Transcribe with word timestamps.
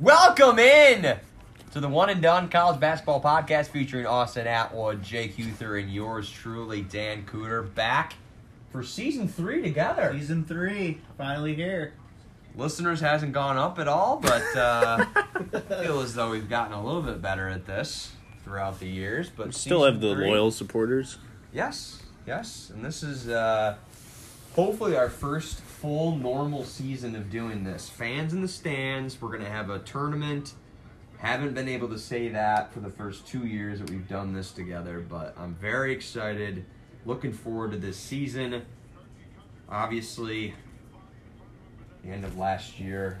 Welcome 0.00 0.58
in 0.58 1.16
to 1.72 1.80
the 1.80 1.88
one 1.88 2.10
and 2.10 2.20
done 2.20 2.48
college 2.48 2.80
basketball 2.80 3.20
podcast 3.22 3.68
featuring 3.68 4.06
Austin 4.06 4.46
Atwood, 4.46 5.02
Jake 5.02 5.36
Huther, 5.36 5.76
and 5.76 5.92
yours 5.92 6.28
truly, 6.30 6.82
Dan 6.82 7.24
Cooter, 7.24 7.72
back 7.74 8.14
for 8.70 8.82
season 8.82 9.28
three 9.28 9.62
together. 9.62 10.12
Season 10.12 10.44
three, 10.44 11.00
finally 11.16 11.54
here. 11.54 11.94
Listeners 12.56 13.00
hasn't 13.00 13.32
gone 13.32 13.56
up 13.56 13.78
at 13.78 13.88
all, 13.88 14.18
but 14.18 14.42
uh, 14.56 15.04
I 15.52 15.60
feel 15.82 16.00
as 16.00 16.14
though 16.14 16.30
we've 16.30 16.48
gotten 16.48 16.72
a 16.72 16.84
little 16.84 17.02
bit 17.02 17.20
better 17.22 17.48
at 17.48 17.66
this 17.66 18.12
throughout 18.44 18.78
the 18.80 18.88
years. 18.88 19.28
But 19.30 19.54
Still 19.54 19.84
have 19.84 20.00
the 20.00 20.14
three- 20.14 20.28
loyal 20.28 20.50
supporters. 20.50 21.18
Yes, 21.52 22.02
yes, 22.26 22.70
and 22.74 22.84
this 22.84 23.02
is 23.04 23.28
uh, 23.28 23.76
hopefully 24.54 24.96
our 24.96 25.08
first 25.08 25.60
full 25.84 26.16
normal 26.16 26.64
season 26.64 27.14
of 27.14 27.28
doing 27.28 27.62
this. 27.62 27.90
Fans 27.90 28.32
in 28.32 28.40
the 28.40 28.48
stands. 28.48 29.20
We're 29.20 29.36
gonna 29.36 29.50
have 29.50 29.68
a 29.68 29.80
tournament. 29.80 30.54
Haven't 31.18 31.52
been 31.52 31.68
able 31.68 31.88
to 31.88 31.98
say 31.98 32.30
that 32.30 32.72
for 32.72 32.80
the 32.80 32.88
first 32.88 33.26
two 33.26 33.46
years 33.46 33.80
that 33.80 33.90
we've 33.90 34.08
done 34.08 34.32
this 34.32 34.50
together, 34.50 35.04
but 35.06 35.34
I'm 35.38 35.54
very 35.56 35.92
excited. 35.92 36.64
Looking 37.04 37.34
forward 37.34 37.72
to 37.72 37.76
this 37.76 37.98
season. 37.98 38.62
Obviously, 39.68 40.54
the 42.02 42.12
end 42.12 42.24
of 42.24 42.38
last 42.38 42.80
year, 42.80 43.20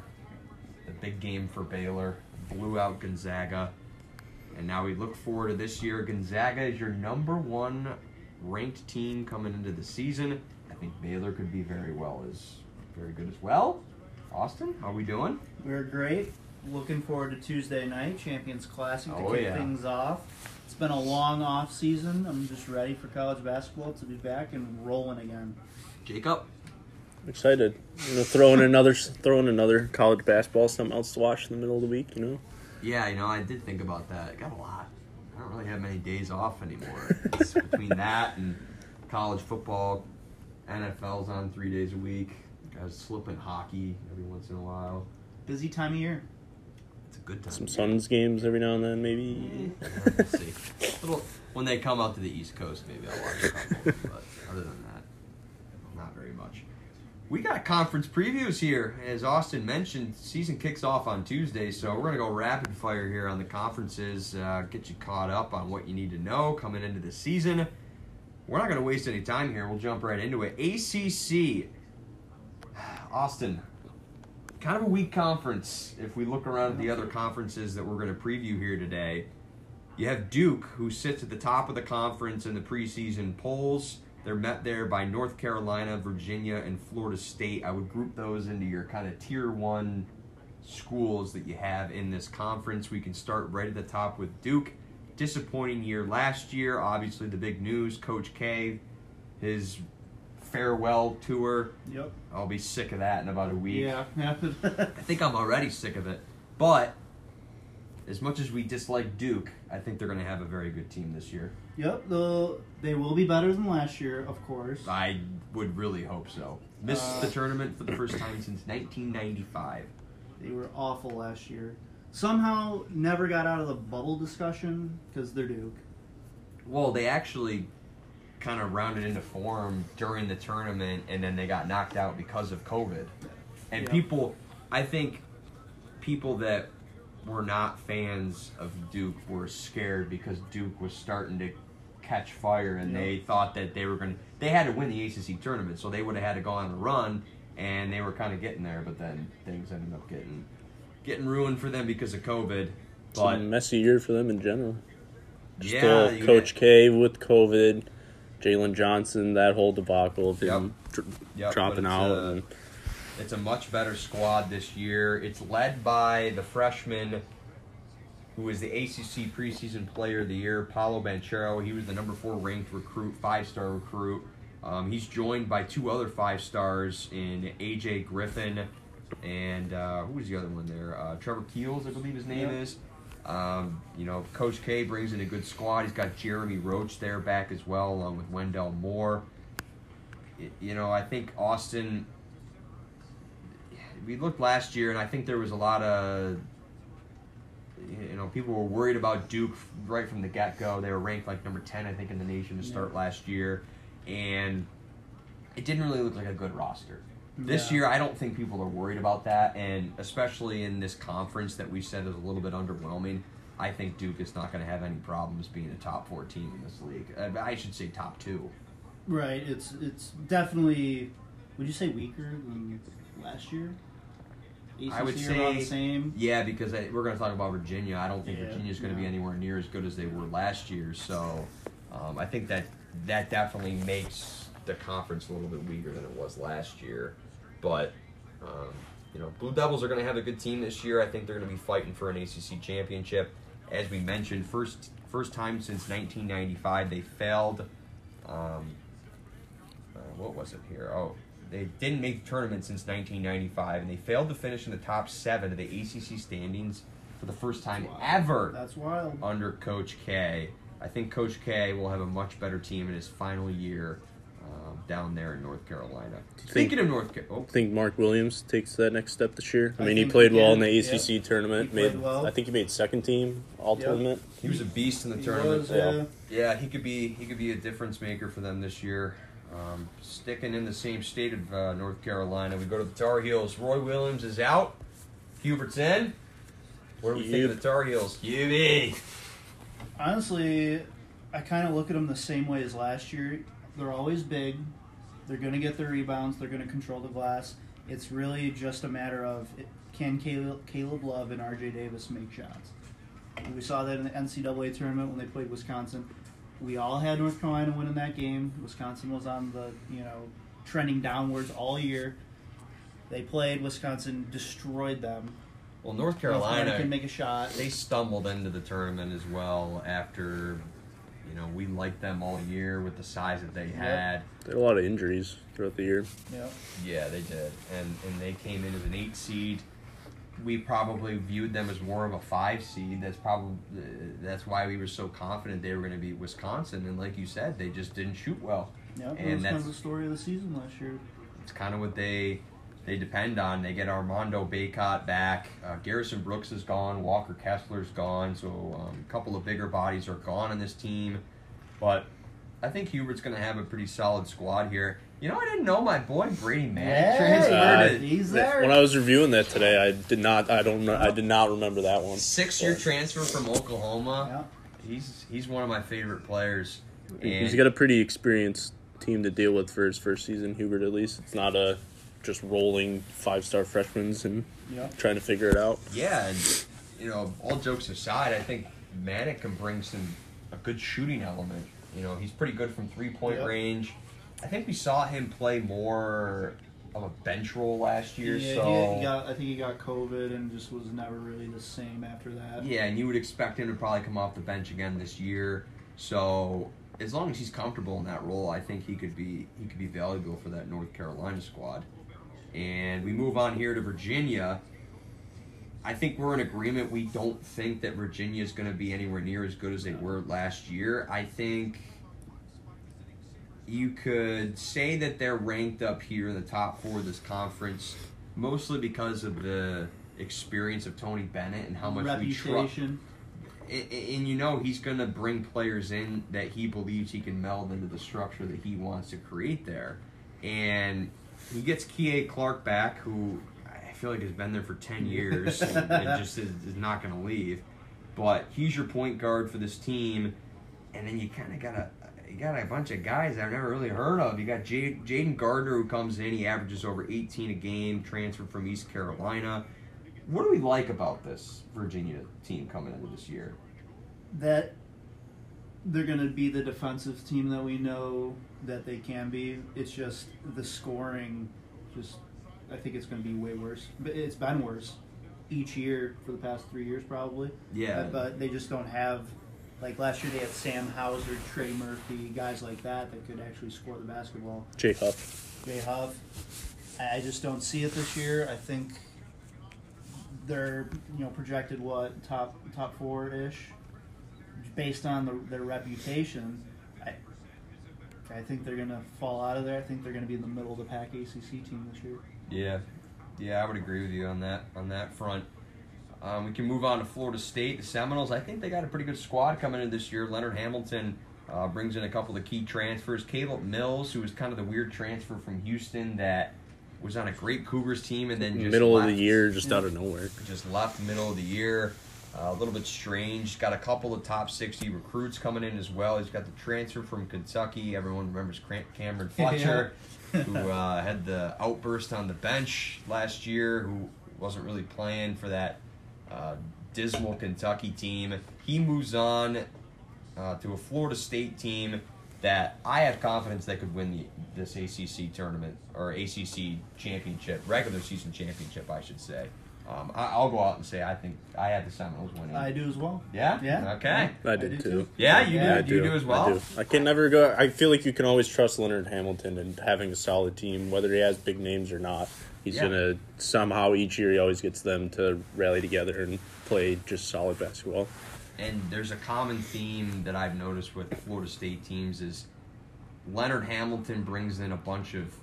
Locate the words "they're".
84.24-84.34, 109.98-110.08, 125.32-125.48, 241.26-241.38, 293.76-293.92, 295.26-295.36, 296.36-296.48, 415.18-415.36, 455.84-456.04, 480.46-480.88, 488.64-488.76, 490.02-490.12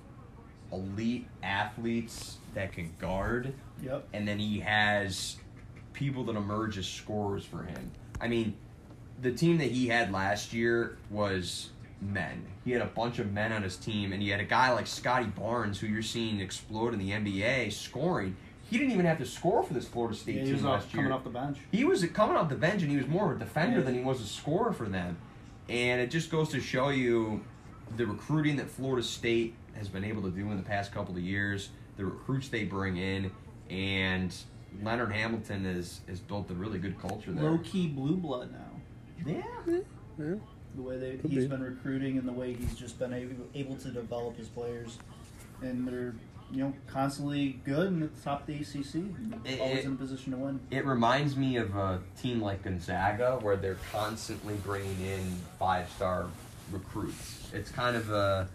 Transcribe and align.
elite 0.72 1.28
athletes 1.44 2.38
that 2.54 2.72
can 2.72 2.92
guard, 3.00 3.52
Yep. 3.82 4.08
and 4.12 4.26
then 4.26 4.38
he 4.38 4.60
has 4.60 5.36
people 5.92 6.24
that 6.24 6.36
emerge 6.36 6.78
as 6.78 6.86
scorers 6.86 7.44
for 7.44 7.62
him. 7.64 7.90
I 8.20 8.28
mean, 8.28 8.54
the 9.20 9.32
team 9.32 9.58
that 9.58 9.70
he 9.70 9.88
had 9.88 10.12
last 10.12 10.52
year 10.52 10.96
was 11.10 11.70
men. 12.00 12.44
He 12.64 12.72
had 12.72 12.82
a 12.82 12.86
bunch 12.86 13.18
of 13.18 13.32
men 13.32 13.52
on 13.52 13.62
his 13.62 13.76
team, 13.76 14.12
and 14.12 14.22
he 14.22 14.28
had 14.30 14.40
a 14.40 14.44
guy 14.44 14.72
like 14.72 14.86
Scottie 14.86 15.26
Barnes, 15.26 15.78
who 15.80 15.86
you're 15.86 16.02
seeing 16.02 16.40
explode 16.40 16.92
in 16.94 16.98
the 16.98 17.10
NBA, 17.12 17.70
scoring. 17.70 18.36
He 18.68 18.78
didn't 18.78 18.92
even 18.92 19.04
have 19.06 19.18
to 19.18 19.26
score 19.26 19.62
for 19.62 19.74
this 19.74 19.86
Florida 19.86 20.16
State 20.16 20.36
Yeah, 20.36 20.40
he 20.40 20.46
team 20.46 20.54
was 20.54 20.62
last 20.64 20.92
year. 20.94 21.02
coming 21.02 21.12
off 21.12 21.24
the 21.24 21.30
bench. 21.30 21.58
He 21.70 21.84
was 21.84 22.04
coming 22.06 22.36
off 22.36 22.48
the 22.48 22.54
bench 22.56 22.82
and 22.82 22.90
he 22.90 22.96
was 22.96 23.06
more 23.06 23.30
of 23.30 23.36
a 23.36 23.44
defender 23.44 23.78
Yeah. 23.78 23.84
than 23.84 23.94
he 23.94 24.00
was 24.00 24.20
a 24.22 24.26
scorer 24.26 24.72
for 24.72 24.88
them. 24.88 25.18
And 25.68 26.00
it 26.00 26.10
just 26.10 26.30
goes 26.30 26.48
to 26.50 26.60
show 26.60 26.88
you 26.88 27.44
the 27.96 28.06
recruiting 28.06 28.56
that 28.56 28.70
Florida 28.70 29.02
State 29.06 29.54
has 29.74 29.88
been 29.88 30.04
able 30.04 30.22
to 30.22 30.30
do 30.30 30.50
in 30.50 30.56
the 30.56 30.62
past 30.62 30.90
couple 30.92 31.14
of 31.14 31.20
years, 31.22 31.68
the 31.96 32.04
recruits 32.04 32.48
they 32.48 32.64
bring 32.64 32.96
in, 32.96 33.30
and 33.70 34.34
Leonard 34.82 35.12
Hamilton 35.12 35.64
has, 35.64 36.00
has 36.08 36.20
built 36.20 36.50
a 36.50 36.54
really 36.54 36.78
good 36.78 36.98
culture 37.00 37.32
there. 37.32 37.50
Low 37.50 37.58
key 37.58 37.88
blue 37.88 38.16
blood 38.16 38.50
now. 38.52 39.30
Yeah. 39.32 39.42
Yeah. 40.18 40.34
The 40.74 40.82
way 40.82 40.96
they, 40.98 41.16
Could 41.16 41.30
he's 41.30 41.44
be. 41.44 41.48
been 41.48 41.62
recruiting 41.62 42.16
and 42.18 42.26
the 42.26 42.32
way 42.32 42.54
he's 42.54 42.74
just 42.74 42.98
been 42.98 43.12
able, 43.12 43.34
able 43.54 43.76
to 43.76 43.88
develop 43.90 44.36
his 44.36 44.48
players, 44.48 44.98
and 45.60 45.86
they're 45.86 46.14
you 46.50 46.58
know 46.64 46.72
constantly 46.86 47.60
good 47.64 47.88
and 47.88 48.02
at 48.02 48.14
the 48.14 48.22
top 48.22 48.40
of 48.42 48.46
the 48.46 48.54
ACC, 48.56 49.04
It- 49.44 49.60
always 49.60 49.78
it- 49.80 49.84
in 49.86 49.92
a 49.92 49.96
position 49.96 50.32
to 50.32 50.38
win. 50.38 50.60
It 50.70 50.84
reminds 50.86 51.36
me 51.36 51.56
of 51.56 51.74
a 51.76 52.00
team 52.20 52.40
like 52.42 52.62
Gonzaga 52.64 53.38
where 53.42 53.56
they're 53.56 53.78
constantly 53.92 54.54
bringing 54.56 54.98
in 55.02 55.20
five 55.58 55.88
star 55.90 56.26
recruits. 56.70 57.50
It's 57.52 57.70
kind 57.70 57.96
of 57.96 58.10
a 58.10 58.48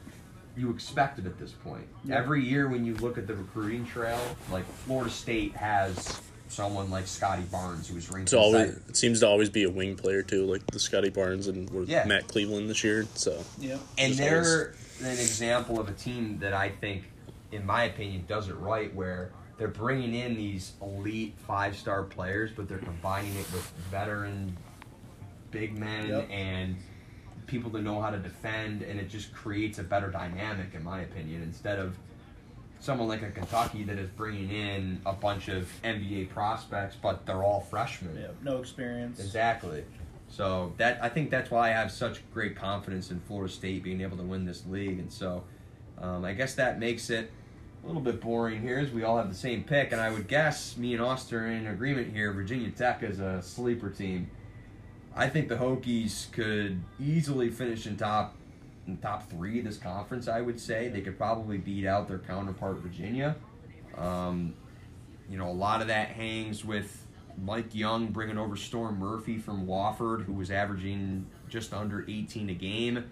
you 0.58 0.72
expect 0.72 1.20
it 1.20 1.26
at 1.26 1.38
this 1.38 1.52
point. 1.52 1.88
Yeah. 2.04 2.16
Every 2.18 2.44
year 2.44 2.68
when 2.68 2.84
you 2.84 2.96
look 2.96 3.18
at 3.18 3.28
the 3.28 3.36
recruiting 3.36 3.86
trail, 3.86 4.20
like 4.52 4.66
Florida 4.66 5.10
State 5.12 5.56
has 5.56 6.20
someone 6.50 6.90
like 6.90 7.06
Scottie 7.08 7.44
Barnes 7.52 7.90
who 7.90 7.96
was 7.96 8.10
ranked 8.10 8.28
It's 8.30 8.34
always 8.34 8.70
it 8.88 8.96
seems 8.98 9.20
to 9.20 9.28
always 9.28 9.50
be 9.50 9.64
a 9.66 9.70
wing 9.70 9.96
player 9.96 10.24
too, 10.24 10.46
like 10.46 10.66
the 10.68 10.80
Scottie 10.80 11.10
Barnes 11.10 11.48
and 11.48 11.70
Yeah. 11.88 12.06
Matt 12.06 12.28
Cleveland 12.28 12.70
this 12.70 12.84
year. 12.84 13.06
So 13.14 13.44
yeah, 13.60 13.78
and 13.98 14.14
Just 14.14 14.18
they're 14.20 14.74
an 15.02 15.12
example 15.20 15.80
of 15.80 15.90
a 15.90 15.94
team 15.94 16.40
that 16.40 16.54
I 16.54 16.70
think, 16.70 17.04
in 17.52 17.66
my 17.66 17.84
opinion, 17.84 18.24
does 18.28 18.48
it 18.50 18.56
right 18.56 18.94
where 18.96 19.32
they're 19.58 19.68
bringing 19.68 20.14
in 20.16 20.36
these 20.38 20.74
elite 20.82 21.36
five 21.46 21.76
star 21.76 22.04
players, 22.04 22.50
but 22.56 22.68
they're 22.70 22.78
combining 22.80 23.34
it 23.34 23.52
with 23.54 23.72
veteran 23.92 24.56
big 25.52 25.78
men 25.78 26.08
Yep. 26.08 26.28
and 26.32 26.76
people 27.48 27.72
to 27.72 27.82
know 27.82 28.02
how 28.02 28.10
to 28.10 28.18
defend, 28.18 28.84
and 28.84 29.00
it 29.00 29.10
just 29.10 29.34
creates 29.34 29.80
a 29.80 29.84
better 29.84 30.12
dynamic, 30.12 30.74
in 30.74 30.84
my 30.84 31.02
opinion, 31.02 31.42
instead 31.42 31.80
of 31.80 31.98
someone 32.80 33.08
like 33.08 33.24
a 33.24 33.32
Kentucky 33.32 33.84
that 33.86 33.98
is 33.98 34.10
bringing 34.10 34.52
in 34.52 35.02
a 35.06 35.14
bunch 35.14 35.48
of 35.48 35.68
NBA 35.84 36.30
prospects, 36.30 36.96
but 37.02 37.26
they're 37.26 37.44
all 37.44 37.62
freshmen. 37.62 38.16
Yep. 38.16 38.36
No 38.44 38.58
experience. 38.58 39.20
Exactly. 39.20 39.84
So 40.30 40.74
that 40.78 41.02
I 41.02 41.10
think 41.10 41.32
that's 41.32 41.50
why 41.50 41.70
I 41.70 41.72
have 41.72 41.92
such 41.92 42.22
great 42.34 42.56
confidence 42.56 43.12
in 43.12 43.22
Florida 43.22 43.52
State 43.52 43.82
being 43.82 44.02
able 44.02 44.18
to 44.18 44.24
win 44.24 44.46
this 44.46 44.66
league, 44.68 45.00
and 45.00 45.12
so 45.12 45.44
um, 46.00 46.26
I 46.26 46.34
guess 46.34 46.54
that 46.56 46.80
makes 46.80 47.10
it 47.10 47.32
a 47.84 47.88
little 47.88 48.02
bit 48.02 48.20
boring 48.20 48.62
here, 48.62 48.80
as 48.80 48.92
we 48.92 49.04
all 49.04 49.18
have 49.18 49.30
the 49.30 49.36
same 49.36 49.64
pick, 49.64 49.92
and 49.92 50.02
I 50.02 50.12
would 50.12 50.28
guess 50.28 50.76
me 50.76 50.94
and 50.94 51.02
Austin 51.02 51.38
are 51.38 51.48
in 51.48 51.68
agreement 51.68 52.14
here. 52.14 52.32
Virginia 52.34 52.70
Tech 52.72 53.04
is 53.04 53.20
a 53.20 53.42
sleeper 53.42 53.90
team. 53.90 54.30
I 55.18 55.28
think 55.28 55.50
the 55.50 55.56
Hokies 55.56 56.32
could 56.32 56.80
easily 57.00 57.50
finish 57.50 57.88
in 57.88 57.98
top 57.98 58.36
in 58.86 58.98
top 58.98 59.28
three 59.30 59.58
of 59.58 59.66
this 59.66 59.78
conference. 59.78 60.28
I 60.28 60.42
would 60.42 60.60
say 60.60 60.90
they 60.90 61.02
could 61.02 61.18
probably 61.18 61.58
beat 61.58 61.88
out 61.88 62.08
their 62.08 62.20
counterpart 62.20 62.78
Virginia. 62.78 63.36
Um, 63.98 64.54
you 65.28 65.40
know, 65.40 65.50
a 65.50 65.52
lot 65.52 65.82
of 65.82 65.88
that 65.88 66.10
hangs 66.10 66.64
with 66.64 67.08
Mike 67.44 67.74
Young 67.74 68.08
bringing 68.08 68.38
over 68.38 68.56
Storm 68.56 69.00
Murphy 69.00 69.40
from 69.40 69.66
Wofford, 69.66 70.24
who 70.24 70.34
was 70.34 70.52
averaging 70.52 71.26
just 71.50 71.74
under 71.74 72.06
18 72.08 72.52
a 72.52 72.54
game. 72.54 73.04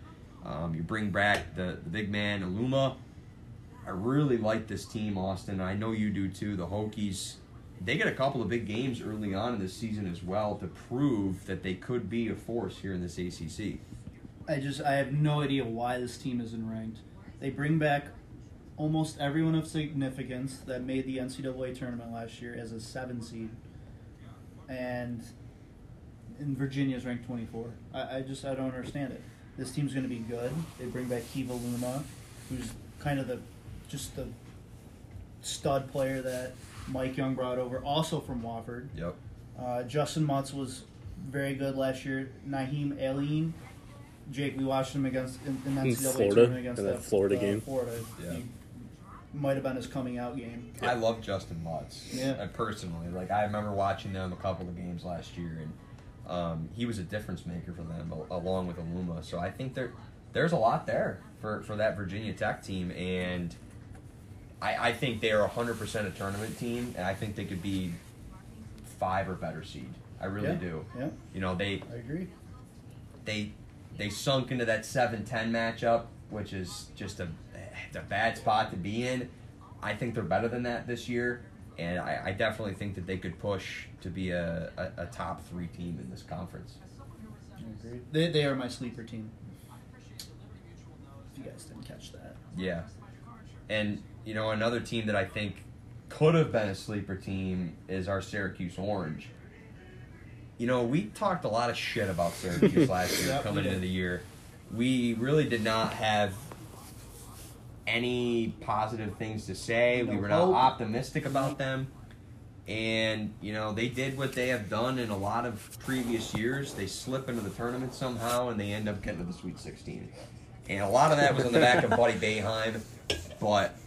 Um, 0.46 0.76
you 0.76 0.84
bring 0.84 1.10
back 1.10 1.56
the, 1.56 1.80
the 1.84 1.90
big 1.90 2.12
man 2.12 2.44
Aluma. 2.44 2.98
I 3.86 3.90
really 3.90 4.38
like 4.38 4.68
this 4.68 4.86
team, 4.86 5.18
Austin. 5.18 5.60
I 5.60 5.74
know 5.74 5.92
you 5.92 6.12
do 6.12 6.30
too. 6.30 6.56
The 6.56 6.68
Hokies, 6.68 7.36
they 7.82 7.98
get 7.98 8.08
a 8.08 8.14
couple 8.14 8.42
of 8.42 8.50
big 8.50 8.66
games 8.66 9.02
early 9.02 9.34
on 9.34 9.54
in 9.54 9.60
this 9.60 9.74
season 9.74 10.08
as 10.08 10.24
well 10.24 10.56
to 10.56 10.68
prove 10.68 11.46
that 11.46 11.64
they 11.64 11.74
could 11.74 12.10
be 12.10 12.30
a 12.30 12.36
force 12.36 12.78
here 12.80 12.94
in 12.94 13.02
this 13.02 13.18
ACC. 13.18 13.80
I 14.48 14.60
just 14.60 14.82
I 14.82 14.94
have 14.94 15.12
no 15.12 15.42
idea 15.42 15.66
why 15.66 16.00
this 16.00 16.18
team 16.18 16.40
isn't 16.40 16.70
ranked. 16.70 17.00
They 17.40 17.50
bring 17.50 17.80
back 17.80 18.08
almost 18.78 19.20
everyone 19.20 19.56
of 19.56 19.68
significance 19.68 20.58
that 20.68 20.84
made 20.84 21.06
the 21.06 21.18
NCAA 21.18 21.78
tournament 21.78 22.14
last 22.14 22.42
year 22.42 22.56
as 22.60 22.72
a 22.72 22.80
seven 22.80 23.22
seed, 23.22 23.50
and 24.70 25.24
in 26.40 26.56
Virginia 26.56 26.96
is 26.96 27.06
ranked 27.06 27.26
twenty 27.26 27.46
four. 27.46 27.72
I, 27.94 28.18
I 28.18 28.22
just 28.22 28.46
I 28.46 28.54
don't 28.54 28.74
understand 28.74 29.14
it. 29.14 29.22
This 29.58 29.72
team's 29.72 29.94
going 29.94 30.04
to 30.04 30.10
be 30.10 30.20
good. 30.20 30.52
They 30.78 30.86
bring 30.86 31.06
back 31.06 31.24
Keve 31.34 31.48
Aluma, 31.48 32.04
who's 32.50 32.72
kind 33.00 33.20
of 33.20 33.28
the 33.28 33.40
just 33.88 34.16
the 34.16 34.28
stud 35.42 35.92
player 35.92 36.22
that 36.22 36.54
Mike 36.88 37.18
Young 37.18 37.34
brought 37.36 37.58
over, 37.58 37.80
also 37.80 38.20
from 38.20 38.42
Wofford. 38.42 38.88
Yep. 38.96 39.16
Uh, 39.58 39.62
Justyn 39.88 40.26
Mutts 40.26 40.54
was 40.54 40.84
very 41.30 41.56
good 41.56 41.76
last 41.76 42.06
year. 42.06 42.32
Nahiem 42.48 43.02
Alleyne, 43.02 43.54
Jake, 44.32 44.58
we 44.58 44.66
watched 44.66 44.94
him 44.94 45.06
against 45.06 45.40
in, 45.46 45.62
in 45.66 45.76
that 45.76 45.86
In 45.88 45.94
NCAA 45.94 46.12
Florida? 46.14 46.36
tournament 46.36 46.60
against 46.60 46.80
In 46.80 46.86
that 46.86 46.94
that 46.98 47.04
Florida 47.04 47.38
uh, 47.38 47.40
game? 47.40 47.62
Florida, 47.62 47.92
Yeah. 48.24 48.34
He 48.34 48.46
might 49.34 49.56
have 49.56 49.64
been 49.64 49.76
his 49.76 49.88
coming 49.88 50.18
out 50.18 50.38
game. 50.38 50.72
I 50.82 50.94
love 50.94 51.22
Justyn 51.22 51.62
Mutts. 51.64 52.10
Yeah. 52.14 52.32
uh, 52.32 52.48
personally, 52.48 53.10
like 53.10 53.32
I 53.32 53.44
remember 53.44 53.72
watching 53.72 54.14
them 54.14 54.32
a 54.32 54.36
couple 54.38 54.68
of 54.68 54.76
games 54.78 55.04
last 55.04 55.38
year, 55.38 55.60
and 55.62 56.32
um, 56.32 56.70
he 56.74 56.86
was 56.86 57.00
a 57.00 57.04
difference 57.04 57.46
maker 57.46 57.74
for 57.74 57.82
them 57.84 58.14
along 58.32 58.68
with 58.68 58.78
Aluma. 58.78 59.24
So 59.26 59.38
I 59.40 59.52
think 59.52 59.74
there 59.74 59.92
there's 60.34 60.54
a 60.54 60.58
lot 60.58 60.86
there 60.88 61.20
for 61.42 61.62
for 61.64 61.76
that 61.76 61.98
Virginia 61.98 62.32
Tech 62.34 62.64
team, 62.64 62.92
and 62.92 63.54
I 64.62 64.90
I 64.90 64.94
think 64.94 65.22
they 65.22 65.32
are 65.32 65.48
hundred 65.48 65.78
percent 65.80 66.08
a 66.08 66.12
tournament 66.12 66.58
team, 66.58 66.94
and 66.98 67.06
I 67.06 67.14
think 67.14 67.36
they 67.36 67.46
could 67.46 67.62
be 67.62 67.94
five 69.00 69.30
or 69.30 69.34
better 69.36 69.64
seed. 69.64 69.90
I 70.22 70.26
really 70.26 70.48
Yeah. 70.50 70.56
do. 70.56 70.86
Yeah, 70.98 71.10
You 71.34 71.42
know 71.42 71.56
they 71.56 71.84
I 71.92 71.96
agree. 71.96 72.28
they 73.26 73.52
they 73.98 74.10
sunk 74.10 74.52
into 74.52 74.66
that 74.66 74.82
7-10 74.82 75.52
matchup, 75.52 76.08
which 76.30 76.52
is 76.52 76.88
just 76.98 77.20
a, 77.22 77.30
a 77.96 78.00
bad 78.02 78.38
spot 78.38 78.72
to 78.72 78.78
be 78.78 79.08
in. 79.08 79.30
I 79.82 79.94
think 79.96 80.16
they're 80.16 80.24
better 80.24 80.50
than 80.50 80.64
that 80.64 80.86
this 80.86 81.08
year, 81.08 81.44
and 81.78 81.98
I, 82.00 82.22
I 82.26 82.32
definitely 82.34 82.74
think 82.74 82.96
that 82.96 83.08
they 83.08 83.18
could 83.18 83.40
push 83.40 83.86
to 84.02 84.10
be 84.10 84.32
a, 84.32 84.70
a, 84.76 85.04
a 85.04 85.06
top 85.06 85.48
three 85.48 85.68
team 85.68 85.98
in 86.02 86.10
this 86.12 86.24
conference. 86.24 86.76
I. 87.58 88.00
They, 88.12 88.30
they 88.32 88.44
are 88.46 88.56
my 88.56 88.68
sleeper 88.68 89.04
team. 89.04 89.30
If 90.18 91.38
you 91.38 91.44
guys 91.50 91.64
didn't 91.66 91.84
catch 91.88 92.12
that. 92.14 92.36
Yeah, 92.58 92.82
and 93.70 94.02
you 94.26 94.34
know 94.34 94.50
another 94.52 94.80
team 94.80 95.08
that 95.08 95.16
I 95.16 95.26
think 95.26 95.64
could 96.10 96.36
have 96.36 96.52
been 96.52 96.70
a 96.70 96.76
sleeper 96.76 97.16
team 97.16 97.76
is 97.88 98.08
our 98.08 98.22
Syracuse 98.22 98.78
Orange. 98.78 99.30
You 100.58 100.68
know, 100.68 100.84
we 100.84 101.06
talked 101.06 101.44
a 101.44 101.50
lot 101.50 101.70
of 101.70 101.78
shit 101.78 102.10
about 102.10 102.34
Syracuse 102.34 102.90
last 102.90 103.20
year 103.20 103.30
Yep, 103.30 103.44
coming 103.44 103.66
into 103.66 103.80
the 103.80 103.88
year. 103.88 104.22
We 104.74 105.14
really 105.16 105.48
did 105.48 105.64
not 105.64 105.94
have 105.94 106.34
any 107.88 108.54
positive 108.62 109.16
things 109.18 109.46
to 109.48 109.56
say. 109.56 110.04
we 110.04 110.16
No 110.16 110.22
were 110.22 110.28
not 110.28 110.54
optimistic 110.54 111.26
about 111.26 111.58
them. 111.58 111.88
And, 112.68 113.34
you 113.42 113.54
know, 113.54 113.74
they 113.74 113.90
did 113.90 114.18
what 114.18 114.34
they 114.34 114.48
have 114.48 114.70
done 114.70 114.98
in 114.98 115.12
a 115.12 115.18
lot 115.18 115.46
of 115.46 115.78
previous 115.86 116.34
years. 116.34 116.74
They 116.74 116.88
slip 116.88 117.30
into 117.30 117.42
the 117.42 117.52
tournament 117.52 117.94
somehow 117.94 118.50
and 118.50 118.60
they 118.60 118.72
end 118.72 118.90
up 118.90 119.04
getting 119.04 119.20
to 119.20 119.26
the 119.26 119.38
Sweet 119.38 119.60
16. 119.60 120.10
And 120.70 120.82
a 120.82 120.90
lot 120.90 121.12
of 121.12 121.18
that 121.20 121.36
was 121.36 121.46
on 121.46 121.52
the 121.52 121.60
back 121.60 121.84
of 121.84 121.92
Buddy 121.92 122.14
Boeheim. 122.14 122.82
But, 123.40 123.78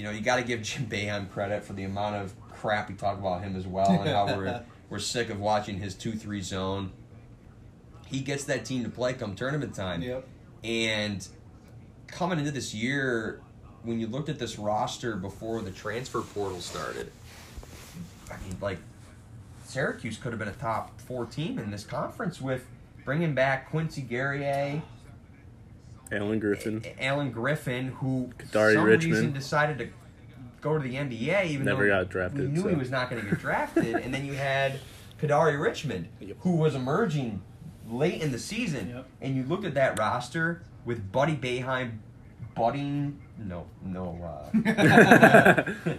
you 0.00 0.06
know, 0.06 0.12
you 0.12 0.22
got 0.22 0.36
to 0.36 0.42
give 0.42 0.62
Jim 0.62 0.86
Boeheim 0.86 1.30
credit 1.30 1.62
for 1.62 1.74
the 1.74 1.84
amount 1.84 2.16
of 2.16 2.32
crap 2.48 2.88
we 2.88 2.94
talk 2.94 3.18
about 3.18 3.42
him 3.42 3.54
as 3.54 3.66
well 3.66 3.90
and 3.90 4.08
how 4.08 4.24
we're, 4.34 4.62
we're 4.88 4.98
sick 4.98 5.28
of 5.28 5.38
watching 5.38 5.78
his 5.78 5.94
2 5.94 6.12
3 6.12 6.40
zone. 6.40 6.90
He 8.06 8.20
gets 8.20 8.44
that 8.44 8.64
team 8.64 8.82
to 8.84 8.88
play 8.88 9.12
come 9.12 9.34
tournament 9.34 9.74
time. 9.74 10.00
Yep. 10.00 10.26
And 10.64 11.28
coming 12.06 12.38
into 12.38 12.50
this 12.50 12.72
year, 12.72 13.42
when 13.82 14.00
you 14.00 14.06
looked 14.06 14.30
at 14.30 14.38
this 14.38 14.58
roster 14.58 15.16
before 15.16 15.60
the 15.60 15.70
transfer 15.70 16.22
portal 16.22 16.60
started, 16.60 17.12
I 18.30 18.36
mean, 18.46 18.56
like 18.62 18.78
Syracuse 19.66 20.16
could 20.16 20.32
have 20.32 20.38
been 20.38 20.48
a 20.48 20.52
top 20.52 20.98
four 21.02 21.26
team 21.26 21.58
in 21.58 21.70
this 21.70 21.84
conference 21.84 22.40
with 22.40 22.64
bringing 23.04 23.34
back 23.34 23.68
Quincy 23.68 24.00
Guerrier, 24.00 24.80
Alan 26.12 26.38
Griffin. 26.38 26.84
Alan 27.00 27.30
Griffin, 27.30 27.88
who 27.88 28.30
for 28.38 28.44
Kadary 28.44 28.74
some 28.74 28.84
Richmond. 28.84 29.12
reason 29.14 29.32
decided 29.32 29.78
to 29.78 29.88
go 30.60 30.76
to 30.76 30.82
the 30.82 30.94
NBA, 30.96 31.46
even 31.46 31.64
Never 31.66 31.86
though 31.88 32.02
got 32.02 32.10
drafted, 32.10 32.40
We 32.40 32.46
knew 32.48 32.62
so. 32.62 32.68
he 32.68 32.74
was 32.74 32.90
not 32.90 33.08
going 33.10 33.22
to 33.22 33.28
get 33.30 33.38
drafted, 33.40 33.94
and 33.96 34.12
then 34.12 34.24
you 34.26 34.34
had 34.34 34.80
Kadary 35.20 35.60
Richmond, 35.60 36.08
Yep. 36.20 36.36
who 36.40 36.56
was 36.56 36.74
emerging 36.74 37.42
late 37.88 38.20
in 38.20 38.30
the 38.32 38.38
season, 38.38 38.90
Yep. 38.90 39.06
and 39.22 39.36
you 39.36 39.44
looked 39.44 39.64
at 39.64 39.74
that 39.74 39.98
roster 39.98 40.62
with 40.84 41.10
Buddy 41.12 41.36
Boeheim, 41.36 41.98
budding. 42.54 43.18
No, 43.38 43.66
no. 43.82 44.50
Uh, 44.54 45.62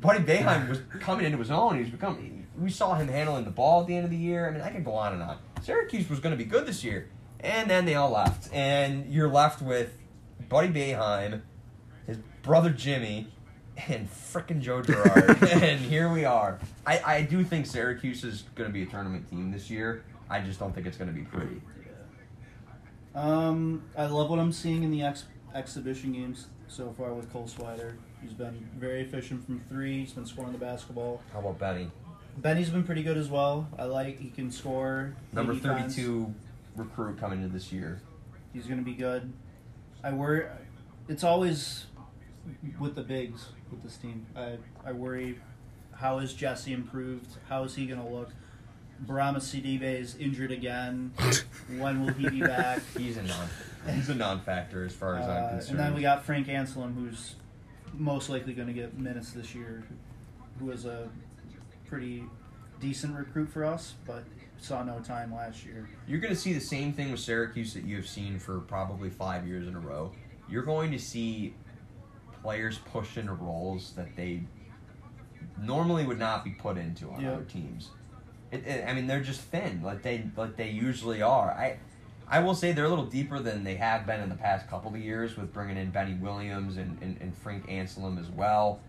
Buddy 0.00 0.18
Boeheim 0.24 0.68
was 0.68 0.80
coming 1.00 1.24
into 1.26 1.38
his 1.38 1.50
own. 1.50 1.74
He 1.76 1.80
was 1.82 1.90
becoming. 1.90 2.46
We 2.58 2.70
saw 2.70 2.94
him 2.94 3.06
handling 3.08 3.44
the 3.44 3.50
ball 3.50 3.82
at 3.82 3.86
the 3.86 3.94
end 3.96 4.04
of 4.04 4.10
the 4.10 4.16
year. 4.16 4.48
I 4.48 4.50
mean, 4.50 4.60
I 4.62 4.70
could 4.70 4.84
go 4.84 4.94
on 4.94 5.12
and 5.12 5.22
on. 5.22 5.38
Syracuse 5.62 6.08
was 6.10 6.18
going 6.20 6.36
to 6.36 6.36
be 6.36 6.48
good 6.48 6.66
this 6.66 6.82
year, 6.84 7.08
and 7.44 7.70
then 7.70 7.84
they 7.84 7.94
all 7.94 8.10
left, 8.10 8.52
and 8.52 9.12
you're 9.12 9.28
left 9.28 9.60
with 9.60 9.96
Buddy 10.48 10.68
Boeheim, 10.68 11.42
his 12.06 12.18
brother 12.42 12.70
Jimmy, 12.70 13.28
and 13.88 14.08
frickin' 14.10 14.60
Joe 14.60 14.82
Girard, 14.82 15.42
and 15.52 15.80
here 15.80 16.10
we 16.10 16.24
are. 16.24 16.58
I, 16.86 17.00
I 17.04 17.22
do 17.22 17.44
think 17.44 17.66
Syracuse 17.66 18.24
is 18.24 18.44
going 18.54 18.68
to 18.68 18.72
be 18.72 18.82
a 18.82 18.86
tournament 18.86 19.28
team 19.28 19.52
this 19.52 19.70
year. 19.70 20.04
I 20.30 20.40
just 20.40 20.58
don't 20.58 20.74
think 20.74 20.86
it's 20.86 20.96
going 20.96 21.12
to 21.12 21.14
be 21.14 21.24
pretty. 21.26 21.60
Um, 23.14 23.82
I 23.96 24.06
love 24.06 24.30
what 24.30 24.38
I'm 24.38 24.52
seeing 24.52 24.82
in 24.82 24.90
the 24.90 25.02
ex- 25.02 25.26
exhibition 25.54 26.12
games 26.12 26.46
so 26.66 26.92
far 26.96 27.12
with 27.12 27.32
Cole 27.32 27.46
Swider. 27.48 27.94
He's 28.22 28.32
been 28.32 28.68
very 28.76 29.02
efficient 29.02 29.44
from 29.44 29.60
three. 29.68 30.00
He's 30.00 30.12
been 30.12 30.26
scoring 30.26 30.52
the 30.52 30.58
basketball. 30.58 31.22
How 31.32 31.40
about 31.40 31.58
Benny? 31.58 31.90
Benny's 32.38 32.70
been 32.70 32.82
pretty 32.82 33.02
good 33.02 33.16
as 33.16 33.28
well. 33.28 33.68
I 33.78 33.84
like 33.84 34.18
he 34.18 34.30
can 34.30 34.50
score. 34.50 35.14
Number 35.32 35.52
play 35.54 35.74
defense. 35.74 35.94
32 35.94 36.34
recruit 36.76 37.18
coming 37.18 37.42
into 37.42 37.52
this 37.52 37.72
year. 37.72 38.00
He's 38.52 38.66
going 38.66 38.78
to 38.78 38.84
be 38.84 38.94
good. 38.94 39.32
I 40.02 40.12
worry. 40.12 40.46
It's 41.08 41.24
always 41.24 41.86
with 42.78 42.94
the 42.94 43.02
bigs 43.02 43.48
with 43.70 43.82
this 43.82 43.96
team. 43.96 44.26
I 44.36 44.58
I 44.84 44.92
worry. 44.92 45.38
How 45.92 46.18
is 46.18 46.34
Jesse 46.34 46.72
improved? 46.72 47.28
How 47.48 47.64
is 47.64 47.74
he 47.74 47.86
going 47.86 48.00
to 48.00 48.08
look? 48.08 48.30
Bourama 49.06 49.36
Sidibe 49.38 49.82
is 49.82 50.16
injured 50.16 50.50
again. 50.52 51.12
when 51.78 52.04
will 52.04 52.12
he 52.14 52.28
be 52.28 52.40
back? 52.40 52.80
He's 52.96 53.16
a 53.16 53.22
non. 53.22 53.48
He's 53.94 54.08
a 54.08 54.14
non-factor 54.14 54.84
as 54.84 54.92
far 54.94 55.16
as 55.18 55.26
I'm 55.28 55.44
Uh, 55.44 55.48
concerned. 55.50 55.70
and 55.70 55.78
then 55.78 55.94
we 55.94 56.00
got 56.02 56.24
Frank 56.24 56.46
Anselem, 56.46 56.94
who's 56.94 57.34
most 57.92 58.28
likely 58.30 58.54
going 58.54 58.68
to 58.68 58.72
get 58.74 58.96
minutes 58.98 59.32
this 59.32 59.54
year, 59.54 59.84
who 60.58 60.66
was 60.66 60.84
a 60.86 61.08
pretty 61.86 62.24
decent 62.80 63.14
recruit 63.16 63.48
for 63.50 63.64
us, 63.64 63.94
but 64.06 64.24
saw 64.64 64.82
no 64.82 64.98
time 65.00 65.32
last 65.34 65.64
year. 65.64 65.88
You're 66.08 66.20
going 66.20 66.32
to 66.34 66.38
see 66.40 66.52
the 66.54 66.60
same 66.60 66.92
thing 66.92 67.10
with 67.10 67.20
Syracuse 67.20 67.74
that 67.74 67.84
you 67.84 67.96
have 67.96 68.08
seen 68.08 68.38
for 68.38 68.60
probably 68.60 69.10
five 69.10 69.46
years 69.46 69.68
in 69.68 69.74
a 69.74 69.80
row. 69.80 70.12
You're 70.48 70.62
going 70.62 70.90
to 70.92 70.98
see 70.98 71.54
players 72.42 72.78
pushed 72.78 73.16
into 73.16 73.32
roles 73.34 73.92
that 73.92 74.16
they 74.16 74.42
normally 75.60 76.04
would 76.04 76.18
not 76.18 76.44
be 76.44 76.50
put 76.50 76.76
into 76.76 77.10
on 77.10 77.20
Yep. 77.20 77.32
other 77.34 77.44
teams. 77.44 77.90
It, 78.50 78.66
it, 78.66 78.84
I 78.88 78.94
mean, 78.94 79.06
they're 79.06 79.22
just 79.22 79.40
thin, 79.42 79.82
like 79.82 80.02
they 80.02 80.24
like 80.36 80.56
they 80.56 80.70
usually 80.70 81.22
are. 81.22 81.50
I 81.50 81.78
I 82.28 82.40
will 82.40 82.54
say 82.54 82.72
they're 82.72 82.84
a 82.84 82.88
little 82.88 83.06
deeper 83.06 83.38
than 83.40 83.64
they 83.64 83.74
have 83.76 84.06
been 84.06 84.20
in 84.20 84.28
the 84.28 84.34
past 84.36 84.68
couple 84.68 84.94
of 84.94 85.00
years 85.00 85.36
with 85.36 85.52
bringing 85.52 85.76
in 85.76 85.90
Benny 85.90 86.14
Williams 86.14 86.76
and, 86.76 86.96
and, 87.02 87.18
and 87.20 87.36
Frank 87.36 87.66
Anselem 87.68 88.18
as 88.18 88.28
well. 88.30 88.80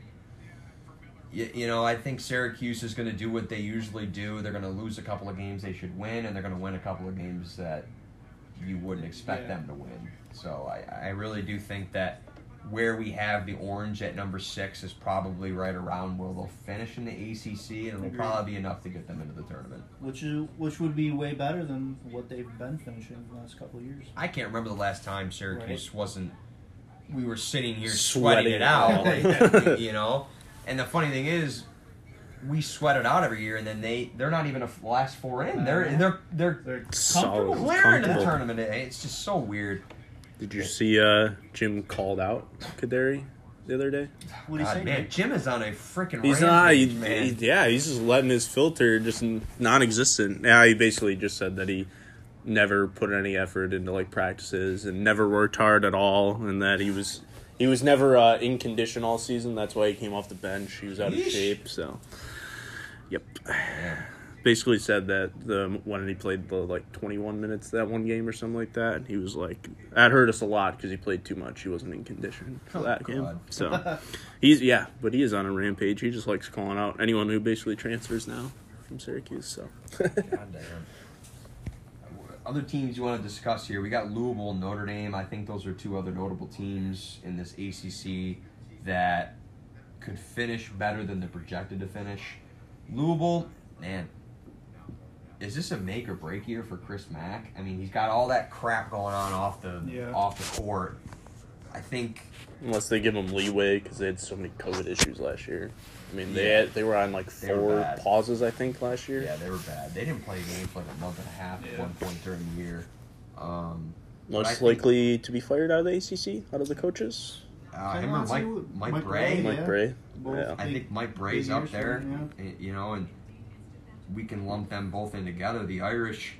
You, 1.36 1.50
you 1.54 1.68
know, 1.68 1.84
I 1.84 1.96
think 1.98 2.22
Syracuse 2.22 2.82
is 2.82 2.94
going 2.94 3.10
to 3.10 3.16
do 3.16 3.30
what 3.30 3.50
they 3.50 3.60
usually 3.60 4.06
do. 4.06 4.42
They're 4.42 4.54
going 4.54 4.64
to 4.64 4.70
lose 4.70 4.98
a 4.98 5.02
couple 5.02 5.28
of 5.28 5.38
games 5.38 5.62
they 5.64 5.74
should 5.74 5.98
win, 5.98 6.26
and 6.26 6.34
they're 6.34 6.42
going 6.42 6.56
to 6.56 6.60
win 6.62 6.76
a 6.76 6.80
couple 6.80 7.10
of 7.10 7.18
games 7.18 7.58
that 7.58 7.86
you 8.66 8.78
wouldn't 8.78 9.06
expect 9.06 9.42
Yeah. 9.44 9.48
them 9.58 9.68
to 9.68 9.74
win. 9.74 10.08
So 10.32 10.72
I, 10.72 11.08
I 11.08 11.10
really 11.10 11.42
do 11.42 11.60
think 11.60 11.92
that 11.92 12.22
where 12.70 12.96
we 12.96 13.12
have 13.12 13.46
the 13.46 13.56
orange 13.56 14.02
at 14.02 14.16
number 14.16 14.40
six 14.40 14.82
is 14.84 14.94
probably 14.94 15.52
right 15.52 15.76
around 15.76 16.18
where 16.18 16.30
they'll 16.34 16.50
finish 16.66 16.98
in 16.98 17.04
the 17.06 17.12
ACC, 17.12 17.70
and 17.72 17.88
it'll 17.88 18.06
Agreed. 18.06 18.16
probably 18.18 18.52
be 18.54 18.58
enough 18.58 18.82
to 18.84 18.90
get 18.90 19.06
them 19.06 19.22
into 19.22 19.34
the 19.34 19.44
tournament. 19.44 19.84
Which 20.00 20.24
is 20.24 20.48
which 20.58 20.80
would 20.80 20.96
be 20.96 21.12
way 21.12 21.34
better 21.34 21.66
than 21.66 21.98
what 22.10 22.30
they've 22.30 22.48
been 22.58 22.78
finishing 22.78 23.24
the 23.30 23.38
last 23.38 23.60
couple 23.60 23.80
of 23.82 23.86
years. 23.86 24.06
I 24.16 24.30
can't 24.30 24.48
remember 24.48 24.70
the 24.70 24.76
last 24.76 25.04
time 25.04 25.32
Syracuse 25.34 25.94
wasn't. 25.94 26.32
We 27.14 27.26
were 27.26 27.36
sitting 27.38 27.76
here 27.76 27.90
Sweating 27.92 28.46
sweating 28.46 28.54
it 28.54 28.62
out, 28.64 29.06
like, 29.06 29.26
out. 29.66 29.80
you 29.82 29.92
know. 29.92 30.28
And 30.68 30.80
the 30.80 30.86
funny 30.86 31.10
thing 31.10 31.26
is, 31.28 31.64
we 32.48 32.62
sweat 32.62 32.98
it 32.98 33.06
out 33.06 33.24
every 33.24 33.42
year, 33.42 33.58
and 33.58 33.66
then 33.66 33.82
they 33.82 34.12
they're 34.18 34.32
not 34.32 34.46
even 34.48 34.62
a 34.62 34.70
last 34.84 35.16
four 35.18 35.44
in. 35.46 35.64
They're 35.66 35.96
they're 35.98 36.20
they're 36.32 36.62
They're 36.66 36.86
Solid. 36.92 37.26
comfortable. 37.48 37.66
clear 37.66 37.96
into 37.96 38.08
the 38.10 38.24
tournament. 38.24 38.60
It's 38.60 39.02
just 39.02 39.20
so 39.24 39.38
weird. 39.38 39.84
Did 40.40 40.54
you 40.54 40.64
see 40.64 41.00
uh, 41.00 41.30
Jim 41.54 41.84
called 41.84 42.20
out 42.20 42.48
Kadary 42.78 43.24
the 43.68 43.76
other 43.76 43.90
day? 43.90 44.10
What 44.48 44.58
do 44.58 44.64
you 44.64 44.68
God, 44.68 44.74
say? 44.78 44.84
man, 44.84 45.08
Jim 45.10 45.32
is 45.32 45.48
on 45.48 45.64
a 45.64 45.72
freaking. 45.72 46.24
He's 46.24 46.42
not. 46.42 46.74
He, 46.74 46.88
man. 46.88 47.24
he- 47.36 47.46
yeah, 47.48 47.68
he's 47.68 47.86
just 47.88 48.02
letting 48.02 48.30
his 48.30 48.46
filter 48.48 49.00
just 49.00 49.24
non-existent. 49.60 50.44
Yeah, 50.44 50.66
he 50.66 50.74
basically 50.74 51.16
just 51.16 51.38
said 51.38 51.56
that 51.56 51.70
he 51.70 51.88
never 52.44 52.88
put 52.88 53.12
any 53.12 53.36
effort 53.38 53.74
into 53.74 53.92
like 53.92 54.12
practices 54.12 54.86
and 54.86 55.04
never 55.04 55.28
worked 55.28 55.56
hard 55.56 55.84
at 55.86 55.96
all, 55.96 56.36
and 56.36 56.62
that 56.62 56.80
he 56.80 56.92
was 56.92 57.22
he 57.58 57.68
was 57.68 57.82
never 57.84 58.18
uh, 58.18 58.38
in 58.38 58.58
condition 58.58 59.04
all 59.04 59.18
season. 59.18 59.56
That's 59.56 59.76
why 59.76 59.90
he 59.90 59.94
came 59.94 60.14
off 60.14 60.30
the 60.30 60.36
bench. 60.36 60.76
He 60.80 60.88
was 60.88 61.00
out 61.00 61.14
of 61.14 61.20
Yeesh. 61.20 61.32
shape. 61.32 61.68
So, 61.68 62.00
yep. 63.10 63.24
Basically 64.44 64.78
said 64.78 65.08
that 65.08 65.32
the 65.48 65.80
when 65.86 66.08
he 66.08 66.14
played 66.14 66.50
the 66.50 66.58
like 66.58 66.92
21 66.92 67.42
minutes 67.42 67.72
that 67.72 67.90
one 67.90 68.06
game 68.06 68.28
or 68.28 68.32
something 68.32 68.56
like 68.56 68.74
that, 68.74 69.08
he 69.08 69.18
was 69.18 69.36
like 69.36 69.68
that 69.94 70.12
hurt 70.12 70.30
us 70.30 70.42
a 70.42 70.46
lot 70.46 70.78
because 70.78 70.92
he 70.92 70.98
played 70.98 71.26
too 71.26 71.34
much. 71.36 71.64
He 71.64 71.70
wasn't 71.70 71.96
in 71.96 72.04
condition 72.04 72.60
for 72.68 72.78
Oh, 72.78 72.84
that 72.84 73.04
game. 73.08 73.40
So 73.50 73.98
he's 74.42 74.62
yeah, 74.62 74.86
but 75.02 75.16
he 75.16 75.24
is 75.24 75.34
on 75.34 75.48
a 75.48 75.52
rampage. 75.52 76.00
He 76.02 76.12
just 76.12 76.28
likes 76.28 76.48
calling 76.48 76.78
out 76.78 77.02
anyone 77.02 77.28
who 77.28 77.40
basically 77.40 77.76
transfers 77.76 78.28
now 78.28 78.52
from 78.88 79.00
Syracuse. 79.00 79.48
So 79.48 79.68
God. 79.98 80.56
Other 82.46 82.62
teams 82.62 82.96
you 82.96 83.04
want 83.04 83.22
to 83.22 83.28
discuss 83.28 83.68
here? 83.68 83.82
We 83.82 83.90
got 83.90 84.12
Louisville, 84.12 84.52
and 84.52 84.60
Notre 84.60 84.86
Dame. 84.86 85.16
I 85.16 85.24
think 85.24 85.48
those 85.48 85.66
are 85.66 85.74
two 85.74 85.98
other 85.98 86.12
notable 86.12 86.46
teams 86.48 87.20
in 87.24 87.38
this 87.38 87.54
ACC 87.54 88.38
that 88.86 89.36
could 90.00 90.20
finish 90.20 90.70
better 90.70 91.04
than 91.04 91.20
they're 91.20 91.30
projected 91.30 91.80
to 91.80 91.88
finish. 91.88 92.22
Louisville, 92.92 93.50
man, 93.82 94.08
is 95.40 95.56
this 95.56 95.72
a 95.72 95.78
make 95.78 96.08
or 96.08 96.14
break 96.14 96.48
year 96.48 96.62
for 96.64 96.78
Chris 96.78 97.10
Mack? 97.10 97.52
I 97.58 97.64
mean, 97.64 97.80
he's 97.80 97.90
got 97.90 98.10
all 98.12 98.28
that 98.28 98.52
crap 98.52 98.92
going 98.92 99.16
on 99.16 99.34
off 99.34 99.62
the 99.62 99.82
Yeah. 99.88 100.12
off 100.14 100.38
the 100.56 100.62
court. 100.62 101.00
I 101.74 101.82
think 101.82 102.22
unless 102.62 102.88
they 102.88 103.00
give 103.00 103.16
him 103.16 103.28
leeway 103.34 103.80
because 103.80 103.98
they 103.98 104.06
had 104.06 104.20
so 104.20 104.36
many 104.36 104.50
COVID 104.60 104.86
issues 104.88 105.20
last 105.20 105.48
year. 105.48 105.72
I 106.12 106.16
mean, 106.16 106.34
they 106.34 106.48
Yeah. 106.50 106.58
had, 106.62 106.74
they 106.74 106.84
were 106.84 106.96
on 106.96 107.12
like 107.12 107.26
They 107.40 107.48
four 107.48 107.86
pauses 108.02 108.42
I 108.42 108.52
think 108.52 108.82
last 108.82 109.10
year. 109.10 109.24
yeah, 109.24 109.36
they 109.38 109.50
were 109.50 109.58
bad. 109.58 109.94
They 109.94 110.06
didn't 110.06 110.24
play 110.26 110.38
a 110.40 110.44
game 110.58 110.68
for 110.68 110.80
like 110.80 110.88
a 110.98 111.02
month 111.02 111.20
and 111.20 111.28
a 111.28 111.32
half 111.32 111.64
at 111.64 111.72
Yeah. 111.72 111.80
one 111.80 111.94
point 111.96 112.24
during 112.24 112.46
the 112.56 112.62
year. 112.62 112.86
Um, 113.38 113.94
but 114.30 114.38
I 114.38 114.42
Most 114.44 114.50
think- 114.60 114.62
likely 114.62 115.18
to 115.20 115.32
be 115.32 115.40
fired 115.40 115.72
out 115.72 115.80
of 115.80 115.86
the 115.86 115.92
ACC, 115.98 116.44
out 116.54 116.62
of 116.62 116.68
the 116.68 116.76
coaches. 116.76 117.42
Uh, 117.74 118.00
him 118.00 118.14
or 118.14 118.26
Mike, 118.26 118.46
Mike, 118.46 118.92
Mike 118.94 119.04
Brey. 119.04 119.34
Brey, 119.34 119.42
Mike 119.44 119.58
Yeah. 119.60 119.66
Brey. 119.66 119.94
Yeah. 120.26 120.56
I 120.58 120.72
think 120.72 120.90
Mike 120.92 121.14
Brey's 121.16 121.48
big 121.48 121.58
up 121.58 121.70
there. 121.72 122.00
him, 122.00 122.30
eh, 122.40 122.52
You 122.60 122.72
know, 122.74 122.94
and 122.94 123.08
we 124.14 124.24
can 124.24 124.46
lump 124.46 124.70
them 124.70 124.90
both 124.92 125.14
in 125.16 125.26
together. 125.26 125.66
The 125.66 125.82
Irish, 125.82 126.38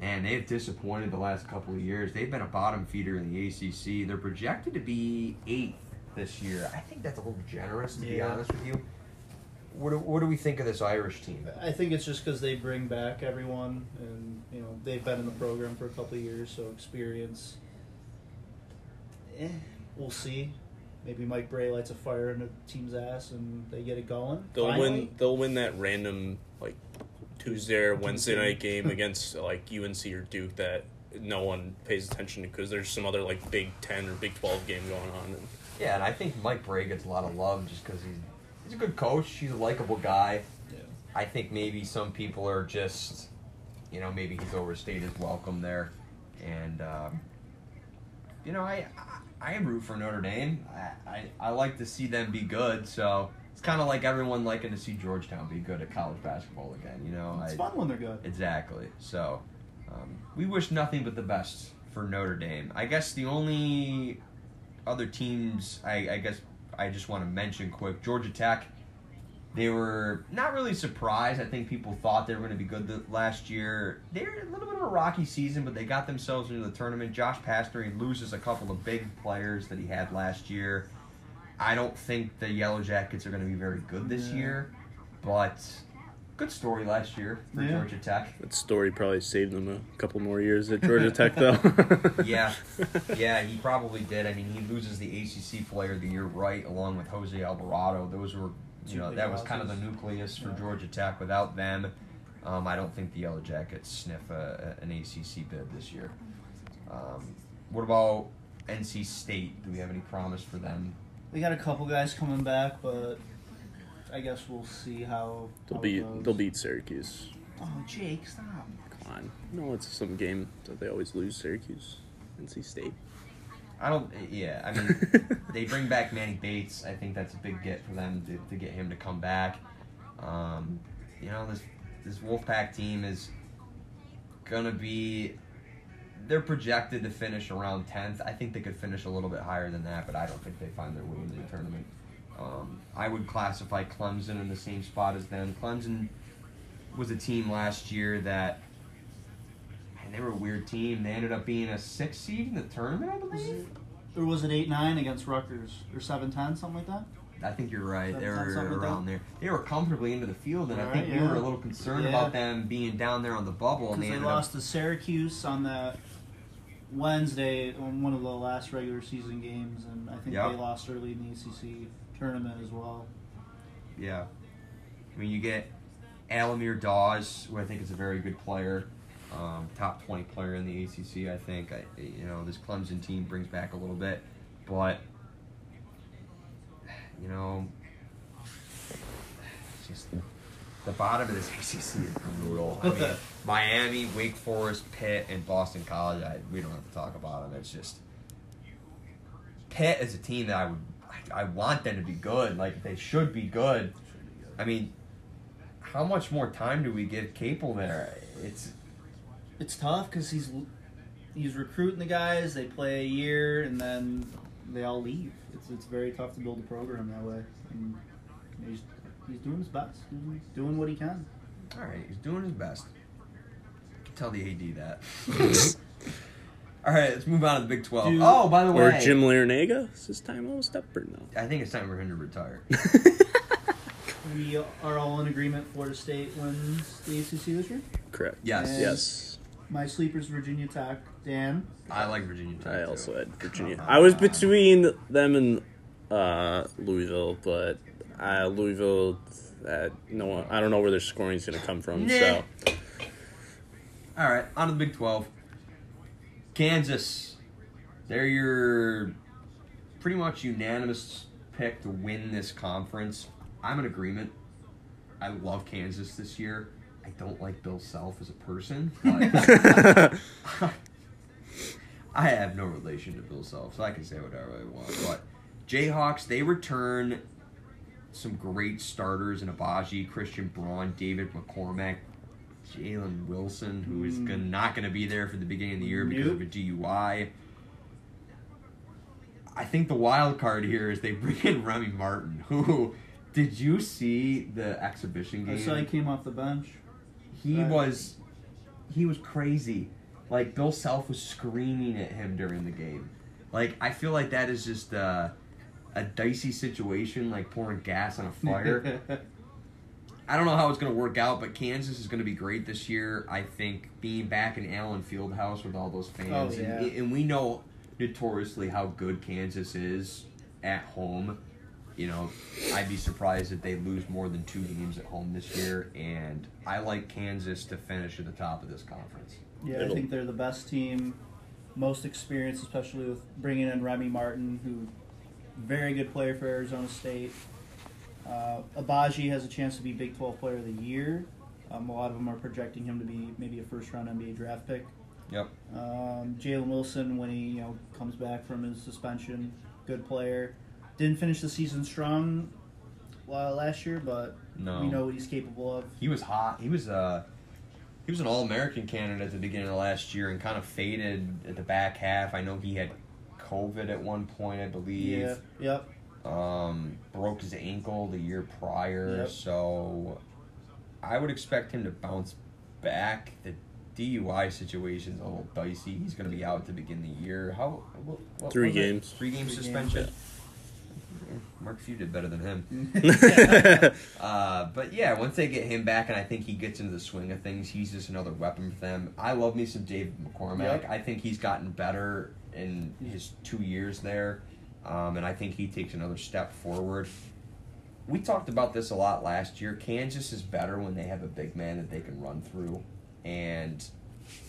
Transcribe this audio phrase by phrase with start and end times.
[0.00, 2.12] and they've disappointed the last couple of years.
[2.14, 4.04] They've been a bottom feeder in the ACC.
[4.04, 5.76] They're projected to be eighth
[6.14, 6.70] this year.
[6.74, 8.80] I think that's a little generous, to be honest with you.
[9.74, 11.48] What do, what do we think of this Irish team?
[11.60, 15.26] I think it's just because they bring back everyone, and you know they've been in
[15.26, 17.56] the program for a couple of years, so experience.
[19.38, 19.48] Eh,
[19.96, 20.52] we'll see.
[21.04, 24.44] Maybe Mike Brey lights a fire in the team's ass, and they get it going.
[24.54, 24.90] They'll Finally.
[24.90, 25.08] win.
[25.18, 26.76] They'll win that random like
[27.40, 30.84] Tuesday or Wednesday night game against like UNC or Duke that
[31.20, 34.64] no one pays attention to because there's some other like Big Ten or Big Twelve
[34.66, 35.26] game going on.
[35.26, 35.48] And
[35.80, 38.16] Yeah, and I think Mike Brey gets a lot of love just because he's
[38.64, 39.28] he's a good coach.
[39.30, 40.42] He's a likable guy.
[40.72, 40.78] Yeah.
[41.14, 43.28] I think maybe some people are just,
[43.90, 45.92] you know, maybe he's overstayed his welcome there,
[46.44, 47.20] and um,
[48.44, 48.86] you know, I,
[49.40, 50.64] I I root for Notre Dame.
[50.74, 52.86] I, I I like to see them be good.
[52.86, 56.74] So it's kind of like everyone liking to see Georgetown be good at college basketball
[56.74, 57.00] again.
[57.04, 58.18] You know, It's I- fun when they're good.
[58.24, 58.88] Exactly.
[58.98, 59.42] So,
[59.92, 62.72] um, we wish nothing but the best for Notre Dame.
[62.74, 64.20] I guess the only
[64.86, 66.40] other teams I, I guess
[66.78, 68.66] I just want to mention quick Georgia Tech.
[69.54, 71.40] They were not really surprised.
[71.40, 74.02] I think people thought they were going to be good the, last year.
[74.12, 77.12] They're a little bit of a rocky season, but they got themselves into the tournament.
[77.12, 80.88] Josh Pastner loses a couple of big players that he had last year.
[81.60, 84.34] I don't think the Yellow Jackets are going to be very good this Yeah.
[84.34, 84.70] year,
[85.22, 85.64] but
[86.36, 87.70] good story last year for Yeah.
[87.78, 88.38] Georgia Tech.
[88.40, 91.58] That story probably saved them a couple more years at Georgia Tech, though.
[92.24, 92.52] Yeah,
[93.16, 94.26] yeah, he probably did.
[94.26, 98.08] I mean, he loses the ACC Player of the Year right along with Jose Alvarado.
[98.10, 98.48] Those were,
[98.86, 100.58] you Two know, that was kind of the nucleus for Yeah.
[100.58, 101.20] Georgia Tech.
[101.20, 101.92] Without them,
[102.44, 106.10] um, I don't think the Yellow Jackets sniff a, a- an ACC bid this year.
[106.90, 107.34] Um,
[107.70, 108.26] what about
[108.68, 109.62] NC State?
[109.64, 110.94] Do we have any promise for them?
[111.32, 113.18] They got a couple guys coming back, but
[114.14, 115.48] I guess we'll see how.
[115.66, 116.22] they'll how it beat goes.
[116.22, 117.30] they'll beat Syracuse.
[117.60, 118.68] Oh, Jake, stop.
[119.02, 121.36] Come on, no, it's some game that they always lose.
[121.36, 121.96] Syracuse,
[122.40, 122.92] NC State.
[123.80, 124.08] I don't.
[124.30, 126.84] Yeah, I mean, they bring back Manny Bates.
[126.84, 129.58] I think that's a big get for them to, to get him to come back.
[130.20, 130.78] Um,
[131.20, 131.62] you know, this
[132.04, 133.30] this Wolfpack team is
[134.44, 135.32] gonna be.
[136.28, 138.20] They're projected to finish around tenth.
[138.24, 140.60] I think they could finish a little bit higher than that, but I don't think
[140.60, 141.84] they find their way into the tournament.
[142.38, 145.54] Um, I would classify Clemson in the same spot as them.
[145.62, 146.08] Clemson
[146.96, 148.60] was a team last year that.
[149.96, 151.02] Man, they were a weird team.
[151.02, 153.66] They ended up being a six seed in the tournament, I believe.
[154.16, 155.78] or was it 8 9 against Rutgers?
[155.94, 157.04] Or 7 10, something like that?
[157.42, 158.18] I think you're right.
[158.18, 159.20] They were around there.
[159.40, 162.04] They were comfortably into the field, and I think Right, we were a little concerned
[162.04, 162.08] Yeah.
[162.10, 163.92] about them being down there on the bubble.
[163.94, 165.94] And they, they lost up, to Syracuse on the
[166.92, 170.50] Wednesday on one of the last regular season games, and I think Yep.
[170.52, 171.88] they lost early in the ACC
[172.24, 173.06] tournament as well.
[173.98, 174.24] yeah.
[175.14, 175.70] I mean, you get
[176.30, 178.84] Al-Amir Dawes, who I think is a very good player,
[179.32, 181.32] um, top twenty player in the ACC.
[181.32, 181.72] I think.
[181.72, 184.22] I, you know, this Clemson team brings back a little bit,
[184.66, 184.98] but
[187.22, 187.66] you know,
[189.86, 190.08] just
[190.84, 192.80] the bottom of this ACC is brutal.
[192.82, 193.10] I mean,
[193.44, 196.24] Miami, Wake Forest, Pitt, and Boston College.
[196.24, 197.60] I, we don't have to talk about them.
[197.60, 197.98] It's just
[199.70, 200.78] Pitt is a team that I would.
[201.32, 202.56] I, I want them to be good.
[202.56, 203.92] Like they should be good.
[204.58, 204.92] I mean,
[205.80, 208.16] how much more time do we give Capel there?
[208.42, 208.72] It's
[209.58, 210.50] It's tough because he's
[211.34, 212.54] he's recruiting the guys.
[212.54, 214.26] They play a year and then
[214.72, 215.32] they all leave.
[215.52, 217.42] It's it's very tough to build a program that way.
[217.70, 217.96] And
[218.66, 218.80] he's
[219.28, 219.98] he's doing his best.
[220.10, 221.24] He's doing what he can.
[221.76, 222.04] all right.
[222.08, 222.86] He's doing his best.
[224.16, 225.00] Tell the AD that.
[226.86, 228.10] all right, let's move on to the Big Twelve.
[228.10, 228.20] Dude.
[228.22, 228.82] oh, by the way.
[228.82, 229.92] Or way, Jim Larrañaga.
[229.94, 231.18] Is his time almost up or no?
[231.40, 232.62] I think it's time for him to retire.
[234.34, 235.66] We are all in agreement.
[235.74, 237.80] Florida State wins the ACC this year.
[238.10, 238.38] Correct.
[238.42, 238.68] Yes.
[238.70, 239.38] And Yes.
[239.70, 241.00] My sleepers Virginia Tech.
[241.24, 241.66] Dan.
[241.90, 242.72] I like Virginia Tech.
[242.72, 242.90] I too.
[242.90, 243.76] also had Virginia.
[243.76, 245.62] Come I was between them and
[246.10, 247.78] uh, Louisville, but
[248.18, 249.18] uh, Louisville,
[249.68, 252.06] uh, no, one- I don't know where their scoring is going to come from.
[252.06, 252.12] Nah.
[252.18, 252.44] So
[254.16, 255.26] All right, on to the Big 12.
[256.54, 257.36] Kansas,
[258.08, 259.12] they're your
[260.00, 263.28] pretty much unanimous pick to win this conference.
[263.62, 264.32] I'm in agreement.
[265.20, 266.68] I love Kansas this year.
[267.04, 268.90] I don't like Bill Self as a person,
[272.16, 274.96] I have no relation to Bill Self, so I can say whatever I want.
[275.06, 275.20] But
[275.68, 277.20] Jayhawks, they return
[278.12, 281.96] some great starters in Agbaji, Christian Braun, David McCormack,
[282.76, 284.26] Jalen Wilson, who is Mm.
[284.26, 286.34] gonna, not going to be there for the beginning of the year because Nope.
[286.36, 287.28] of a DUI.
[289.56, 292.94] I think the wild card here is they bring in Remy Martin, who
[293.32, 295.54] did you see the exhibition game?
[295.56, 296.68] I saw he came off the bench.
[297.42, 297.70] He Right.
[297.70, 298.16] was
[298.92, 299.88] he was crazy.
[300.30, 303.10] Like Bill Self was screaming at him during the game.
[303.52, 305.28] Like I feel like that is just uh,
[305.94, 309.00] a dicey situation, like pouring gas on a fire.
[310.28, 312.32] I don't know how it's going to work out, but Kansas is going to be
[312.32, 313.26] great this year.
[313.30, 316.78] I think being back in Allen Fieldhouse with all those fans, Oh, yeah.
[316.78, 317.62] and, and we know
[317.98, 320.24] notoriously how good Kansas is
[320.62, 321.38] at home.
[321.96, 322.30] You know,
[322.72, 326.46] I'd be surprised if they lose more than two games at home this year, and
[326.66, 329.34] I like Kansas to finish at the top of this conference.
[329.64, 331.14] Yeah, I think they're the best team,
[331.76, 334.88] most experienced, especially with bringing in Remy Martin, who
[335.64, 337.30] very good player for Arizona State.
[338.26, 341.26] Uh, Agbaji has a chance to be Big 12 Player of the Year.
[341.70, 344.36] Um, a lot of them are projecting him to be maybe a first round NBA
[344.36, 344.86] draft pick.
[345.30, 345.48] Yep.
[345.74, 349.52] Um, Jalen Wilson, when he you know comes back from his suspension,
[349.86, 350.54] good player.
[350.98, 352.48] Didn't finish the season strong.
[353.28, 354.80] uh, last year, but No.
[354.82, 355.84] we know what he's capable of.
[355.98, 356.60] He was hot.
[356.60, 357.24] He was uh
[358.06, 360.64] he was an all American candidate at the beginning of last year and kind of
[360.66, 362.34] faded at the back half.
[362.34, 362.90] I know he had
[363.40, 365.20] COVID at one point, I believe.
[365.20, 365.36] Yeah.
[365.58, 365.88] Yep.
[366.24, 369.28] Um, broke his ankle the year prior, Yep.
[369.28, 370.18] so
[371.02, 372.34] I would expect him to bounce
[372.80, 373.32] back.
[373.42, 373.52] The
[373.96, 375.98] DUI situation's a little dicey.
[375.98, 377.52] He's going to be out to begin the year.
[377.56, 377.82] How?
[378.04, 378.80] What, what Three was it?
[378.80, 379.14] games.
[379.18, 380.04] Three game Three games, suspension.
[381.30, 382.92] Yeah, Mark Few did better than him.
[384.20, 386.98] Uh, but yeah, once they get him back, and I think he gets into the
[387.00, 389.12] swing of things, he's just another weapon for them.
[389.18, 390.82] I love me some David McCormack.
[390.82, 390.90] Yep.
[390.90, 394.42] I think he's gotten better in his two years there,
[394.86, 397.08] um, and I think he takes another step forward.
[398.06, 399.74] We talked about this a lot last year.
[399.74, 402.82] Kansas is better when they have a big man that they can run through,
[403.24, 403.82] and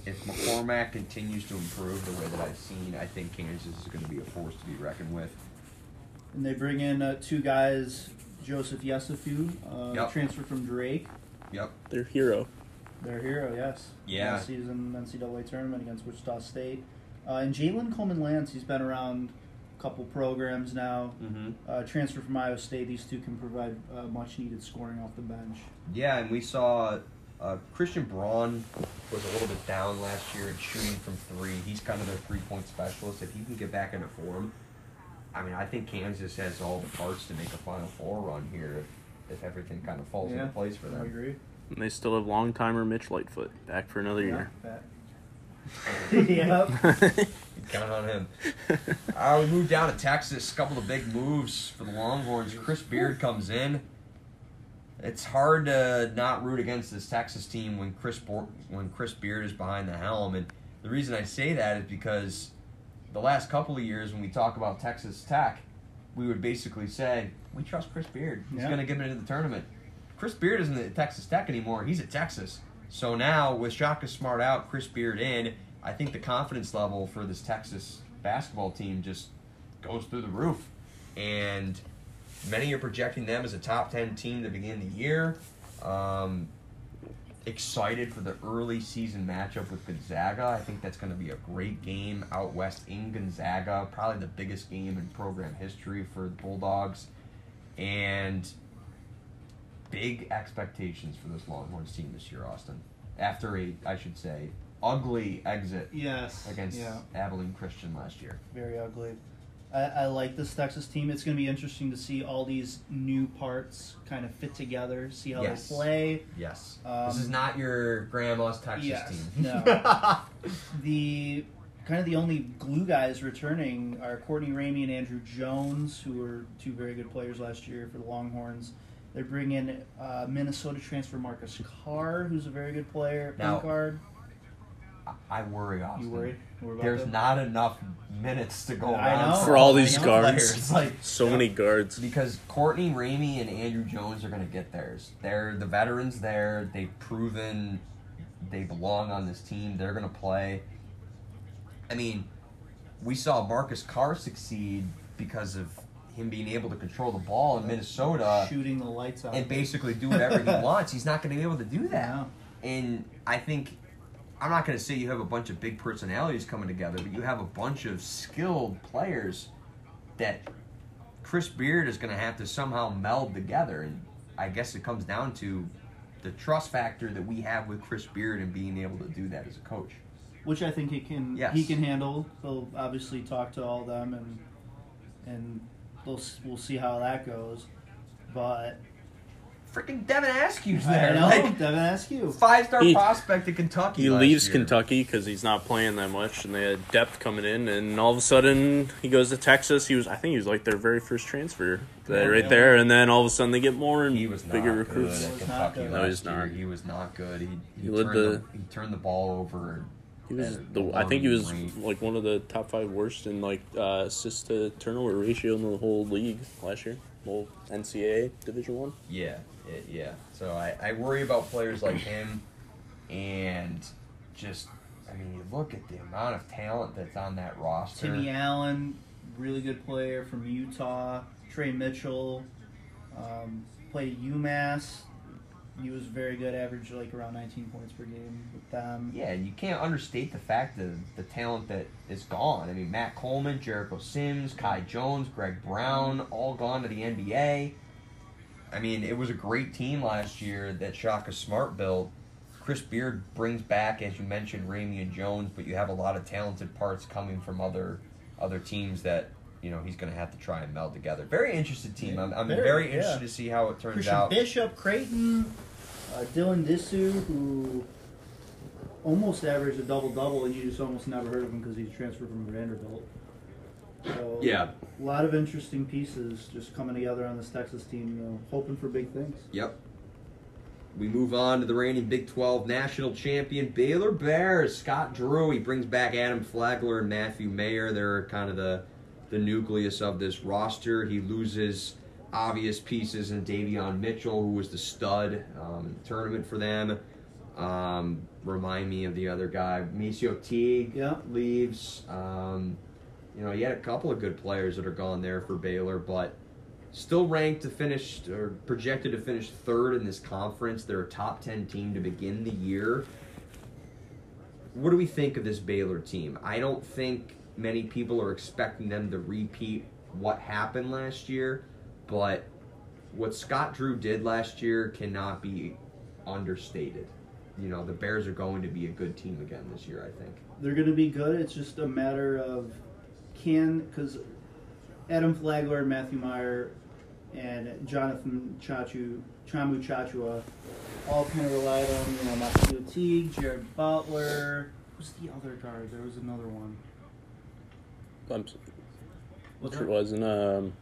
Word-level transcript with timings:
if 0.05 0.23
McCormack 0.25 0.91
continues 0.91 1.47
to 1.47 1.55
improve 1.55 2.03
the 2.05 2.11
way 2.21 2.27
that 2.29 2.39
I've 2.41 2.57
seen, 2.57 2.95
I 2.99 3.05
think 3.05 3.35
Kansas 3.35 3.77
is 3.77 3.87
going 3.87 4.03
to 4.03 4.09
be 4.09 4.19
a 4.19 4.23
force 4.23 4.55
to 4.55 4.65
be 4.65 4.75
reckoned 4.75 5.13
with. 5.13 5.35
And 6.33 6.45
they 6.45 6.53
bring 6.53 6.79
in 6.81 7.01
uh, 7.01 7.15
two 7.21 7.41
guys, 7.41 8.09
Joseph 8.43 8.81
Yesufu, 8.81 9.51
uh, 9.69 9.93
Yep. 9.93 10.11
transfer 10.11 10.43
from 10.43 10.65
Drake. 10.65 11.07
Yep. 11.51 11.71
Their 11.89 12.03
hero. 12.05 12.47
Their 13.01 13.21
hero, 13.21 13.53
yes. 13.55 13.89
Yeah. 14.05 14.33
Last 14.33 14.47
season 14.47 14.93
NCAA 14.97 15.47
tournament 15.47 15.83
against 15.83 16.05
Wichita 16.05 16.39
State. 16.39 16.83
Uh, 17.27 17.35
and 17.35 17.53
Jalen 17.53 17.95
Coleman 17.95 18.21
Lance, 18.21 18.53
he's 18.53 18.63
been 18.63 18.81
around 18.81 19.29
a 19.29 19.31
couple 19.79 20.03
programs 20.05 20.73
now. 20.73 21.13
Mm-hmm. 21.21 21.51
Uh, 21.67 21.83
transfer 21.83 22.21
from 22.21 22.35
Iowa 22.37 22.57
State. 22.57 22.87
These 22.87 23.05
two 23.05 23.19
can 23.19 23.37
provide 23.37 23.75
uh, 23.95 24.03
much 24.03 24.39
needed 24.39 24.61
scoring 24.63 24.99
off 24.99 25.15
the 25.15 25.21
bench. 25.21 25.59
Yeah, 25.93 26.17
and 26.17 26.29
we 26.29 26.41
saw 26.41 26.99
uh, 27.41 27.57
Christian 27.73 28.03
Braun 28.03 28.63
was 29.11 29.23
a 29.23 29.31
little 29.33 29.47
bit 29.47 29.67
down 29.67 30.01
last 30.01 30.33
year 30.35 30.49
at 30.49 30.59
shooting 30.59 30.95
from 30.95 31.15
three. 31.29 31.55
He's 31.65 31.79
kind 31.79 31.99
of 32.01 32.07
their 32.07 32.17
three 32.17 32.39
point 32.49 32.67
specialist. 32.67 33.21
If 33.21 33.33
he 33.33 33.43
can 33.43 33.55
get 33.55 33.71
back 33.71 33.93
into 33.93 34.07
form, 34.07 34.51
I 35.33 35.41
mean, 35.43 35.53
I 35.53 35.65
think 35.65 35.87
Kansas 35.87 36.35
has 36.37 36.61
all 36.61 36.79
the 36.79 36.97
parts 36.97 37.27
to 37.27 37.33
make 37.33 37.47
a 37.47 37.57
Final 37.57 37.87
Four 37.87 38.21
run 38.21 38.47
here 38.51 38.85
if, 39.29 39.37
if 39.37 39.43
everything 39.43 39.81
kind 39.85 39.99
of 39.99 40.07
falls 40.07 40.31
into 40.31 40.47
place 40.47 40.77
for 40.77 40.87
I 40.87 40.91
them. 40.91 41.01
agree. 41.01 41.35
And 41.69 41.81
they 41.81 41.89
still 41.89 42.15
have 42.15 42.25
long 42.25 42.53
timer 42.53 42.85
Mitch 42.85 43.09
Lightfoot 43.11 43.51
back 43.67 43.89
for 43.89 43.99
another 43.99 44.21
year. 44.21 44.51
yep. 46.11 46.69
Count 47.69 47.91
on 47.91 48.07
him. 48.07 48.27
Uh, 49.15 49.39
we 49.43 49.47
moved 49.51 49.69
down 49.69 49.91
to 49.91 49.97
Texas. 49.97 50.51
A 50.51 50.55
couple 50.55 50.77
of 50.77 50.87
big 50.87 51.13
moves 51.13 51.69
for 51.69 51.83
the 51.83 51.91
Longhorns. 51.91 52.53
Chris 52.53 52.81
Beard 52.81 53.19
comes 53.19 53.49
in. 53.49 53.81
It's 55.01 55.23
hard 55.25 55.65
to 55.65 56.11
not 56.15 56.43
root 56.43 56.59
against 56.59 56.91
this 56.91 57.09
Texas 57.09 57.45
team 57.45 57.77
when 57.77 57.93
Chris 58.01 58.17
Bo- 58.19 58.47
when 58.69 58.89
Chris 58.89 59.13
Beard 59.13 59.45
is 59.45 59.51
behind 59.53 59.87
the 59.87 59.97
helm, 59.97 60.35
and 60.35 60.45
the 60.83 60.89
reason 60.89 61.13
I 61.13 61.23
say 61.23 61.53
that 61.53 61.77
is 61.77 61.83
because 61.85 62.51
the 63.13 63.19
last 63.19 63.49
couple 63.49 63.75
of 63.77 63.83
years 63.83 64.13
when 64.13 64.21
we 64.21 64.29
talk 64.29 64.57
about 64.57 64.79
Texas 64.79 65.23
Tech, 65.27 65.61
we 66.15 66.27
would 66.27 66.41
basically 66.41 66.87
say 66.87 67.29
we 67.53 67.63
trust 67.63 67.91
Chris 67.93 68.07
Beard. 68.07 68.43
He's 68.51 68.61
Yeah. 68.61 68.67
going 68.67 68.79
to 68.79 68.85
get 68.85 68.99
into 69.01 69.15
the 69.15 69.25
tournament. 69.27 69.65
Chris 70.17 70.33
Beard 70.33 70.61
isn't 70.61 70.77
at 70.77 70.95
Texas 70.95 71.25
Tech 71.25 71.49
anymore. 71.49 71.83
He's 71.83 71.99
at 71.99 72.09
Texas. 72.09 72.59
So 72.89 73.15
now 73.15 73.55
with 73.55 73.73
Shaka 73.73 74.07
Smart 74.07 74.41
out, 74.41 74.69
Chris 74.69 74.87
Beard 74.87 75.19
in, 75.19 75.53
I 75.83 75.91
think 75.91 76.13
the 76.13 76.19
confidence 76.19 76.73
level 76.73 77.07
for 77.07 77.25
this 77.25 77.41
Texas 77.41 78.01
basketball 78.23 78.71
team 78.71 79.01
just 79.01 79.27
goes 79.81 80.05
through 80.05 80.21
the 80.21 80.27
roof. 80.27 80.67
And 81.15 81.79
many 82.49 82.73
are 82.73 82.79
projecting 82.79 83.25
them 83.25 83.45
as 83.45 83.53
a 83.53 83.59
top 83.59 83.91
10 83.91 84.15
team 84.15 84.43
to 84.43 84.49
begin 84.49 84.79
the 84.79 84.97
year. 84.97 85.37
Um, 85.83 86.47
excited 87.45 88.13
for 88.13 88.21
the 88.21 88.35
early 88.43 88.79
season 88.79 89.25
matchup 89.27 89.69
with 89.69 89.85
Gonzaga. 89.85 90.45
I 90.45 90.59
think 90.59 90.81
that's 90.81 90.97
going 90.97 91.11
to 91.11 91.17
be 91.17 91.29
a 91.29 91.35
great 91.35 91.81
game 91.83 92.25
out 92.31 92.53
west 92.53 92.87
in 92.87 93.11
Gonzaga. 93.11 93.87
Probably 93.91 94.19
the 94.19 94.27
biggest 94.27 94.69
game 94.69 94.97
in 94.97 95.07
program 95.09 95.53
history 95.55 96.05
for 96.13 96.23
the 96.23 96.29
Bulldogs. 96.29 97.07
And 97.77 98.49
big 99.91 100.27
expectations 100.31 101.15
for 101.21 101.27
this 101.29 101.47
Longhorns 101.47 101.91
team 101.95 102.11
this 102.13 102.31
year, 102.31 102.45
Austin. 102.45 102.79
After 103.17 103.57
a, 103.57 103.73
I 103.85 103.95
should 103.97 104.17
say, 104.17 104.49
ugly 104.83 105.41
exit 105.45 105.89
Yes. 105.93 106.49
against 106.51 106.77
Yeah. 106.77 106.99
Abilene 107.15 107.53
Christian 107.57 107.95
last 107.95 108.21
year. 108.21 108.39
Very 108.53 108.77
ugly. 108.77 109.11
I, 109.73 109.81
I 109.83 110.05
like 110.05 110.37
this 110.37 110.53
Texas 110.53 110.87
team. 110.87 111.09
It's 111.09 111.23
going 111.23 111.35
to 111.35 111.41
be 111.41 111.47
interesting 111.49 111.91
to 111.91 111.97
see 111.97 112.23
all 112.23 112.45
these 112.45 112.79
new 112.89 113.25
parts 113.27 113.95
kind 114.07 114.23
of 114.23 114.31
fit 114.35 114.53
together, 114.53 115.09
see 115.11 115.31
how 115.31 115.41
Yes. 115.41 115.67
they 115.69 115.75
play. 115.75 116.23
Yes. 116.37 116.77
Um, 116.85 117.07
this 117.07 117.17
is 117.17 117.29
not 117.29 117.57
your 117.57 118.01
grandma's 118.05 118.59
Texas 118.61 118.85
yes, 118.85 119.09
team. 119.09 119.43
no. 119.43 120.17
The 120.81 121.43
kind 121.87 121.99
of 121.99 122.05
the 122.05 122.15
only 122.15 122.39
glue 122.59 122.85
guys 122.85 123.21
returning 123.23 123.99
are 124.01 124.17
Courtney 124.17 124.49
Ramey 124.49 124.83
and 124.83 124.91
Andrew 124.91 125.19
Jones, 125.25 125.99
who 126.01 126.13
were 126.13 126.45
two 126.59 126.71
very 126.71 126.93
good 126.93 127.11
players 127.11 127.39
last 127.39 127.67
year 127.67 127.87
for 127.91 127.97
the 127.97 128.05
Longhorns. 128.05 128.71
They 129.15 129.21
bring 129.21 129.53
in 129.53 129.81
uh, 129.99 130.25
Minnesota 130.27 130.79
transfer 130.79 131.17
Marcus 131.17 131.59
Carr, 131.83 132.25
who's 132.25 132.47
a 132.47 132.49
very 132.49 132.73
good 132.73 132.91
player. 132.91 133.33
Now, 133.39 133.53
Point 133.53 133.63
guard. 133.63 133.99
I 135.31 135.43
worry, 135.43 135.81
Austin. 135.83 136.07
You 136.07 136.11
worried? 136.11 136.35
Worried 136.61 136.81
There's 136.81 137.01
them? 137.01 137.11
not 137.11 137.37
enough 137.37 137.77
minutes 138.21 138.65
to 138.65 138.75
go 138.75 138.91
around. 138.91 139.45
For 139.45 139.55
all 139.55 139.73
these 139.73 139.97
guards. 139.97 140.71
Like 140.71 140.93
So 141.01 141.29
many 141.29 141.47
guards. 141.47 141.97
because 141.99 142.39
Courtney 142.47 142.89
Ramey 142.89 143.39
and 143.39 143.49
Andrew 143.49 143.83
Jones 143.85 144.25
are 144.25 144.29
going 144.29 144.45
to 144.45 144.51
get 144.51 144.71
theirs. 144.71 145.11
They're 145.21 145.55
the 145.57 145.65
veterans 145.65 146.19
there. 146.19 146.69
They've 146.73 146.97
proven 146.99 147.79
they 148.51 148.63
belong 148.63 149.11
on 149.11 149.25
this 149.25 149.41
team. 149.41 149.77
They're 149.77 149.93
going 149.93 150.09
to 150.09 150.19
play. 150.19 150.61
I 151.89 151.93
mean, 151.93 152.25
we 153.03 153.15
saw 153.15 153.47
Marcus 153.47 153.83
Carr 153.83 154.15
succeed 154.15 154.85
because 155.17 155.55
of 155.55 155.69
him 156.15 156.29
being 156.29 156.47
able 156.47 156.69
to 156.69 156.75
control 156.75 157.11
the 157.11 157.19
ball 157.19 157.57
in 157.59 157.67
Minnesota 157.67 158.45
shooting 158.49 158.79
the 158.79 158.85
lights 158.85 159.25
out. 159.25 159.35
and 159.35 159.47
basically 159.47 159.93
do 159.93 160.09
whatever 160.09 160.39
he 160.39 160.45
wants. 160.63 160.91
He's 160.91 161.05
not 161.05 161.21
going 161.21 161.31
to 161.31 161.37
be 161.37 161.43
able 161.43 161.57
to 161.57 161.65
do 161.65 161.87
that. 161.89 162.25
And 162.63 163.03
I 163.27 163.37
think 163.37 163.77
I'm 164.41 164.49
not 164.49 164.65
going 164.65 164.77
to 164.77 164.83
say 164.83 164.95
you 164.95 165.09
have 165.09 165.19
a 165.19 165.25
bunch 165.25 165.49
of 165.49 165.59
big 165.59 165.77
personalities 165.77 166.45
coming 166.45 166.67
together, 166.67 166.97
but 167.01 167.13
you 167.13 167.21
have 167.21 167.39
a 167.39 167.43
bunch 167.45 167.85
of 167.85 168.01
skilled 168.01 168.81
players 168.83 169.49
that 170.17 170.41
Chris 171.23 171.47
Beard 171.49 171.87
is 171.87 171.97
going 171.97 172.13
to 172.13 172.19
have 172.19 172.37
to 172.37 172.47
somehow 172.47 172.89
meld 172.89 173.33
together. 173.33 173.81
And 173.81 174.01
I 174.37 174.49
guess 174.49 174.73
it 174.75 174.83
comes 174.83 175.03
down 175.03 175.33
to 175.35 175.67
the 176.23 176.31
trust 176.31 176.71
factor 176.71 177.11
that 177.11 177.25
we 177.25 177.41
have 177.41 177.67
with 177.67 177.81
Chris 177.81 178.05
Beard 178.05 178.39
and 178.41 178.53
being 178.53 178.77
able 178.81 178.97
to 178.99 179.07
do 179.09 179.27
that 179.29 179.47
as 179.47 179.57
a 179.57 179.61
coach. 179.61 179.91
which 180.45 180.61
I 180.63 180.71
think 180.71 180.91
he 180.91 180.99
can 181.01 181.35
Yes. 181.37 181.53
he 181.53 181.63
can 181.65 181.83
handle. 181.83 182.25
He'll 182.41 182.67
obviously 182.75 183.21
talk 183.21 183.51
to 183.53 183.63
all 183.63 183.81
of 183.81 183.87
them 183.87 184.13
and 184.13 184.37
and 185.27 185.59
they'll, 186.05 186.19
we'll 186.43 186.57
see 186.57 186.77
how 186.77 186.99
that 186.99 187.25
goes. 187.25 187.65
But 188.33 188.79
Freaking 189.73 190.07
Devin 190.07 190.29
Askew's 190.29 190.87
I 190.87 190.91
there. 190.93 191.13
know 191.15 191.27
Like, 191.27 191.57
Devin 191.59 191.79
Askew. 191.79 192.31
five 192.31 192.67
star 192.67 192.81
prospect 192.93 193.47
in 193.49 193.55
Kentucky. 193.55 194.03
He 194.03 194.09
last 194.09 194.21
leaves 194.21 194.47
year. 194.47 194.53
Kentucky 194.57 195.03
because 195.03 195.25
he's 195.25 195.43
not 195.43 195.65
playing 195.65 195.97
that 195.97 196.09
much, 196.11 196.45
and 196.45 196.55
they 196.55 196.63
had 196.63 196.87
depth 196.91 197.19
coming 197.19 197.43
in, 197.43 197.67
and 197.67 197.99
all 197.99 198.11
of 198.11 198.17
a 198.17 198.21
sudden 198.21 198.89
he 199.01 199.09
goes 199.09 199.29
to 199.31 199.37
Texas. 199.37 199.87
He 199.87 199.95
was, 199.95 200.07
I 200.07 200.15
think, 200.15 200.31
he 200.31 200.37
was 200.37 200.47
like 200.47 200.63
their 200.63 200.77
very 200.77 201.01
first 201.01 201.27
transfer, 201.27 201.81
Yeah, 202.09 202.23
right 202.25 202.43
yeah. 202.43 202.49
there, 202.49 202.75
and 202.77 202.89
then 202.89 203.09
all 203.09 203.19
of 203.21 203.27
a 203.27 203.29
sudden 203.29 203.51
they 203.51 203.59
get 203.59 203.73
more 203.73 204.05
and 204.05 204.17
He 204.17 204.27
was 204.27 204.45
not 204.45 204.53
bigger 204.53 204.71
good 204.83 204.87
recruits. 204.87 205.25
at 205.25 205.27
He 205.27 205.39
was 205.39 205.47
not 205.49 205.73
Kentucky 205.73 205.81
good. 205.81 205.91
last 205.91 206.01
No, 206.01 206.07
he's 206.07 206.23
year. 206.23 206.35
not. 206.47 206.49
He 206.55 206.65
was 206.65 206.85
not 206.85 207.15
good. 207.15 207.41
He, 207.41 207.47
he, 207.47 207.59
He 207.83 207.89
led 207.89 208.03
turned 208.03 208.15
the- 208.17 208.21
the, 208.21 208.43
he 208.53 208.59
turned 208.71 208.93
the 208.93 208.97
ball 208.97 209.39
over. 209.41 209.85
He 210.27 210.33
was 210.33 210.57
the, 210.73 210.91
I 210.93 211.03
think 211.05 211.21
he 211.21 211.27
was 211.27 211.43
alarming 211.43 211.83
like 211.83 212.01
one 212.01 212.15
of 212.15 212.23
the 212.23 212.39
top 212.39 212.69
five 212.69 212.89
worst 212.89 213.27
in 213.27 213.41
like 213.41 213.61
uh, 213.77 214.03
assist 214.07 214.47
to 214.47 214.71
turnover 214.71 215.17
ratio 215.17 215.55
in 215.55 215.71
the 215.71 215.77
whole 215.77 216.05
league 216.05 216.39
last 216.63 216.85
year, 216.85 216.97
whole 217.23 217.47
NCAA 217.69 218.31
Division 218.43 218.75
One. 218.75 218.93
Yeah, 219.09 219.37
it, 219.67 219.85
yeah. 219.89 220.13
So 220.33 220.51
I, 220.51 220.75
I 220.81 220.93
worry 220.93 221.21
about 221.21 221.49
players 221.51 221.83
like 221.83 221.97
him, 221.97 222.41
and 223.09 223.85
just 224.35 224.67
I 225.09 225.15
mean, 225.15 225.33
you 225.33 225.45
look 225.55 225.73
at 225.73 225.87
the 225.87 225.97
amount 225.97 226.35
of 226.35 226.47
talent 226.47 226.95
that's 226.95 227.15
on 227.15 227.35
that 227.35 227.57
roster. 227.59 228.07
Timmy 228.07 228.29
Allen, 228.29 228.97
really 229.37 229.61
good 229.61 229.85
player 229.85 230.25
from 230.25 230.45
Utah. 230.45 231.21
Tre 231.51 231.71
Mitchell 231.71 232.43
um, 233.17 233.63
played 233.91 234.13
at 234.13 234.23
UMass. 234.23 235.01
He 235.81 235.89
was 235.89 236.03
very 236.03 236.37
good, 236.37 236.55
average 236.55 236.91
like 236.91 237.13
around 237.13 237.33
19 237.33 237.65
points 237.65 237.91
per 237.93 238.05
game 238.05 238.47
with 238.53 238.69
them. 238.71 239.11
Yeah, 239.13 239.33
you 239.33 239.51
can't 239.51 239.81
understate 239.81 240.31
the 240.31 240.39
fact 240.39 240.79
of 240.79 240.93
the 241.15 241.23
talent 241.23 241.67
that 241.67 241.87
is 242.09 242.23
gone. 242.23 242.69
I 242.69 242.73
mean, 242.73 242.89
Matt 242.89 243.15
Coleman, 243.15 243.59
Jericho 243.59 243.97
Sims, 243.97 244.53
Kai 244.53 244.81
Jones, 244.81 245.27
Greg 245.27 245.63
Brown, 245.63 246.21
all 246.31 246.53
gone 246.53 246.81
to 246.83 246.87
the 246.87 247.01
NBA. 247.01 247.73
I 248.71 248.79
mean, 248.79 249.03
it 249.03 249.17
was 249.17 249.29
a 249.29 249.33
great 249.33 249.73
team 249.73 250.01
last 250.01 250.41
year 250.41 250.73
that 250.73 250.95
Shaka 250.95 251.31
Smart 251.31 251.77
built. 251.77 252.11
Chris 252.61 252.81
Beard 252.81 253.23
brings 253.35 253.61
back, 253.61 254.01
as 254.01 254.17
you 254.17 254.25
mentioned, 254.25 254.67
Ramian 254.67 255.13
Jones, 255.13 255.51
but 255.55 255.67
you 255.67 255.75
have 255.75 255.89
a 255.89 255.93
lot 255.93 256.15
of 256.15 256.25
talented 256.25 256.73
parts 256.75 257.05
coming 257.05 257.39
from 257.39 257.61
other 257.61 257.99
other 258.39 258.59
teams 258.59 259.03
that 259.03 259.29
you 259.65 259.71
know 259.71 259.81
he's 259.83 259.95
going 259.95 260.13
to 260.13 260.17
have 260.17 260.29
to 260.31 260.37
try 260.37 260.61
and 260.61 260.71
meld 260.73 260.93
together. 260.93 261.23
Very 261.25 261.53
interested 261.53 261.95
team. 261.95 262.19
I'm, 262.19 262.31
I'm 262.33 262.47
Very, 262.47 262.61
very, 262.61 262.87
yeah. 262.89 262.93
interested 262.97 263.19
to 263.21 263.27
see 263.27 263.47
how 263.49 263.69
it 263.69 263.79
turns 263.79 263.95
Christian 263.95 264.13
out. 264.13 264.29
Bishop, 264.29 264.75
Creighton, 264.75 265.45
uh, 266.15 266.19
Dylan 266.35 266.63
Disu, 266.63 267.11
who 267.25 267.83
almost 269.03 269.43
averaged 269.43 269.79
a 269.79 269.83
double 269.83 270.09
double, 270.09 270.45
and 270.45 270.53
you 270.55 270.63
just 270.63 270.79
almost 270.79 271.07
never 271.07 271.27
heard 271.29 271.43
of 271.43 271.49
him 271.51 271.59
because 271.61 271.75
he's 271.75 271.89
transferred 271.89 272.29
from 272.29 272.45
Vanderbilt. 272.45 273.03
So 274.05 274.39
Yeah. 274.43 274.69
a 274.99 275.03
lot 275.03 275.25
of 275.25 275.33
interesting 275.33 275.83
pieces 275.85 276.47
just 276.53 276.75
coming 276.75 276.93
together 276.93 277.25
on 277.25 277.37
this 277.37 277.49
Texas 277.49 277.83
team, 277.85 278.15
you 278.17 278.23
know, 278.23 278.39
hoping 278.51 278.77
for 278.77 278.87
big 278.87 279.09
things. 279.13 279.35
Yep. 279.51 279.75
We 280.97 281.07
move 281.07 281.33
on 281.33 281.59
to 281.59 281.65
the 281.65 281.73
reigning 281.73 282.05
Big 282.05 282.27
12 282.27 282.67
national 282.67 283.13
champion 283.15 283.69
Baylor 283.69 284.11
Bears. 284.11 284.77
Scott 284.77 285.13
Drew. 285.15 285.49
He 285.51 285.59
brings 285.59 285.85
back 285.85 286.13
Adam 286.15 286.43
Flagler 286.43 286.99
and 286.99 287.09
Matthew 287.09 287.49
Mayer. 287.49 287.91
They're 287.91 288.25
kind 288.27 288.49
of 288.49 288.55
the 288.55 288.83
the 289.29 289.37
nucleus 289.37 290.01
of 290.01 290.19
this 290.19 290.41
roster. 290.41 291.05
He 291.05 291.19
loses 291.21 291.95
obvious 292.33 292.79
pieces 292.79 293.31
in 293.31 293.43
Davion 293.45 293.99
Mitchell, 293.99 294.41
who 294.41 294.51
was 294.53 294.69
the 294.69 294.77
stud 294.77 295.45
um, 295.59 295.85
in 295.87 295.95
the 296.01 296.07
tournament 296.07 296.45
for 296.45 296.57
them. 296.57 296.99
Um, 297.57 298.27
remind 298.43 298.89
me 298.89 299.05
of 299.05 299.15
the 299.15 299.27
other 299.29 299.47
guy, 299.47 299.85
MaCio 299.95 300.43
Teague 300.43 300.93
Yeah. 300.95 301.15
leaves. 301.31 302.03
Um, 302.09 302.77
you 303.37 303.43
know, 303.43 303.51
you 303.51 303.65
had 303.65 303.73
a 303.77 303.79
couple 303.81 304.11
of 304.11 304.19
good 304.19 304.37
players 304.37 304.75
that 304.75 304.85
are 304.85 304.91
gone 304.91 305.21
there 305.21 305.41
for 305.41 305.55
Baylor, 305.55 305.97
but 305.97 306.33
still 306.91 307.27
ranked 307.27 307.61
to 307.63 307.69
finish 307.69 308.27
or 308.29 308.49
projected 308.65 309.11
to 309.13 309.17
finish 309.17 309.49
third 309.49 309.95
in 309.95 310.05
this 310.05 310.19
conference. 310.19 310.83
They're 310.83 311.01
a 311.01 311.09
top 311.09 311.41
10 311.41 311.65
team 311.65 311.93
to 311.93 311.99
begin 311.99 312.43
the 312.43 312.51
year. 312.51 313.05
What 314.73 314.89
do 314.89 314.97
we 314.97 315.05
think 315.05 315.37
of 315.37 315.43
this 315.45 315.59
Baylor 315.59 315.99
team? 315.99 316.37
I 316.43 316.59
don't 316.59 316.85
think 316.85 317.35
many 317.57 317.83
people 317.83 318.21
are 318.21 318.31
expecting 318.31 318.89
them 318.89 319.09
to 319.11 319.19
repeat 319.19 319.85
what 320.13 320.39
happened 320.39 320.91
last 320.91 321.29
year, 321.29 321.65
but 322.07 322.45
what 323.13 323.33
Scott 323.33 323.73
Drew 323.73 323.95
did 323.95 324.23
last 324.23 324.61
year 324.61 324.89
cannot 324.89 325.41
be 325.41 325.75
understated. 326.27 327.07
You 327.61 327.69
know, 327.69 327.85
the 327.85 327.93
Bears 327.93 328.27
are 328.27 328.33
going 328.33 328.61
to 328.61 328.67
be 328.67 328.85
a 328.87 328.91
good 328.91 329.15
team 329.15 329.39
again 329.41 329.63
this 329.71 329.87
year, 329.87 330.01
I 330.01 330.21
think. 330.21 330.35
They're 330.61 330.73
going 330.73 330.87
to 330.87 330.93
be 330.93 331.09
good. 331.09 331.39
It's 331.39 331.53
just 331.53 331.79
a 331.79 331.87
matter 331.87 332.37
of 332.37 332.73
can 333.33 333.79
because 333.79 334.17
Adam 335.09 335.33
Flagler, 335.33 335.85
Matthew 335.85 336.19
Mayer, 336.19 336.71
and 337.33 337.87
Jonathan 337.87 338.57
Chachu, 338.61 339.21
Tchamwa 339.47 339.83
Tchatchoua 339.83 340.41
all 341.09 341.25
kind 341.25 341.45
of 341.45 341.51
relied 341.51 341.89
on 341.89 342.17
you 342.17 342.29
know 342.29 342.35
Matthew 342.37 342.85
Teague, 342.89 343.33
Jared 343.33 343.75
Butler. 343.75 344.71
Who's 344.97 345.11
the 345.21 345.29
other 345.31 345.55
guard? 345.55 345.91
There 345.91 346.01
was 346.01 346.17
another 346.17 346.47
one. 346.47 346.77
I'm, 348.31 348.45
What's 349.59 349.75
it 349.75 349.79
that? 349.79 349.87
wasn't 349.87 350.23
um, 350.23 350.73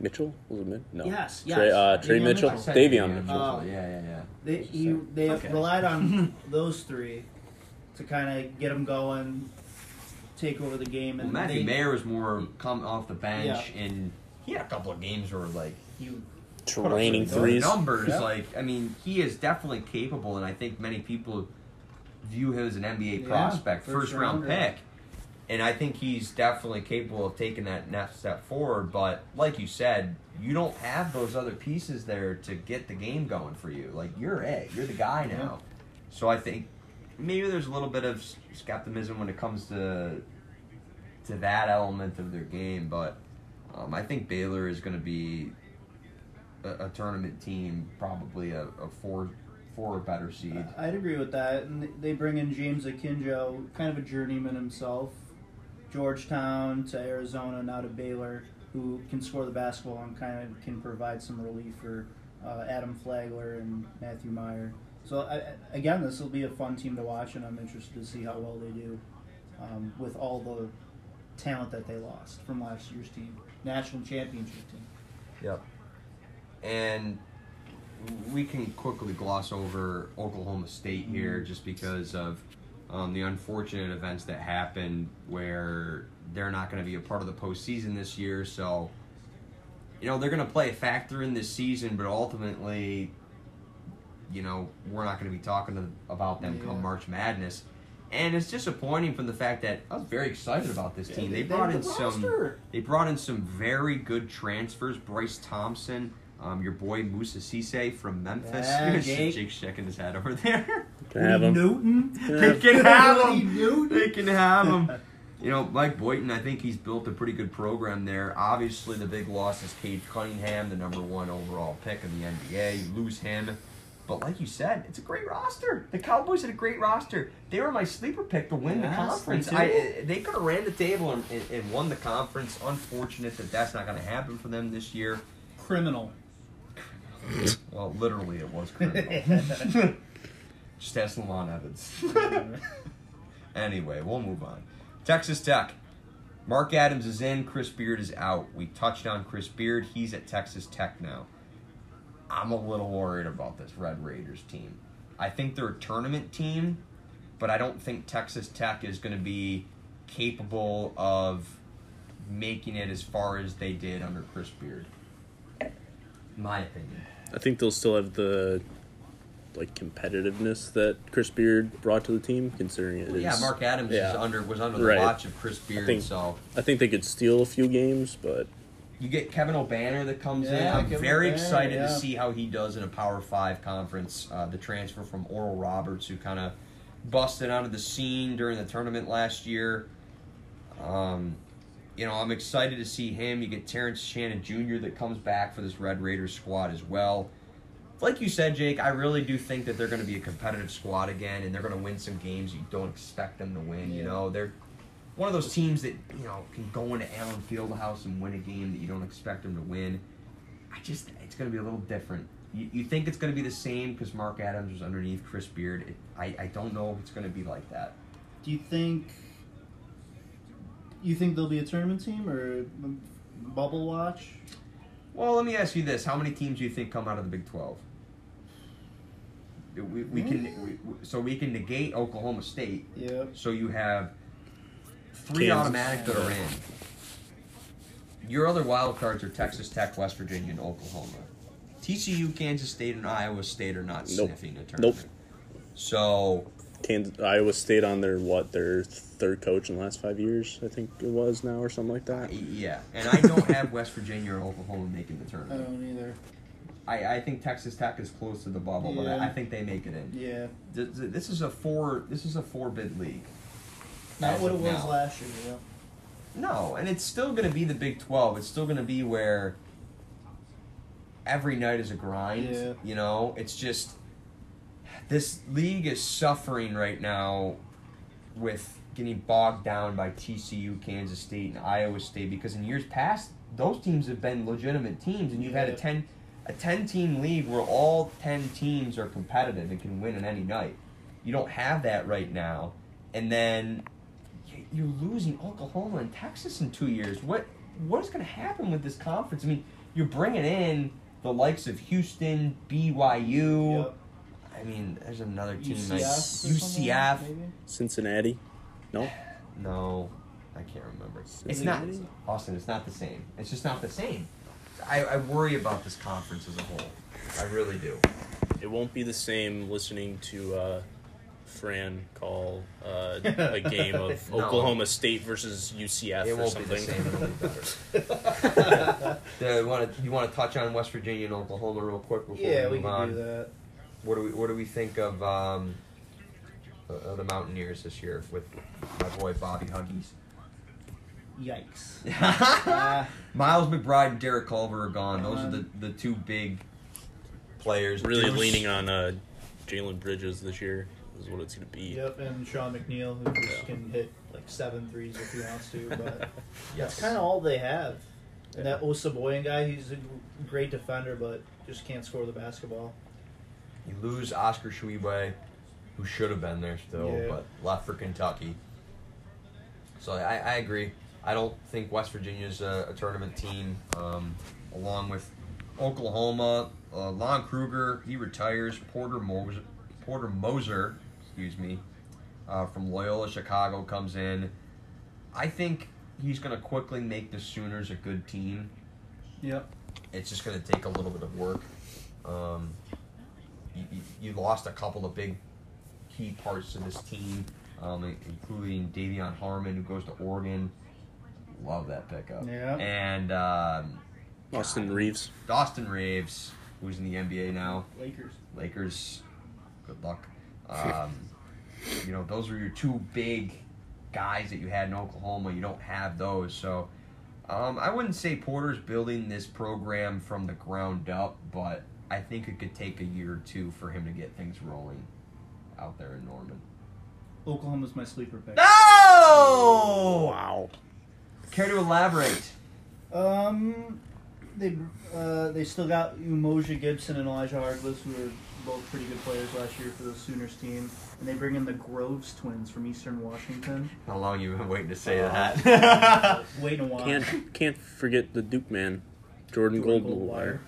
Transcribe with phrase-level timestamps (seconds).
[0.00, 0.34] Mitchell?
[0.48, 0.84] Was it Mitchell?
[0.92, 1.04] No.
[1.04, 1.74] Yes, Trey, yes.
[1.74, 2.50] uh, Trey Davion Mitchell?
[2.50, 2.74] Mitchell.
[2.74, 3.40] Davion Davion Mitchell.
[3.40, 3.62] Oh.
[3.64, 4.20] Yeah, yeah, yeah.
[4.44, 5.48] They you, they Okay.
[5.48, 7.24] relied on those three
[7.96, 9.48] to kind of get them going,
[10.36, 13.72] take over the game, Well, and Matthew they, Mayer was more come off the bench,
[13.76, 14.10] and
[14.46, 16.10] he had a couple of games where like he
[16.64, 17.60] Training Those threes.
[17.62, 18.08] numbers.
[18.08, 18.20] Yeah.
[18.20, 21.48] Like, I mean, he is definitely capable, and I think many people
[22.26, 24.46] view him as an NBA Yeah, prospect, first first round rounder.
[24.56, 24.76] pick.
[25.52, 28.90] And I think he's definitely capable of taking that next step forward.
[28.90, 33.26] But like you said, you don't have those other pieces there to get the game
[33.26, 33.90] going for you.
[33.92, 34.70] Like you're it.
[34.74, 35.58] You're the guy now.
[36.08, 36.68] So I think
[37.18, 40.22] maybe there's a little bit of skepticism when it comes to
[41.26, 42.88] to that element of their game.
[42.88, 43.18] But
[43.74, 45.52] um, I think Baylor is going to be
[46.64, 49.28] a, a tournament team, probably a, a four
[49.76, 50.64] four or better seed.
[50.78, 51.64] I'd agree with that.
[51.64, 55.12] And they bring in James Akinjo, kind of a journeyman himself.
[55.92, 60.80] Georgetown to Arizona, now to Baylor, who can score the basketball and kind of can
[60.80, 62.06] provide some relief for
[62.44, 64.72] uh, Adam Flagler and Matthew Mayer.
[65.04, 65.42] So I,
[65.76, 68.38] again, this will be a fun team to watch, and I'm interested to see how
[68.38, 68.98] well they do
[69.60, 70.68] um, with all the
[71.42, 74.86] talent that they lost from last year's team, national championship team.
[75.42, 75.62] Yep.
[76.62, 77.18] And
[78.32, 82.40] we can quickly gloss over Oklahoma State here just because of
[82.92, 87.26] um, the unfortunate events that happened where they're not going to be a part of
[87.26, 88.44] the postseason this year.
[88.44, 88.90] So,
[90.00, 93.10] you know, they're going to play a factor in this season, but ultimately,
[94.32, 96.66] you know, we're not going to be talking to, about them Yeah.
[96.66, 97.64] come March Madness.
[98.10, 101.30] And it's disappointing from the fact that I was very excited about this team.
[101.30, 104.98] They brought in some they brought in some very good transfers.
[104.98, 108.66] Bryce Thompson, um, your boy Moussa Cisse from Memphis.
[108.66, 109.34] Yeah, Jake.
[109.34, 110.86] Jake's shaking his head over there.
[111.10, 111.54] Can have him?
[111.54, 112.12] Newton.
[112.26, 113.88] they can have him.
[113.88, 114.90] They can have him.
[115.40, 118.32] You know, Mike Boynton, I think he's built a pretty good program there.
[118.38, 122.78] Obviously, the big loss is Cade Cunningham, the number one overall pick in the NBA.
[122.78, 123.58] You lose him.
[124.06, 125.86] But like you said, it's a great roster.
[125.90, 127.30] The Cowboys had a great roster.
[127.50, 129.52] They were my sleeper pick to win the conference.
[129.52, 132.58] I, they could have ran the table and, and, and won the conference.
[132.64, 135.20] Unfortunate that that's not going to happen for them this year.
[135.58, 136.12] Criminal.
[137.72, 139.94] Well, literally, it was criminal.
[140.78, 141.90] Just ask Lamont Evans.
[143.56, 144.62] anyway, we'll move on.
[145.04, 145.72] Texas Tech.
[146.46, 147.44] Mark Adams is in.
[147.44, 148.48] Chris Beard is out.
[148.54, 149.86] We touched on Chris Beard.
[149.94, 151.26] He's at Texas Tech now.
[152.30, 154.74] I'm a little worried about this Red Raiders team.
[155.18, 156.78] I think they're a tournament team,
[157.38, 159.66] but I don't think Texas Tech is going to be
[160.06, 161.58] capable of
[162.28, 164.86] making it as far as they did under Chris Beard.
[166.36, 167.02] My opinion.
[167.34, 168.60] I think they'll still have the
[169.54, 173.22] like competitiveness that Chris Beard brought to the team, considering it is.
[173.22, 174.14] yeah, Mark Adams is yeah.
[174.16, 174.98] under was under the Right.
[174.98, 178.16] watch of Chris Beard, I think- so I think they could steal a few games,
[178.20, 178.46] but
[178.98, 180.66] you get Kevin Obanor that comes in.
[180.66, 181.88] I'm Kevin very Obanor, excited yeah.
[181.88, 184.28] to see how he does in a Power Five conference.
[184.32, 186.52] Uh, the transfer from Oral Roberts, who kind of
[187.10, 189.86] busted onto the scene during the tournament last year.
[190.82, 191.36] Um,
[192.02, 193.42] you know, I'm excited to see him.
[193.42, 194.78] You get Terrence Shannon Jr.
[194.78, 197.30] that comes back for this Red Raiders squad as well.
[198.00, 200.72] Like you said, Jake, I really do think that they're going to be a competitive
[200.72, 203.92] squad again, and they're going to win some games you don't expect them to win.
[203.92, 204.52] You know, they're
[205.14, 208.38] one of those teams that you know can go into Allen Fieldhouse and win a
[208.38, 210.00] game that you don't expect them to win.
[210.74, 212.26] I just, it's going to be a little different.
[212.52, 215.46] You, you think it's going to be the same because Mark Adams was underneath Chris
[215.46, 215.84] Beard.
[215.86, 217.92] It, I, I don't know if it's going to be like that.
[218.42, 219.06] Do you think
[221.02, 222.64] you think they'll be a tournament team or
[223.54, 224.28] bubble watch?
[225.14, 227.24] Well, let me ask you this: How many teams do you think come out of
[227.24, 227.76] the Big Twelve?
[229.74, 230.58] We, we can mm.
[230.58, 232.86] we, we- so we can negate Oklahoma State.
[232.96, 233.30] Yep.
[233.34, 234.10] So you have
[235.14, 235.66] three Kansas.
[235.66, 236.46] automatic that are in.
[238.28, 241.08] Your other wild cards are Texas Tech, West Virginia, and Oklahoma.
[241.82, 244.28] TCU, Kansas State, and Iowa State are not Nope.
[244.28, 244.96] sniffing a tournament.
[244.96, 245.64] Nope.
[245.74, 246.50] So
[246.82, 250.68] Kansas, Iowa State on their what their third coach in the last five years, I
[250.68, 252.32] think it was now or something like that.
[252.32, 255.60] yeah, and I don't have West Virginia or Oklahoma making the tournament.
[255.60, 256.14] I don't either.
[256.86, 259.62] I, I think Texas Tech is close to the bubble, but I, I think they
[259.62, 260.10] make it in.
[260.12, 260.46] Yeah.
[260.74, 262.02] Th- th- This is a four.
[262.08, 263.22] This is a four bid league.
[264.20, 264.88] Not what it of was now.
[264.90, 265.30] last year.
[265.46, 265.54] Yeah.
[266.34, 268.36] No, and it's still going to be the Big Twelve.
[268.36, 269.54] It's still going to be where
[271.26, 272.52] every night is a grind.
[272.52, 272.72] Yeah.
[272.82, 273.92] You know, it's just
[275.12, 277.56] this league is suffering right now
[278.34, 283.30] with getting bogged down by TCU, Kansas State, and Iowa State because in years past
[283.56, 286.08] those teams have been legitimate teams, and you've had a ten
[286.46, 290.40] a ten team league where all ten teams are competitive and can win on any
[290.40, 290.76] night.
[291.24, 292.72] You don't have that right now,
[293.12, 293.84] and then
[294.72, 297.22] you're losing Oklahoma and Texas in two years.
[297.22, 297.46] What
[297.86, 299.44] what is going to happen with this conference?
[299.44, 300.90] I mean, you're bringing in
[301.22, 303.84] the likes of Houston, BYU.
[303.84, 303.94] Yep.
[304.62, 305.94] I mean, there's another team UCF.
[305.94, 307.22] or something, UCF.
[307.22, 307.42] maybe?
[307.66, 308.38] Cincinnati,
[308.92, 309.10] no,
[309.60, 310.08] No,
[310.54, 311.20] I can't remember.
[311.46, 311.82] It's not
[312.28, 312.54] Austin.
[312.56, 313.24] It's not the same.
[313.38, 314.26] It's just not the same.
[314.88, 316.86] I, I worry about this conference as a whole.
[317.40, 317.98] I really do.
[318.60, 320.82] it won't be the same listening to uh,
[321.46, 324.40] Fran call uh, a game of No.
[324.44, 327.04] Oklahoma State versus UCF It or won't be the something.
[327.04, 327.06] same.
[327.06, 328.06] It'll be
[328.98, 329.18] better.
[329.40, 332.44] You want to you want to touch on West Virginia and Oklahoma real quick before
[332.44, 333.44] Yeah, we we move can on?
[334.04, 334.08] Do that.
[334.08, 335.74] What do we What do we think of um,
[336.90, 338.44] uh, the Mountaineers this year with
[339.00, 340.12] my boy Bobby Huggins?
[341.40, 341.98] Yikes.
[342.72, 345.22] Uh, Miles McBride and Derek Culver are gone.
[345.22, 346.58] Those are the, the two big
[347.58, 348.02] players.
[348.04, 349.12] Really Deuce- leaning on uh,
[349.66, 350.86] Jalen Bridges this year
[351.20, 351.94] is what it's going to be.
[351.96, 355.88] Yep, and Sean McNeil, who just can hit like seven threes if he wants to,
[355.88, 356.28] but
[356.76, 356.90] Yes.
[356.96, 357.96] that's kind of all they have.
[358.56, 359.96] And that Osabuohien guy, he's a
[360.46, 362.92] great defender, but just can't score the basketball.
[363.88, 365.32] You lose Oscar Tshiebwe,
[365.96, 367.28] who should have been there still, Yeah.
[367.28, 368.54] but left for Kentucky.
[370.00, 370.92] So I, I agree.
[371.24, 373.76] I don't think West Virginia's a, a tournament team.
[373.96, 374.34] Um,
[374.74, 375.30] along with
[375.80, 378.78] Oklahoma, uh, Lon Kruger, he retires.
[378.92, 379.60] Porter Moser,
[380.04, 381.78] Porter Moser, excuse me,
[382.48, 384.50] uh, from Loyola Chicago comes in.
[385.34, 385.88] I think
[386.20, 388.68] he's going to quickly make the Sooners a good team.
[389.42, 389.68] Yep.
[390.12, 391.62] It's just going to take a little bit of work.
[392.24, 392.70] Um,
[393.74, 395.36] you, you, you lost a couple of big
[396.16, 397.44] key parts to this team,
[397.80, 400.70] um, including De'Vion Harmon, who goes to Oregon.
[401.64, 402.46] Love that pickup.
[402.46, 402.76] Yeah.
[402.76, 403.98] And um,
[404.52, 405.30] Austin Reaves.
[405.48, 407.84] Austin Raves, who's in the NBA now.
[408.00, 408.32] Lakers.
[408.56, 409.22] Lakers,
[409.86, 410.26] good luck.
[410.70, 411.12] Um,
[412.06, 413.52] you know, those are your two big
[414.12, 415.52] guys that you had in Oklahoma.
[415.52, 416.54] You don't have those.
[416.54, 416.88] So
[417.48, 421.82] um, I wouldn't say Porter's building this program from the ground up, but
[422.12, 425.02] I think it could take a year or two for him to get things rolling
[425.78, 426.60] out there in Norman.
[427.46, 428.54] Oklahoma's my sleeper pick.
[428.56, 430.28] No!
[430.30, 430.68] Wow.
[431.50, 432.50] Care to elaborate?
[433.14, 433.98] Um,
[434.56, 434.76] they
[435.14, 438.30] uh, they still got Umoja Gibson and Elijah Harkless, who were
[438.66, 441.72] both pretty good players last year for the Sooners team, and they bring in the
[441.72, 443.90] Groves twins from Eastern Washington.
[444.06, 445.30] How long you been waiting to say Uh,
[445.64, 446.44] that?
[446.60, 447.04] Wait a while.
[447.04, 449.02] Can't can't forget the Duke man,
[449.52, 450.58] Jordan, Goldwire.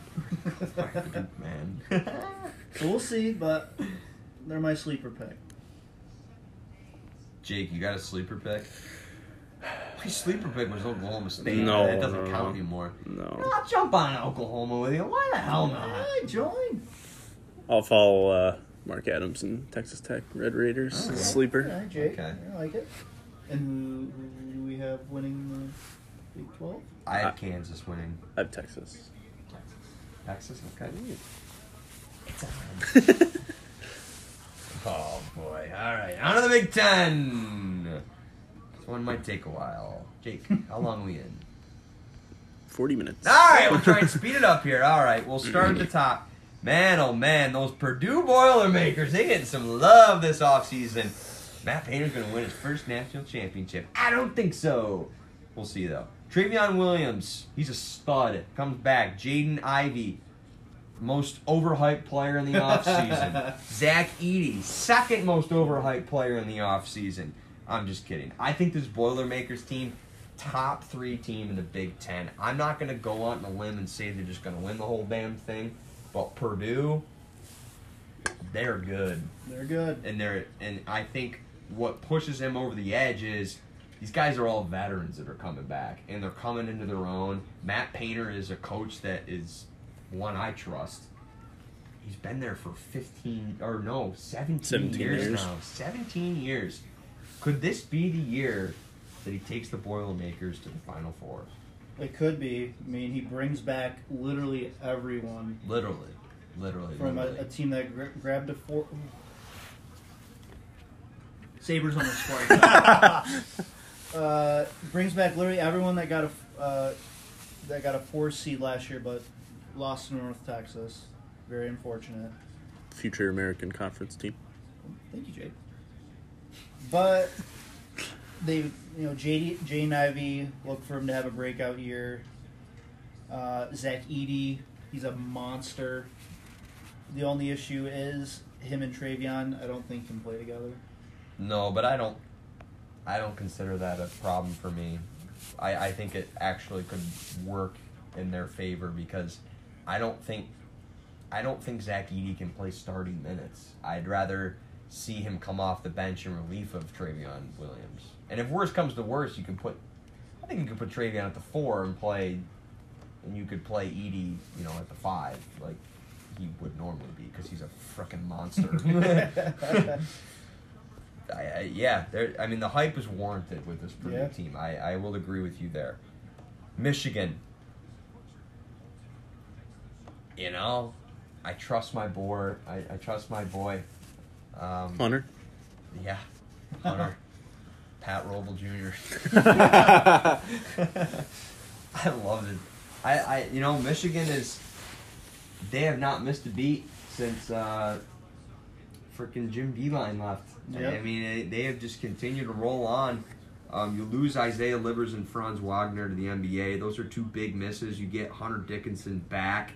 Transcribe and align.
Man. 1.38 1.80
So 2.76 2.88
we'll 2.88 3.00
see, 3.00 3.32
but 3.32 3.78
they're 4.46 4.60
my 4.60 4.74
sleeper 4.74 5.10
pick. 5.10 5.36
Jake, 7.42 7.72
you 7.72 7.80
got 7.80 7.96
a 7.96 7.98
sleeper 7.98 8.36
pick? 8.36 8.64
My 9.98 10.10
sleeper 10.10 10.48
pick 10.48 10.70
was 10.72 10.84
Oklahoma 10.84 11.30
State. 11.30 11.56
No, 11.58 11.86
it 11.86 12.00
doesn't 12.00 12.24
no, 12.24 12.30
count 12.30 12.44
no. 12.44 12.50
anymore. 12.50 12.92
No, 13.06 13.42
I'll 13.54 13.66
jump 13.66 13.94
on 13.94 14.16
Oklahoma 14.18 14.78
with 14.80 14.94
you. 14.94 15.04
Why 15.04 15.30
the 15.32 15.38
hell 15.38 15.68
not? 15.68 16.06
Hey, 16.06 16.26
join. 16.26 16.86
I'll 17.68 17.82
follow 17.82 18.28
uh, 18.28 18.56
Mark 18.84 19.08
Adams 19.08 19.42
and 19.42 19.70
Texas 19.72 20.00
Tech 20.00 20.22
Red 20.34 20.54
Raiders 20.54 21.06
Alright. 21.06 21.18
sleeper. 21.18 21.66
Yeah, 21.66 21.84
Jake. 21.86 22.18
Okay. 22.18 22.34
I 22.52 22.56
like 22.58 22.74
it. 22.74 22.86
And 23.48 23.60
who, 23.60 24.22
who 24.22 24.52
do 24.52 24.62
we 24.62 24.76
have 24.76 25.00
winning 25.08 25.50
the 25.50 25.72
Big 26.36 26.56
12? 26.58 26.80
I 27.06 27.18
have 27.18 27.36
Kansas 27.36 27.86
winning. 27.86 28.18
I 28.36 28.40
have 28.40 28.50
Texas. 28.50 29.10
Texas, 30.26 30.60
okay. 30.80 30.90
It's 32.26 32.44
on. 33.26 33.30
oh 34.86 35.20
boy! 35.36 35.70
All 35.76 35.94
right, 35.94 36.16
on 36.22 36.36
to 36.36 36.40
the 36.42 36.48
Big 36.48 36.72
Ten. 36.72 37.84
This 38.78 38.88
one 38.88 39.04
might 39.04 39.22
take 39.22 39.44
a 39.44 39.50
while. 39.50 40.06
Jake, 40.22 40.42
how 40.70 40.78
long 40.78 41.02
are 41.02 41.04
we 41.04 41.16
in? 41.16 41.30
Forty 42.68 42.96
minutes. 42.96 43.26
All 43.26 43.32
right, 43.34 43.70
we'll 43.70 43.80
try 43.80 43.98
and 43.98 44.08
speed 44.08 44.34
it 44.34 44.44
up 44.44 44.62
here. 44.64 44.82
All 44.82 45.04
right, 45.04 45.26
we'll 45.26 45.38
start 45.38 45.72
at 45.72 45.78
the 45.78 45.86
top. 45.92 46.30
Man, 46.62 46.98
oh 47.00 47.12
man, 47.12 47.52
those 47.52 47.72
Purdue 47.72 48.22
Boilermakers, 48.22 49.12
they 49.12 49.26
getting 49.26 49.44
some 49.44 49.78
love 49.78 50.22
this 50.22 50.40
offseason. 50.40 51.10
Matt 51.66 51.84
Painter's 51.84 52.12
going 52.12 52.26
to 52.26 52.32
win 52.34 52.44
his 52.44 52.52
first 52.54 52.88
national 52.88 53.24
championship. 53.24 53.86
I 53.94 54.10
don't 54.10 54.34
think 54.34 54.54
so. 54.54 55.08
We'll 55.54 55.66
see, 55.66 55.86
though. 55.86 56.06
Trevion 56.34 56.76
Williams, 56.78 57.46
he's 57.54 57.68
a 57.68 57.74
stud. 57.74 58.44
Comes 58.56 58.76
back. 58.78 59.16
Jaden 59.20 59.62
Ivey, 59.62 60.18
most 61.00 61.44
overhyped 61.46 62.06
player 62.06 62.38
in 62.38 62.44
the 62.50 62.58
offseason. 62.58 63.54
Zach 63.70 64.10
Edey, 64.18 64.60
second 64.60 65.24
most 65.24 65.50
overhyped 65.50 66.08
player 66.08 66.36
in 66.38 66.48
the 66.48 66.58
offseason. 66.58 67.30
I'm 67.68 67.86
just 67.86 68.04
kidding. 68.04 68.32
I 68.36 68.52
think 68.52 68.72
this 68.72 68.86
Boilermakers 68.86 69.62
team, 69.62 69.92
top 70.36 70.82
three 70.82 71.16
team 71.16 71.50
in 71.50 71.56
the 71.56 71.62
Big 71.62 71.96
Ten. 72.00 72.28
I'm 72.36 72.56
not 72.56 72.80
going 72.80 72.88
to 72.88 72.96
go 72.96 73.26
out 73.28 73.38
on 73.38 73.44
a 73.44 73.50
limb 73.50 73.78
and 73.78 73.88
say 73.88 74.10
they're 74.10 74.24
just 74.24 74.42
going 74.42 74.56
to 74.56 74.62
win 74.62 74.76
the 74.76 74.84
whole 74.84 75.04
damn 75.08 75.36
thing, 75.36 75.76
but 76.12 76.34
Purdue, 76.34 77.00
they're 78.52 78.78
good, 78.78 79.22
They're 79.46 79.64
good. 79.64 80.00
and 80.04 80.20
they're 80.20 80.46
and 80.60 80.80
I 80.88 81.04
think 81.04 81.40
what 81.68 82.02
pushes 82.02 82.40
them 82.40 82.56
over 82.56 82.74
the 82.74 82.92
edge 82.92 83.22
is 83.22 83.58
these 84.00 84.10
guys 84.10 84.38
are 84.38 84.46
all 84.46 84.64
veterans 84.64 85.16
that 85.18 85.28
are 85.28 85.34
coming 85.34 85.64
back, 85.64 86.02
and 86.08 86.22
they're 86.22 86.30
coming 86.30 86.68
into 86.68 86.86
their 86.86 87.06
own. 87.06 87.42
Matt 87.62 87.92
Painter 87.92 88.30
is 88.30 88.50
a 88.50 88.56
coach 88.56 89.00
that 89.02 89.22
is 89.26 89.66
one 90.10 90.36
I 90.36 90.52
trust. 90.52 91.02
He's 92.04 92.16
been 92.16 92.38
there 92.40 92.54
for 92.54 92.72
15 92.74 93.58
or 93.62 93.78
no, 93.78 94.12
17, 94.16 94.62
17 94.62 95.00
years, 95.00 95.22
years. 95.22 95.42
now. 95.44 95.56
17 95.62 96.36
years. 96.42 96.80
Could 97.40 97.62
this 97.62 97.80
be 97.80 98.10
the 98.10 98.18
year 98.18 98.74
that 99.24 99.30
he 99.30 99.38
takes 99.38 99.70
the 99.70 99.78
Boilermakers 99.78 100.58
to 100.60 100.68
the 100.68 100.78
Final 100.86 101.14
Four? 101.18 101.42
It 101.98 102.14
could 102.14 102.38
be. 102.38 102.74
I 102.86 102.90
mean, 102.90 103.12
he 103.12 103.20
brings 103.22 103.60
back 103.60 103.98
literally 104.10 104.72
everyone 104.82 105.58
Literally. 105.66 105.96
Literally. 106.58 106.96
from 106.96 107.18
a, 107.18 107.26
a 107.38 107.44
team 107.44 107.70
that 107.70 107.94
gra- 107.94 108.10
grabbed 108.20 108.50
a 108.50 108.54
four. 108.54 108.86
Sabers 111.60 111.96
on 111.96 112.04
the 112.04 112.10
score. 112.10 113.64
uh, 114.14 114.66
brings 114.92 115.12
back 115.12 115.36
literally 115.36 115.60
everyone 115.60 115.96
that 115.96 116.08
got 116.08 116.24
a 116.24 116.60
uh, 116.60 116.92
that 117.68 117.82
got 117.82 117.94
a 117.94 117.98
four 117.98 118.30
seed 118.30 118.60
last 118.60 118.88
year, 118.90 119.00
but 119.00 119.22
lost 119.76 120.08
to 120.08 120.14
North 120.14 120.44
Texas. 120.46 121.02
Very 121.48 121.68
unfortunate. 121.68 122.30
Future 122.90 123.28
American 123.28 123.72
Conference 123.72 124.14
team. 124.16 124.34
Thank 125.12 125.26
you, 125.28 125.34
Jake. 125.34 125.52
But 126.90 127.30
they, 128.44 128.56
you 128.56 128.72
know, 128.98 129.14
JD, 129.14 129.58
Jaden 129.58 129.92
Ivey, 129.92 130.48
look 130.64 130.84
for 130.84 130.96
him 130.98 131.06
to 131.06 131.12
have 131.12 131.26
a 131.26 131.30
breakout 131.30 131.78
year. 131.78 132.22
Uh, 133.30 133.66
Zach 133.74 134.06
Edey, 134.08 134.58
he's 134.92 135.04
a 135.04 135.12
monster. 135.12 136.06
The 137.14 137.24
only 137.24 137.50
issue 137.50 137.88
is 137.90 138.42
him 138.60 138.82
and 138.82 138.94
Trevion. 138.94 139.62
I 139.62 139.66
don't 139.66 139.86
think 139.88 140.06
can 140.06 140.20
play 140.20 140.38
together. 140.38 140.72
No, 141.38 141.70
but 141.70 141.84
I 141.84 141.96
don't. 141.96 142.16
I 143.06 143.18
don't 143.18 143.36
consider 143.36 143.76
that 143.78 144.00
a 144.00 144.06
problem 144.22 144.52
for 144.54 144.70
me. 144.70 144.98
I, 145.58 145.76
I 145.76 145.92
think 145.92 146.14
it 146.14 146.28
actually 146.40 146.84
could 146.84 147.00
work 147.44 147.76
in 148.16 148.30
their 148.30 148.46
favor 148.46 148.88
because 148.88 149.38
I 149.86 149.98
don't 149.98 150.20
think 150.24 150.46
I 151.30 151.42
don't 151.42 151.62
think 151.62 151.82
Zach 151.82 152.10
Edey 152.10 152.36
can 152.36 152.50
play 152.50 152.70
starting 152.70 153.22
minutes. 153.22 153.70
I'd 153.82 154.06
rather 154.06 154.56
see 154.88 155.14
him 155.14 155.38
come 155.38 155.58
off 155.58 155.82
the 155.82 155.88
bench 155.88 156.26
in 156.26 156.36
relief 156.36 156.74
of 156.74 156.96
Trevion 156.96 157.42
Williams. 157.58 158.02
And 158.30 158.40
if 158.40 158.48
worse 158.48 158.70
comes 158.70 158.94
to 158.94 159.02
worse, 159.02 159.36
you 159.36 159.44
can 159.44 159.56
put 159.56 159.76
I 160.42 160.46
think 160.46 160.60
you 160.60 160.66
could 160.66 160.78
put 160.78 160.90
Trevion 160.90 161.24
at 161.24 161.34
the 161.34 161.40
four 161.40 161.84
and 161.84 161.98
play 161.98 162.38
and 163.24 163.36
you 163.36 163.44
could 163.44 163.64
play 163.64 163.86
Edey, 163.86 164.36
you 164.58 164.64
know, 164.64 164.72
at 164.72 164.88
the 164.88 164.94
five, 164.94 165.38
like 165.60 165.76
he 166.38 166.48
would 166.60 166.76
normally 166.78 167.04
be 167.16 167.24
because 167.24 167.48
he's 167.48 167.62
a 167.62 167.68
freaking 167.96 168.26
monster. 168.26 168.68
I, 171.34 171.42
I, 171.42 171.70
yeah. 171.72 172.04
I 172.38 172.46
mean, 172.46 172.60
the 172.60 172.68
hype 172.68 172.98
is 172.98 173.08
warranted 173.08 173.66
with 173.66 173.80
this 173.80 173.92
Purdue 173.92 174.16
Yeah. 174.16 174.28
team. 174.28 174.56
I, 174.58 174.76
I 174.76 174.96
will 174.96 175.14
agree 175.14 175.40
with 175.42 175.60
you 175.60 175.68
there. 175.68 175.96
Michigan. 176.76 177.38
You 180.36 180.50
know, 180.50 180.92
I 181.44 181.52
trust 181.52 181.94
my 181.94 182.08
boy. 182.08 182.54
I, 182.66 182.78
I 182.90 182.96
trust 183.00 183.30
my 183.30 183.44
boy. 183.44 183.82
Um, 184.58 184.98
Hunter. 184.98 185.24
yeah, 186.04 186.18
Hunter. 186.82 187.16
Pat 188.00 188.26
Roble 188.28 188.56
Jr. 188.56 188.90
I 191.94 192.08
love 192.08 192.50
it. 192.50 192.58
I, 193.04 193.18
I, 193.18 193.48
you 193.52 193.60
know, 193.60 193.78
Michigan 193.78 194.26
is. 194.28 194.58
They 195.70 195.80
have 195.82 195.98
not 195.98 196.22
missed 196.22 196.44
a 196.46 196.50
beat 196.50 196.88
since 197.10 197.50
uh, 197.50 197.98
freaking 199.16 199.50
Jim 199.50 199.72
Beilein 199.72 200.20
left. 200.22 200.48
Yep. 200.70 200.94
I 200.94 201.00
mean, 201.02 201.50
they, 201.50 201.62
have 201.64 201.78
just 201.78 202.00
continued 202.00 202.46
to 202.46 202.52
roll 202.52 202.86
on. 202.86 203.24
Um, 203.70 203.96
you 203.96 204.04
lose 204.04 204.36
Isaiah 204.36 204.78
Livers 204.78 205.14
and 205.14 205.28
Franz 205.28 205.60
Wagner 205.60 206.08
to 206.08 206.14
the 206.14 206.26
NBA. 206.26 206.80
Those 206.80 206.98
are 206.98 207.04
two 207.04 207.24
big 207.24 207.54
misses. 207.54 208.00
You 208.00 208.06
get 208.06 208.30
Hunter 208.30 208.58
Dickinson 208.58 209.18
back. 209.18 209.72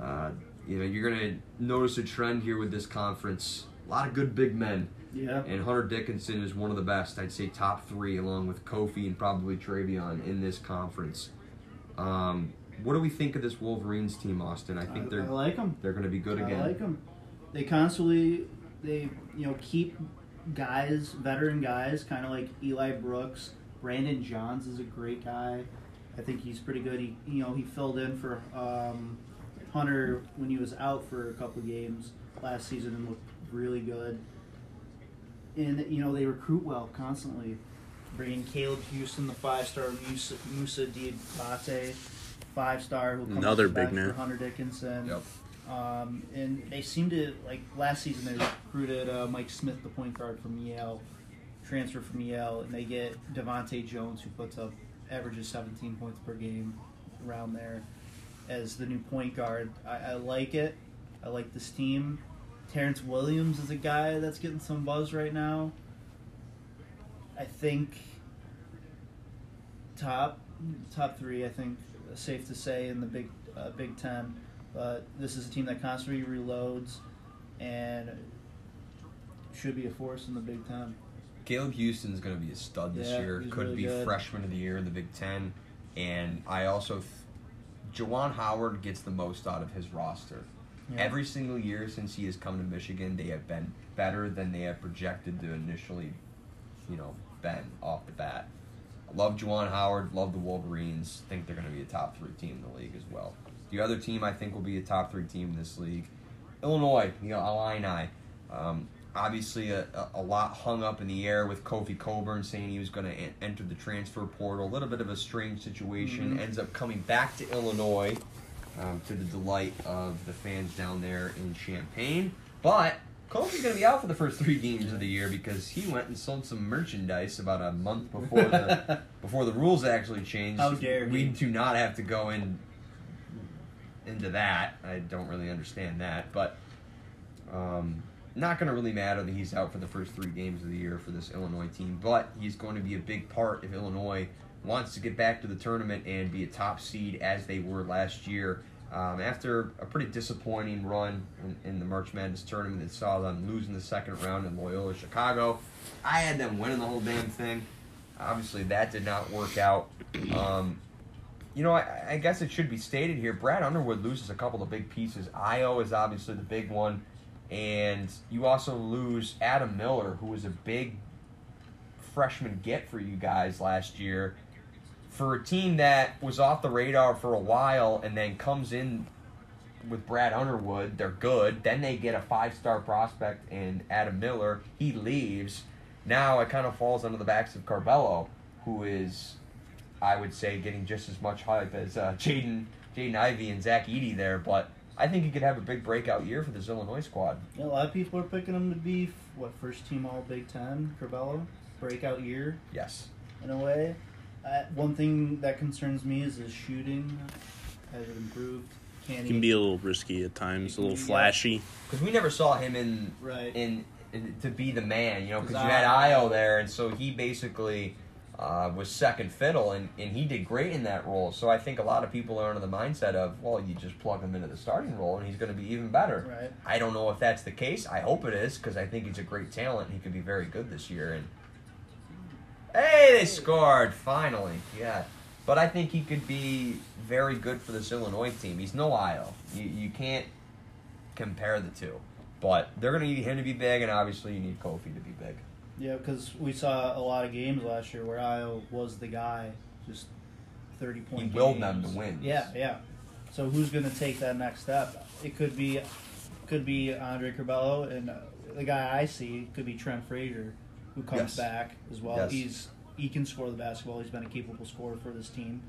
Uh, 0.00 0.30
you 0.66 0.78
know, 0.78 0.84
you're 0.84 1.10
gonna 1.10 1.36
notice 1.58 1.98
a 1.98 2.02
trend 2.02 2.42
here 2.42 2.58
with 2.58 2.70
this 2.70 2.86
conference. 2.86 3.66
A 3.86 3.90
lot 3.90 4.08
of 4.08 4.14
good 4.14 4.34
big 4.34 4.54
men. 4.54 4.88
Yeah. 5.14 5.42
And 5.46 5.64
Hunter 5.64 5.84
Dickinson 5.84 6.42
is 6.42 6.54
one 6.54 6.70
of 6.70 6.76
the 6.76 6.82
best. 6.82 7.18
I'd 7.18 7.32
say 7.32 7.46
top 7.48 7.88
three, 7.88 8.18
along 8.18 8.46
with 8.46 8.64
Kofi 8.64 9.06
and 9.06 9.18
probably 9.18 9.56
Trevion 9.56 10.26
in 10.26 10.40
this 10.40 10.58
conference. 10.58 11.30
Um, 11.96 12.52
what 12.82 12.92
do 12.92 13.00
we 13.00 13.08
think 13.08 13.34
of 13.34 13.42
this 13.42 13.60
Wolverines 13.60 14.16
team, 14.16 14.40
Austin? 14.40 14.78
I 14.78 14.84
think 14.84 15.06
I, 15.06 15.08
they're 15.08 15.22
I 15.22 15.28
like 15.28 15.56
them. 15.56 15.76
they're 15.82 15.92
going 15.92 16.04
to 16.04 16.10
be 16.10 16.18
good 16.18 16.38
again. 16.40 16.60
I 16.60 16.66
like 16.68 16.78
them. 16.78 16.98
They 17.52 17.64
constantly, 17.64 18.44
they 18.82 19.08
you 19.36 19.46
know 19.46 19.56
keep 19.60 19.96
guys, 20.54 21.12
veteran 21.12 21.60
guys, 21.60 22.04
kind 22.04 22.24
of 22.24 22.30
like 22.30 22.48
Eli 22.62 22.92
Brooks. 22.92 23.50
Brandon 23.80 24.22
Johns 24.24 24.66
is 24.66 24.78
a 24.80 24.84
great 24.84 25.24
guy. 25.24 25.62
I 26.16 26.22
think 26.22 26.42
he's 26.42 26.58
pretty 26.58 26.80
good. 26.80 26.98
He 27.00 27.16
you 27.26 27.42
know 27.42 27.54
he 27.54 27.62
filled 27.62 27.98
in 27.98 28.18
for 28.18 28.42
um, 28.54 29.18
Hunter 29.72 30.22
when 30.36 30.50
he 30.50 30.56
was 30.58 30.74
out 30.74 31.04
for 31.08 31.30
a 31.30 31.34
couple 31.34 31.62
games 31.62 32.12
last 32.42 32.68
season 32.68 32.94
and 32.94 33.08
looked 33.08 33.28
really 33.52 33.80
good. 33.80 34.18
And 35.56 35.84
you 35.90 36.02
know 36.02 36.12
they 36.12 36.26
recruit 36.26 36.64
well 36.64 36.88
constantly. 36.92 37.58
Bringing 38.16 38.42
Caleb 38.44 38.82
Houston, 38.90 39.26
the 39.28 39.34
five-star 39.34 39.90
Moussa, 40.08 40.34
Moussa 40.52 40.86
Diabaté, 40.86 41.92
five-star 42.54 43.16
who 43.16 43.26
comes 43.26 43.36
Another 43.36 43.68
back 43.68 43.90
big 43.90 43.94
man. 43.94 44.08
for 44.10 44.16
Hunter 44.16 44.36
Dickinson. 44.36 45.06
Yep. 45.06 45.22
Um, 45.68 46.22
and 46.34 46.62
they 46.70 46.80
seem 46.80 47.10
to 47.10 47.34
like 47.46 47.60
last 47.76 48.02
season 48.02 48.24
they 48.24 48.44
recruited 48.44 49.10
uh, 49.10 49.26
Mike 49.26 49.50
Smith, 49.50 49.82
the 49.82 49.90
point 49.90 50.14
guard 50.16 50.40
from 50.40 50.58
Yale, 50.58 51.02
transfer 51.66 52.00
from 52.00 52.20
Yale, 52.20 52.60
and 52.60 52.72
they 52.72 52.84
get 52.84 53.16
DeVante' 53.34 53.86
Jones, 53.86 54.22
who 54.22 54.30
puts 54.30 54.56
up 54.56 54.72
averages 55.10 55.48
17 55.48 55.96
points 55.96 56.18
per 56.24 56.34
game, 56.34 56.78
around 57.26 57.52
there, 57.52 57.82
as 58.48 58.76
the 58.76 58.86
new 58.86 58.98
point 58.98 59.36
guard. 59.36 59.70
I, 59.86 59.96
I 59.96 60.14
like 60.14 60.54
it. 60.54 60.74
I 61.22 61.28
like 61.28 61.52
this 61.52 61.70
team. 61.70 62.18
Terrance 62.72 63.02
Williams 63.02 63.58
is 63.58 63.70
a 63.70 63.76
guy 63.76 64.18
that's 64.18 64.38
getting 64.38 64.60
some 64.60 64.84
buzz 64.84 65.12
right 65.12 65.32
now. 65.32 65.72
I 67.38 67.44
think 67.44 67.98
top 69.96 70.40
top 70.90 71.18
three. 71.18 71.44
I 71.44 71.48
think 71.48 71.78
safe 72.14 72.46
to 72.48 72.54
say 72.54 72.88
in 72.88 73.00
the 73.00 73.06
Big 73.06 73.28
uh, 73.56 73.70
Big 73.70 73.96
Ten. 73.96 74.34
But 74.78 75.02
this 75.18 75.36
is 75.36 75.48
a 75.48 75.50
team 75.50 75.64
that 75.64 75.82
constantly 75.82 76.22
reloads 76.22 76.98
and 77.58 78.10
should 79.52 79.74
be 79.74 79.88
a 79.88 79.90
force 79.90 80.28
in 80.28 80.34
the 80.34 80.40
Big 80.40 80.64
Ten. 80.68 80.94
Caleb 81.44 81.72
Houston's 81.72 82.20
going 82.20 82.38
to 82.38 82.40
be 82.40 82.52
a 82.52 82.54
stud 82.54 82.94
this 82.94 83.08
Yeah, 83.08 83.18
year. 83.18 83.44
Could 83.50 83.64
really 83.64 83.76
be 83.76 83.82
good. 83.82 84.06
freshman 84.06 84.44
of 84.44 84.50
the 84.50 84.56
year 84.56 84.78
in 84.78 84.84
the 84.84 84.92
Big 84.92 85.12
Ten. 85.12 85.52
And 85.96 86.44
I 86.46 86.66
also, 86.66 87.02
Juwan 87.92 88.34
Howard 88.34 88.80
gets 88.80 89.00
the 89.00 89.10
most 89.10 89.48
out 89.48 89.62
of 89.62 89.72
his 89.72 89.88
roster. 89.88 90.44
Yeah. 90.94 91.02
Every 91.02 91.24
single 91.24 91.58
year 91.58 91.88
since 91.88 92.14
he 92.14 92.26
has 92.26 92.36
come 92.36 92.58
to 92.58 92.64
Michigan, 92.64 93.16
they 93.16 93.24
have 93.30 93.48
been 93.48 93.72
better 93.96 94.30
than 94.30 94.52
they 94.52 94.60
have 94.60 94.80
projected 94.80 95.40
to 95.40 95.52
initially, 95.54 96.12
you 96.88 96.96
know, 96.96 97.16
been 97.42 97.64
off 97.82 98.06
the 98.06 98.12
bat. 98.12 98.46
I 99.10 99.16
love 99.16 99.34
Juwan 99.34 99.70
Howard, 99.72 100.14
love 100.14 100.32
the 100.32 100.38
Wolverines. 100.38 101.22
Think 101.28 101.46
they're 101.46 101.56
going 101.56 101.66
to 101.66 101.74
be 101.74 101.82
a 101.82 101.86
top 101.86 102.16
three 102.16 102.30
team 102.40 102.62
in 102.64 102.72
the 102.72 102.78
league 102.78 102.94
as 102.96 103.02
well. 103.10 103.34
The 103.70 103.80
other 103.80 103.98
team 103.98 104.24
I 104.24 104.32
think 104.32 104.54
will 104.54 104.62
be 104.62 104.78
a 104.78 104.82
top 104.82 105.10
three 105.10 105.24
team 105.24 105.50
in 105.50 105.56
this 105.56 105.78
league, 105.78 106.08
Illinois, 106.62 107.12
you 107.22 107.30
know, 107.30 107.40
Illini. 107.40 108.08
Um, 108.50 108.88
obviously, 109.14 109.70
a, 109.70 109.86
a, 110.14 110.22
lot 110.22 110.54
hung 110.56 110.82
up 110.82 111.00
in 111.00 111.06
the 111.06 111.26
air 111.28 111.46
with 111.46 111.64
Kofi 111.64 111.98
Cockburn 111.98 112.42
saying 112.42 112.70
he 112.70 112.78
was 112.78 112.88
going 112.88 113.06
to 113.06 113.12
en- 113.12 113.34
enter 113.42 113.62
the 113.62 113.74
transfer 113.74 114.22
portal. 114.22 114.66
A 114.66 114.70
little 114.70 114.88
bit 114.88 115.00
of 115.00 115.10
a 115.10 115.16
strange 115.16 115.62
situation. 115.62 116.36
Mhm. 116.36 116.40
Ends 116.40 116.58
up 116.58 116.72
coming 116.72 117.00
back 117.00 117.36
to 117.36 117.50
Illinois 117.50 118.16
um, 118.80 119.02
to 119.06 119.14
the 119.14 119.24
delight 119.24 119.74
of 119.84 120.24
the 120.24 120.32
fans 120.32 120.74
down 120.76 121.02
there 121.02 121.32
in 121.36 121.54
Champaign. 121.54 122.32
But 122.62 122.94
Kofi's 123.30 123.60
going 123.60 123.74
to 123.74 123.78
be 123.78 123.84
out 123.84 124.00
for 124.00 124.06
the 124.06 124.14
first 124.14 124.38
three 124.38 124.58
games 124.58 124.92
of 124.92 125.00
the 125.00 125.06
year 125.06 125.28
because 125.28 125.68
he 125.68 125.86
went 125.90 126.08
and 126.08 126.16
sold 126.16 126.46
some 126.46 126.66
merchandise 126.66 127.38
about 127.38 127.60
a 127.60 127.72
month 127.72 128.10
before 128.10 128.44
the 128.44 129.02
before 129.20 129.44
the 129.44 129.52
rules 129.52 129.84
actually 129.84 130.22
changed. 130.22 130.60
How 130.60 130.72
dare 130.72 131.06
we 131.06 131.24
he. 131.24 131.28
do 131.28 131.48
not 131.48 131.76
have 131.76 131.96
to 131.96 132.02
go 132.02 132.30
in 132.30 132.58
into 134.08 134.30
that. 134.30 134.78
I 134.84 134.98
don't 134.98 135.28
really 135.28 135.50
understand 135.50 136.00
that, 136.00 136.32
but 136.32 136.56
um, 137.52 138.02
not 138.34 138.58
going 138.58 138.68
to 138.68 138.74
really 138.74 138.92
matter 138.92 139.22
that 139.22 139.32
he's 139.32 139.54
out 139.54 139.72
for 139.72 139.78
the 139.78 139.86
first 139.86 140.12
three 140.12 140.30
games 140.30 140.62
of 140.62 140.70
the 140.70 140.76
year 140.76 140.98
for 140.98 141.10
this 141.10 141.30
Illinois 141.32 141.68
team. 141.68 141.98
But 142.02 142.30
he's 142.40 142.56
going 142.56 142.76
to 142.76 142.80
be 142.80 142.94
a 142.94 142.98
big 142.98 143.28
part 143.28 143.64
if 143.64 143.72
Illinois 143.72 144.28
wants 144.64 144.94
to 144.94 145.00
get 145.00 145.16
back 145.16 145.40
to 145.42 145.46
the 145.46 145.54
tournament 145.54 146.06
and 146.06 146.30
be 146.30 146.44
a 146.44 146.46
top 146.46 146.80
seed 146.80 147.20
as 147.20 147.46
they 147.46 147.58
were 147.58 147.82
last 147.82 148.26
year. 148.26 148.62
Um, 148.90 149.20
after 149.20 149.72
a 149.80 149.84
pretty 149.84 150.10
disappointing 150.10 150.86
run 150.86 151.26
in, 151.44 151.56
in 151.68 151.78
the 151.78 151.84
March 151.84 152.14
Madness 152.14 152.42
tournament 152.42 152.80
that 152.80 152.90
saw 152.90 153.20
them 153.20 153.46
losing 153.46 153.74
the 153.74 153.82
second 153.82 154.22
round 154.22 154.46
in 154.46 154.56
Loyola 154.56 154.94
Chicago, 154.94 155.58
I 156.02 156.20
had 156.20 156.38
them 156.38 156.58
winning 156.58 156.78
the 156.78 156.86
whole 156.86 157.00
damn 157.00 157.26
thing. 157.26 157.66
Obviously, 158.18 158.62
that 158.64 158.90
did 158.90 159.04
not 159.04 159.30
work 159.30 159.58
out. 159.58 159.90
Um, 160.34 160.80
you 161.58 161.64
know, 161.64 161.72
I, 161.72 162.04
I 162.10 162.18
guess 162.18 162.40
it 162.40 162.52
should 162.52 162.70
be 162.70 162.76
stated 162.76 163.18
here. 163.18 163.32
Brad 163.32 163.64
Underwood 163.64 164.04
loses 164.04 164.30
a 164.30 164.34
couple 164.34 164.62
of 164.62 164.70
big 164.70 164.90
pieces. 164.90 165.26
Ayo 165.34 165.82
is 165.82 165.92
obviously 165.92 166.34
the 166.34 166.42
big 166.44 166.70
one, 166.70 167.04
and 167.50 168.08
you 168.30 168.46
also 168.46 168.76
lose 168.76 169.34
Adam 169.40 169.76
Miller, 169.76 170.18
who 170.20 170.26
was 170.26 170.44
a 170.44 170.50
big 170.50 170.94
freshman 172.14 172.60
get 172.62 172.88
for 172.88 173.00
you 173.00 173.16
guys 173.16 173.60
last 173.60 173.98
year. 173.98 174.36
For 175.10 175.34
a 175.34 175.44
team 175.44 175.78
that 175.78 176.22
was 176.22 176.38
off 176.38 176.62
the 176.62 176.70
radar 176.70 177.16
for 177.16 177.34
a 177.34 177.40
while 177.40 178.00
and 178.04 178.16
then 178.16 178.36
comes 178.36 178.72
in 178.72 179.08
with 179.88 180.06
Brad 180.06 180.32
Underwood, 180.32 180.96
they're 180.96 181.10
good. 181.10 181.64
Then 181.64 181.80
they 181.80 181.96
get 181.96 182.14
a 182.14 182.20
five 182.20 182.54
star 182.54 182.78
prospect 182.78 183.50
in 183.50 183.82
Adam 183.90 184.20
Miller. 184.20 184.60
He 184.78 184.92
leaves. 184.92 185.64
Now 186.04 186.38
it 186.38 186.50
kind 186.50 186.68
of 186.68 186.76
falls 186.76 187.04
under 187.04 187.18
the 187.18 187.24
backs 187.24 187.56
of 187.56 187.66
Curbelo, 187.66 188.28
who 188.64 188.84
is 188.84 189.37
I 190.00 190.16
would 190.16 190.32
say 190.34 190.58
getting 190.58 190.86
just 190.86 191.08
as 191.08 191.20
much 191.20 191.42
hype 191.42 191.74
as 191.74 191.96
uh, 191.96 192.14
Jaden 192.18 192.66
Jaden 192.96 193.14
Ivey 193.16 193.50
and 193.50 193.62
Zach 193.62 193.88
Eady 193.88 194.12
there, 194.14 194.38
but 194.38 194.70
I 194.96 195.06
think 195.08 195.24
he 195.24 195.30
could 195.30 195.42
have 195.42 195.56
a 195.58 195.60
big 195.60 195.84
breakout 195.84 196.26
year 196.26 196.42
for 196.42 196.50
this 196.50 196.68
Illinois 196.68 197.00
squad. 197.00 197.38
Yeah, 197.56 197.64
a 197.64 197.66
lot 197.66 197.86
of 197.86 197.92
people 197.92 198.18
are 198.18 198.24
picking 198.24 198.54
him 198.54 198.72
to 198.72 198.78
be 198.78 199.10
what 199.36 199.52
first 199.60 199.88
team 199.88 200.04
All 200.06 200.24
Big 200.28 200.48
Ten, 200.48 200.96
Curbelo, 201.00 201.44
breakout 201.80 202.20
year 202.22 202.58
Yes. 202.72 203.08
in 203.44 203.50
a 203.50 203.56
way. 203.56 203.94
Uh, 204.44 204.62
one 204.74 204.94
thing 204.94 205.40
that 205.40 205.58
concerns 205.58 206.04
me 206.04 206.22
is 206.22 206.36
his 206.36 206.52
shooting. 206.52 207.18
Has 207.92 208.02
it 208.02 208.16
improved? 208.16 208.68
Can 209.06 209.24
he 209.24 209.30
Can 209.30 209.40
be 209.40 209.50
a 209.52 209.58
little 209.58 209.78
risky 209.78 210.24
at 210.24 210.34
times, 210.34 210.76
a 210.76 210.80
little 210.80 210.96
flashy. 210.96 211.62
Because 211.88 212.04
we 212.04 212.10
never 212.10 212.30
saw 212.30 212.56
him 212.58 212.74
in 212.76 213.12
right? 213.20 213.54
in, 213.54 213.84
in 214.12 214.34
to 214.42 214.48
be 214.50 214.70
the 214.72 214.82
man, 214.82 215.22
you 215.22 215.30
know, 215.30 215.40
because 215.40 215.54
you 215.62 215.68
had 215.70 215.84
I- 215.84 216.10
Ayo 216.12 216.28
there, 216.30 216.58
and 216.58 216.68
so 216.68 216.88
he 216.88 217.10
basically 217.10 217.94
uh, 218.38 218.70
was 218.74 218.88
second 218.88 219.32
fiddle, 219.32 219.72
and, 219.72 219.88
and 219.98 220.12
he 220.12 220.24
did 220.24 220.44
great 220.44 220.72
in 220.72 220.84
that 220.84 221.04
role. 221.06 221.32
So 221.32 221.50
I 221.50 221.58
think 221.58 221.80
a 221.80 221.82
lot 221.82 222.04
of 222.04 222.12
people 222.12 222.38
are 222.38 222.48
under 222.48 222.64
the 222.64 222.68
mindset 222.68 223.14
of, 223.14 223.42
well, 223.42 223.60
you 223.60 223.74
just 223.74 223.98
plug 223.98 224.20
him 224.20 224.34
into 224.34 224.46
the 224.46 224.56
starting 224.56 224.96
role, 224.96 225.18
and 225.18 225.26
he's 225.26 225.36
going 225.36 225.52
to 225.52 225.60
be 225.60 225.72
even 225.72 225.88
better. 225.88 226.24
right. 226.28 226.52
I 226.64 226.78
don't 226.78 226.94
know 226.94 227.10
if 227.10 227.18
that's 227.18 227.42
the 227.42 227.50
case. 227.50 227.86
I 227.86 227.98
hope 227.98 228.24
it 228.24 228.34
is 228.34 228.56
because 228.56 228.76
I 228.76 228.86
think 228.86 229.06
he's 229.06 229.18
a 229.18 229.24
great 229.24 229.50
talent. 229.50 229.90
He 229.90 229.98
could 229.98 230.12
be 230.12 230.20
very 230.20 230.46
good 230.46 230.70
this 230.70 230.88
year. 230.88 231.14
And 231.14 231.26
hey, 232.72 233.16
they 233.18 233.24
scored 233.24 233.92
finally. 233.92 234.60
Yeah, 234.78 235.02
but 235.44 235.58
I 235.58 235.66
think 235.66 235.90
he 235.90 236.02
could 236.02 236.26
be 236.28 236.76
very 237.02 237.34
good 237.34 237.60
for 237.60 237.72
this 237.72 237.90
Illinois 237.90 238.30
team. 238.30 238.58
He's 238.58 238.74
no 238.74 238.90
Ayo. 238.90 239.32
You 239.52 239.64
you 239.64 239.90
can't 239.90 240.26
compare 241.16 241.58
the 241.58 241.70
two. 241.70 241.98
But 242.40 242.70
they're 242.76 242.92
going 242.92 243.02
to 243.02 243.08
need 243.08 243.24
him 243.24 243.36
to 243.38 243.42
be 243.42 243.52
big, 243.52 243.82
and 243.82 243.90
obviously 243.90 244.32
you 244.34 244.38
need 244.38 244.60
Kofi 244.60 244.94
to 244.94 245.00
be 245.00 245.10
big. 245.18 245.34
Yeah, 245.80 245.96
because 245.96 246.32
we 246.38 246.52
saw 246.52 246.96
a 246.98 247.00
lot 247.00 247.24
of 247.24 247.32
games 247.32 247.62
last 247.62 247.94
year 247.94 248.04
where 248.04 248.18
Ayo 248.18 248.62
was 248.70 248.98
the 248.98 249.06
guy, 249.06 249.52
just 249.86 250.06
thirty 250.78 251.00
point. 251.00 251.30
He 251.30 251.36
willed 251.36 251.60
games. 251.60 251.82
them 251.82 251.92
to 251.92 251.98
win. 251.98 252.18
Yeah, 252.22 252.48
yeah. 252.54 252.76
So 253.30 253.48
who's 253.48 253.70
going 253.70 253.84
to 253.88 253.96
take 253.98 254.18
that 254.20 254.36
next 254.36 254.62
step? 254.62 255.06
It 255.22 255.36
could 255.36 255.56
be, 255.56 255.80
could 256.46 256.64
be 256.64 256.94
Andre 256.94 257.30
Curbelo, 257.32 257.90
and 257.90 258.10
the 258.56 258.64
guy 258.64 258.98
I 258.98 259.04
see 259.04 259.48
could 259.54 259.66
be 259.66 259.74
Trent 259.74 260.06
Frazier, 260.08 260.54
who 260.94 261.02
comes 261.02 261.20
Yes. 261.20 261.36
back 261.36 261.76
as 261.92 262.00
well. 262.00 262.16
Yes. 262.16 262.30
He's 262.32 262.68
he 262.96 263.08
can 263.08 263.24
score 263.24 263.48
the 263.50 263.56
basketball. 263.56 264.00
He's 264.00 264.10
been 264.10 264.24
a 264.24 264.28
capable 264.28 264.64
scorer 264.66 264.96
for 264.96 265.10
this 265.10 265.28
team, 265.28 265.62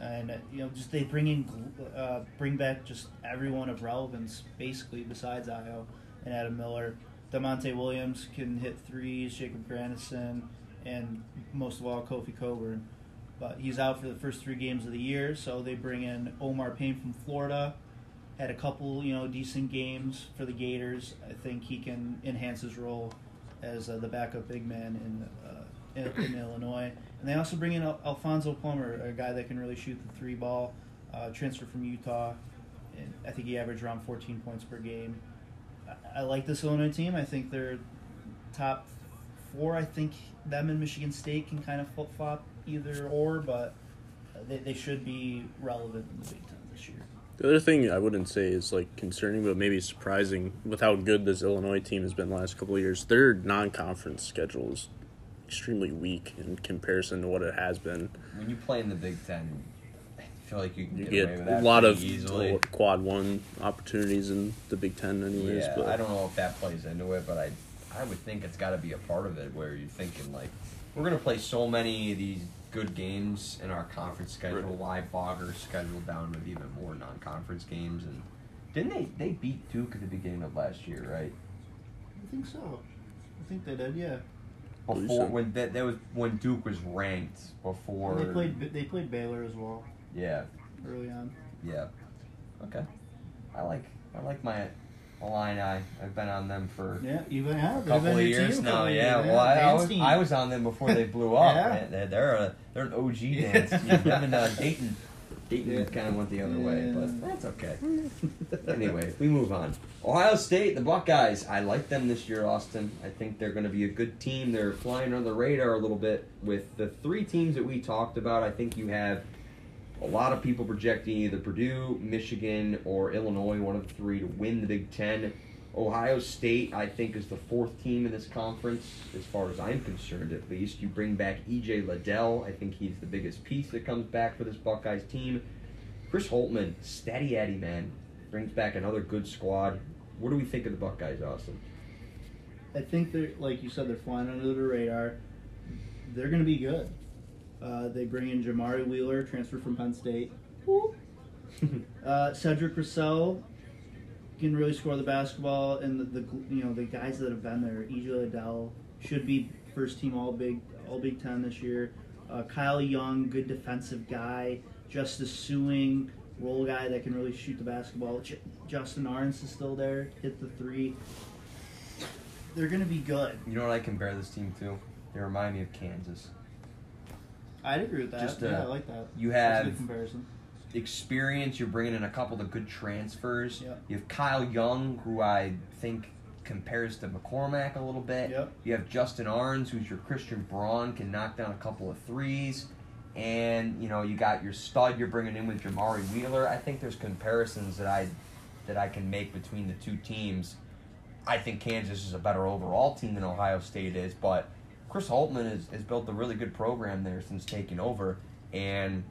and 0.00 0.32
you 0.52 0.58
know 0.58 0.68
just 0.70 0.90
they 0.90 1.04
bring 1.04 1.28
in 1.28 1.72
uh, 1.94 2.20
bring 2.38 2.56
back 2.56 2.84
just 2.84 3.08
everyone 3.24 3.68
of 3.68 3.82
relevance 3.84 4.42
basically 4.58 5.02
besides 5.04 5.46
Ayo 5.48 5.84
and 6.24 6.34
Adam 6.34 6.56
Miller. 6.56 6.96
Da'Monte 7.32 7.74
Williams 7.76 8.28
can 8.34 8.58
hit 8.58 8.78
threes. 8.86 9.34
Jacob 9.34 9.66
Grandison, 9.68 10.48
and 10.84 11.22
most 11.52 11.80
of 11.80 11.86
all 11.86 12.02
Kofi 12.02 12.38
Cockburn 12.38 12.86
but 13.38 13.58
he's 13.60 13.78
out 13.78 14.00
for 14.00 14.08
the 14.08 14.14
first 14.14 14.42
three 14.42 14.54
games 14.54 14.86
of 14.86 14.92
the 14.92 15.00
year. 15.00 15.34
So 15.34 15.60
they 15.60 15.74
bring 15.74 16.02
in 16.02 16.32
Omar 16.40 16.70
Payne 16.70 17.00
from 17.00 17.12
Florida. 17.12 17.74
Had 18.38 18.50
a 18.50 18.54
couple, 18.54 19.02
you 19.04 19.14
know, 19.14 19.26
decent 19.26 19.70
games 19.70 20.26
for 20.36 20.44
the 20.44 20.52
Gators. 20.52 21.14
I 21.28 21.32
think 21.32 21.64
he 21.64 21.78
can 21.78 22.20
enhance 22.24 22.60
his 22.60 22.76
role 22.76 23.12
as 23.62 23.88
uh, 23.88 23.96
the 23.96 24.08
backup 24.08 24.48
big 24.48 24.66
man 24.66 25.00
in, 25.04 25.48
uh, 25.48 25.64
in 25.94 26.24
in 26.24 26.38
Illinois. 26.38 26.92
And 27.20 27.28
they 27.28 27.34
also 27.34 27.56
bring 27.56 27.72
in 27.72 27.82
Al- 27.82 28.00
Alfonso 28.04 28.52
Plummer, 28.52 29.00
a 29.02 29.12
guy 29.12 29.32
that 29.32 29.48
can 29.48 29.58
really 29.58 29.76
shoot 29.76 29.98
the 30.06 30.18
three 30.18 30.34
ball. 30.34 30.74
Uh, 31.12 31.30
transfer 31.30 31.64
from 31.64 31.84
Utah. 31.84 32.34
And 32.96 33.12
I 33.26 33.30
think 33.30 33.48
he 33.48 33.56
averaged 33.58 33.82
around 33.82 34.02
14 34.04 34.40
points 34.44 34.64
per 34.64 34.78
game. 34.78 35.20
I, 35.88 36.20
I 36.20 36.22
like 36.22 36.46
this 36.46 36.64
Illinois 36.64 36.92
team. 36.92 37.14
I 37.14 37.24
think 37.24 37.50
they're 37.50 37.78
top 38.52 38.86
four. 39.52 39.76
I 39.76 39.84
think 39.84 40.12
them 40.44 40.70
and 40.70 40.80
Michigan 40.80 41.12
State 41.12 41.48
can 41.48 41.62
kind 41.62 41.80
of 41.80 41.88
flip 41.88 42.14
flop 42.16 42.44
either 42.66 43.08
or, 43.08 43.38
but 43.38 43.74
they, 44.48 44.58
they 44.58 44.74
should 44.74 45.04
be 45.04 45.44
relevant 45.60 46.06
in 46.10 46.22
the 46.22 46.34
Big 46.34 46.46
Ten 46.46 46.56
this 46.72 46.88
year. 46.88 47.06
The 47.36 47.48
other 47.48 47.60
thing 47.60 47.90
I 47.90 47.98
wouldn't 47.98 48.28
say 48.28 48.46
is 48.46 48.72
like 48.72 48.96
concerning, 48.96 49.44
but 49.44 49.56
maybe 49.56 49.78
surprising 49.80 50.52
with 50.64 50.80
how 50.80 50.96
good 50.96 51.26
this 51.26 51.42
Illinois 51.42 51.80
team 51.80 52.02
has 52.02 52.14
been 52.14 52.30
the 52.30 52.36
last 52.36 52.56
couple 52.56 52.76
of 52.76 52.80
years. 52.80 53.04
Their 53.04 53.34
non-conference 53.34 54.22
schedule 54.22 54.72
is 54.72 54.88
extremely 55.46 55.92
weak 55.92 56.34
in 56.38 56.56
comparison 56.56 57.22
to 57.22 57.28
what 57.28 57.42
it 57.42 57.54
has 57.54 57.78
been. 57.78 58.08
When 58.36 58.48
you 58.48 58.56
play 58.56 58.80
in 58.80 58.88
the 58.88 58.94
Big 58.94 59.24
Ten, 59.26 59.64
I 59.75 59.75
feel 60.46 60.60
like 60.60 60.76
you 60.76 60.86
can 60.86 60.98
You 60.98 61.04
get, 61.04 61.10
get 61.10 61.24
away 61.24 61.38
with 61.38 61.48
a 61.48 61.60
lot 61.60 61.84
of 61.84 62.02
easily. 62.02 62.58
quad 62.70 63.00
one 63.00 63.42
opportunities 63.60 64.30
in 64.30 64.54
the 64.68 64.76
Big 64.76 64.96
Ten, 64.96 65.22
anyways. 65.22 65.64
Yeah, 65.64 65.74
but 65.76 65.86
I 65.86 65.96
don't 65.96 66.08
know 66.08 66.24
if 66.26 66.36
that 66.36 66.58
plays 66.60 66.84
into 66.84 67.12
it, 67.12 67.26
but 67.26 67.36
I 67.36 67.50
I 67.98 68.04
would 68.04 68.18
think 68.18 68.44
it's 68.44 68.56
got 68.56 68.70
to 68.70 68.76
be 68.76 68.92
a 68.92 68.98
part 68.98 69.26
of 69.26 69.38
it 69.38 69.54
where 69.54 69.74
you're 69.74 69.88
thinking 69.88 70.32
like 70.32 70.48
we're 70.94 71.04
gonna 71.04 71.18
play 71.18 71.38
so 71.38 71.68
many 71.68 72.12
of 72.12 72.18
these 72.18 72.40
good 72.70 72.94
games 72.94 73.58
in 73.62 73.70
our 73.70 73.84
conference 73.84 74.32
schedule. 74.32 74.62
Right. 74.62 74.78
Why 74.78 75.02
bogger 75.12 75.54
scheduled 75.54 76.06
down 76.06 76.30
with 76.30 76.46
even 76.46 76.70
more 76.80 76.94
non-conference 76.94 77.64
games? 77.64 78.04
And 78.04 78.22
didn't 78.72 78.92
they 78.94 79.08
they 79.18 79.32
beat 79.32 79.70
Duke 79.72 79.94
at 79.94 80.00
the 80.00 80.06
beginning 80.06 80.42
of 80.44 80.54
last 80.54 80.86
year, 80.86 81.08
right? 81.10 81.32
I 81.32 82.30
think 82.30 82.46
so. 82.46 82.80
I 83.40 83.48
think 83.48 83.64
they 83.64 83.74
did, 83.74 83.96
yeah. 83.96 84.16
Before 84.86 85.08
so. 85.08 85.24
when 85.26 85.52
that, 85.54 85.72
that 85.72 85.84
was 85.84 85.96
when 86.14 86.36
Duke 86.36 86.64
was 86.64 86.78
ranked 86.78 87.40
before. 87.64 88.12
And 88.12 88.28
they 88.28 88.32
played 88.32 88.72
they 88.72 88.84
played 88.84 89.10
Baylor 89.10 89.42
as 89.42 89.54
well 89.54 89.82
Yeah, 90.16 90.42
early 90.88 91.10
on. 91.10 91.30
yeah. 91.64 91.86
Okay, 92.64 92.84
I 93.54 93.62
like 93.62 93.84
I 94.18 94.22
like 94.22 94.42
my 94.42 94.66
Illini. 95.22 95.60
I've 95.60 96.14
been 96.14 96.28
on 96.28 96.48
them 96.48 96.68
for 96.74 97.00
Yeah, 97.04 97.22
even 97.30 97.56
yeah, 97.58 97.78
a 97.80 97.82
couple 97.82 98.16
of 98.16 98.20
years 98.22 98.60
now. 98.60 98.86
Yeah, 98.86 99.20
well, 99.20 99.38
I, 99.38 99.54
I, 99.56 99.72
was. 99.74 99.90
I 99.92 100.16
was 100.16 100.32
on 100.32 100.48
them 100.50 100.62
before 100.62 100.92
they 100.94 101.04
blew 101.04 101.36
up. 101.36 101.54
Yeah. 101.56 101.86
They're, 101.90 102.06
they're 102.06 102.34
a 102.34 102.54
they're 102.74 102.84
an 102.86 102.94
OG 102.94 103.18
dance 103.20 103.70
team. 103.70 104.02
Them 104.02 104.24
and 104.24 104.34
uh, 104.34 104.48
Dayton, 104.48 104.96
Dayton 105.50 105.72
Yeah. 105.72 105.84
kind 105.84 106.08
of 106.08 106.16
went 106.16 106.30
the 106.30 106.40
other 106.42 106.58
way, 106.58 106.92
but 106.94 107.20
that's 107.20 107.44
okay. 107.46 107.76
anyway, 108.68 109.12
we 109.18 109.28
move 109.28 109.52
on. 109.52 109.74
Ohio 110.04 110.34
State, 110.36 110.74
the 110.76 110.80
Buckeyes. 110.82 111.46
I 111.46 111.60
like 111.60 111.88
them 111.88 112.08
this 112.08 112.28
year, 112.28 112.46
Austin. 112.46 112.90
I 113.04 113.08
think 113.08 113.38
they're 113.38 113.52
going 113.52 113.64
to 113.64 113.70
be 113.70 113.84
a 113.84 113.88
good 113.88 114.18
team. 114.20 114.52
They're 114.52 114.72
flying 114.72 115.12
under 115.12 115.28
the 115.28 115.34
radar 115.34 115.74
a 115.74 115.78
little 115.78 115.96
bit 115.96 116.26
with 116.42 116.76
the 116.76 116.88
three 116.88 117.24
teams 117.24 117.54
that 117.56 117.64
we 117.66 117.80
talked 117.80 118.16
about. 118.18 118.42
I 118.42 118.50
think 118.50 118.76
you 118.76 118.88
have 118.88 119.24
a 120.02 120.06
lot 120.06 120.32
of 120.32 120.42
people 120.42 120.64
projecting 120.64 121.16
either 121.18 121.38
Purdue, 121.38 121.98
Michigan, 122.02 122.80
or 122.84 123.12
Illinois, 123.12 123.58
one 123.60 123.76
of 123.76 123.86
the 123.86 123.94
three, 123.94 124.20
to 124.20 124.26
win 124.26 124.60
the 124.60 124.66
Big 124.66 124.90
Ten. 124.90 125.32
Ohio 125.76 126.18
State, 126.18 126.72
I 126.72 126.86
think, 126.86 127.16
is 127.16 127.26
the 127.26 127.36
fourth 127.36 127.82
team 127.82 128.06
in 128.06 128.12
this 128.12 128.26
conference, 128.26 128.86
as 129.14 129.24
far 129.26 129.50
as 129.50 129.60
I'm 129.60 129.82
concerned, 129.84 130.32
at 130.32 130.48
least. 130.48 130.80
You 130.80 130.88
bring 130.88 131.16
back 131.16 131.40
E.J. 131.46 131.82
Liddell. 131.82 132.44
I 132.44 132.52
think 132.52 132.74
he's 132.74 132.96
the 132.98 133.06
biggest 133.06 133.44
piece 133.44 133.70
that 133.70 133.84
comes 133.84 134.06
back 134.06 134.38
for 134.38 134.44
this 134.44 134.56
Buckeyes 134.56 135.04
team. 135.04 135.42
Chris 136.10 136.28
Holtmann, 136.28 136.74
steady 136.80 137.36
Eddie, 137.36 137.56
man, 137.56 137.92
brings 138.30 138.52
back 138.52 138.74
another 138.74 139.00
good 139.00 139.26
squad. 139.26 139.80
What 140.18 140.30
do 140.30 140.36
we 140.36 140.44
think 140.44 140.64
of 140.64 140.72
the 140.72 140.78
Buckeyes, 140.78 141.20
Austin? 141.20 141.60
I 142.74 142.80
think 142.80 143.12
they're 143.12 143.32
like 143.38 143.62
you 143.62 143.70
said, 143.70 143.88
they're 143.88 143.96
flying 143.96 144.28
under 144.28 144.52
the 144.52 144.62
radar. 144.62 145.14
They're 146.14 146.28
going 146.28 146.40
to 146.40 146.46
be 146.46 146.58
good. 146.58 146.88
Uh, 147.66 147.88
they 147.88 148.04
bring 148.04 148.30
in 148.30 148.44
Jamari 148.44 148.86
Wheeler, 148.86 149.24
transfer 149.24 149.58
from 149.58 149.76
Penn 149.76 149.92
State. 149.92 150.30
uh, 152.06 152.32
Cedric 152.32 152.76
Russell, 152.76 153.42
can 154.38 154.56
really 154.56 154.72
score 154.72 154.96
the 154.96 155.02
basketball, 155.02 155.78
and 155.78 155.98
the, 155.98 156.04
the 156.04 156.26
you 156.50 156.62
know 156.62 156.72
the 156.72 156.84
guys 156.84 157.18
that 157.18 157.30
have 157.30 157.42
been 157.42 157.62
there, 157.62 157.84
EJ 157.90 158.08
Liddell 158.08 158.72
should 159.00 159.26
be 159.26 159.48
first 159.74 159.98
team 159.98 160.16
All 160.16 160.32
Big 160.32 160.60
All 160.88 161.00
Big 161.00 161.20
Ten 161.20 161.42
this 161.42 161.60
year. 161.60 161.92
Uh, 162.30 162.42
Kyle 162.42 162.80
Young, 162.80 163.28
good 163.28 163.48
defensive 163.48 164.08
guy. 164.08 164.60
Justice 164.88 165.32
Sueing, 165.32 166.10
role 166.38 166.64
guy 166.64 166.86
that 166.88 167.02
can 167.02 167.14
really 167.14 167.36
shoot 167.36 167.58
the 167.58 167.64
basketball. 167.64 168.20
J- 168.20 168.38
Justin 168.68 169.06
Ahrens 169.06 169.42
is 169.42 169.50
still 169.50 169.74
there, 169.74 170.10
hit 170.22 170.40
the 170.40 170.48
three. 170.62 170.94
They're 172.54 172.68
gonna 172.68 172.84
be 172.84 172.98
good. 172.98 173.38
You 173.46 173.54
know 173.54 173.62
what 173.62 173.72
I 173.72 173.80
compare 173.80 174.14
this 174.14 174.30
team 174.30 174.54
to? 174.60 174.78
They 175.14 175.20
remind 175.20 175.56
me 175.56 175.62
of 175.62 175.72
Kansas. 175.72 176.28
I'd 177.66 177.80
agree 177.80 178.02
with 178.02 178.12
that. 178.12 178.20
Just, 178.20 178.42
uh, 178.42 178.46
yeah, 178.46 178.62
I 178.62 178.64
like 178.66 178.86
that. 178.86 179.08
You 179.16 179.30
That's 179.30 179.60
a 179.60 179.64
good 179.64 179.68
have 179.70 179.76
comparison. 179.76 180.26
experience. 180.72 181.58
You're 181.58 181.68
bringing 181.68 181.94
in 181.94 182.04
a 182.04 182.08
couple 182.08 182.40
of 182.40 182.50
good 182.50 182.68
transfers. 182.68 183.60
Yep. 183.60 183.82
You 183.88 183.96
have 183.96 184.08
Kyle 184.08 184.44
Young, 184.44 185.00
who 185.04 185.20
I 185.20 185.54
think 185.80 186.06
compares 186.44 186.96
to 186.98 187.08
McCormack 187.08 187.76
a 187.76 187.80
little 187.80 188.00
bit. 188.00 188.30
Yep. 188.30 188.52
You 188.62 188.72
have 188.72 188.88
Justin 188.88 189.26
Ahrens, 189.26 189.70
who's 189.70 189.90
your 189.90 189.98
Christian 189.98 190.46
Braun, 190.48 190.92
can 190.92 191.10
knock 191.10 191.36
down 191.36 191.50
a 191.50 191.54
couple 191.54 191.90
of 191.90 191.98
threes. 192.06 192.66
And 193.16 193.82
you 193.82 193.88
know 193.88 194.02
you 194.02 194.14
got 194.14 194.44
your 194.44 194.52
stud 194.52 194.98
you're 194.98 195.08
bringing 195.08 195.36
in 195.36 195.46
with 195.46 195.62
Jamari 195.62 196.06
Wheeler. 196.12 196.46
I 196.46 196.58
think 196.58 196.80
there's 196.80 196.96
comparisons 196.96 197.78
that 197.78 197.86
I 197.86 198.08
that 198.66 198.76
I 198.76 198.88
can 198.88 199.08
make 199.08 199.32
between 199.32 199.66
the 199.68 199.74
two 199.74 199.96
teams. 199.96 200.56
I 201.26 201.38
think 201.38 201.60
Kansas 201.60 202.06
is 202.06 202.12
a 202.12 202.18
better 202.18 202.46
overall 202.46 202.94
team 202.94 203.14
than 203.14 203.24
Ohio 203.24 203.58
State 203.58 203.96
is, 203.96 204.12
but 204.12 204.50
Chris 204.96 205.10
Holtmann 205.10 205.50
has, 205.50 205.68
has 205.72 205.82
built 205.82 206.08
a 206.08 206.12
really 206.12 206.34
good 206.34 206.54
program 206.54 207.04
there 207.04 207.20
since 207.20 207.44
taking 207.44 207.78
over, 207.78 208.16
and 208.54 209.04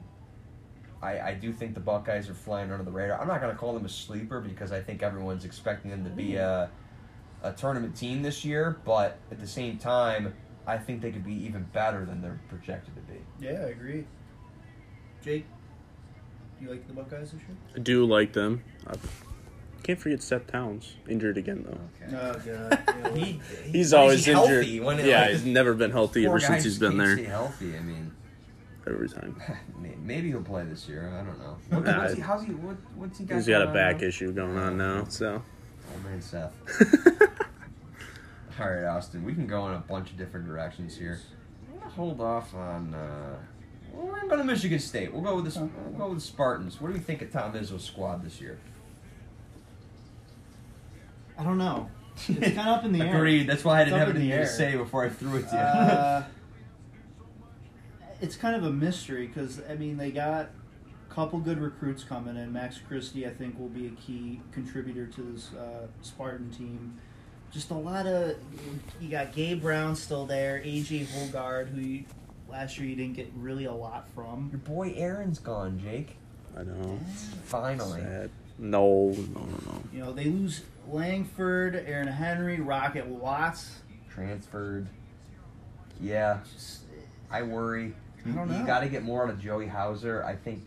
I, 1.00 1.20
I 1.20 1.34
do 1.34 1.52
think 1.52 1.74
the 1.74 1.80
Buckeyes 1.80 2.28
are 2.28 2.34
flying 2.34 2.72
under 2.72 2.82
the 2.82 2.90
radar. 2.90 3.20
I'm 3.20 3.28
not 3.28 3.40
going 3.40 3.52
to 3.52 3.56
call 3.56 3.72
them 3.72 3.84
a 3.84 3.88
sleeper 3.88 4.40
because 4.40 4.72
I 4.72 4.80
think 4.80 5.04
everyone's 5.04 5.44
expecting 5.44 5.92
them 5.92 6.02
to 6.02 6.10
be 6.10 6.34
a, 6.34 6.68
a 7.44 7.52
tournament 7.52 7.94
team 7.94 8.20
this 8.20 8.44
year, 8.44 8.80
but 8.84 9.20
at 9.30 9.38
the 9.38 9.46
same 9.46 9.78
time, 9.78 10.34
I 10.66 10.76
think 10.76 11.02
they 11.02 11.12
could 11.12 11.24
be 11.24 11.34
even 11.46 11.62
better 11.72 12.04
than 12.04 12.20
they're 12.20 12.40
projected 12.48 12.96
to 12.96 13.02
be. 13.02 13.20
Yeah, 13.38 13.52
I 13.52 13.68
agree. 13.68 14.06
Jake, 15.22 15.46
do 16.58 16.64
you 16.64 16.70
like 16.72 16.84
the 16.88 16.94
Buckeyes 16.94 17.30
this 17.30 17.42
year? 17.42 17.56
I 17.76 17.78
do 17.78 18.04
like 18.06 18.32
them. 18.32 18.60
I 18.88 18.96
can't 19.86 20.00
forget 20.00 20.20
Seth 20.20 20.48
Towns 20.48 20.96
injured 21.08 21.38
again 21.38 21.64
though. 21.64 22.18
Oh 22.18 22.32
god. 22.44 22.82
Yeah, 23.14 23.14
He, 23.14 23.40
He's 23.70 23.92
always 23.94 24.24
he 24.24 24.32
injured. 24.32 24.66
When 24.84 24.98
it- 24.98 25.06
yeah, 25.06 25.20
like, 25.22 25.30
he's 25.30 25.44
never 25.44 25.74
been 25.74 25.92
healthy 25.92 26.26
ever 26.26 26.40
since 26.40 26.64
he's 26.64 26.78
been 26.78 26.96
there. 26.98 27.16
Healthy. 27.16 27.76
I 27.76 27.80
mean, 27.80 28.10
Every 28.88 29.08
time. 29.08 29.40
maybe 30.04 30.28
he'll 30.28 30.42
play 30.42 30.64
this 30.64 30.88
year. 30.88 31.08
I 31.12 31.24
don't 31.24 31.38
know. 31.38 31.56
What, 31.70 31.84
Nah, 31.84 31.98
what's 32.02 32.14
he, 32.14 32.20
how's 32.20 32.44
he? 32.44 32.52
What, 32.52 32.76
what's 32.96 33.18
he 33.18 33.24
got? 33.24 33.34
He's 33.36 33.46
got 33.46 33.62
a 33.62 33.66
going 33.66 33.68
on 33.68 33.74
back 33.74 34.00
now? 34.00 34.06
issue 34.06 34.32
going 34.32 34.56
on 34.58 34.78
now, 34.78 35.04
so. 35.08 35.42
Oh 35.94 36.08
man, 36.08 36.20
Seth. 36.20 36.52
All 38.60 38.70
right, 38.70 38.84
Austin. 38.84 39.24
We 39.24 39.34
can 39.34 39.46
go 39.46 39.66
in 39.68 39.74
a 39.74 39.78
bunch 39.78 40.10
of 40.10 40.16
different 40.16 40.46
directions 40.46 40.96
here. 40.96 41.20
I'm 41.72 41.78
gonna 41.78 41.90
hold 41.90 42.20
off 42.20 42.54
on. 42.54 42.94
Uh, 42.94 43.36
we're 43.92 44.14
gonna 44.16 44.28
go 44.28 44.36
to 44.36 44.44
Michigan 44.44 44.78
State. 44.78 45.12
We'll 45.12 45.22
go 45.22 45.36
with 45.40 45.52
the 45.52 45.60
we'll 45.60 45.98
go 45.98 46.08
with 46.08 46.18
the 46.18 46.24
Spartans. 46.24 46.80
What 46.80 46.88
do 46.88 46.94
we 46.94 47.00
think 47.00 47.22
of 47.22 47.30
Tom 47.30 47.52
Izzo's 47.52 47.84
squad 47.84 48.24
this 48.24 48.40
year? 48.40 48.58
I 51.38 51.44
don't 51.44 51.58
know. 51.58 51.90
It's 52.28 52.56
kind 52.56 52.68
of 52.68 52.78
up 52.78 52.84
in 52.84 52.92
the 52.92 53.00
air. 53.02 53.16
Agreed. 53.16 53.46
That's 53.46 53.64
why 53.64 53.80
I 53.80 53.84
didn't 53.84 54.00
It's 54.00 54.06
have 54.06 54.16
anything 54.16 54.38
to 54.38 54.46
say 54.46 54.76
before 54.76 55.04
I 55.04 55.08
threw 55.10 55.36
it 55.36 55.48
to 55.50 55.54
you. 55.54 55.60
Uh, 55.60 56.24
it's 58.20 58.36
kind 58.36 58.56
of 58.56 58.64
a 58.64 58.70
mystery 58.70 59.26
because 59.26 59.60
I 59.68 59.74
mean 59.74 59.96
they 59.96 60.10
got 60.10 60.50
a 61.10 61.14
couple 61.14 61.38
good 61.38 61.60
recruits 61.60 62.04
coming 62.04 62.36
in. 62.36 62.52
Max 62.52 62.78
Christie, 62.78 63.26
I 63.26 63.30
think, 63.30 63.58
will 63.58 63.68
be 63.68 63.86
a 63.86 63.90
key 63.90 64.40
contributor 64.52 65.06
to 65.06 65.22
this 65.32 65.50
uh, 65.54 65.86
Spartan 66.02 66.50
team. 66.50 66.98
Just 67.52 67.70
a 67.70 67.74
lot 67.74 68.06
of 68.06 68.36
you 69.00 69.08
got 69.10 69.34
Gabe 69.34 69.60
Brown 69.60 69.94
still 69.94 70.26
there, 70.26 70.60
AJ 70.64 71.06
Hoggard, 71.06 71.68
who 71.68 71.80
you, 71.80 72.04
last 72.48 72.78
year 72.78 72.88
you 72.88 72.96
didn't 72.96 73.14
get 73.14 73.30
really 73.36 73.66
a 73.66 73.72
lot 73.72 74.08
from. 74.14 74.48
Your 74.50 74.60
boy 74.60 74.94
Aaron's 74.96 75.38
gone, 75.38 75.78
Jake. 75.78 76.16
I 76.56 76.64
know. 76.64 76.98
Finally. 77.44 78.00
Sad. 78.00 78.30
No, 78.58 79.10
no, 79.10 79.40
no, 79.40 79.58
no. 79.66 79.82
You 79.92 79.98
know 80.00 80.12
they 80.14 80.24
lose 80.24 80.62
Langford, 80.88 81.76
Aaron 81.86 82.08
Henry, 82.08 82.60
Rocket 82.60 83.06
Watts. 83.06 83.80
Transferred. 84.10 84.86
Yeah, 86.00 86.38
Just, 86.52 86.80
I 87.30 87.42
worry. 87.42 87.94
I 88.24 88.30
don't 88.30 88.52
You 88.52 88.66
got 88.66 88.80
to 88.80 88.88
get 88.88 89.02
more 89.02 89.24
out 89.24 89.30
of 89.30 89.40
Joey 89.40 89.66
Hauser. 89.66 90.24
I 90.24 90.34
think 90.36 90.62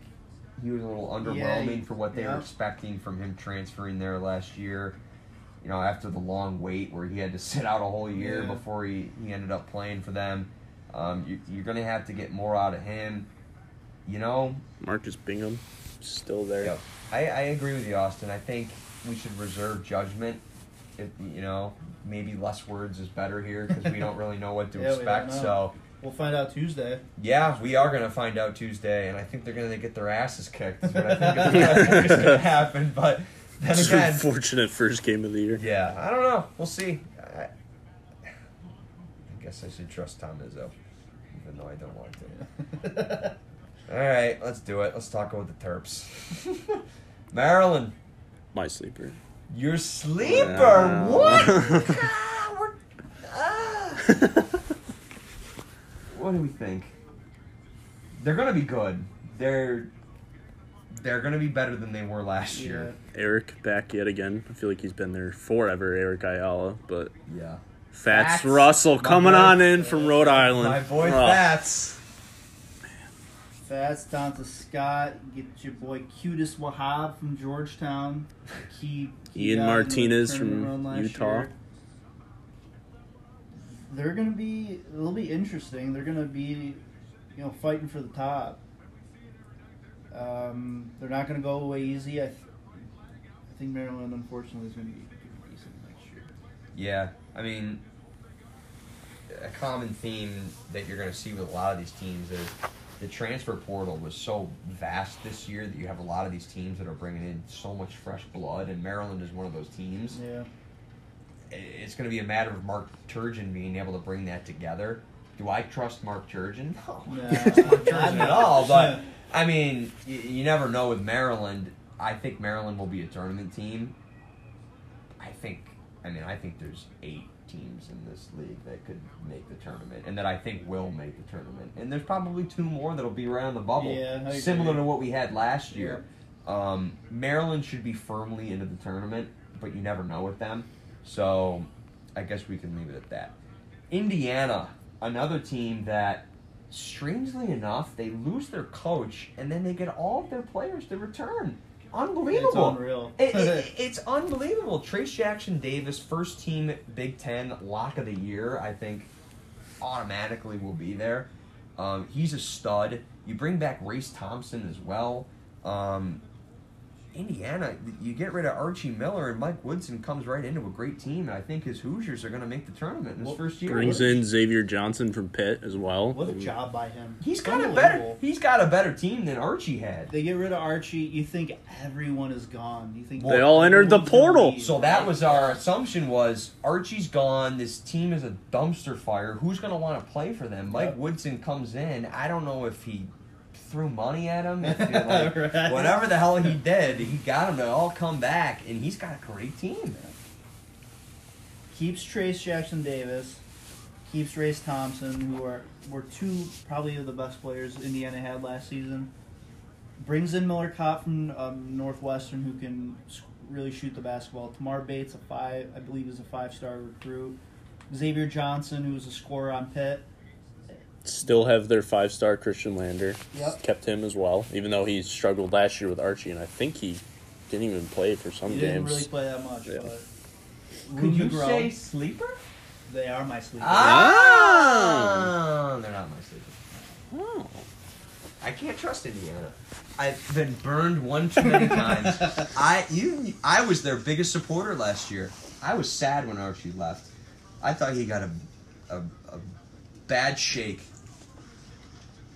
he 0.62 0.70
was 0.70 0.82
a 0.82 0.86
little 0.86 1.08
underwhelming 1.08 1.76
he- 1.76 1.80
for 1.82 1.94
what 1.94 2.14
they 2.14 2.22
yeah. 2.22 2.34
were 2.34 2.40
expecting 2.40 2.98
from 2.98 3.18
him 3.20 3.34
transferring 3.36 3.98
there 3.98 4.18
last 4.18 4.56
year. 4.56 4.94
You 5.62 5.68
know, 5.68 5.80
after 5.82 6.08
the 6.10 6.18
long 6.18 6.60
wait 6.60 6.92
where 6.92 7.06
he 7.06 7.18
had 7.18 7.32
to 7.32 7.38
sit 7.40 7.64
out 7.64 7.80
a 7.80 7.84
whole 7.84 8.10
year 8.10 8.42
Yeah. 8.42 8.54
before 8.54 8.84
he, 8.84 9.10
he 9.24 9.32
ended 9.32 9.50
up 9.50 9.70
playing 9.70 10.02
for 10.02 10.10
them. 10.10 10.50
Um, 10.94 11.24
you, 11.28 11.40
you're 11.48 11.64
going 11.64 11.76
to 11.76 11.84
have 11.84 12.06
to 12.06 12.12
get 12.12 12.32
more 12.32 12.56
out 12.56 12.74
of 12.74 12.82
him. 12.82 13.26
You 14.08 14.18
know, 14.18 14.56
Marcus 14.80 15.14
Bingham, 15.14 15.58
still 16.00 16.44
there. 16.44 16.64
Yep. 16.64 16.80
I, 17.12 17.18
I 17.26 17.40
agree 17.42 17.74
with 17.74 17.86
you, 17.86 17.94
Austin. 17.94 18.30
I 18.30 18.38
think 18.38 18.68
we 19.08 19.14
should 19.16 19.36
reserve 19.38 19.84
judgment. 19.84 20.40
If, 20.98 21.08
you 21.34 21.40
know, 21.40 21.72
maybe 22.04 22.34
less 22.34 22.68
words 22.68 22.98
is 23.00 23.08
better 23.08 23.42
here 23.42 23.66
because 23.66 23.90
we 23.92 23.98
don't 23.98 24.16
really 24.16 24.36
know 24.36 24.52
what 24.54 24.70
to 24.72 24.78
Yeah, 24.82 24.94
expect. 24.94 25.28
know. 25.30 25.42
So, 25.42 25.72
We'll 26.02 26.12
find 26.12 26.34
out 26.34 26.54
Tuesday. 26.54 26.98
yeah, 27.20 27.60
we 27.60 27.76
are 27.76 27.90
going 27.90 28.02
to 28.02 28.08
find 28.10 28.38
out 28.38 28.56
Tuesday, 28.56 29.10
and 29.10 29.18
I 29.18 29.22
think 29.22 29.44
they're 29.44 29.52
going 29.52 29.70
to 29.70 29.76
get 29.76 29.94
their 29.94 30.08
asses 30.08 30.48
kicked. 30.48 30.82
Is 30.82 30.94
what 30.94 31.06
I 31.06 31.14
think 31.14 31.36
is, 31.56 31.62
I 31.68 31.84
think 31.84 32.04
is 32.06 32.10
going 32.12 32.22
to 32.24 32.38
happen. 32.38 32.92
But 32.94 33.20
then 33.60 33.72
It's 33.72 33.86
again, 33.88 34.12
unfortunate 34.14 34.70
first 34.70 35.02
game 35.02 35.26
of 35.26 35.34
the 35.34 35.40
year. 35.42 35.58
yeah, 35.62 35.94
I 35.98 36.08
don't 36.10 36.22
know. 36.22 36.46
We'll 36.56 36.64
see. 36.66 37.00
I, 37.22 37.42
I 38.28 39.42
guess 39.42 39.62
I 39.62 39.68
should 39.68 39.90
trust 39.90 40.20
Tom 40.20 40.38
Izzo, 40.38 40.70
even 41.42 41.58
though 41.58 41.68
I 41.68 41.74
don't 41.74 41.94
want 41.96 42.16
to. 42.94 43.36
All 43.92 43.98
right, 43.98 44.42
let's 44.42 44.60
do 44.60 44.80
it. 44.80 44.94
Let's 44.94 45.08
talk 45.08 45.34
about 45.34 45.48
the 45.48 45.66
Terps. 45.66 46.06
Maryland. 47.34 47.92
My 48.54 48.66
sleeper. 48.66 49.12
Your 49.54 49.76
sleeper? 49.76 50.46
Yeah. 50.46 51.06
What? 51.06 51.46
We're- 52.58 52.74
ah. 53.32 53.96
what 56.18 56.32
do 56.32 56.38
we 56.38 56.48
think? 56.48 56.84
They're 58.22 58.34
gonna 58.34 58.52
be 58.52 58.62
good. 58.62 59.02
They're 59.38 59.88
they're 61.02 61.20
gonna 61.20 61.38
be 61.38 61.48
better 61.48 61.76
than 61.76 61.92
they 61.92 62.02
were 62.04 62.22
last 62.22 62.58
year. 62.60 62.94
Eric 63.14 63.62
back 63.62 63.94
yet 63.94 64.06
again. 64.06 64.44
I 64.50 64.52
feel 64.52 64.68
like 64.68 64.80
he's 64.82 64.92
been 64.92 65.12
there 65.12 65.32
forever, 65.32 65.94
Eric 65.94 66.22
Ayala. 66.24 66.76
But 66.86 67.12
Yeah. 67.34 67.56
Fatts, 67.90 68.32
Fatts, 68.32 68.44
Russell 68.44 68.98
coming 68.98 69.32
boy. 69.32 69.38
on 69.38 69.60
in 69.60 69.82
from 69.84 70.06
Rhode 70.06 70.28
Island. 70.28 70.68
My 70.68 70.80
boy 70.80 71.08
Oh, 71.08 71.10
Fatts. 71.12 71.98
Fatts 73.70 74.02
down 74.02 74.32
to 74.32 74.44
Scott. 74.44 75.12
Get 75.32 75.44
your 75.58 75.74
boy 75.74 76.00
Qudus 76.20 76.56
Wahab 76.56 77.16
from 77.18 77.38
Georgetown. 77.38 78.26
Key, 78.80 79.10
key 79.32 79.50
Ian 79.50 79.58
guy 79.58 79.62
in 79.62 79.68
the 79.68 79.72
Martinez 79.72 80.34
from 80.34 80.96
Utah. 80.96 81.24
year. 81.24 81.52
They're 83.92 84.12
gonna 84.12 84.32
be. 84.32 84.80
It'll 84.92 85.12
be 85.12 85.30
interesting. 85.30 85.92
They're 85.92 86.02
gonna 86.02 86.24
be, 86.24 86.74
you 87.36 87.44
know, 87.44 87.54
fighting 87.62 87.86
for 87.86 88.00
the 88.02 88.08
top. 88.08 88.58
Um, 90.12 90.90
they're 90.98 91.08
not 91.08 91.28
gonna 91.28 91.38
go 91.38 91.60
away 91.60 91.82
easy. 91.82 92.20
I, 92.20 92.26
th- 92.26 92.36
I 92.68 93.58
think 93.60 93.70
Maryland, 93.70 94.12
unfortunately, 94.12 94.66
is 94.70 94.74
gonna 94.74 94.86
be 94.86 95.04
decent 95.48 95.72
next 95.88 96.12
year. 96.12 96.24
Yeah, 96.74 97.10
I 97.36 97.42
mean, 97.42 97.78
a 99.40 99.48
common 99.60 99.90
theme 99.90 100.46
that 100.72 100.88
you're 100.88 100.96
going 100.96 101.10
to 101.10 101.14
see 101.14 101.32
with 101.32 101.48
a 101.48 101.52
lot 101.52 101.72
of 101.72 101.78
these 101.78 101.92
teams 101.92 102.30
is 102.30 102.48
the 103.00 103.08
transfer 103.08 103.56
portal 103.56 103.96
was 103.96 104.14
so 104.14 104.48
vast 104.68 105.22
this 105.24 105.48
year 105.48 105.66
that 105.66 105.76
you 105.76 105.86
have 105.86 105.98
a 105.98 106.02
lot 106.02 106.26
of 106.26 106.32
these 106.32 106.46
teams 106.46 106.78
that 106.78 106.86
are 106.86 106.92
bringing 106.92 107.22
in 107.24 107.42
so 107.46 107.74
much 107.74 107.96
fresh 107.96 108.22
blood, 108.34 108.68
and 108.68 108.82
Maryland 108.82 109.22
is 109.22 109.30
one 109.30 109.46
of 109.46 109.54
those 109.54 109.68
teams. 109.68 110.18
Yeah. 110.22 110.44
It's 111.50 111.94
going 111.94 112.08
to 112.08 112.10
be 112.10 112.20
a 112.20 112.24
matter 112.24 112.50
of 112.50 112.64
Mark 112.64 112.88
Turgeon 113.08 113.52
being 113.52 113.76
able 113.76 113.94
to 113.94 113.98
bring 113.98 114.26
that 114.26 114.44
together. 114.44 115.00
Do 115.38 115.48
I 115.48 115.62
trust 115.62 116.04
Mark 116.04 116.30
Turgeon? 116.30 116.74
No, 116.86 117.02
No, 117.08 117.22
I 117.22 117.32
don't 117.32 117.84
Turgeon 117.86 118.20
at 118.20 118.30
all. 118.30 118.68
But 118.68 119.00
I 119.32 119.46
mean, 119.46 119.90
you, 120.06 120.18
you 120.18 120.44
never 120.44 120.68
know 120.68 120.90
with 120.90 121.00
Maryland. 121.00 121.72
I 121.98 122.12
think 122.14 122.38
Maryland 122.38 122.78
will 122.78 122.86
be 122.86 123.02
a 123.02 123.06
tournament 123.06 123.54
team. 123.54 123.94
I 125.18 125.28
think. 125.28 125.64
I 126.04 126.10
mean, 126.10 126.22
I 126.22 126.36
think 126.36 126.58
there's 126.58 126.84
eight 127.02 127.28
teams 127.50 127.88
in 127.88 128.10
this 128.10 128.28
league 128.38 128.62
that 128.64 128.84
could 128.86 129.00
make 129.28 129.48
the 129.48 129.54
tournament, 129.56 130.04
and 130.06 130.16
that 130.18 130.26
I 130.26 130.36
think 130.36 130.62
will 130.66 130.90
make 130.90 131.16
the 131.16 131.30
tournament. 131.30 131.72
And 131.76 131.92
there's 131.92 132.02
probably 132.02 132.44
two 132.44 132.62
more 132.62 132.94
that'll 132.94 133.10
be 133.10 133.26
around 133.26 133.54
the 133.54 133.60
bubble, 133.60 133.92
Yeah, 133.92 134.30
similar 134.32 134.74
to 134.74 134.82
what 134.82 134.98
we 134.98 135.10
had 135.10 135.34
last 135.34 135.74
year. 135.74 136.04
Um, 136.46 136.96
Maryland 137.10 137.64
should 137.64 137.84
be 137.84 137.92
firmly 137.92 138.50
into 138.50 138.64
the 138.66 138.76
tournament, 138.82 139.28
but 139.60 139.74
you 139.74 139.80
never 139.82 140.02
know 140.02 140.22
with 140.22 140.38
them. 140.38 140.64
So 141.04 141.64
I 142.16 142.22
guess 142.22 142.48
we 142.48 142.56
can 142.58 142.76
leave 142.76 142.90
it 142.90 142.96
at 142.96 143.08
that. 143.10 143.32
Indiana, 143.90 144.68
another 145.02 145.38
team 145.38 145.84
that, 145.84 146.26
strangely 146.70 147.50
enough, 147.50 147.96
they 147.96 148.10
lose 148.10 148.48
their 148.48 148.64
coach 148.64 149.30
and 149.36 149.50
then 149.50 149.64
they 149.64 149.74
get 149.74 149.88
all 149.88 150.24
of 150.24 150.30
their 150.30 150.42
players 150.42 150.86
to 150.86 150.96
return. 150.96 151.58
Unbelievable. 151.92 152.48
It's 152.70 152.78
unreal. 152.78 153.12
It- 153.18 153.34
it- 153.34 153.74
it's 153.78 153.98
unbelievable. 154.06 154.80
Trayce 154.80 155.14
Jackson 155.14 155.58
Davis, 155.58 155.98
first 155.98 156.40
team 156.40 156.72
Big 156.94 157.18
Ten 157.18 157.56
lock 157.62 157.98
of 157.98 158.06
the 158.06 158.14
year, 158.14 158.58
I 158.58 158.72
think 158.72 159.04
automatically 159.82 160.58
will 160.58 160.72
be 160.74 160.94
there. 160.94 161.28
Um, 161.78 162.06
he's 162.12 162.32
a 162.34 162.38
stud. 162.38 163.00
You 163.26 163.34
bring 163.34 163.56
back 163.56 163.78
Race 163.82 164.10
Thompson 164.10 164.68
as 164.70 164.78
well. 164.78 165.26
Um, 165.64 166.20
Indiana, 167.14 167.74
you 168.00 168.12
get 168.12 168.32
rid 168.32 168.44
of 168.44 168.56
Archie 168.56 168.90
Miller 168.90 169.30
and 169.30 169.40
Mike 169.40 169.64
Woodson 169.64 170.00
comes 170.02 170.26
right 170.26 170.44
into 170.44 170.60
a 170.60 170.70
great 170.70 170.98
team, 170.98 171.28
and 171.28 171.30
I 171.30 171.40
think 171.40 171.64
his 171.64 171.80
Hoosiers 171.80 172.24
are 172.24 172.28
going 172.28 172.40
to 172.40 172.46
make 172.46 172.66
the 172.66 172.72
tournament 172.72 173.14
in 173.14 173.18
his 173.20 173.26
Well, 173.26 173.36
first 173.36 173.60
year. 173.60 173.72
Brings 173.72 174.00
in 174.00 174.22
Xavier 174.24 174.62
Johnson 174.62 175.12
from 175.12 175.28
Pitt 175.28 175.60
as 175.62 175.76
well. 175.76 176.12
What 176.12 176.28
a 176.28 176.32
job 176.34 176.72
by 176.72 176.88
him. 176.88 177.16
He's 177.22 177.40
got 177.40 177.64
a 177.64 177.68
better. 177.68 178.16
He's 178.20 178.38
got 178.38 178.60
a 178.60 178.66
better 178.66 178.92
team 178.92 179.24
than 179.24 179.36
Archie 179.38 179.78
had. 179.78 180.10
They 180.10 180.22
get 180.22 180.32
rid 180.36 180.52
of 180.52 180.58
Archie. 180.62 180.98
You 180.98 181.24
think 181.24 181.52
everyone 181.84 182.32
is 182.32 182.46
gone. 182.46 182.92
You 182.96 183.04
think 183.04 183.24
They 183.24 183.40
all 183.40 183.62
entered 183.62 183.90
the 183.90 184.00
portal. 184.00 184.52
leave. 184.52 184.62
So 184.62 184.80
that 184.80 185.06
was 185.06 185.22
our 185.22 185.50
assumption 185.50 186.08
was 186.08 186.52
Archie's 186.62 187.08
gone. 187.08 187.58
This 187.58 187.78
team 187.78 188.12
is 188.12 188.24
a 188.24 188.36
dumpster 188.52 188.96
fire. 188.96 189.34
Who's 189.34 189.58
going 189.58 189.72
to 189.72 189.76
want 189.78 190.04
to 190.04 190.12
play 190.12 190.32
for 190.32 190.46
them? 190.48 190.70
Mike 190.70 190.90
Yep. 190.90 190.96
Woodson 190.96 191.38
comes 191.38 191.74
in. 191.74 192.06
I 192.06 192.28
don't 192.28 192.44
know 192.44 192.64
if 192.66 192.84
he 192.84 193.06
threw 193.70 193.88
money 193.88 194.28
at 194.28 194.44
him. 194.44 194.64
If 194.64 194.78
like, 194.80 195.36
Right. 195.36 195.72
Whatever 195.72 196.06
the 196.06 196.18
hell 196.18 196.36
he 196.36 196.54
did, 196.54 196.98
he 196.98 197.16
got 197.18 197.46
them 197.46 197.58
to 197.58 197.66
all 197.68 197.90
come 197.90 198.18
back, 198.18 198.62
and 198.66 198.82
he's 198.82 198.96
got 198.96 199.16
a 199.22 199.26
great 199.26 199.56
team. 199.58 199.96
keeps 201.78 202.04
Trayce 202.04 202.42
Jackson 202.42 202.82
Davis, 202.82 203.38
keeps 204.12 204.36
Race 204.36 204.60
Thompson, 204.60 205.20
who 205.20 205.44
are 205.44 205.62
were 205.88 206.02
two 206.02 206.44
probably 206.68 206.96
of 206.96 207.06
the 207.06 207.12
best 207.12 207.40
players 207.40 207.76
Indiana 207.80 208.18
had 208.18 208.42
last 208.42 208.68
season. 208.68 209.12
Brings 210.06 210.34
in 210.34 210.46
Miller 210.46 210.70
Kopp 210.70 211.04
from 211.04 211.30
um, 211.36 211.76
Northwestern, 211.76 212.42
who 212.42 212.54
can 212.54 212.96
really 213.48 213.70
shoot 213.70 213.94
the 213.94 214.00
basketball. 214.00 214.48
Tamar 214.48 214.80
Bates, 214.80 215.14
a 215.14 215.18
five, 215.18 215.70
I 215.76 215.80
believe, 215.80 216.08
is 216.08 216.18
a 216.20 216.24
five-star 216.24 216.78
recruit. 216.78 217.38
Xavier 217.94 218.26
Johnson, 218.26 218.84
who 218.84 218.94
was 218.94 219.06
a 219.06 219.10
scorer 219.10 219.52
on 219.52 219.66
Pitt. 219.66 220.02
Still 221.04 221.46
have 221.46 221.68
their 221.68 221.82
five 221.82 222.12
star 222.12 222.36
Khristian 222.36 222.76
Lander. 222.76 223.16
Yep. 223.36 223.62
Kept 223.62 223.84
him 223.86 224.04
as 224.04 224.14
well, 224.14 224.44
even 224.52 224.70
though 224.70 224.84
he 224.84 225.02
struggled 225.02 225.52
last 225.52 225.80
year 225.80 225.88
with 225.90 225.98
Archie, 225.98 226.30
and 226.30 226.38
I 226.38 226.46
think 226.46 226.76
he 226.76 226.98
didn't 227.50 227.66
even 227.68 227.86
play 227.88 228.14
for 228.16 228.30
some 228.30 228.52
He 228.52 228.60
didn't 228.60 228.84
really 228.84 229.04
play 229.04 229.24
that 229.24 229.42
much, 229.44 229.66
Yeah. 229.66 229.78
but 229.82 230.00
Could 231.00 231.14
you 231.14 231.28
Grell, 231.28 231.48
say 231.48 231.70
sleeper? 231.70 232.36
they 232.92 233.08
are 233.08 233.24
my 233.24 233.40
sleeper. 233.40 233.64
Ah, 233.68 235.78
they're 235.80 235.92
not 235.92 236.08
my 236.10 236.16
sleeper. 236.20 236.44
Oh. 237.18 237.46
I 238.42 238.52
can't 238.52 238.78
trust 238.78 239.04
Indiana. 239.06 239.52
I've 239.98 240.30
been 240.34 240.54
burned 240.62 241.02
one 241.02 241.28
too 241.28 241.42
many 241.42 241.68
times. 241.68 242.16
I 242.56 242.86
you 242.90 243.34
I 243.44 243.64
was 243.66 243.82
their 243.82 243.96
biggest 243.96 244.32
supporter 244.32 244.74
last 244.74 245.10
year. 245.10 245.30
I 245.62 245.74
was 245.74 245.90
sad 245.92 246.26
when 246.26 246.38
Archie 246.38 246.72
left. 246.72 247.06
I 247.62 247.74
thought 247.74 247.92
he 247.94 248.06
got 248.06 248.22
a 248.22 248.30
a, 248.88 248.98
a 248.98 249.02
bad 250.10 250.38
shake. 250.38 250.80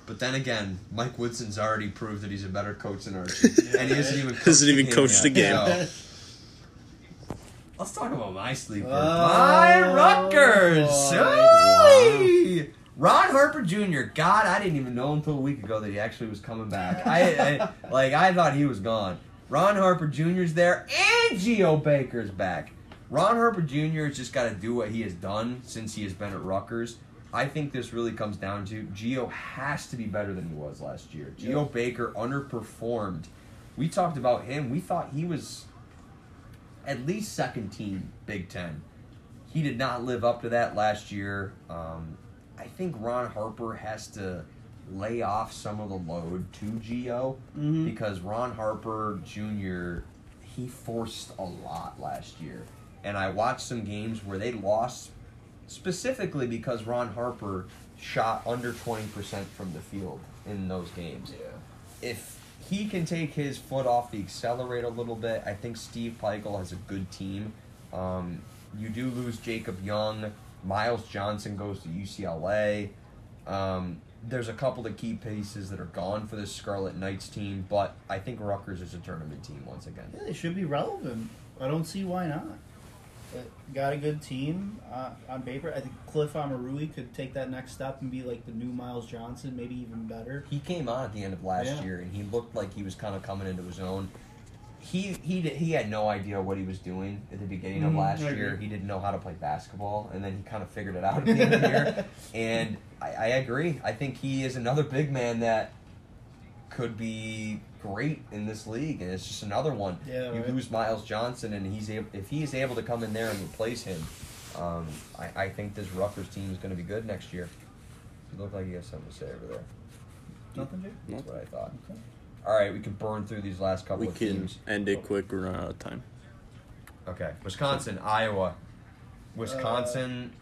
But 0.07 0.19
then 0.21 0.35
again, 0.35 0.79
Mike 0.93 1.19
Woodson's 1.19 1.59
already 1.59 1.89
proved 1.89 2.23
that 2.23 2.31
he's 2.31 2.45
a 2.45 2.49
better 2.49 2.73
coach 2.75 3.05
than 3.05 3.17
Archie, 3.17 3.49
and 3.79 3.89
he 3.91 3.95
hasn't 3.97 4.19
even 4.19 4.31
coached 4.35 4.45
Hasn't 4.47 4.71
even 4.71 4.91
coached 4.93 5.23
the 5.23 5.31
game. 5.31 5.55
so- 5.57 5.87
Let's 7.79 7.93
talk 7.93 8.13
about 8.13 8.33
my 8.33 8.55
sleeper. 8.55 8.87
Oh, 8.89 8.93
my 8.93 9.93
Rutgers. 9.93 11.13
Ron 12.97 13.31
Harper 13.31 13.63
Jr. 13.63 14.03
God, 14.15 14.47
I 14.47 14.61
didn't 14.63 14.77
even 14.79 14.95
know 14.95 15.13
until 15.15 15.33
a 15.33 15.41
week 15.41 15.61
ago 15.65 15.81
that 15.81 15.91
he 15.91 15.99
actually 15.99 16.29
was 16.31 16.39
coming 16.39 16.69
back. 16.69 17.05
I, 17.05 17.59
I 17.65 17.69
like 17.91 18.13
I 18.13 18.33
thought 18.33 18.55
he 18.55 18.65
was 18.67 18.79
gone. 18.79 19.19
Ron 19.49 19.75
Harper 19.77 20.07
Jr.'s 20.07 20.55
there, 20.55 20.87
and 21.31 21.39
Geo 21.41 21.77
Baker's 21.77 22.31
back. 22.31 22.71
Ron 23.11 23.35
Harper 23.37 23.63
Jr. 23.63 24.05
has 24.07 24.17
just 24.17 24.33
got 24.33 24.49
to 24.49 24.55
do 24.55 24.73
what 24.75 24.91
he 24.91 25.03
has 25.03 25.13
done 25.13 25.61
since 25.65 25.97
he 25.97 26.05
has 26.05 26.13
been 26.13 26.33
at 26.33 26.43
Rutgers. 26.45 26.97
I 27.35 27.47
think 27.47 27.73
this 27.73 27.93
really 27.93 28.13
comes 28.13 28.37
down 28.37 28.65
to 28.67 28.85
Geo 28.85 29.27
has 29.27 29.89
to 29.89 29.97
be 29.97 30.05
better 30.05 30.33
than 30.33 30.49
he 30.49 30.55
was 30.55 30.81
last 30.81 31.13
year. 31.13 31.35
Geo. 31.37 31.65
Baker 31.65 32.13
underperformed. 32.17 33.25
We 33.77 33.89
talked 33.89 34.17
about 34.17 34.45
him. 34.45 34.71
We 34.71 34.79
thought 34.79 35.11
he 35.13 35.25
was 35.25 35.65
at 36.87 37.05
least 37.07 37.33
second 37.35 37.71
team 37.71 38.13
Big 38.25 38.49
Ten. 38.49 38.83
He 39.53 39.63
did 39.63 39.77
not 39.79 40.05
live 40.05 40.25
up 40.25 40.43
to 40.43 40.49
that 40.51 40.77
last 40.77 41.11
year. 41.11 41.53
Um, 41.69 42.17
I 42.57 42.65
think 42.65 42.95
Ron 43.01 43.31
Harper 43.31 43.75
has 43.75 44.07
to 44.09 44.45
lay 44.93 45.23
off 45.23 45.53
some 45.53 45.81
of 45.81 45.89
the 45.89 45.97
load 45.97 46.53
to 46.53 46.67
Geo 46.79 47.37
Mhm. 47.59 47.85
because 47.85 48.21
Ron 48.21 48.53
Harper 48.53 49.19
Jr. 49.25 50.05
he 50.43 50.69
forced 50.69 51.33
a 51.39 51.43
lot 51.45 51.99
last 52.01 52.41
year, 52.41 52.63
and 53.03 53.17
I 53.17 53.31
watched 53.31 53.63
some 53.63 53.83
games 53.85 54.25
where 54.25 54.39
they 54.39 54.53
lost 54.53 55.11
specifically 55.67 56.47
because 56.47 56.85
Ron 56.85 57.09
Harper 57.15 57.67
shot 58.01 58.43
under 58.47 58.73
twenty 58.73 59.07
percent 59.09 59.47
from 59.49 59.73
the 59.73 59.81
field 59.81 60.21
in 60.47 60.69
those 60.69 60.91
games 60.91 61.33
if 62.05 62.39
he 62.69 62.87
can 62.87 63.05
take 63.05 63.35
his 63.35 63.59
foot 63.59 63.87
off 63.87 64.11
the 64.11 64.19
accelerator 64.19 64.87
a 64.87 64.91
little 64.91 65.17
bit, 65.17 65.43
I 65.45 65.55
think 65.55 65.77
Steve 65.77 66.17
Pikiell 66.21 66.59
has 66.59 66.73
a 66.73 66.77
good 66.77 67.11
team. 67.11 67.53
Um, 67.93 68.43
you 68.79 68.89
do 68.89 69.11
lose 69.11 69.39
Jacob 69.39 69.85
Young. 69.85 70.33
Myles 70.65 71.07
Johnson 71.09 71.57
goes 71.57 71.81
to 71.81 71.89
UCLA. 71.89 72.91
Um, 73.47 74.01
there's 74.27 74.49
a 74.49 74.55
couple 74.55 74.87
of 74.87 74.97
key 74.97 75.15
pieces 75.15 75.69
that 75.71 75.81
are 75.81 75.87
gone 75.87 76.27
for 76.27 76.37
this 76.37 76.51
Scarlet 76.51 76.97
Knights 76.97 77.29
team, 77.29 77.67
but 77.69 77.95
I 78.09 78.19
think 78.19 78.41
Rutgers 78.41 78.81
is 78.81 78.95
a 78.95 78.99
tournament 78.99 79.45
team 79.45 79.63
once 79.67 79.87
again. 79.87 80.11
Yeah, 80.15 80.25
they 80.25 80.33
should 80.33 80.55
be 80.55 80.65
relevant. 80.65 81.29
I 81.61 81.69
don't 81.69 81.85
see 81.85 82.05
why 82.05 82.29
not. 82.29 82.47
Got 83.75 83.93
a 83.93 83.97
good 83.97 84.23
team 84.23 84.79
uh, 84.93 85.11
on 85.29 85.43
paper. 85.43 85.73
I 85.75 85.81
think 85.81 85.93
Cliff 86.07 86.35
Omoruyi 86.35 86.95
could 86.95 87.13
take 87.15 87.35
that 87.35 87.51
next 87.51 87.73
step 87.73 88.01
and 88.03 88.11
be 88.11 88.23
like 88.23 88.45
the 88.47 88.53
new 88.53 88.67
Myles 88.73 89.07
Johnson, 89.07 89.57
maybe 89.57 89.75
even 89.81 90.07
better. 90.07 90.45
He 90.49 90.61
came 90.61 90.89
on 90.89 91.05
at 91.05 91.13
the 91.13 91.25
end 91.25 91.33
of 91.33 91.43
last 91.43 91.67
Yeah. 91.67 91.83
year, 91.83 91.99
and 91.99 92.15
he 92.15 92.23
looked 92.25 92.55
like 92.55 92.73
he 92.75 92.83
was 92.83 92.95
kind 92.95 93.15
of 93.15 93.23
coming 93.23 93.49
into 93.49 93.63
his 93.63 93.81
own. 93.81 94.09
He 94.79 95.17
he 95.23 95.41
did, 95.41 95.55
he 95.57 95.73
had 95.73 95.89
no 95.91 96.09
idea 96.09 96.41
what 96.41 96.59
he 96.59 96.63
was 96.65 96.79
doing 96.79 97.23
at 97.33 97.41
the 97.41 97.47
beginning 97.47 97.83
of 97.85 97.95
Mhm, 97.95 97.99
last 97.99 98.21
year. 98.23 98.57
He 98.57 98.67
didn't 98.69 98.87
know 98.87 99.01
how 99.01 99.11
to 99.13 99.19
play 99.19 99.33
basketball, 99.33 100.11
and 100.13 100.23
then 100.23 100.37
he 100.37 100.43
kind 100.43 100.63
of 100.63 100.69
figured 100.71 100.95
it 100.95 101.03
out 101.05 101.19
at 101.19 101.25
the 101.25 101.31
end 101.33 101.55
of 101.55 101.61
the 101.63 101.69
year. 101.69 102.05
And 102.35 102.77
I, 103.01 103.07
I 103.13 103.27
agree. 103.27 103.81
I 103.83 103.93
think 103.93 104.19
he 104.19 104.45
is 104.45 104.57
another 104.57 104.83
big 104.83 105.11
man 105.11 105.41
that 105.41 105.73
could 106.71 106.97
be 106.99 107.61
great 107.85 108.23
in 108.33 108.47
this 108.47 108.67
league, 108.67 109.03
and 109.03 109.11
it's 109.11 109.27
just 109.27 109.43
another 109.43 109.73
one. 109.73 109.99
Yeah, 110.09 110.33
you 110.33 110.41
right. 110.41 110.49
lose 110.49 110.71
Myles 110.71 111.05
Johnson, 111.05 111.53
and 111.53 111.67
he's 111.73 111.91
able, 111.91 112.07
if 112.13 112.29
he 112.31 112.43
is 112.43 112.55
able 112.55 112.75
to 112.77 112.83
come 112.83 113.03
in 113.05 113.13
there 113.13 113.29
and 113.31 113.39
replace 113.41 113.83
him, 113.83 114.03
um, 114.59 114.87
I, 115.19 115.45
I 115.45 115.49
think 115.51 115.75
this 115.75 115.91
Rutgers 115.93 116.29
team 116.29 116.51
is 116.51 116.57
going 116.59 116.71
to 116.71 116.77
be 116.77 116.83
good 116.83 117.07
next 117.07 117.33
year. 117.33 117.49
You 118.33 118.43
look 118.43 118.55
like 118.55 118.67
you 118.67 118.77
have 118.77 118.85
something 118.85 119.09
to 119.11 119.15
say 119.15 119.27
over 119.27 119.47
there. 119.55 119.63
Nothing, 120.57 120.83
Jay? 120.83 120.91
That's 121.09 121.27
what 121.27 121.37
I 121.37 121.45
thought. 121.45 121.73
Okay. 121.91 121.99
All 122.47 122.55
right, 122.59 122.73
we 122.73 122.81
can 122.81 122.93
burn 122.95 123.27
through 123.27 123.43
these 123.43 123.61
last 123.61 123.87
couple 123.87 124.03
We 124.03 124.09
of 124.09 124.15
can 124.15 124.29
teams. 124.29 124.59
end 124.67 124.89
it 124.89 125.03
quick. 125.03 125.31
We're 125.31 125.41
running 125.43 125.61
out 125.61 125.71
of 125.71 125.79
time. 125.79 126.03
Okay, 127.07 127.33
Wisconsin, 127.43 127.99
Iowa, 128.03 128.55
Wisconsin. 129.37 130.33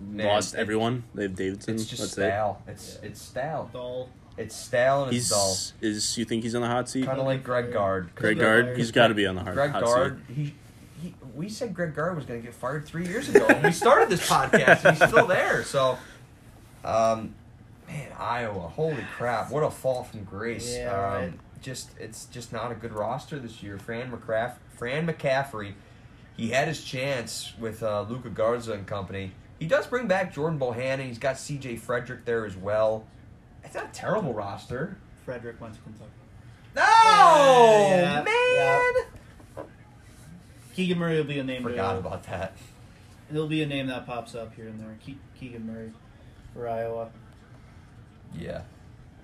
man, 0.00 0.26
Lost 0.26 0.54
it- 0.54 0.60
everyone. 0.60 1.04
They 1.14 1.24
have 1.24 1.34
Davison. 1.34 1.74
It's 1.74 1.84
just 1.86 2.00
That's 2.00 2.12
stale. 2.12 2.62
It's 2.66 2.98
Yeah. 3.02 3.08
it's 3.08 3.20
stale. 3.22 3.70
Dull. 3.72 4.08
It's 4.38 4.54
stale 4.54 5.04
and 5.04 5.16
it's 5.16 5.30
dull. 5.30 5.50
He's 5.50 5.72
is. 5.80 6.18
You 6.18 6.24
think 6.24 6.42
he's 6.42 6.54
on 6.54 6.62
the 6.62 6.68
hot 6.68 6.88
seat? 6.88 7.06
Kind 7.06 7.18
of 7.18 7.26
like 7.26 7.42
Greg 7.42 7.72
Gard. 7.72 8.10
Greg 8.14 8.36
Yeah, 8.36 8.42
Gard. 8.42 8.76
He's 8.76 8.90
got 8.92 9.08
to 9.08 9.14
be 9.14 9.26
on 9.26 9.34
the 9.34 9.42
hard, 9.42 9.54
Greg 9.54 9.70
hot 9.70 9.82
Gard. 9.84 10.20
seat. 10.28 10.34
He, 10.34 10.54
he. 11.02 11.14
We 11.34 11.48
said 11.48 11.74
Greg 11.74 11.94
Gard 11.94 12.16
was 12.16 12.24
going 12.26 12.40
to 12.40 12.44
get 12.46 12.54
fired 12.54 12.86
three 12.86 13.06
years 13.06 13.28
ago. 13.28 13.46
when 13.46 13.62
we 13.62 13.72
started 13.72 14.08
this 14.10 14.28
podcast, 14.28 14.84
and 14.84 14.96
he's 14.98 15.08
still 15.08 15.26
there. 15.26 15.62
So, 15.64 15.96
um, 16.84 17.34
man, 17.88 18.08
Iowa. 18.18 18.68
Holy 18.68 19.04
crap! 19.16 19.50
What 19.50 19.62
a 19.62 19.70
fall 19.70 20.04
from 20.04 20.24
grace. 20.24 20.76
Yeah, 20.76 20.90
um, 20.92 21.22
right. 21.22 21.32
Just 21.62 21.90
it's 21.98 22.26
just 22.26 22.52
not 22.52 22.70
a 22.70 22.74
good 22.74 22.92
roster 22.92 23.38
this 23.38 23.62
year. 23.62 23.78
Fran 23.78 24.10
McCraff, 24.10 24.56
Fran 24.76 25.06
McCaffery, 25.06 25.72
he 26.36 26.50
had 26.50 26.68
his 26.68 26.84
chance 26.84 27.52
with 27.58 27.82
uh, 27.82 28.02
Luka 28.08 28.28
Garza 28.28 28.74
and 28.74 28.86
company. 28.86 29.32
He 29.58 29.66
does 29.66 29.86
bring 29.86 30.06
back 30.06 30.34
Jordan 30.34 30.58
Bohannon. 30.58 31.06
He's 31.06 31.18
got 31.18 31.38
C.J. 31.38 31.76
Frederick 31.76 32.26
there 32.26 32.44
as 32.44 32.56
well. 32.56 33.06
It's 33.66 33.74
not 33.74 33.84
a 33.86 33.92
terrible 33.92 34.32
roster. 34.32 34.96
Frederick 35.24 35.60
went 35.60 35.74
to 35.74 35.80
Kentucky. 35.80 36.10
No, 36.76 36.82
Yeah, 37.90 38.22
man. 38.22 39.66
Keegan 40.74 40.98
Murray 40.98 41.16
will 41.16 41.24
be 41.24 41.38
a 41.38 41.44
name. 41.44 41.66
I 41.66 41.70
forgot 41.70 41.92
to, 41.92 41.98
about 41.98 42.22
that. 42.24 42.52
He'll 43.32 43.48
be 43.48 43.62
a 43.62 43.66
name 43.66 43.86
that 43.88 44.06
pops 44.06 44.34
up 44.34 44.54
here 44.54 44.68
and 44.68 44.78
there. 44.78 44.96
Ke- 45.02 45.18
Keegan 45.38 45.66
Murray 45.66 45.90
for 46.52 46.68
Iowa. 46.68 47.08
Yeah. 48.34 48.62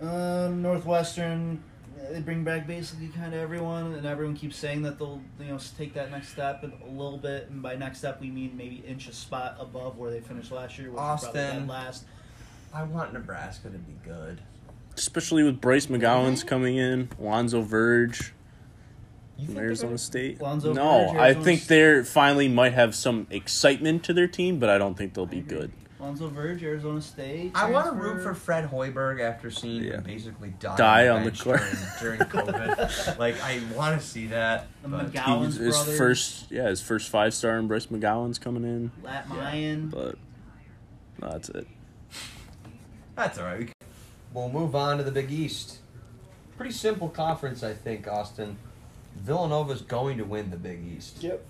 Um, 0.00 0.62
Northwestern, 0.62 1.62
they 2.10 2.20
bring 2.20 2.42
back 2.42 2.66
basically 2.66 3.08
kind 3.08 3.34
of 3.34 3.40
everyone, 3.40 3.92
and 3.92 4.06
everyone 4.06 4.34
keeps 4.34 4.56
saying 4.56 4.82
that 4.82 4.98
they'll 4.98 5.20
you 5.38 5.46
know 5.46 5.58
take 5.78 5.94
that 5.94 6.10
next 6.10 6.30
step 6.30 6.64
a 6.64 6.90
little 6.90 7.18
bit. 7.18 7.50
And 7.50 7.62
by 7.62 7.76
next 7.76 7.98
step, 7.98 8.20
we 8.20 8.30
mean 8.30 8.56
maybe 8.56 8.82
inch 8.86 9.06
a 9.08 9.12
spot 9.12 9.56
above 9.60 9.98
where 9.98 10.10
they 10.10 10.20
finished 10.20 10.50
last 10.50 10.78
year, 10.78 10.88
which 10.88 10.96
was 10.96 11.22
probably 11.22 11.40
Austin. 11.42 11.66
last. 11.68 12.04
I 12.74 12.82
want 12.84 13.12
Nebraska 13.12 13.68
to 13.70 13.78
be 13.78 13.94
good. 14.04 14.40
Especially 14.96 15.42
with 15.42 15.60
Bryce 15.60 15.86
McGowens 15.86 16.46
coming 16.46 16.76
in, 16.76 17.08
Lonzo 17.18 17.62
Verge. 17.62 18.32
From 19.44 19.56
Arizona 19.56 19.98
State. 19.98 20.40
Lonzo 20.40 20.72
no, 20.72 21.06
Verge, 21.08 21.16
I 21.16 21.24
Arizona 21.26 21.44
think 21.44 21.64
they're 21.66 22.04
finally 22.04 22.46
might 22.48 22.74
have 22.74 22.94
some 22.94 23.26
excitement 23.30 24.04
to 24.04 24.12
their 24.12 24.28
team, 24.28 24.58
but 24.60 24.68
I 24.68 24.78
don't 24.78 24.96
think 24.96 25.14
they'll 25.14 25.26
be 25.26 25.38
agree. 25.40 25.58
good. 25.58 25.72
Lonzo 25.98 26.28
Verge, 26.28 26.62
Arizona 26.62 27.00
State. 27.00 27.50
I 27.54 27.68
want 27.70 27.86
to 27.86 27.90
transfer. 27.92 28.14
root 28.14 28.22
for 28.22 28.34
Fred 28.34 28.70
Hoiberg 28.70 29.20
after 29.20 29.50
seeing 29.50 29.82
Yeah. 29.84 29.94
him 29.94 30.02
basically 30.04 30.50
die, 30.60 30.76
Die 30.76 31.08
on 31.08 31.18
on 31.18 31.24
the, 31.24 31.30
the 31.30 31.30
bench 31.30 31.42
court. 31.44 31.60
during, 32.00 32.18
during 32.18 32.20
COVID. 32.30 33.18
like 33.18 33.40
I 33.42 33.60
want 33.74 34.00
to 34.00 34.06
see 34.06 34.26
that. 34.26 34.66
The 34.82 34.88
but- 34.88 35.06
McGowan- 35.06 35.12
He's- 35.12 35.26
Gowans 35.26 35.56
his 35.56 35.76
brothers. 35.76 35.98
first, 35.98 36.50
yeah, 36.50 36.68
his 36.68 36.80
first 36.82 37.08
five 37.08 37.34
star, 37.34 37.56
and 37.56 37.66
Bryce 37.66 37.86
McGowens 37.86 38.40
coming 38.40 38.62
in, 38.64 38.92
Lat 39.02 39.26
Yeah. 39.30 39.36
Mayen. 39.50 39.88
but 39.88 40.16
no, 41.20 41.30
that's 41.30 41.48
it. 41.48 41.66
That's 43.14 43.38
all 43.38 43.44
right. 43.44 43.58
We 43.58 43.64
can, 43.66 43.74
we'll 44.32 44.48
move 44.48 44.74
on 44.74 44.98
to 44.98 45.04
the 45.04 45.10
Big 45.10 45.30
East. 45.30 45.78
Pretty 46.56 46.72
simple 46.72 47.08
conference, 47.08 47.62
I 47.62 47.74
think, 47.74 48.08
Austin. 48.08 48.56
Villanova's 49.16 49.82
going 49.82 50.18
to 50.18 50.24
win 50.24 50.50
the 50.50 50.56
Big 50.56 50.80
East. 50.84 51.22
Yep. 51.22 51.44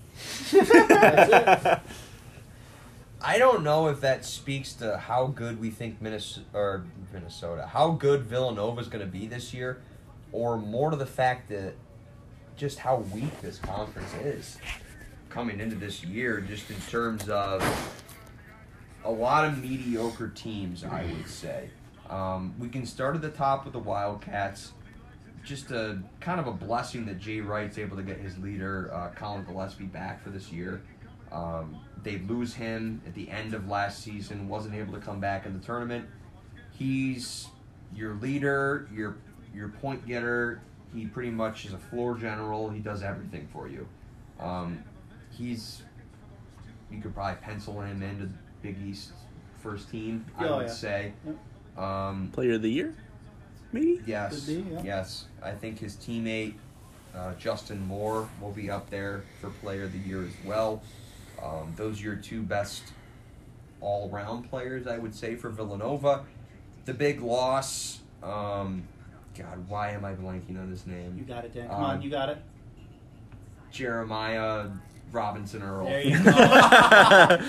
I 3.25 3.37
don't 3.37 3.63
know 3.63 3.87
if 3.87 4.01
that 4.01 4.25
speaks 4.25 4.73
to 4.73 4.97
how 4.97 5.27
good 5.27 5.61
we 5.61 5.69
think 5.69 6.01
Minnesota 6.01 6.45
or 6.53 6.83
Minnesota, 7.13 7.65
how 7.71 7.91
good 7.91 8.23
Villanova's 8.23 8.89
going 8.89 9.05
to 9.05 9.09
be 9.09 9.27
this 9.27 9.53
year, 9.53 9.81
or 10.33 10.57
more 10.57 10.91
to 10.91 10.97
the 10.97 11.05
fact 11.05 11.47
that 11.49 11.75
just 12.57 12.79
how 12.79 12.97
weak 13.13 13.39
this 13.41 13.59
conference 13.59 14.13
is 14.15 14.57
coming 15.29 15.61
into 15.61 15.75
this 15.75 16.03
year, 16.03 16.41
just 16.41 16.69
in 16.69 16.75
terms 16.89 17.29
of 17.29 17.61
a 19.05 19.11
lot 19.11 19.45
of 19.45 19.61
mediocre 19.61 20.29
teams, 20.29 20.83
I 20.83 21.05
would 21.05 21.27
say. 21.27 21.69
Um, 22.09 22.53
we 22.59 22.69
can 22.69 22.85
start 22.85 23.15
at 23.15 23.21
the 23.21 23.29
top 23.29 23.63
with 23.65 23.73
the 23.73 23.79
Wildcats. 23.79 24.73
Just 25.43 25.71
a 25.71 26.01
kind 26.19 26.39
of 26.39 26.47
a 26.47 26.51
blessing 26.51 27.05
that 27.07 27.19
Jay 27.19 27.41
Wright's 27.41 27.77
able 27.77 27.97
to 27.97 28.03
get 28.03 28.17
his 28.17 28.37
leader, 28.37 28.89
uh, 28.93 29.09
Collin 29.09 29.43
Gillespie, 29.43 29.85
back 29.85 30.23
for 30.23 30.29
this 30.29 30.51
year. 30.51 30.81
Um, 31.31 31.79
they 32.03 32.19
lose 32.19 32.53
him 32.53 33.01
at 33.05 33.13
the 33.13 33.29
end 33.29 33.53
of 33.53 33.67
last 33.67 34.03
season, 34.03 34.47
wasn't 34.47 34.75
able 34.75 34.93
to 34.93 34.99
come 34.99 35.19
back 35.19 35.45
in 35.45 35.57
the 35.57 35.65
tournament. 35.65 36.05
He's 36.71 37.47
your 37.95 38.15
leader, 38.15 38.87
your 38.93 39.17
your 39.53 39.69
point 39.69 40.05
getter. 40.07 40.61
He 40.93 41.05
pretty 41.07 41.31
much 41.31 41.65
is 41.65 41.73
a 41.73 41.77
floor 41.77 42.15
general. 42.17 42.69
He 42.69 42.79
does 42.79 43.03
everything 43.03 43.47
for 43.51 43.67
you. 43.67 43.87
Um, 44.39 44.83
he's 45.31 45.81
you 46.91 47.01
could 47.01 47.13
probably 47.13 47.41
pencil 47.41 47.81
him 47.81 48.03
into 48.03 48.29
Big 48.63 48.77
East 48.83 49.11
first 49.61 49.91
team. 49.91 50.25
I 50.37 50.47
Oh, 50.47 50.57
would 50.57 50.67
yeah. 50.67 50.73
say. 50.73 51.13
Um, 51.77 52.29
Player 52.33 52.53
of 52.53 52.61
the 52.63 52.69
year, 52.69 52.95
maybe. 53.71 54.01
Yes. 54.07 54.41
Be, 54.45 54.65
yeah. 54.71 54.81
Yes. 54.83 55.25
I 55.43 55.51
think 55.51 55.77
his 55.79 55.95
teammate 55.95 56.53
uh, 57.15 57.33
Justin 57.35 57.85
Moore 57.85 58.27
will 58.41 58.51
be 58.51 58.71
up 58.71 58.89
there 58.89 59.23
for 59.41 59.49
Player 59.51 59.83
of 59.83 59.91
the 59.91 59.99
Year 59.99 60.23
as 60.23 60.33
well. 60.45 60.81
Um, 61.43 61.73
those 61.75 61.99
are 62.01 62.03
your 62.05 62.15
two 62.15 62.41
best 62.41 62.81
all-round 63.81 64.49
players, 64.49 64.87
I 64.87 64.97
would 64.97 65.13
say, 65.13 65.35
for 65.35 65.49
Villanova. 65.49 66.23
The 66.85 66.93
big 66.93 67.21
loss. 67.21 67.99
Um, 68.23 68.87
God, 69.37 69.67
why 69.67 69.91
am 69.91 70.05
I 70.05 70.13
blanking 70.13 70.57
on 70.61 70.69
his 70.69 70.87
name? 70.87 71.15
You 71.17 71.23
got 71.25 71.43
it, 71.43 71.53
Dan. 71.53 71.67
Come 71.67 71.75
Um, 71.77 71.83
on, 71.83 72.01
you 72.01 72.09
got 72.09 72.29
it. 72.29 72.37
Jeremiah 73.71 74.67
Robinson 75.13 75.61
Earl. 75.61 75.85
There 75.85 76.01
you 76.01 76.23
go. 76.23 77.39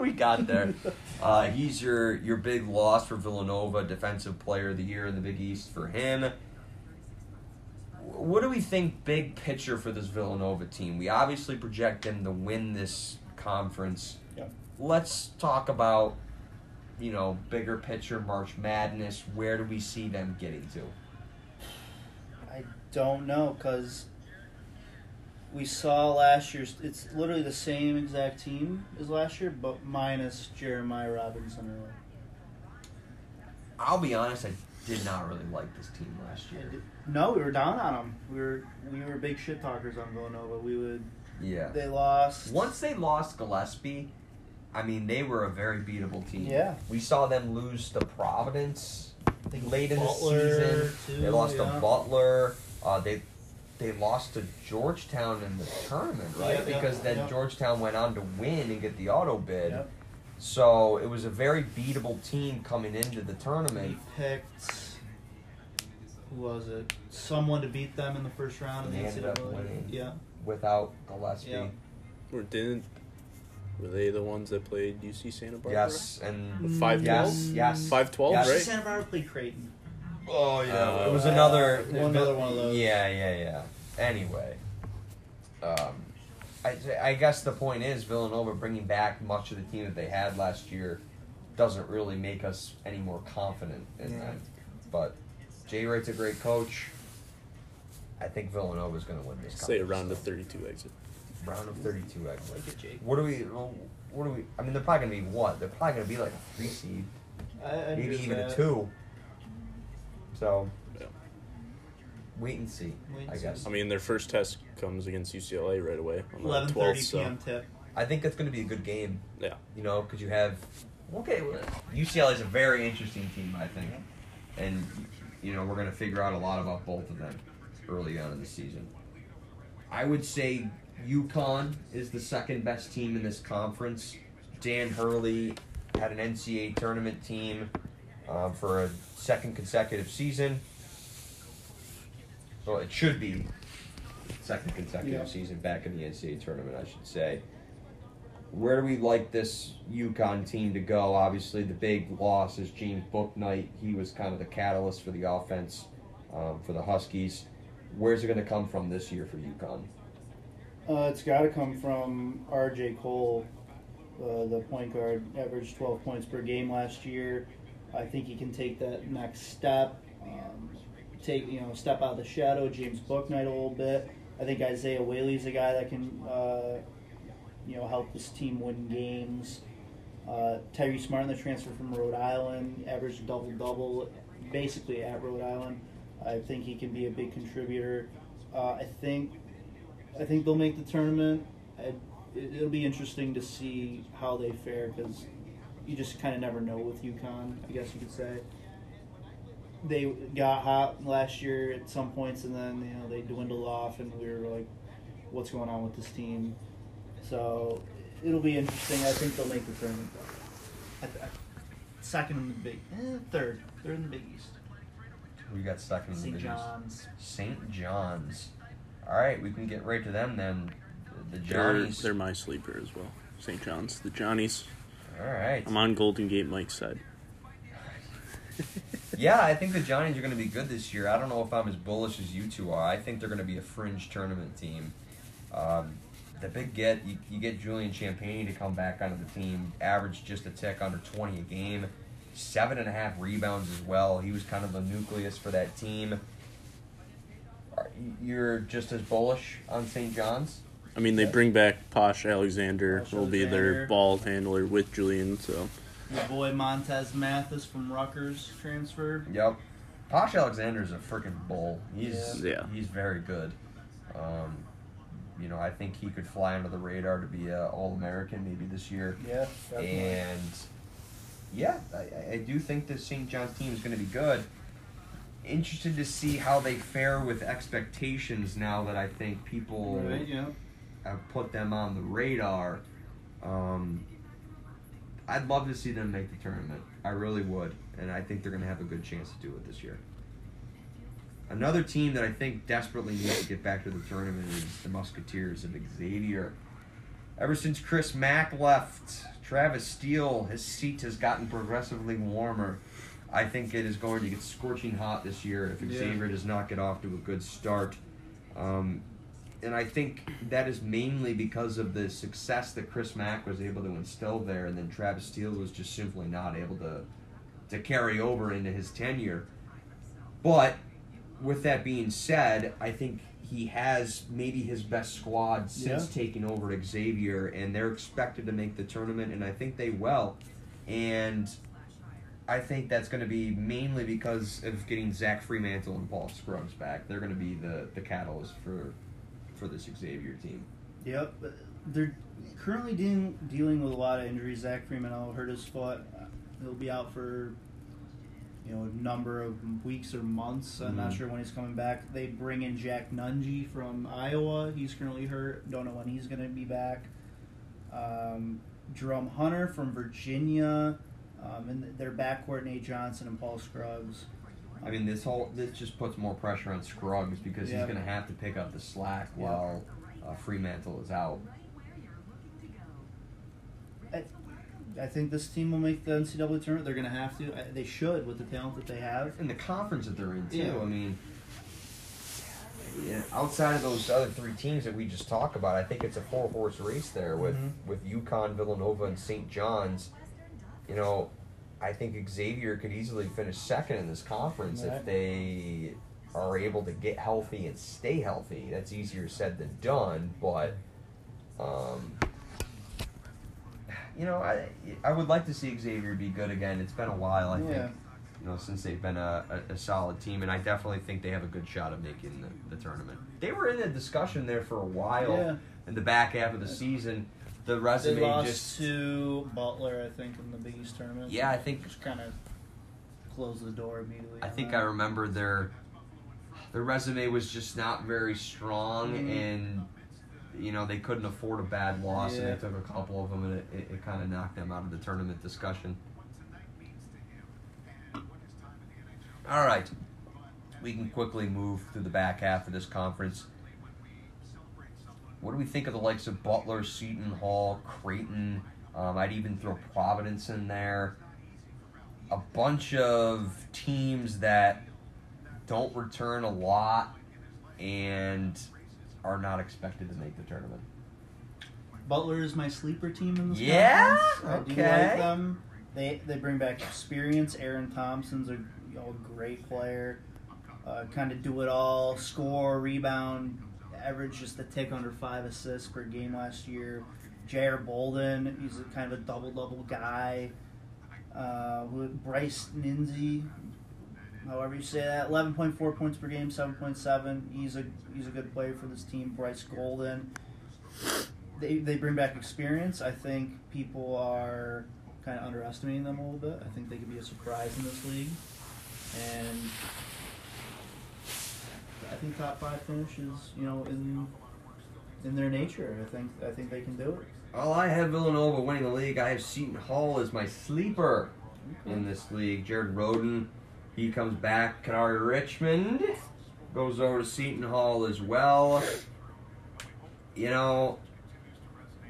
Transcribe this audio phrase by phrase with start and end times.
[0.00, 0.74] we got there.
[1.22, 5.20] Uh, he's your your big loss for Villanova, defensive player of the year in the
[5.20, 6.32] Big East for him.
[8.02, 10.98] What do we think big picture for this Villanova team?
[10.98, 14.16] We obviously project them to win this conference.
[14.36, 14.46] Yeah.
[14.78, 16.16] Let's talk about
[16.98, 19.22] you know bigger picture March Madness.
[19.34, 20.82] Where do we see them getting to?
[22.52, 24.06] I don't know because
[25.52, 26.74] we saw last year's.
[26.82, 31.88] It's literally the same exact team as last year, but minus Jeremiah Robinson Earl.
[33.78, 34.52] I'll be honest, I
[34.86, 36.82] did not really like this team last year.
[37.06, 38.14] No, we were down on them.
[38.32, 40.58] We were we were big shit talkers on Villanova.
[40.58, 41.02] We would
[41.40, 41.68] Yeah.
[41.68, 44.08] they lost Once they lost Gillespie,
[44.74, 46.46] I mean, they were a very beatable team.
[46.46, 46.74] Yeah.
[46.88, 50.92] We saw them lose to Providence I think late in the season.
[51.06, 51.72] too, they lost yeah.
[51.72, 52.54] to Butler.
[52.84, 53.22] Uh, they
[53.80, 56.50] they lost to Georgetown in the tournament, right?
[56.54, 57.26] Yeah, yeah, because then yeah.
[57.28, 59.72] Georgetown went on to win and get the auto bid.
[59.72, 59.90] Yep.
[60.38, 63.98] So it was a very beatable team coming into the They tournament.
[64.16, 64.72] picked
[66.30, 66.92] who was it?
[67.10, 69.52] Someone to beat them in the first round of the They ended up NCAA.
[69.56, 69.84] winning.
[69.90, 70.12] Yeah.
[70.44, 71.66] Without Gillespie, Yeah.
[72.32, 72.84] Or didn't?
[73.80, 75.72] Were they the ones that played UC Santa Barbara?
[75.72, 77.56] yes, and The five yes, twelve.
[77.56, 78.48] yes, Five twelve, Yes.
[78.48, 78.60] right?
[78.60, 79.72] Santa Barbara played Creighton.
[80.32, 82.76] Oh yeah, Uh, it was another one other one of those.
[82.76, 83.62] Yeah, yeah, yeah.
[83.98, 84.56] Anyway,
[85.62, 85.94] um,
[86.64, 90.06] I I guess the point is Villanova bringing back much of the team that they
[90.06, 91.00] had last year
[91.56, 94.18] doesn't really make us any more confident in Yeah.
[94.20, 94.40] them.
[94.92, 95.16] But
[95.66, 96.86] Jay Wright's a great coach.
[98.20, 99.54] I think Villanova's going to win this.
[99.54, 100.90] Say a conference, round of thirty-two exit.
[101.46, 102.28] Round of thirty-two.
[102.28, 102.54] I Actually.
[102.60, 103.00] like it, Jake.
[103.02, 103.38] What do we?
[104.12, 104.44] What do we?
[104.58, 105.58] I mean, they're probably going to be what?
[105.58, 107.04] They're probably going to be like a three seed,
[107.64, 108.88] I, I maybe with even a two.
[110.40, 110.68] So
[110.98, 111.06] Yeah.
[112.38, 112.92] wait and see.
[113.14, 113.42] Wait and I see.
[113.42, 113.66] guess.
[113.66, 116.88] I mean, their first test comes against UCLA right away on the Eleven twelfth.
[116.96, 117.38] thirty So p.m.
[117.38, 117.66] tip.
[117.96, 119.20] I think that's going to be a good game.
[119.40, 120.56] yeah, You know, because you have
[121.14, 121.42] okay.
[121.42, 121.60] well,
[121.94, 123.90] UCLA is a very interesting team, I think,
[124.56, 124.84] and
[125.42, 127.36] you know we're going to figure out a lot about both of them
[127.88, 128.86] early on in the season.
[129.90, 130.68] I would say
[131.06, 134.16] UConn is the second best team in this conference.
[134.60, 135.54] Dan Hurley
[135.98, 137.68] had an NCAA tournament team
[138.30, 140.60] uh, for a second consecutive season.
[142.66, 143.44] Well, it should be
[144.42, 145.24] second consecutive Yeah.
[145.26, 147.40] season back in the NCAA tournament, I should say.
[148.52, 151.14] Where do we like this UConn team to go?
[151.14, 153.68] Obviously, the big loss is James Bouknight.
[153.80, 155.86] He was kind of the catalyst for the offense
[156.34, 157.44] um, for the Huskies.
[157.96, 159.82] Where's it going to come from this year for UConn?
[160.88, 162.96] Uh, it's got to come from R.J.
[163.00, 163.46] Cole,
[164.20, 165.24] uh, the point guard.
[165.38, 167.46] Averaged 12 points per game last year.
[167.94, 170.00] I think he can take that next step.
[170.22, 170.70] Um,
[171.22, 172.68] take you know step out of the shadow.
[172.68, 174.10] James Bouknight a little bit.
[174.40, 176.78] I think Isaiah Whaley's a guy that can uh,
[177.66, 179.60] you know help this team win games.
[180.28, 184.10] Uh, Tyrese Martin, the transfer from Rhode Island, averaged double double,
[184.52, 185.80] basically at Rhode Island.
[186.24, 188.08] I think he can be a big contributor.
[188.54, 189.32] Uh, I think
[190.18, 191.46] I think they'll make the tournament.
[191.78, 191.94] I,
[192.34, 195.24] it, it'll be interesting to see how they fare because
[195.90, 197.56] you just kind of never know with UConn.
[197.68, 198.38] I guess you could say
[199.84, 200.04] they
[200.36, 204.12] got hot last year at some points, and then you know they dwindled off, and
[204.20, 204.68] we were like,
[205.32, 206.54] "What's going on with this team?"
[207.28, 207.82] So
[208.24, 209.00] it'll be interesting.
[209.00, 210.10] I think they'll make the tournament.
[211.02, 211.28] I, I,
[212.00, 214.46] second in the Big, eh, third, third in the Big East.
[215.52, 216.34] We got second in the St.
[216.34, 216.54] Big East.
[216.54, 217.08] John's.
[217.18, 217.70] St.
[217.72, 218.48] John's.
[219.08, 220.70] All right, we can get right to them then.
[221.32, 222.00] The They're, Johnnies.
[222.00, 223.10] they're my sleeper as well.
[223.40, 223.60] St.
[223.64, 224.64] John's, the Johnnies.
[225.20, 225.62] All right.
[225.66, 226.98] I'm on Golden Gate Mike's side.
[229.18, 231.06] Yeah, I think the Johnnies are going to be good this year.
[231.06, 232.82] I don't know if I'm as bullish as you two are.
[232.82, 234.94] I think they're going to be a fringe tournament team.
[235.52, 235.98] Um,
[236.40, 240.24] the big get, you, you get Julian Champagnie to come back onto the team, average
[240.24, 241.86] just a tick under 20 a game,
[242.32, 244.20] seven and a half rebounds as well.
[244.20, 246.18] He was kind of the nucleus for that team.
[248.22, 250.14] You're just as bullish on St.
[250.14, 250.60] John's?
[250.96, 253.72] I mean, they bring back Posh Alexander, Posh will be Alexander.
[253.74, 255.38] their ball handler with Julian.
[255.38, 255.68] So
[256.12, 259.32] Your boy Montez Mathis from Rutgers transferred.
[259.32, 259.56] Yep.
[260.08, 261.80] Posh Alexander's a freaking bull.
[261.94, 262.66] He's Yeah.
[262.72, 263.52] he's very good.
[264.16, 264.56] Um,
[265.40, 268.44] you know, I think he could fly under the radar to be a All American
[268.44, 269.16] maybe this year.
[269.26, 269.46] Yeah,
[269.78, 270.40] And
[271.54, 273.28] yeah, I, I do think the St.
[273.28, 274.42] John's team is going to be good.
[275.44, 280.46] Interested to see how they fare with expectations now that I think people Right, yeah.
[281.04, 282.80] Have put them on the radar.
[283.42, 284.04] Um,
[285.28, 286.82] I'd love to see them make the tournament.
[287.04, 289.48] I really would, and I think they're going to have a good chance to do
[289.54, 289.98] it this year.
[291.48, 294.88] Another team that I think desperately needs to get back to the tournament is the
[294.88, 296.52] Musketeers of Xavier.
[297.38, 302.78] Ever since Chris Mack left, Travis Steele, his seat has gotten progressively warmer.
[303.32, 305.98] I think it is going to get scorching hot this year if Yeah.
[305.98, 307.96] Xavier does not get off to a good start.
[308.56, 309.02] Um,
[309.62, 313.82] and I think that is mainly because of the success that Chris Mack was able
[313.82, 317.02] to instill there, and then Travis Steele was just simply not able to
[317.70, 319.46] to carry over into his tenure.
[320.42, 320.74] But
[321.40, 326.22] with that being said, I think he has maybe his best squad since Yeah.
[326.22, 329.90] taking over at Xavier, and they're expected to make the tournament, and I think they
[329.90, 330.36] will.
[330.88, 331.48] And
[332.48, 336.72] I think that's going to be mainly because of getting Zach Freemantle and Paul Scruggs
[336.72, 337.06] back.
[337.06, 338.92] They're going to be the, the catalyst for
[339.60, 340.64] for this Xavier team.
[341.04, 341.34] Yep.
[341.86, 342.16] They're
[342.58, 344.60] currently dealing dealing with a lot of injuries.
[344.60, 346.00] Zach Freemantle hurt his foot.
[346.62, 347.52] He'll be out for
[348.66, 350.80] you know a number of weeks or months.
[350.80, 351.16] I'm not Mhm.
[351.16, 352.12] sure when he's coming back.
[352.12, 354.72] They bring in Jack Nunge from Iowa.
[354.74, 355.70] He's currently hurt.
[355.70, 357.04] Don't know when he's going to be back.
[357.92, 358.60] Um,
[358.94, 360.98] Jerome Hunter from Virginia.
[361.42, 364.26] Um, and their backcourt Nate Johnson and Paul Scruggs.
[364.84, 367.78] I mean, this whole this just puts more pressure on Scruggs because Yeah.
[367.78, 369.44] he's going to have to pick up the slack Yeah.
[369.44, 369.84] while
[370.26, 371.38] uh, Freemantle is out.
[374.12, 374.24] I,
[375.00, 376.84] I think this team will make the NCAA tournament.
[376.84, 377.52] They're going to have to.
[377.56, 379.32] I, they should with the talent that they have.
[379.38, 380.56] And the conference that they're in too.
[380.58, 380.78] Yeah.
[380.80, 381.18] I mean,
[383.04, 386.16] yeah, outside of those other three teams that we just talked about, I think it's
[386.16, 387.70] a four horse race there with Mhm.
[387.86, 389.48] with UConn, Villanova, and St.
[389.50, 390.10] John's.
[390.88, 391.30] You know,
[391.82, 394.96] I think Xavier could easily finish second in this conference Right.
[394.98, 395.94] if they
[396.34, 398.68] are able to get healthy and stay healthy.
[398.70, 400.76] That's easier said than done, but
[401.58, 402.12] um,
[404.18, 404.66] you know, I
[405.04, 406.80] I would like to see Xavier be good again.
[406.80, 407.66] It's been a while, I Yeah.
[407.86, 407.96] think,
[408.42, 411.30] you know, since they've been a, a, a solid team, and I definitely think they
[411.30, 413.18] have a good shot of making the, the tournament.
[413.40, 415.56] They were in the discussion there for a while Yeah.
[415.86, 417.26] in the back half of the season.
[417.70, 421.30] The They lost just to Butler, I think, in the Big East tournament.
[421.30, 422.32] yeah, I think just kind of
[423.36, 424.40] closed the door immediately.
[424.42, 424.78] I think that.
[424.80, 425.70] I remember their
[426.72, 429.30] their resume was just not very strong, Mhm.
[429.30, 429.88] and
[430.58, 432.54] you know they couldn't afford a bad loss, and Yeah.
[432.56, 434.82] they took a couple of them, and it, it, it kind of knocked them out
[434.82, 435.96] of the tournament discussion.
[439.48, 439.88] All right,
[440.82, 443.46] we can quickly move through the back half of this conference.
[445.40, 448.62] What do we think of the likes of Butler, Seton Hall, Creighton?
[448.94, 451.16] Um, I'd even throw Providence in there.
[452.30, 454.82] A bunch of teams that
[455.66, 457.16] don't return a lot
[457.78, 458.58] and
[459.24, 460.80] are not expected to make the tournament.
[462.08, 464.16] Butler is my sleeper team in this Yeah?
[464.16, 464.44] conference.
[464.44, 465.08] I do Okay.
[465.08, 465.62] like them.
[465.94, 467.54] They they bring back experience.
[467.56, 468.58] Aaron Thompson's a
[468.98, 470.18] a great player.
[470.86, 472.16] Uh, kind of do it all.
[472.16, 473.58] Score, rebound,
[474.04, 477.04] average just a tick under five assists per game last year.
[477.48, 480.50] Jair Bolden, he's a kind of a double double guy.
[481.34, 483.42] Uh, Bryce Nze,
[484.48, 485.28] however you say that.
[485.28, 487.48] Eleven point four points per game, seven point seven.
[487.52, 489.34] He's a he's a good player for this team.
[489.36, 490.32] Bryce Golden.
[491.60, 493.00] They they bring back experience.
[493.02, 494.86] I think people are
[495.24, 496.62] kind of underestimating them a little bit.
[496.64, 498.30] I think they could be a surprise in this league,
[499.34, 499.58] and
[502.10, 504.26] I think top five finishes, you know in
[505.24, 505.96] in their nature.
[506.00, 507.26] I think I think they can do it.
[507.54, 509.18] Well, I have Villanova winning the league.
[509.18, 511.30] I have Seton Hall as my sleeper
[511.84, 512.64] in this league.
[512.64, 513.46] Jared Rhoden,
[513.96, 514.84] he comes back.
[514.86, 516.04] Kadary Richmond
[516.74, 518.84] goes over to Seton Hall as well.
[520.36, 521.00] You know,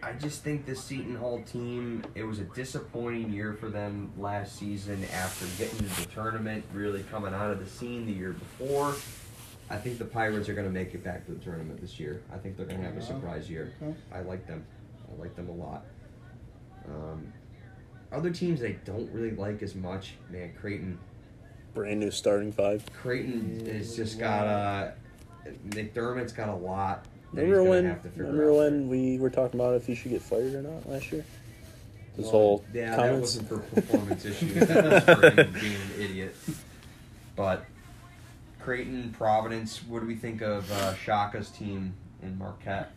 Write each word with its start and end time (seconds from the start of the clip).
I 0.03 0.13
just 0.13 0.45
think 0.45 0.67
the 0.67 0.77
Seton 0.77 1.17
Hall 1.17 1.43
team, 1.43 2.05
it 2.15 2.25
was 2.25 2.39
a 2.39 2.45
disappointing 2.45 3.33
year 3.33 3.55
for 3.55 3.69
them 3.71 4.13
last 4.19 4.59
season 4.59 5.05
after 5.13 5.47
getting 5.57 5.79
to 5.79 6.01
the 6.01 6.07
tournament, 6.07 6.65
really 6.73 7.03
coming 7.05 7.35
out 7.35 7.51
of 7.51 7.59
the 7.59 7.67
scene 7.67 8.07
the 8.07 8.13
year 8.13 8.33
before. 8.33 8.95
I 9.71 9.77
think 9.77 9.99
the 9.99 10.05
Pirates 10.05 10.49
are 10.49 10.55
going 10.55 10.67
to 10.67 10.73
make 10.73 10.95
it 10.95 11.05
back 11.05 11.25
to 11.27 11.33
the 11.33 11.39
tournament 11.39 11.81
this 11.81 12.01
year. 12.01 12.23
I 12.33 12.39
think 12.39 12.57
they're 12.57 12.67
going 12.67 12.81
to 12.81 12.87
have 12.87 12.97
a 12.97 13.03
surprise 13.03 13.49
year. 13.49 13.73
Okay. 13.83 13.95
I 14.13 14.21
like 14.21 14.47
them. 14.47 14.65
I 15.09 15.21
like 15.23 15.37
them 15.37 15.49
a 15.49 15.53
lot. 15.53 15.85
Um, 16.89 17.33
other 18.13 18.31
teams 18.31 18.63
I 18.65 18.73
don't 18.85 19.09
really 19.13 19.31
like 19.37 19.63
as 19.63 19.75
much, 19.77 20.15
man. 20.29 20.53
Creighton, 20.61 20.99
Brand 21.73 22.01
new 22.01 22.11
starting 22.11 22.51
five. 22.51 22.85
Creighton 23.01 23.65
has 23.67 23.95
just 23.95 24.19
got 24.19 24.47
a. 24.47 24.95
McDermott's 25.69 26.33
got 26.33 26.49
a 26.49 26.55
lot. 26.55 27.05
that 27.33 27.43
he's 27.43 27.51
Remember 27.51 27.71
when? 27.71 27.85
have 27.85 28.03
to 28.03 28.09
figure 28.09 28.25
Remember 28.25 28.51
out. 28.51 28.57
when 28.57 28.89
we 28.89 29.19
were 29.19 29.31
talking 29.31 29.61
about 29.61 29.75
if 29.77 29.87
he 29.87 29.95
should 29.95 30.11
get 30.11 30.21
fired 30.21 30.53
or 30.55 30.63
not 30.63 30.89
last 30.89 31.13
year? 31.13 31.25
This 32.17 32.25
Well, 32.25 32.31
whole 32.33 32.65
yeah, 32.75 32.97
that 32.97 33.15
wasn't 33.15 33.49
for 33.49 33.59
performance 33.75 34.25
issues. 34.25 34.67
That 34.67 34.85
was 34.85 35.05
for 35.05 35.31
him 35.31 35.53
being 35.53 35.75
an 35.77 35.91
idiot. 36.01 36.35
But 37.37 37.65
Creighton, 38.63 39.15
Providence. 39.17 39.83
What 39.85 40.01
do 40.01 40.07
we 40.07 40.15
think 40.17 40.43
of 40.43 40.71
uh, 40.71 40.95
Shaka's 40.95 41.51
team 41.51 41.95
in 42.23 42.39
Marquette? 42.39 42.93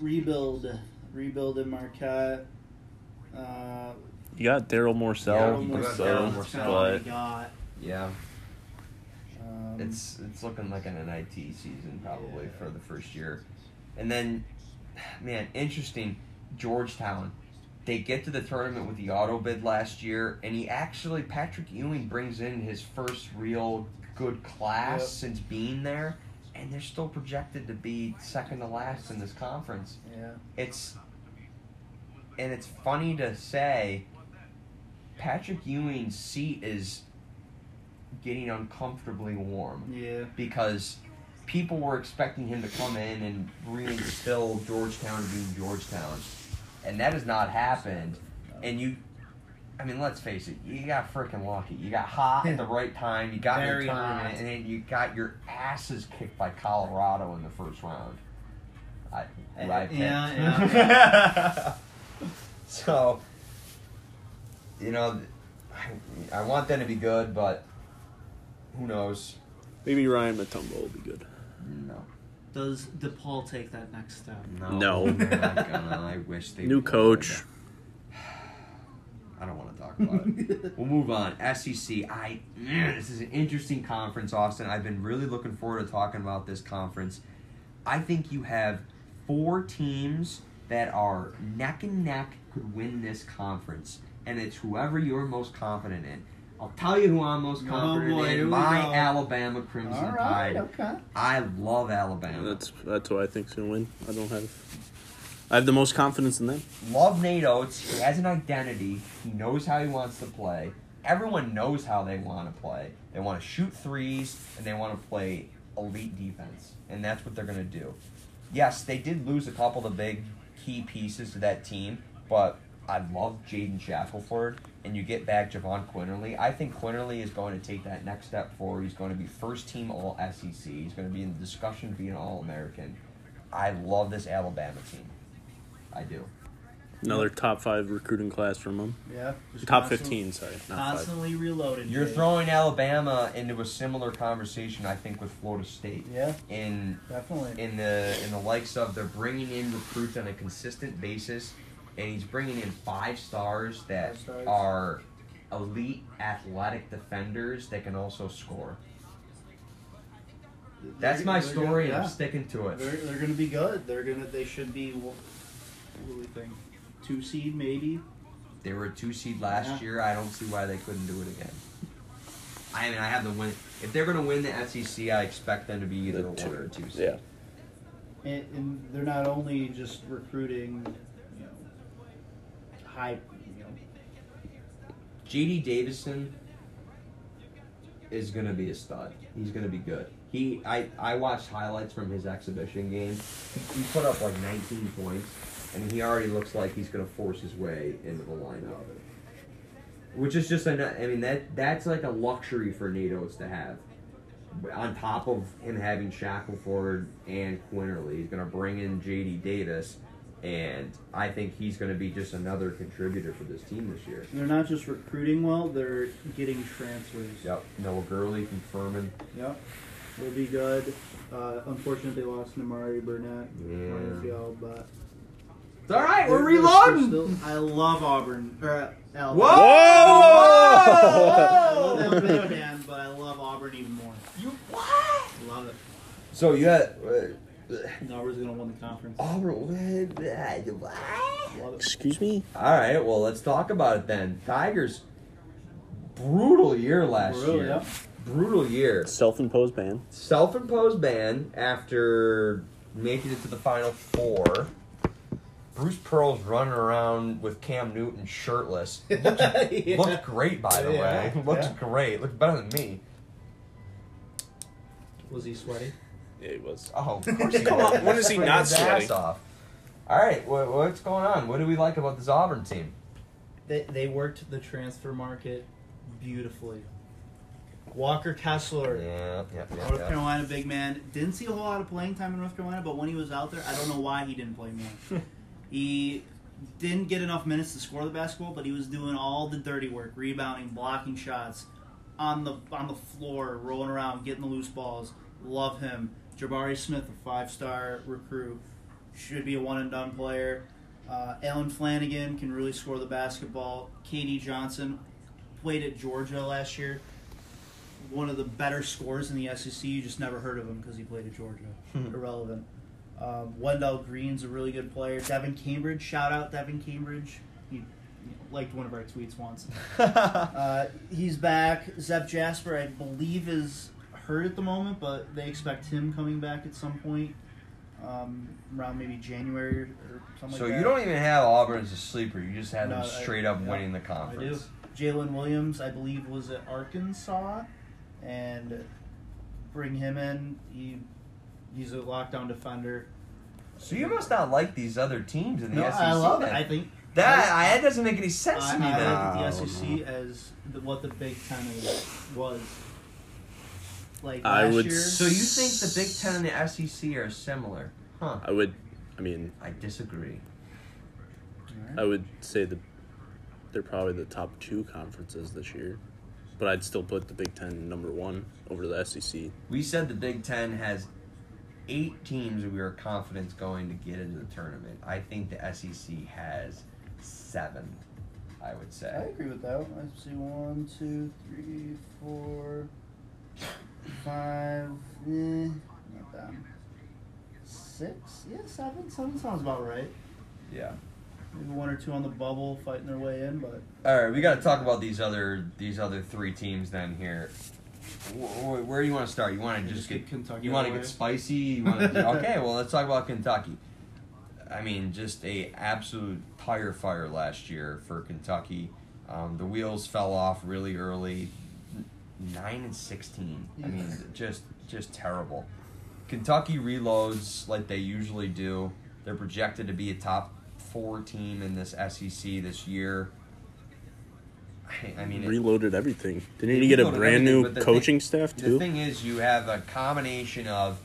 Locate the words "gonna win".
103.54-103.86, 238.38-238.68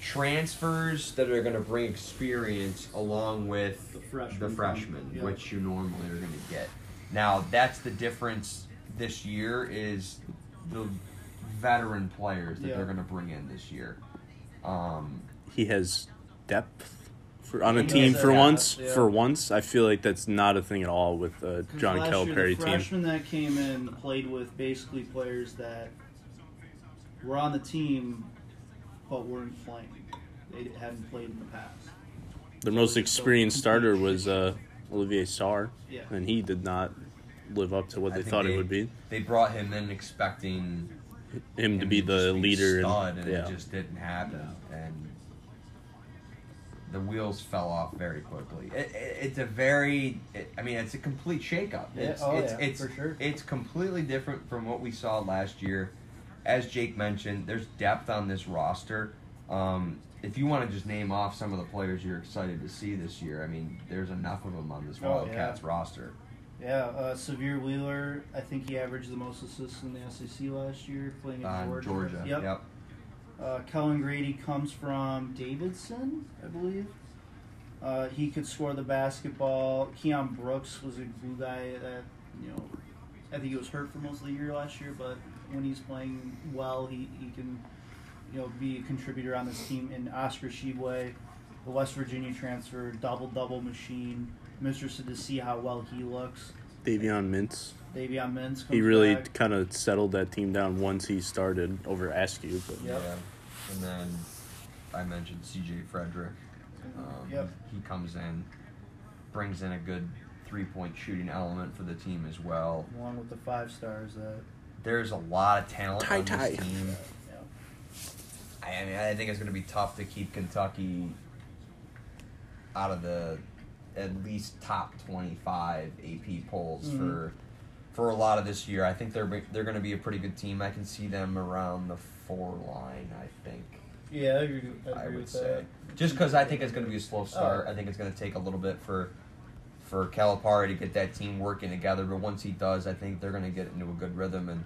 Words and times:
transfers 0.00 1.12
that 1.12 1.30
are 1.30 1.42
going 1.42 1.54
to 1.54 1.60
bring 1.60 1.86
experience 1.86 2.88
along 2.94 3.48
with 3.48 3.92
The 3.94 4.00
freshmen. 4.00 4.40
the 4.40 4.48
freshmen, 4.50 5.10
Yeah. 5.14 5.22
which 5.22 5.50
you 5.52 5.60
normally 5.60 6.08
are 6.10 6.16
going 6.16 6.32
to 6.32 6.50
get. 6.54 6.68
Now, 7.12 7.44
that's 7.50 7.78
the 7.80 7.90
difference 7.90 8.66
this 8.98 9.24
year 9.24 9.64
is 9.70 10.18
the 10.70 10.88
veteran 11.58 12.10
players 12.16 12.58
that 12.60 12.68
Yeah. 12.68 12.76
they're 12.76 12.84
going 12.84 12.96
to 12.98 13.02
bring 13.02 13.30
in 13.30 13.48
this 13.48 13.70
year. 13.72 13.96
Um, 14.64 15.20
he 15.54 15.66
has 15.66 16.08
depth 16.46 17.08
for 17.42 17.62
on 17.62 17.78
a 17.78 17.84
team 17.84 18.14
for 18.14 18.30
have, 18.30 18.38
once. 18.38 18.78
yeah. 18.80 18.92
For 18.92 19.08
once, 19.08 19.50
I 19.50 19.60
feel 19.60 19.84
like 19.84 20.02
that's 20.02 20.26
not 20.26 20.56
a 20.56 20.62
thing 20.62 20.82
at 20.82 20.88
all 20.88 21.16
with 21.16 21.38
the 21.40 21.66
'Cause 21.70 21.80
John 21.80 21.98
last 21.98 22.10
year, 22.10 22.34
Calipari 22.34 22.56
the 22.58 22.64
team. 22.64 22.72
freshmen 22.72 23.02
that 23.02 23.24
came 23.26 23.58
in 23.58 23.88
played 23.88 24.26
with 24.28 24.56
basically 24.56 25.02
players 25.04 25.54
that 25.54 25.90
were 27.22 27.36
on 27.36 27.52
the 27.52 27.58
team 27.58 28.24
but 29.08 29.26
weren't 29.26 29.64
playing. 29.64 29.88
They 30.52 30.68
hadn't 30.78 31.10
played 31.10 31.30
in 31.30 31.38
the 31.38 31.44
past. 31.46 31.88
The 32.62 32.70
most 32.72 32.96
experienced 32.96 33.58
starter 33.58 33.96
was 33.96 34.26
uh, 34.26 34.54
Olivier 34.92 35.24
Sarr, 35.24 35.68
Yeah. 35.90 36.02
and 36.10 36.28
he 36.28 36.40
did 36.42 36.64
not 36.64 36.92
live 37.56 37.72
up 37.74 37.88
to 37.90 38.00
what 38.00 38.12
I 38.12 38.16
they 38.16 38.22
thought 38.22 38.44
they, 38.44 38.54
it 38.54 38.56
would 38.56 38.68
be. 38.68 38.88
They 39.10 39.20
brought 39.20 39.52
him 39.52 39.72
in 39.72 39.90
expecting 39.90 40.88
Him 41.56 41.80
to 41.80 41.86
be 41.86 42.00
just 42.00 42.08
the 42.08 42.32
leader, 42.32 42.80
stud, 42.80 43.16
and 43.16 43.24
and 43.24 43.32
yeah, 43.32 43.46
it 43.46 43.50
just 43.50 43.70
didn't 43.70 43.96
happen. 43.96 44.48
And 44.72 45.10
the 46.92 47.00
wheels 47.00 47.40
fell 47.40 47.68
off 47.68 47.94
very 47.96 48.20
quickly. 48.20 48.70
It, 48.74 48.90
it, 48.94 49.16
it's 49.20 49.38
a 49.38 49.44
very, 49.44 50.20
it, 50.32 50.52
I 50.56 50.62
mean, 50.62 50.76
it's 50.76 50.94
a 50.94 50.98
complete 50.98 51.42
shakeup. 51.42 51.86
Yeah, 51.96 52.02
It's, 52.02 52.22
oh 52.22 52.36
it's, 52.36 52.52
yeah, 52.52 52.58
it's, 52.60 52.80
for 52.82 52.90
sure. 52.90 53.16
it's 53.18 53.42
completely 53.42 54.02
different 54.02 54.48
from 54.48 54.64
what 54.64 54.80
we 54.80 54.90
saw 54.92 55.18
last 55.20 55.60
year. 55.62 55.90
As 56.46 56.68
Jake 56.70 56.96
mentioned, 56.96 57.46
there's 57.46 57.66
depth 57.78 58.10
on 58.10 58.28
this 58.28 58.46
roster. 58.46 59.14
Um, 59.50 59.98
if 60.22 60.38
you 60.38 60.46
want 60.46 60.68
to 60.68 60.74
just 60.74 60.86
name 60.86 61.10
off 61.10 61.34
some 61.36 61.52
of 61.52 61.58
the 61.58 61.64
players 61.66 62.04
you're 62.04 62.18
excited 62.18 62.62
to 62.62 62.68
see 62.68 62.94
this 62.94 63.20
year, 63.20 63.42
I 63.42 63.46
mean, 63.46 63.80
there's 63.88 64.10
enough 64.10 64.44
of 64.44 64.52
them 64.52 64.70
on 64.70 64.86
this 64.86 64.98
Oh, 65.02 65.10
Wildcats 65.10 65.60
yeah. 65.62 65.68
roster. 65.68 66.12
Yeah, 66.64 66.86
uh, 66.86 67.14
Sahvir 67.14 67.60
Wheeler. 67.60 68.24
I 68.34 68.40
think 68.40 68.70
he 68.70 68.78
averaged 68.78 69.10
the 69.10 69.16
most 69.16 69.42
assists 69.42 69.82
in 69.82 69.92
the 69.92 70.00
SEC 70.10 70.48
last 70.48 70.88
year, 70.88 71.12
playing 71.22 71.44
at 71.44 71.50
On 71.50 71.68
Georgia. 71.68 71.88
Georgia. 71.88 72.24
Yep. 72.26 72.42
yep. 72.42 72.62
Uh, 73.42 73.58
Kellen 73.70 74.00
Grady 74.00 74.32
comes 74.32 74.72
from 74.72 75.34
Davidson, 75.36 76.24
I 76.42 76.46
believe. 76.46 76.86
Uh, 77.82 78.08
he 78.08 78.30
could 78.30 78.46
score 78.46 78.72
the 78.72 78.82
basketball. 78.82 79.90
Keion 80.02 80.34
Brooks 80.34 80.82
was 80.82 80.98
a 80.98 81.02
glue 81.02 81.36
guy 81.38 81.72
that 81.82 82.02
you 82.42 82.48
know. 82.48 82.64
I 83.30 83.38
think 83.38 83.50
he 83.50 83.56
was 83.56 83.68
hurt 83.68 83.92
for 83.92 83.98
most 83.98 84.20
of 84.20 84.28
the 84.28 84.32
year 84.32 84.54
last 84.54 84.80
year, 84.80 84.94
but 84.96 85.18
when 85.50 85.64
he's 85.64 85.80
playing 85.80 86.34
well, 86.54 86.86
he, 86.86 87.08
he 87.20 87.30
can 87.34 87.62
you 88.32 88.40
know 88.40 88.52
be 88.58 88.78
a 88.78 88.82
contributor 88.82 89.36
on 89.36 89.44
this 89.44 89.66
team. 89.66 89.90
And 89.94 90.08
Oscar 90.08 90.48
Tshiebwe, 90.48 91.12
the 91.66 91.70
West 91.70 91.92
Virginia 91.92 92.32
transfer, 92.32 92.92
double 92.92 93.26
double 93.26 93.60
machine. 93.60 94.32
I'm 94.60 94.66
interested 94.66 95.06
to 95.06 95.16
see 95.16 95.38
how 95.38 95.58
well 95.58 95.84
he 95.94 96.02
looks. 96.04 96.52
Davion 96.84 97.30
Mintz. 97.30 97.72
Davion 97.94 98.32
Mintz. 98.34 98.58
Comes 98.66 98.68
He 98.70 98.80
really 98.80 99.14
back. 99.14 99.32
kind 99.32 99.52
of 99.52 99.72
settled 99.72 100.12
that 100.12 100.32
team 100.32 100.52
down 100.52 100.80
once 100.80 101.06
he 101.06 101.20
started 101.20 101.78
over 101.86 102.08
Askew. 102.10 102.60
But 102.66 102.80
Yep. 102.82 103.02
Yeah. 103.02 103.14
And 103.72 103.82
then 103.82 104.18
I 104.92 105.04
mentioned 105.04 105.42
CJ 105.42 105.86
Frederick. 105.88 106.32
Um, 106.96 107.30
Yep. 107.30 107.48
He 107.74 107.80
comes 107.80 108.14
in, 108.14 108.44
brings 109.32 109.62
in 109.62 109.72
a 109.72 109.78
good 109.78 110.08
three 110.46 110.64
point 110.64 110.96
shooting 110.96 111.28
element 111.28 111.74
for 111.76 111.82
the 111.82 111.94
team 111.94 112.26
as 112.28 112.38
well. 112.38 112.86
Along 112.98 113.16
with 113.18 113.30
the 113.30 113.36
five 113.38 113.70
stars 113.70 114.14
that. 114.14 114.36
There's 114.82 115.12
a 115.12 115.16
lot 115.16 115.62
of 115.62 115.68
talent 115.68 116.02
Tie, 116.02 116.18
on 116.18 116.24
tie. 116.26 116.50
this 116.50 116.58
team. 116.58 116.96
Yeah. 117.30 118.68
I 118.68 118.84
mean, 118.84 118.96
I 118.96 119.14
think 119.14 119.30
it's 119.30 119.38
going 119.38 119.46
to 119.46 119.52
be 119.52 119.62
tough 119.62 119.96
to 119.96 120.04
keep 120.04 120.34
Kentucky 120.34 121.10
out 122.76 122.90
of 122.90 123.00
the 123.02 123.38
at 123.96 124.24
least 124.24 124.60
top 124.60 124.94
25 125.06 125.92
AP 126.02 126.40
polls 126.48 126.88
Mhm. 126.90 126.98
for 126.98 127.32
for 127.92 128.08
a 128.10 128.14
lot 128.14 128.38
of 128.38 128.44
this 128.44 128.66
year. 128.66 128.84
I 128.84 128.92
think 128.92 129.12
they're 129.12 129.42
they're 129.52 129.62
going 129.64 129.76
to 129.76 129.80
be 129.80 129.92
a 129.92 129.98
pretty 129.98 130.18
good 130.18 130.36
team. 130.36 130.60
I 130.60 130.70
can 130.70 130.84
see 130.84 131.06
them 131.06 131.38
around 131.38 131.86
the 131.88 131.96
four 132.26 132.54
line. 132.66 133.08
I 133.20 133.26
think. 133.48 133.62
Yeah, 134.10 134.30
I 134.34 134.42
agree, 134.42 134.70
I 134.86 134.90
agree 134.90 135.02
I 135.02 135.08
would 135.08 135.28
say. 135.28 135.40
that. 135.88 135.96
Just 135.96 136.14
because 136.14 136.34
I 136.34 136.44
think 136.44 136.60
it's 136.60 136.72
going 136.72 136.84
to 136.84 136.90
be 136.90 136.96
a 136.96 137.00
slow 137.00 137.24
start. 137.24 137.66
Oh. 137.66 137.70
I 137.70 137.74
think 137.74 137.88
it's 137.88 137.96
going 137.96 138.12
to 138.12 138.18
take 138.18 138.34
a 138.34 138.38
little 138.38 138.58
bit 138.58 138.80
for 138.80 139.10
for 139.84 140.06
Calipari 140.08 140.68
to 140.68 140.74
get 140.74 140.92
that 140.94 141.14
team 141.14 141.38
working 141.38 141.70
together. 141.70 142.04
But 142.04 142.16
once 142.18 142.42
he 142.42 142.50
does, 142.50 142.86
I 142.86 142.94
think 142.94 143.20
they're 143.20 143.30
going 143.30 143.44
to 143.44 143.50
get 143.50 143.68
into 143.74 143.84
a 143.88 143.92
good 143.94 144.16
rhythm. 144.16 144.48
And 144.48 144.64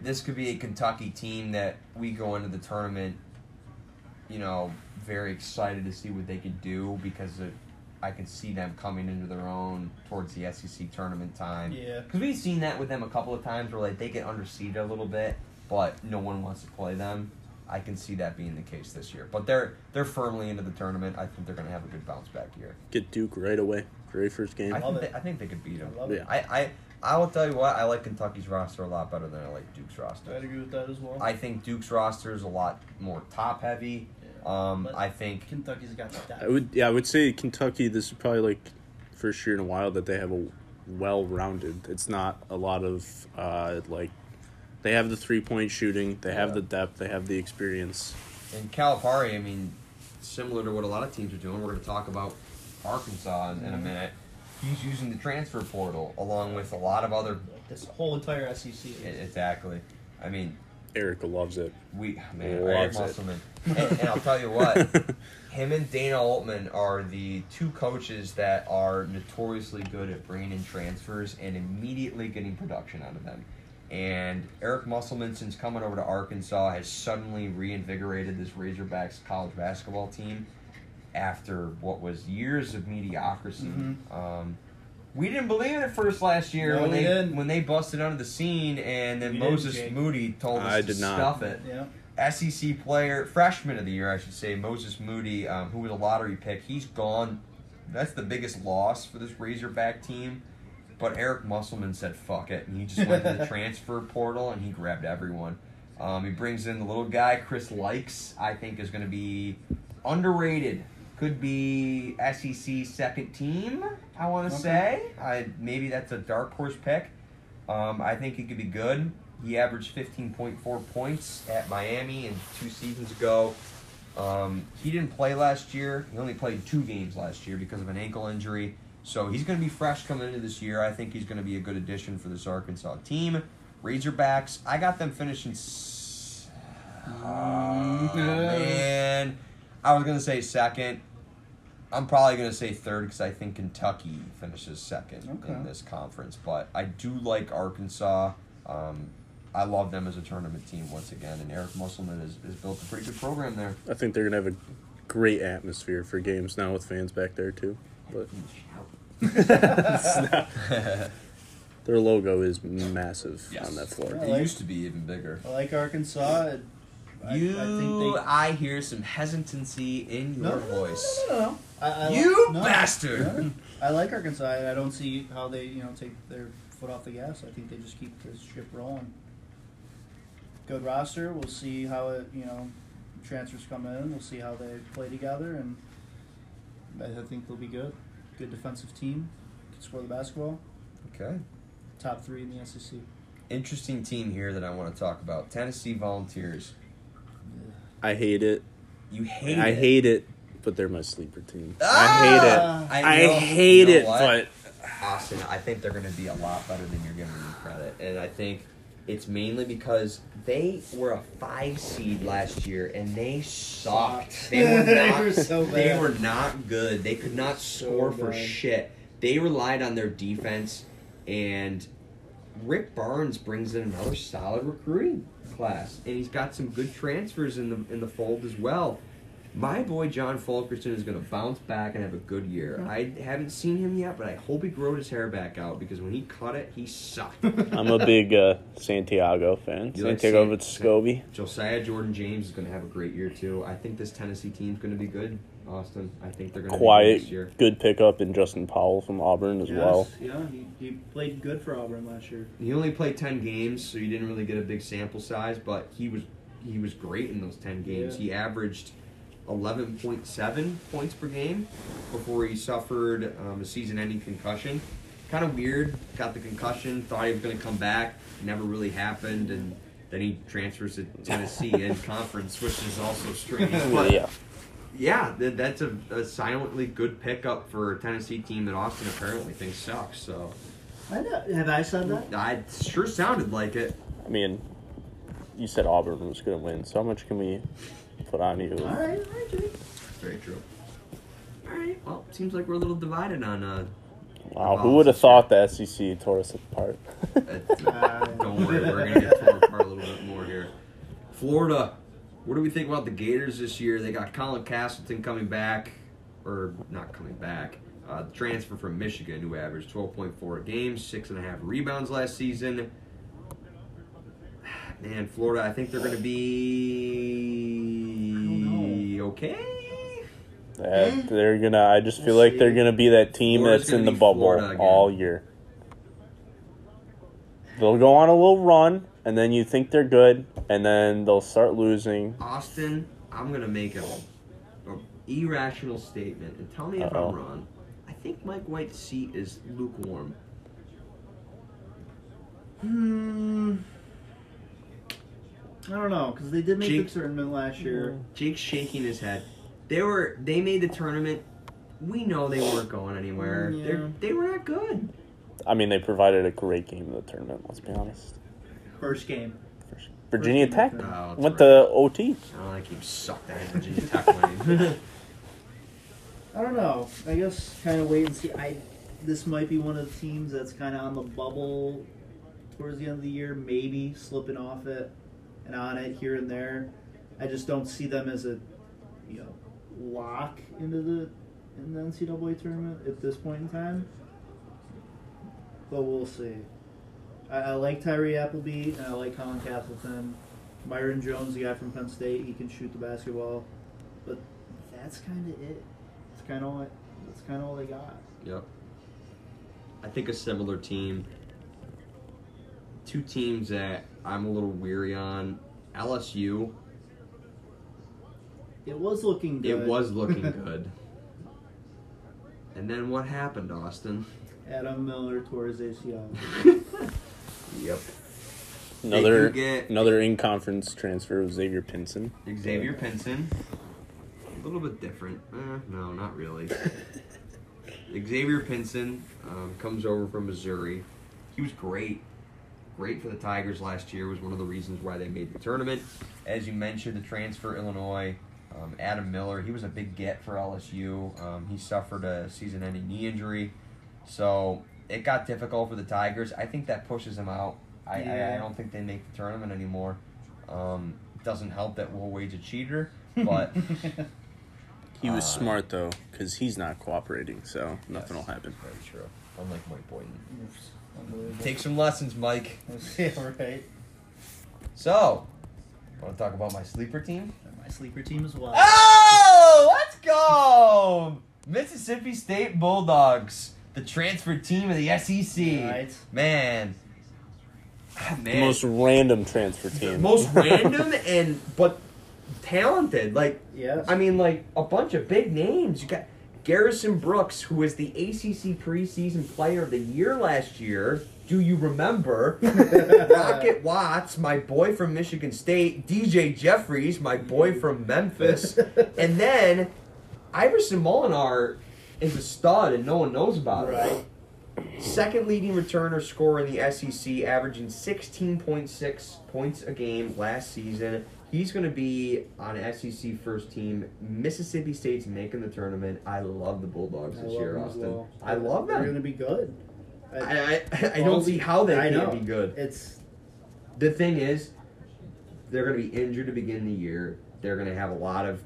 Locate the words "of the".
93.78-93.90, 369.96-370.20, 373.14-373.28, 434.52-434.64, 474.90-475.08, 489.82-489.98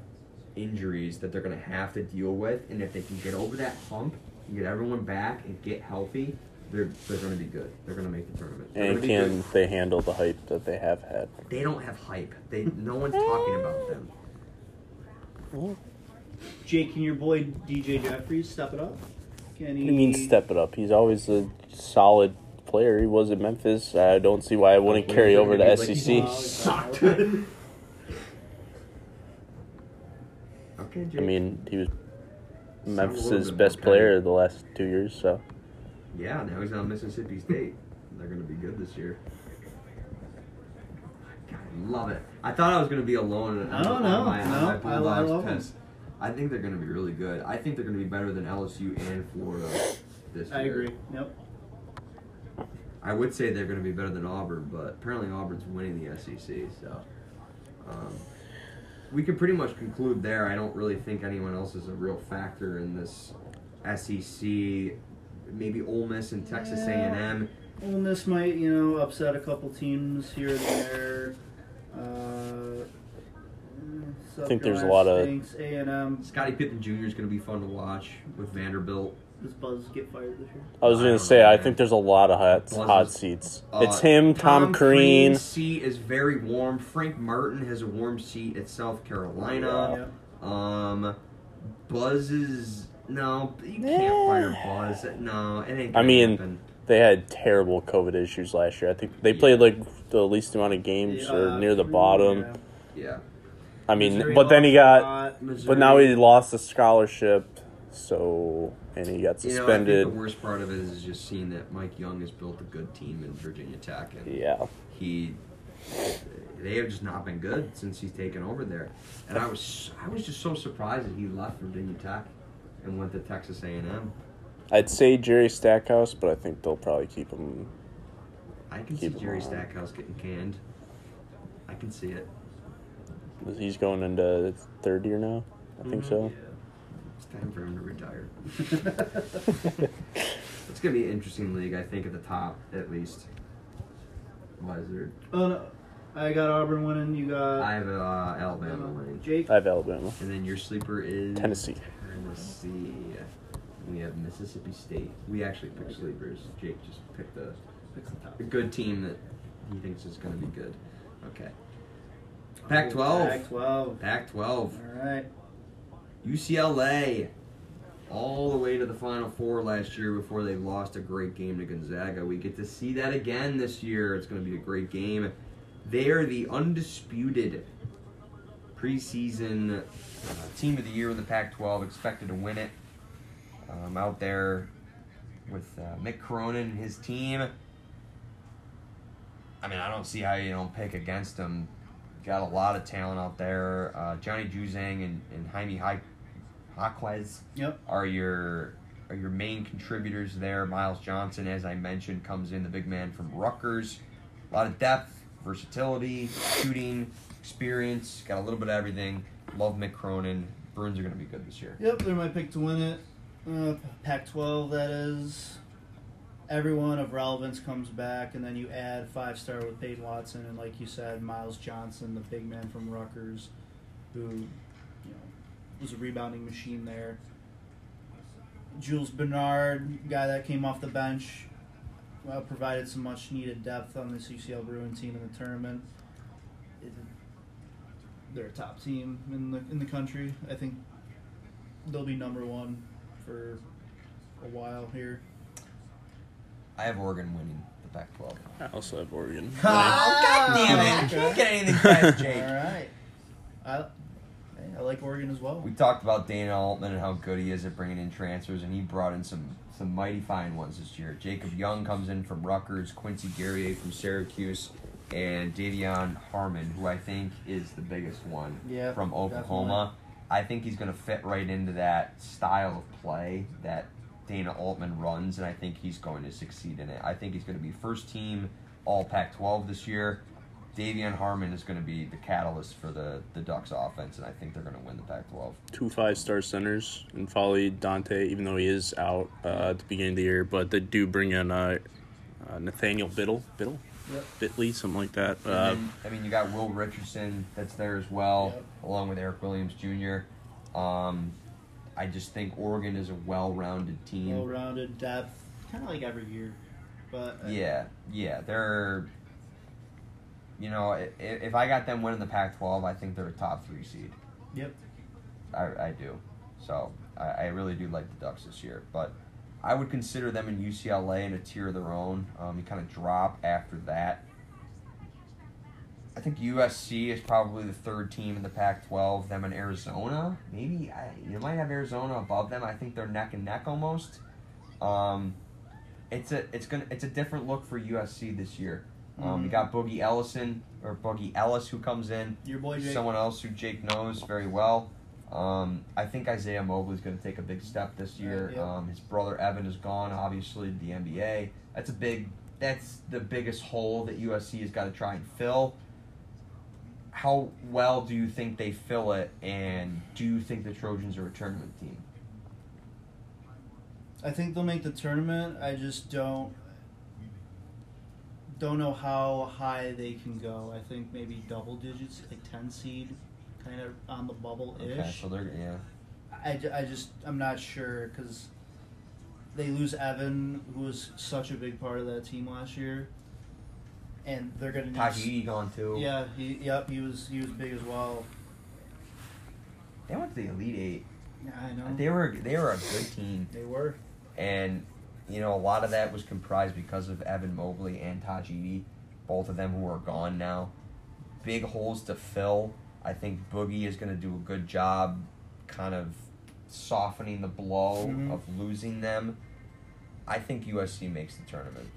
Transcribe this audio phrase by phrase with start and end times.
[0.55, 3.55] injuries that they're going to have to deal with, and if they can get over
[3.57, 4.15] that hump
[4.47, 6.35] and get everyone back and get healthy,
[6.71, 7.71] they're they're going to be good.
[7.85, 8.73] They're going to make the tournament.
[8.73, 9.43] They're And can good.
[9.51, 11.27] they handle the hype that they have had?
[11.49, 12.33] They don't have hype.
[12.49, 13.89] They no one's talking about
[15.53, 15.77] them.
[16.65, 18.97] Jake, can your boy DJ Jeffries step it up?
[19.57, 19.83] Can he?
[19.85, 20.75] He means step it up.
[20.75, 22.99] He's always a solid player.
[22.99, 23.93] He was at Memphis.
[23.93, 26.23] I don't see why I wouldn't carry over gonna like, SEC.
[26.23, 26.29] Wow.
[26.31, 27.03] Sucked.
[30.91, 31.21] Okay, Jake.
[31.21, 31.87] I mean, he was
[32.85, 35.17] a Memphis's best player the last two years.
[35.19, 35.41] So
[36.19, 37.75] Yeah, now he's on Mississippi State.
[38.17, 39.17] They're going to be good this year.
[41.49, 42.21] God, I love it.
[42.43, 43.71] I thought I was going to be alone.
[43.71, 44.23] I don't know.
[44.25, 45.61] My, No, my I- I Bulldogs love 'em.
[46.19, 47.41] I think they're going to be really good.
[47.43, 49.67] I think they're going to be better than LSU and Florida
[50.33, 50.57] this year.
[50.57, 50.91] I agree.
[51.13, 51.35] Yep.
[53.01, 56.15] I would say they're going to be better than Auburn, but apparently Auburn's winning the
[56.19, 56.67] SEC.
[56.79, 57.01] So
[57.89, 58.13] um,
[59.11, 60.47] we can pretty much conclude there.
[60.47, 63.33] I don't really think anyone else is a real factor in this
[63.95, 64.41] SEC.
[65.51, 67.13] Maybe Ole Miss and Texas Yeah.
[67.13, 67.49] A&M.
[67.83, 71.35] Ole Miss might, you know, upset a couple teams here and there.
[71.97, 72.83] Uh,
[74.41, 75.27] I think there's a lot of-
[75.59, 76.23] A and M.
[76.23, 77.05] Scotty Pippen Jr.
[77.05, 79.17] is going to be fun to watch with Vanderbilt.
[79.41, 80.63] Does Buzz get fired this year?
[80.81, 81.63] I was I gonna don't say know, I man.
[81.63, 82.77] think there's a lot of hot, Buzzes.
[82.77, 83.63] hot seats.
[83.73, 85.31] Uh, it's him, Tom, Crean.
[85.31, 86.77] Crean's seat is very warm.
[86.77, 90.09] Frank Martin has a warm seat at South Carolina.
[90.41, 90.47] Yep.
[90.49, 91.15] Um,
[91.87, 94.27] Buzz is no, you can't Yeah.
[94.27, 95.05] fire Buzz.
[95.19, 95.89] No, it ain't.
[95.89, 96.59] I Gonna mean, happen.
[96.87, 98.91] They had terrible COVID issues last year.
[98.91, 99.39] I think they Yeah.
[99.39, 99.77] played like
[100.09, 102.39] the least amount of games or near the three, bottom.
[102.95, 103.03] yeah.
[103.03, 103.17] yeah.
[103.89, 105.41] I mean, Missouri but then he lost a got, lot.
[105.43, 107.59] Missouri, but now he lost the scholarship,
[107.91, 110.05] so and he got You know, I think suspended.
[110.07, 112.93] the worst part of it is just seeing that Mike Young has built a good
[112.93, 115.35] team in Virginia Tech, and yeah, he
[116.59, 118.89] they have just not been good since he's taken over there.
[119.29, 122.25] And I was I was just so surprised that he left Virginia Tech
[122.83, 124.11] and went to Texas A&M.
[124.71, 127.67] I'd say Jerry Stackhouse, but I think they'll probably keep him.
[128.71, 129.41] I can see Jerry.
[129.41, 130.55] Stackhouse getting canned.
[131.67, 132.27] I can see it.
[133.57, 135.43] He's going into third year now.
[135.79, 136.09] I think mm-hmm.
[136.09, 136.31] so.
[137.33, 138.27] It's time for him to retire.
[140.69, 143.25] It's gonna be an interesting league, I think, at the top at least.
[144.61, 145.11] Why is there?
[145.33, 145.61] Oh no,
[146.15, 147.13] I got Auburn winning.
[147.13, 149.49] You got I have uh, Alabama winning, Jake.
[149.49, 151.75] I have Alabama, and then your sleeper is Tennessee.
[152.09, 152.93] Tennessee.
[153.91, 155.11] We have Mississippi State.
[155.27, 156.39] We actually picked sleepers.
[156.61, 157.53] Jake just picked a,
[157.93, 158.39] Picks the top.
[158.39, 159.17] a good team that
[159.73, 160.73] he thinks is gonna be good.
[161.27, 161.49] Okay.
[162.69, 163.29] Pac-12.
[163.29, 163.99] Pac-12.
[163.99, 164.39] Pac-12.
[164.39, 164.71] All
[165.03, 165.25] right.
[166.27, 167.29] UCLA
[168.09, 171.57] all the way to the Final Four last year before they lost a great game
[171.59, 172.25] to Gonzaga.
[172.25, 174.15] We get to see that again this year.
[174.15, 175.31] It's going to be a great game.
[175.89, 177.65] They are the undisputed
[178.77, 179.83] preseason uh,
[180.57, 182.69] team of the year in the Pac 12, expected to win it.
[183.69, 184.67] Um, out there
[185.49, 187.47] with uh, Mick Cronin and his team.
[189.61, 191.67] I mean, I don't see how you don't pick against them.
[192.25, 193.93] Got a lot of talent out there.
[193.95, 195.99] Uh, Johnny Juzang and, and Jaime Ha-
[196.81, 197.79] Jaquez Yep.
[197.87, 198.73] are your
[199.09, 200.65] are your main contributors there.
[200.65, 203.99] Myles Johnson, as I mentioned, comes in the big man from Rutgers.
[204.51, 208.23] A lot of depth, versatility, shooting, experience.
[208.25, 209.25] Got a little bit of everything.
[209.57, 210.47] Love Mick Cronin.
[210.75, 211.75] Bruins are going to be good this year.
[211.81, 212.99] Yep, they're my pick to win it.
[213.49, 215.57] Uh, Pac-12, that is.
[216.49, 220.57] Everyone of relevance comes back, and then you add five star with Peyton Watson, and
[220.57, 223.49] like you said, Myles Johnson, the big man from Rutgers,
[224.13, 224.45] who,
[225.81, 227.17] was a rebounding machine there.
[228.79, 231.45] Jules Bernard, guy that came off the bench,
[232.29, 235.81] uh, provided some much needed depth on this UCL Bruin team in the tournament.
[236.83, 236.91] It,
[238.33, 240.33] they're a top team in the in the country.
[240.49, 240.75] I think
[241.87, 242.81] they'll be number one
[243.25, 243.59] for
[244.43, 245.21] a while here.
[246.77, 248.35] I have Oregon winning the Pac-12.
[248.59, 249.51] I also have Oregon.
[249.63, 251.03] Oh, God damn it!
[251.03, 252.43] I can't get anything past Jake.
[252.43, 252.89] All right,
[253.65, 253.85] I, hey,
[254.77, 255.59] I like Oregon as well.
[255.59, 258.73] We talked about Dana Altman and how good he is at bringing in transfers, and
[258.73, 261.17] he brought in some some mighty fine ones this year.
[261.19, 264.69] Jacob Young comes in from Rutgers, Quincy Guerrier from Syracuse,
[265.11, 269.93] and De'Vion Harmon, who I think is the biggest one Yeah, from Oklahoma.
[270.29, 273.87] I think he's going to fit right into that style of play that
[274.27, 277.01] Dana Altman runs, and I think he's going to succeed in it.
[277.03, 278.49] I think he's going to be first team
[278.85, 280.21] All Pac-12 this year.
[280.77, 284.31] De'Vion Harmon is going to be the catalyst for the, the Ducks offense, and I
[284.31, 285.53] think they're going to win the Pac-12.
[285.71, 289.83] Two five star centers and N'Faly Dante, even though he is out uh, at the
[289.85, 291.79] beginning of the year, but they do bring in uh,
[292.49, 293.79] uh, Nathaniel Biddle, Biddle,
[294.11, 294.25] Yep.
[294.39, 295.37] Bitley, something like that.
[295.45, 298.65] Uh, then, I mean, you got Will Richardson that's there as well, Yep.
[298.83, 300.19] along with Eric Williams Jr.
[300.77, 301.31] Um,
[301.97, 304.35] I just think Oregon is a well-rounded team.
[304.37, 305.37] Well-rounded depth,
[305.71, 306.53] kind of like every year.
[307.11, 309.05] But uh, Yeah, yeah, they're.
[310.61, 313.65] You know, if, if I got them winning the Pac-12, I think they're a top
[313.65, 314.11] three seed.
[314.53, 314.75] Yep.
[315.53, 316.19] I, I do.
[316.59, 319.13] So I, I really do like the Ducks this year, but
[319.63, 322.27] I would consider them in UCLA in a tier of their own.
[322.39, 324.25] Um, you kind of drop after that.
[326.15, 329.29] I think USC is probably the third team in the Pac-12.
[329.29, 332.63] Them and Arizona, maybe I, you might have Arizona above them.
[332.63, 334.19] I think they're neck and neck almost.
[334.81, 335.33] Um,
[336.11, 338.85] it's a it's gonna it's a different look for USC this year.
[339.21, 339.51] Um, You Mhm.
[339.51, 342.93] got Boogie Ellison or Boogie Ellis who comes in Your boy Jake.
[342.93, 344.89] someone else who Jake knows very well.
[345.31, 348.51] Um, I think Isaiah Mobley is going to take a big step this year.
[348.55, 348.61] Yeah.
[348.77, 351.51] Um, his brother Evan is gone, obviously, to the NBA.
[351.75, 352.29] That's a big.
[352.59, 355.73] That's the biggest hole that USC has got to try and fill.
[357.11, 361.27] How well do you think they fill it, and do you think the Trojans are
[361.27, 361.97] a tournament team?
[364.23, 365.57] I think they'll make the tournament.
[365.61, 366.53] I just don't
[368.61, 370.71] don't know how high they can go.
[370.73, 373.09] I think maybe double digits, like ten seed,
[373.65, 374.99] kind of on the bubble ish.
[374.99, 375.75] Okay, so they're yeah.
[376.45, 378.47] I, I just I'm not sure because
[379.55, 383.09] they lose Evan, who was such a big part of that team last year,
[384.27, 384.95] and they're gonna need.
[384.95, 385.97] Tahj Eaddy gone too.
[385.99, 388.23] Yeah, he yep he was he was big as well.
[390.07, 391.05] they went to the Elite Eight.
[391.43, 391.97] Yeah, I know.
[391.97, 393.47] They were they were a good team.
[393.51, 393.95] They were.
[394.37, 394.85] And,
[395.33, 398.83] you know, a lot of that was comprised because of Evan Mobley and Tahj Eaddy,
[399.27, 400.71] both of them who are gone now.
[401.43, 402.73] Big holes to fill.
[403.03, 405.19] I think Boogie is going to do a good job
[405.67, 406.13] kind of
[406.67, 408.31] softening the blow Mhm.
[408.31, 409.37] of losing them.
[410.27, 411.89] I think USC makes the tournament.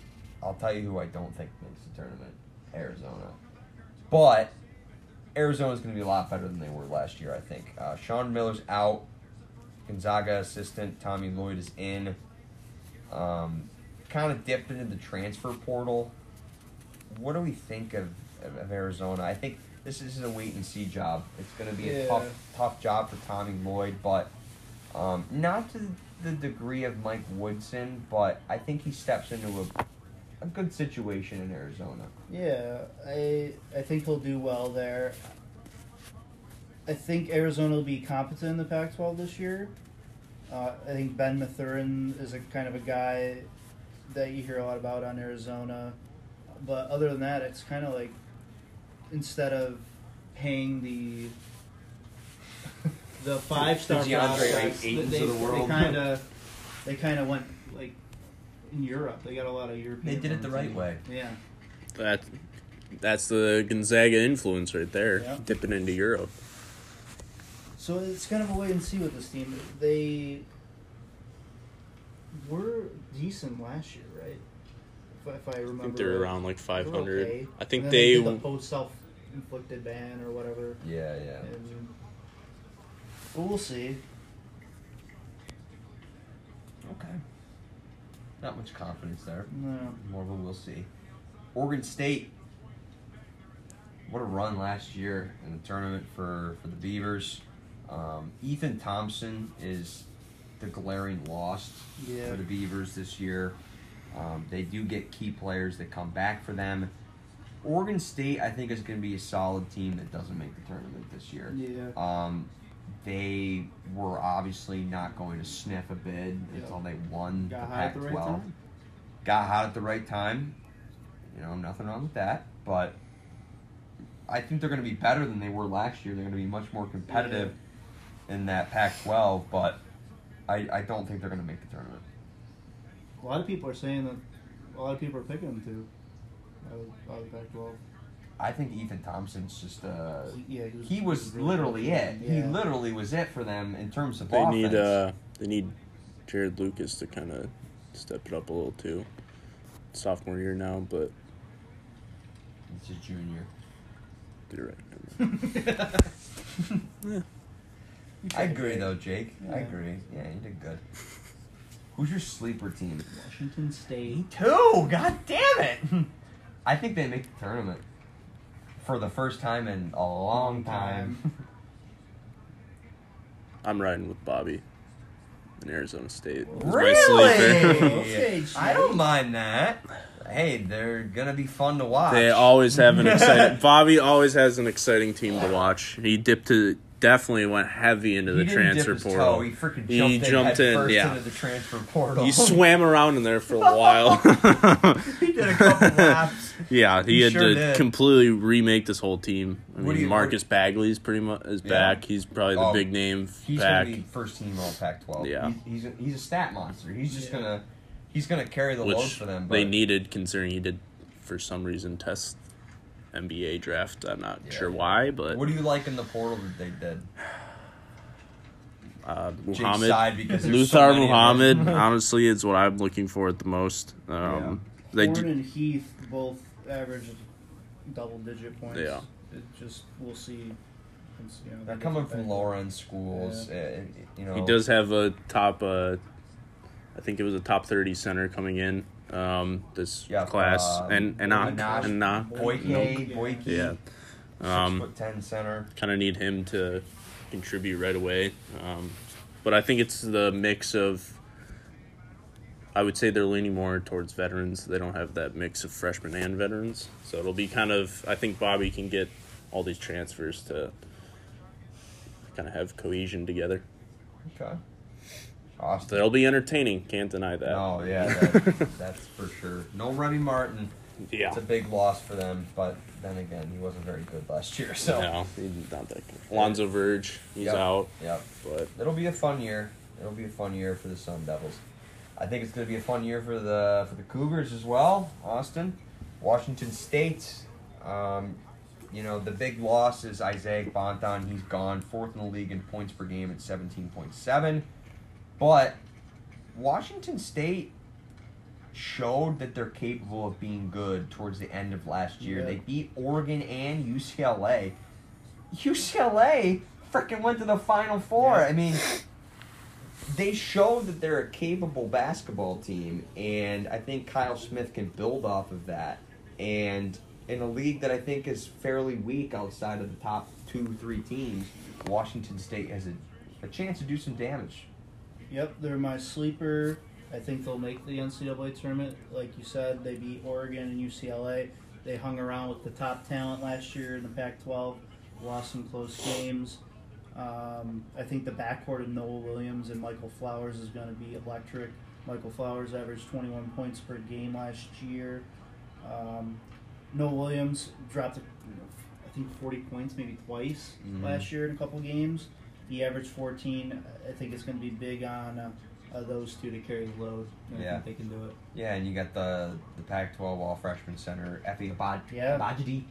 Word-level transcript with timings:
I'll 0.42 0.54
tell 0.54 0.72
you 0.72 0.82
who 0.90 0.98
I 0.98 1.06
don't 1.06 1.34
think 1.36 1.50
makes 1.62 1.80
the 1.80 1.94
tournament 1.94 2.34
Arizona. 2.74 3.32
But 4.10 4.52
Arizona's 5.36 5.80
going 5.80 5.94
to 5.94 5.98
be 5.98 6.02
a 6.02 6.06
lot 6.06 6.30
better 6.30 6.46
than 6.48 6.58
they 6.60 6.68
were 6.68 6.84
last 6.84 7.20
year, 7.20 7.34
I 7.34 7.40
think. 7.40 7.74
Uh, 7.78 7.96
Sean 7.96 8.32
Miller's 8.32 8.62
out. 8.68 9.02
Gonzaga 9.86 10.38
assistant 10.38 11.00
Tommy 11.00 11.30
Lloyd 11.30 11.58
is 11.58 11.70
in. 11.76 12.14
Um, 13.12 13.68
kind 14.08 14.30
of 14.30 14.44
dipped 14.44 14.70
into 14.70 14.84
the 14.84 14.96
transfer 14.96 15.52
portal. 15.52 16.12
What 17.18 17.34
do 17.34 17.40
we 17.40 17.52
think 17.52 17.94
of, 17.94 18.08
of, 18.42 18.56
of 18.56 18.72
Arizona? 18.72 19.22
I 19.22 19.34
think 19.34 19.58
this 19.84 20.00
is 20.02 20.22
a 20.22 20.30
wait 20.30 20.54
and 20.54 20.64
see 20.64 20.86
job. 20.86 21.24
It's 21.38 21.50
going 21.52 21.70
to 21.70 21.76
be 21.76 21.90
a 21.90 22.08
tough 22.08 22.28
tough 22.56 22.80
job 22.80 23.10
for 23.10 23.16
Tommy 23.26 23.54
Lloyd, 23.64 23.96
but 24.02 24.30
um, 24.94 25.24
not 25.30 25.70
to 25.72 25.80
the 26.22 26.32
degree 26.32 26.84
of 26.84 27.02
Mike 27.04 27.24
Woodson. 27.32 28.04
But 28.10 28.40
I 28.48 28.58
think 28.58 28.82
he 28.82 28.90
steps 28.90 29.32
into 29.32 29.48
a 29.48 29.84
a 30.44 30.46
good 30.46 30.72
situation 30.72 31.40
in 31.40 31.50
Arizona. 31.50 32.04
Yeah, 32.30 32.78
I 33.06 33.52
I 33.76 33.82
think 33.82 34.04
he'll 34.04 34.18
do 34.18 34.38
well 34.38 34.68
there. 34.68 35.12
I 36.86 36.92
think 36.92 37.30
Arizona 37.30 37.74
will 37.76 37.82
be 37.82 38.00
competent 38.00 38.50
in 38.50 38.56
the 38.58 38.64
Pac-12 38.64 39.16
this 39.16 39.38
year. 39.38 39.70
Uh, 40.54 40.70
I 40.88 40.92
think 40.92 41.16
Ben 41.16 41.38
Mathurin 41.40 42.14
is 42.20 42.32
a 42.32 42.38
kind 42.38 42.68
of 42.68 42.76
a 42.76 42.78
guy 42.78 43.38
that 44.14 44.30
you 44.30 44.42
hear 44.44 44.58
a 44.58 44.64
lot 44.64 44.76
about 44.76 45.02
on 45.02 45.18
Arizona, 45.18 45.92
but 46.64 46.88
other 46.90 47.08
than 47.08 47.18
that, 47.20 47.42
it's 47.42 47.64
kind 47.64 47.84
of 47.84 47.92
like 47.92 48.12
instead 49.10 49.52
of 49.52 49.80
paying 50.36 50.80
the 50.82 51.26
the 53.24 53.38
five 53.40 53.80
star 53.80 54.04
The 54.04 54.14
prospects, 54.14 54.84
Aytons 54.84 55.10
they, 55.10 55.22
of 55.22 55.28
the 55.28 55.44
world. 55.44 55.62
they 55.64 55.66
kind 55.72 55.96
of 55.96 56.22
they 56.84 56.94
kind 56.94 57.18
of 57.18 57.26
went 57.26 57.46
like 57.76 57.92
in 58.72 58.84
Europe. 58.84 59.24
They 59.24 59.34
got 59.34 59.46
a 59.46 59.50
lot 59.52 59.70
of 59.70 59.78
European. 59.78 60.06
They 60.14 60.20
did 60.20 60.30
it 60.30 60.40
the 60.42 60.50
right 60.50 60.68
team. 60.68 60.76
way. 60.76 60.98
Yeah. 61.10 61.30
That 61.94 62.22
that's 63.00 63.26
the 63.26 63.66
Gonzaga 63.68 64.22
influence 64.22 64.72
right 64.72 64.90
there, 64.92 65.18
Yeah. 65.18 65.38
dipping 65.44 65.72
into 65.72 65.90
Europe. 65.92 66.30
So 67.84 67.98
it's 67.98 68.24
kind 68.24 68.42
of 68.42 68.48
a 68.48 68.54
wait 68.54 68.70
and 68.70 68.82
see 68.82 68.96
with 68.96 69.14
this 69.14 69.28
team. 69.28 69.60
They 69.78 70.40
were 72.48 72.84
decent 73.14 73.62
last 73.62 73.94
year, 73.94 74.06
right? 74.22 74.38
If, 75.20 75.34
if 75.34 75.54
I 75.54 75.58
remember. 75.58 75.82
I 75.82 75.84
think 75.88 75.96
they're 75.98 76.12
right. 76.12 76.22
around 76.22 76.44
like 76.44 76.58
500. 76.58 77.26
okay. 77.26 77.46
I 77.60 77.64
think 77.66 77.84
And 77.84 77.92
then 77.92 78.00
they. 78.00 78.14
did 78.14 78.24
the 78.24 78.36
post 78.36 78.70
self 78.70 78.90
inflicted 79.34 79.84
ban 79.84 80.22
or 80.22 80.30
whatever. 80.30 80.78
Yeah, 80.86 81.14
yeah. 81.26 81.40
And, 81.40 81.88
but 83.36 83.42
we'll 83.42 83.58
see. 83.58 83.98
Okay. 86.90 87.14
Not 88.42 88.56
much 88.56 88.72
confidence 88.72 89.24
there. 89.24 89.44
No. 89.60 89.76
More 90.08 90.22
of 90.22 90.30
a 90.30 90.32
we'll 90.32 90.54
see. 90.54 90.86
Oregon 91.54 91.82
State. 91.82 92.30
What 94.08 94.20
a 94.22 94.24
run 94.24 94.58
last 94.58 94.96
year 94.96 95.34
in 95.44 95.52
the 95.52 95.68
tournament 95.68 96.06
for, 96.16 96.56
for 96.62 96.68
the 96.68 96.76
Beavers. 96.76 97.42
Um, 97.88 98.32
Ethan 98.42 98.78
Thompson 98.78 99.52
is 99.62 100.04
the 100.60 100.66
glaring 100.66 101.22
loss 101.24 101.70
Yeah. 102.06 102.30
for 102.30 102.36
the 102.36 102.42
Beavers 102.44 102.94
this 102.94 103.20
year. 103.20 103.52
Um, 104.16 104.46
they 104.50 104.62
do 104.62 104.84
get 104.84 105.10
key 105.10 105.30
players 105.30 105.78
that 105.78 105.90
come 105.90 106.10
back 106.10 106.44
for 106.44 106.52
them. 106.52 106.90
Oregon 107.64 107.98
State, 107.98 108.40
I 108.40 108.50
think, 108.50 108.70
is 108.70 108.80
going 108.80 108.98
to 109.00 109.02
be 109.06 109.14
a 109.14 109.18
solid 109.18 109.70
team 109.70 109.96
that 109.96 110.12
doesn't 110.12 110.38
make 110.38 110.54
the 110.54 110.60
tournament 110.62 111.04
this 111.12 111.32
year. 111.32 111.52
Yeah. 111.56 111.88
Um, 111.96 112.48
they 113.04 113.64
were 113.94 114.18
obviously 114.20 114.80
not 114.80 115.16
going 115.16 115.38
to 115.40 115.44
sniff 115.44 115.90
a 115.90 115.94
bid 115.94 116.40
Yeah. 116.54 116.60
until 116.60 116.80
they 116.80 116.94
won 117.10 117.48
Got 117.48 117.60
the 117.68 117.74
hot 117.74 117.84
at 117.84 117.94
Pac-12. 117.94 118.32
right. 118.32 118.40
Got 119.24 119.48
hot 119.48 119.64
at 119.66 119.74
the 119.74 119.80
right 119.80 120.06
time. 120.06 120.54
You 121.36 121.42
know, 121.42 121.54
nothing 121.56 121.86
wrong 121.86 122.02
with 122.02 122.14
that. 122.14 122.46
But 122.64 122.94
I 124.28 124.40
think 124.40 124.60
they're 124.60 124.70
going 124.70 124.82
to 124.82 124.88
be 124.88 124.94
better 124.94 125.26
than 125.26 125.40
they 125.40 125.48
were 125.48 125.64
last 125.66 126.04
year. 126.04 126.14
They're 126.14 126.24
going 126.24 126.36
to 126.36 126.40
be 126.42 126.46
much 126.46 126.72
more 126.72 126.86
competitive 126.86 127.54
in 128.28 128.46
that 128.46 128.70
Pac-12. 128.70 129.44
But 129.50 129.78
I, 130.48 130.66
I 130.72 130.82
don't 130.82 131.06
think 131.06 131.20
they're 131.20 131.30
going 131.30 131.40
to 131.40 131.46
make 131.46 131.60
the 131.60 131.68
tournament. 131.68 132.02
A 133.22 133.26
lot 133.26 133.40
of 133.40 133.46
people 133.46 133.68
are 133.70 133.74
saying 133.74 134.04
that. 134.04 134.16
A 134.76 134.82
lot 134.82 134.92
of 134.94 135.00
people 135.00 135.20
are 135.20 135.24
picking 135.24 135.48
them 135.48 135.62
to. 135.62 135.86
Out 136.74 136.80
of, 136.80 137.14
out 137.16 137.22
of 137.22 137.30
Pac-12. 137.32 137.70
I 138.40 138.50
think 138.50 138.72
Ethan 138.74 139.00
Thompson's 139.02 139.60
just 139.60 139.84
uh, 139.84 140.24
He- 140.48 140.56
yeah, 140.58 140.66
he 140.66 140.76
was, 140.76 140.88
he 140.88 141.00
was 141.00 141.30
really 141.30 141.46
literally 141.48 141.82
good. 141.84 141.92
it. 141.92 142.20
He 142.22 142.42
literally 142.42 142.92
was 142.92 143.12
it 143.12 143.28
for 143.28 143.44
them 143.44 143.76
in 143.76 143.90
terms 143.92 144.20
of 144.20 144.28
They 144.28 144.38
offense. 144.42 144.56
need 144.56 144.74
uh 144.74 145.12
they 145.38 145.46
need 145.46 145.70
Jarod 146.26 146.58
Lucas 146.58 146.96
to 146.96 147.06
kind 147.06 147.30
of 147.30 147.48
step 147.92 148.26
it 148.26 148.32
up 148.34 148.50
a 148.50 148.52
little 148.52 148.72
too. 148.72 149.04
Sophomore 149.92 150.38
year 150.38 150.56
now, 150.56 150.84
but 150.90 151.12
It's 152.76 152.90
a 152.90 152.94
junior. 152.94 153.46
you're 154.56 154.66
right. 154.66 154.74
You 157.04 157.22
I 158.36 158.42
agree 158.44 158.70
Jake. 158.72 158.80
though, 158.80 158.94
Jake. 158.94 159.34
I 159.50 159.54
Yeah. 159.56 159.60
agree. 159.60 159.94
Yeah, 160.14 160.22
you 160.28 160.40
did 160.42 160.60
good. 160.60 160.78
Who's 161.96 162.10
your 162.10 162.20
sleeper 162.20 162.70
team? 162.70 163.02
Washington 163.24 163.72
State. 163.72 164.30
Two. 164.30 164.88
God 164.90 165.18
damn 165.26 165.60
it! 165.60 165.78
I 166.66 166.76
think 166.76 166.96
they 166.96 167.06
make 167.06 167.22
the 167.22 167.40
tournament 167.40 167.80
for 168.84 168.98
the 168.98 169.08
first 169.10 169.40
time 169.40 169.68
in 169.68 169.92
a 169.94 170.02
long 170.02 170.64
time. 170.64 171.32
I'm 173.64 173.80
riding 173.80 174.08
with 174.08 174.22
Bobby 174.24 174.60
in 175.62 175.70
Arizona 175.70 176.08
State. 176.08 176.46
He's 176.52 176.64
my 176.64 176.74
really? 176.74 177.24
Okay, 178.00 178.44
I 178.56 178.72
don't 178.74 178.96
mind 178.96 179.34
that. 179.34 179.84
Hey, 180.28 180.58
they're 180.58 181.02
gonna 181.02 181.32
be 181.34 181.46
fun 181.46 181.78
to 181.78 181.84
watch. 181.84 182.12
They 182.14 182.30
always 182.30 182.76
have 182.76 182.98
an 182.98 183.06
exciting. 183.06 183.58
Bobby 183.60 183.98
always 183.98 184.34
has 184.34 184.58
an 184.58 184.66
exciting 184.66 185.14
team 185.14 185.38
to 185.40 185.48
watch. 185.52 185.98
He 186.02 186.16
dipped 186.16 186.48
to 186.48 186.76
definitely 187.04 187.46
went 187.46 187.68
heavy 187.68 188.16
into 188.16 188.32
the 188.32 188.44
didn't 188.44 188.54
transfer 188.54 188.94
dip 188.94 188.94
his 188.94 189.02
portal. 189.04 189.34
toe. 189.36 189.40
He 189.42 189.50
freaking 189.52 189.88
He 189.88 189.98
jumped, 189.98 190.14
in, 190.26 190.30
jumped 190.30 190.56
head 190.58 190.66
in, 190.68 190.74
first 190.74 190.94
yeah. 190.94 191.08
into 191.10 191.20
the 191.22 191.30
transfer 191.30 191.78
portal. 191.78 192.24
He 192.24 192.32
swam 192.50 192.82
around 192.82 193.16
in 193.16 193.22
there 193.22 193.40
for 193.40 193.56
a 193.56 193.58
while. 193.76 194.16
he 195.20 195.32
did 195.32 195.48
a 195.48 195.54
couple 195.54 195.88
laps. 196.04 196.54
yeah, 196.70 197.02
he, 197.02 197.12
He 197.16 197.20
had 197.20 197.32
sure 197.32 197.42
to 197.42 197.54
did. 197.54 197.76
completely 197.76 198.30
remake 198.30 198.86
this 198.86 198.98
whole 198.98 199.18
team. 199.18 199.60
I 199.76 199.82
What 199.82 199.92
mean, 199.94 200.02
you- 200.04 200.08
Marcus 200.08 200.42
Bagley's 200.44 200.98
pretty 200.98 201.20
much 201.20 201.42
is 201.44 201.60
Yeah. 201.64 201.70
back. 201.70 202.04
He's 202.04 202.24
probably 202.24 202.54
the 202.56 202.60
Oh, 202.62 202.72
big 202.72 202.90
name 202.92 203.28
He's 203.46 203.60
back. 203.60 203.84
gonna 203.86 203.96
be 203.96 204.02
first 204.10 204.38
team 204.38 204.56
all 204.58 204.72
Pac-12. 204.80 205.28
Yeah. 205.28 205.52
he's 205.66 205.82
he's 205.82 205.84
a, 205.84 205.92
he's 206.02 206.14
a 206.14 206.18
stat 206.18 206.52
monster. 206.52 206.90
He's 206.92 207.14
just 207.14 207.30
Yeah. 207.32 207.38
gonna 207.38 207.62
he's 208.12 208.26
gonna 208.26 208.46
carry 208.46 208.74
the 208.74 208.84
load 208.84 209.10
for 209.10 209.26
them. 209.26 209.46
But 209.48 209.54
they 209.56 209.64
needed 209.64 210.10
considering 210.10 210.50
he 210.52 210.60
did 210.60 210.78
for 211.20 211.38
some 211.38 211.64
reason 211.64 211.96
test 211.96 212.36
NBA 213.14 213.60
draft. 213.60 214.04
I'm 214.04 214.20
not 214.20 214.40
Yeah. 214.46 214.50
sure 214.52 214.70
why, 214.70 215.10
but 215.10 215.36
What 215.38 215.48
do 215.48 215.54
you 215.54 215.60
like 215.62 215.86
in 215.86 215.96
the 215.96 216.02
portal 216.04 216.36
that 216.38 216.58
they 216.58 216.70
did? 216.70 217.00
uh, 219.06 219.32
Jake's 219.46 219.60
Muhammad 219.60 219.88
side 219.88 220.16
because 220.16 220.42
there's 220.42 220.70
so 220.70 220.88
Luther 220.88 221.00
Muhammad 221.00 221.68
honestly 221.68 222.26
is 222.26 222.44
what 222.44 222.56
I'm 222.56 222.78
looking 222.78 223.06
for 223.06 223.28
at 223.28 223.38
the 223.38 223.48
most. 223.48 223.94
Um, 224.08 224.60
They 224.92 225.06
Horne 225.06 225.22
do, 225.22 225.28
and 225.28 225.44
Heath 225.44 225.92
both 226.10 226.40
average 226.68 227.10
double 227.94 228.18
digit 228.18 228.58
points. 228.60 228.80
Yeah. 228.80 229.00
It 229.32 229.42
just 229.58 229.82
we'll 229.98 230.14
see. 230.14 230.52
You 231.46 231.56
know, 231.56 231.64
They're 231.64 231.76
coming 231.76 232.06
from 232.06 232.28
lower 232.28 232.54
end 232.54 232.72
schools. 232.72 233.48
Uh, 233.48 233.80
you 234.18 234.24
know, 234.26 234.34
he 234.34 234.44
does 234.44 234.66
have 234.66 234.92
a 234.92 235.12
top. 235.28 235.62
Uh, 235.62 235.96
I 236.96 237.00
think 237.00 237.18
it 237.18 237.22
was 237.24 237.34
a 237.34 237.40
top 237.40 237.66
30 237.66 237.94
center 237.94 238.28
coming 238.28 238.56
in 238.58 238.84
um, 239.14 239.64
this 239.74 240.06
Yeah, 240.08 240.24
class, 240.26 240.80
um, 240.80 240.90
and 240.92 241.16
and 241.20 241.28
not 241.30 241.84
and 241.84 241.98
not 241.98 242.30
Boakye, 242.30 242.64
Yeah. 243.08 243.14
Boakye, 243.14 243.46
yeah. 243.46 243.70
six 243.70 244.46
Um, 244.48 244.80
foot 244.80 244.96
ten 244.96 245.22
center. 245.22 245.66
kind 245.76 245.92
of 245.92 245.98
need 245.98 246.16
him 246.16 246.44
to 246.46 246.82
contribute 247.30 247.78
right 247.78 247.96
away. 247.96 248.32
Um, 248.62 248.90
but 249.44 249.54
I 249.54 249.60
think 249.60 249.80
it's 249.80 250.00
the 250.00 250.32
mix 250.32 250.74
of. 250.74 251.12
I 252.76 252.82
would 252.82 252.96
say 252.96 253.10
they're 253.10 253.24
leaning 253.24 253.54
more 253.54 253.78
towards 253.78 254.12
veterans. 254.14 254.64
They 254.64 254.78
don't 254.78 254.94
have 254.96 255.14
that 255.14 255.36
mix 255.36 255.62
of 255.62 255.70
freshmen 255.70 256.12
and 256.16 256.36
veterans, 256.36 256.88
so 257.04 257.18
it'll 257.18 257.32
be 257.32 257.46
kind 257.46 257.70
of. 257.70 258.04
I 258.08 258.16
think 258.16 258.38
Bobby 258.40 258.70
can 258.70 258.88
get 258.88 259.08
all 259.52 259.62
these 259.62 259.78
transfers 259.78 260.42
to 260.44 260.72
kind 262.34 262.48
of 262.48 262.54
have 262.54 262.76
cohesion 262.76 263.26
together. 263.26 263.62
Okay. 264.40 264.54
So 265.64 265.68
Austin. 265.70 265.98
they'll 265.98 266.10
be 266.10 266.26
entertaining. 266.26 266.84
Can't 266.84 267.10
deny 267.10 267.36
that. 267.36 267.54
Oh 267.54 267.82
yeah, 267.82 268.06
that, 268.12 268.68
that's 268.78 269.06
for 269.08 269.28
sure. 269.28 269.64
No 269.74 269.90
Remy 269.92 270.18
Martin. 270.18 270.68
Yeah. 271.10 271.28
It's 271.28 271.38
a 271.38 271.40
big 271.40 271.68
loss 271.72 272.00
for 272.00 272.14
them, 272.14 272.46
but 272.54 272.76
then 273.02 273.16
again, 273.18 273.50
he 273.52 273.58
wasn't 273.58 273.84
very 273.84 274.02
good 274.02 274.28
last 274.28 274.58
year. 274.58 274.74
So 274.74 275.00
No, 275.00 275.26
he's 275.34 275.70
not 275.72 275.88
that 275.88 276.06
good. 276.06 276.20
Lonzo 276.30 276.66
Verge, 276.68 277.18
he's 277.34 277.46
Yep. 277.46 277.54
out, 277.56 277.88
Yep. 278.02 278.22
but 278.44 278.68
It'll 278.80 278.92
be 278.92 279.06
a 279.06 279.12
fun 279.12 279.40
year. 279.40 279.70
It'll 279.98 280.12
be 280.12 280.24
a 280.24 280.28
fun 280.28 280.54
year 280.54 280.74
for 280.76 280.88
the 280.88 280.96
Sun 280.96 281.24
Devils. 281.24 281.56
I 282.16 282.26
think 282.26 282.44
it's 282.44 282.52
going 282.52 282.64
to 282.66 282.70
be 282.70 282.76
a 282.78 282.82
fun 282.82 283.02
year 283.04 283.20
for 283.22 283.38
the 283.40 283.86
for 283.88 283.96
the 283.96 284.04
Cougars 284.04 284.52
as 284.52 284.64
well. 284.64 285.10
Austin, 285.24 285.76
Washington 286.20 286.70
State. 286.70 287.42
Um, 287.84 288.36
you 288.92 289.02
know 289.02 289.18
the 289.18 289.32
big 289.32 289.60
loss 289.60 290.04
is 290.04 290.20
Isaiah 290.20 290.70
Bonton. 290.70 291.26
He's 291.28 291.42
gone 291.42 291.80
fourth 291.80 292.14
in 292.14 292.20
the 292.20 292.26
league 292.28 292.52
in 292.52 292.60
points 292.60 292.92
per 292.92 293.04
game 293.04 293.32
at 293.32 293.40
seventeen 293.40 293.88
point 293.88 294.14
seven. 294.14 294.62
But 295.38 295.74
Washington 296.56 297.18
State 297.18 297.72
showed 298.72 299.38
that 299.38 299.54
they're 299.54 299.66
capable 299.66 300.26
of 300.26 300.40
being 300.40 300.70
good 300.70 301.10
towards 301.10 301.38
the 301.38 301.52
end 301.52 301.72
of 301.72 301.86
last 301.86 302.20
year. 302.20 302.40
Yeah. 302.40 302.46
They 302.46 302.56
beat 302.56 302.90
Oregon 302.96 303.42
and 303.42 303.84
UCLA. 303.86 304.72
UCLA 305.54 306.60
freaking 306.92 307.22
went 307.22 307.38
to 307.38 307.44
the 307.44 307.58
Final 307.58 308.00
Four. 308.00 308.36
Yeah. 308.36 308.46
I 308.46 308.52
mean, 308.52 308.74
they 310.16 310.34
showed 310.34 310.86
that 310.86 311.00
they're 311.00 311.20
a 311.20 311.30
capable 311.30 311.86
basketball 311.86 312.56
team, 312.56 313.06
and 313.16 313.68
I 313.68 313.78
think 313.78 314.06
Kyle 314.06 314.36
Smith 314.36 314.72
can 314.74 314.88
build 314.88 315.24
off 315.24 315.50
of 315.50 315.66
that. 315.66 315.98
And 316.38 316.98
in 317.28 317.40
a 317.40 317.48
league 317.48 317.80
that 317.80 317.90
I 317.90 317.98
think 317.98 318.26
is 318.26 318.46
fairly 318.46 318.96
weak 318.96 319.34
outside 319.34 319.80
of 319.80 319.90
the 319.90 320.02
top 320.02 320.28
two, 320.46 320.76
three 320.80 321.00
teams, 321.00 321.46
Washington 321.86 322.38
State 322.38 322.70
has 322.70 322.86
a, 322.86 322.92
a 323.42 323.48
chance 323.48 323.78
to 323.78 323.84
do 323.84 323.96
some 323.96 324.14
damage. 324.14 324.66
Yep, 325.34 325.56
they're 325.60 325.78
my 325.78 325.96
sleeper. 325.98 326.78
I 327.12 327.18
think 327.18 327.44
they'll 327.44 327.58
make 327.58 327.84
the 327.86 327.98
NCAA 327.98 328.60
tournament. 328.60 328.96
Like 329.12 329.36
you 329.36 329.42
said, 329.42 329.82
they 329.82 329.96
beat 329.96 330.22
Oregon 330.24 330.62
and 330.70 330.80
UCLA. 330.80 331.48
They 331.82 331.96
hung 331.96 332.20
around 332.20 332.50
with 332.50 332.62
the 332.62 332.70
top 332.70 333.08
talent 333.08 333.42
last 333.42 333.74
year 333.74 333.96
in 333.96 334.04
the 334.04 334.08
Pac-12, 334.10 334.76
lost 335.22 335.50
some 335.50 335.64
close 335.64 335.96
games. 336.04 336.58
Um, 337.16 337.84
I 337.98 338.02
think 338.04 338.24
the 338.24 338.30
backcourt 338.30 338.82
of 338.82 338.88
Noah 338.88 339.06
Williams 339.18 339.70
and 339.70 339.80
Michael 339.80 340.08
Flowers 340.20 340.60
is 340.60 340.68
going 340.68 340.86
to 340.88 340.94
be 340.94 341.16
electric. 341.16 341.70
Michael 342.06 342.30
Flowers 342.30 342.72
averaged 342.72 343.08
21 343.10 343.50
points 343.56 343.80
per 343.80 343.96
game 343.98 344.36
last 344.36 344.68
year. 344.82 345.24
Um, 345.92 346.38
Noah 346.92 347.12
Williams 347.12 347.70
dropped, 347.92 348.18
I 348.18 349.08
think, 349.14 349.36
40 349.40 349.58
points 349.62 349.96
maybe 349.96 350.16
twice 350.26 350.74
Mhm. 350.86 351.02
last 351.02 351.32
year 351.32 351.46
in 351.48 351.56
a 351.56 351.58
couple 351.58 351.80
games. 351.80 352.28
He 352.68 352.82
averaged 352.84 353.08
14. 353.08 353.82
I 354.08 354.12
think 354.12 354.32
it's 354.32 354.42
going 354.42 354.58
to 354.58 354.62
be 354.62 354.70
big 354.70 355.04
on 355.04 355.38
uh, 355.38 355.50
uh, 355.94 356.02
those 356.02 356.34
two 356.34 356.50
to 356.50 356.58
carry 356.60 356.86
the 356.86 357.02
load. 357.02 357.28
And 357.50 357.60
I 357.60 357.64
Yeah. 357.64 357.72
think 357.80 357.84
they 357.84 357.94
can 358.04 358.08
do 358.08 358.24
it. 358.26 358.34
Yeah, 358.54 358.74
and 358.74 358.86
you 358.86 358.94
got 358.94 359.12
the 359.14 359.52
the 359.76 359.82
Pac-12 359.82 360.20
All 360.22 360.56
Freshman 360.56 360.96
Center, 360.96 361.40
Effie 361.44 361.70
Abad- 361.70 362.02
Yeah. 362.12 362.38
Abogidi, 362.38 362.84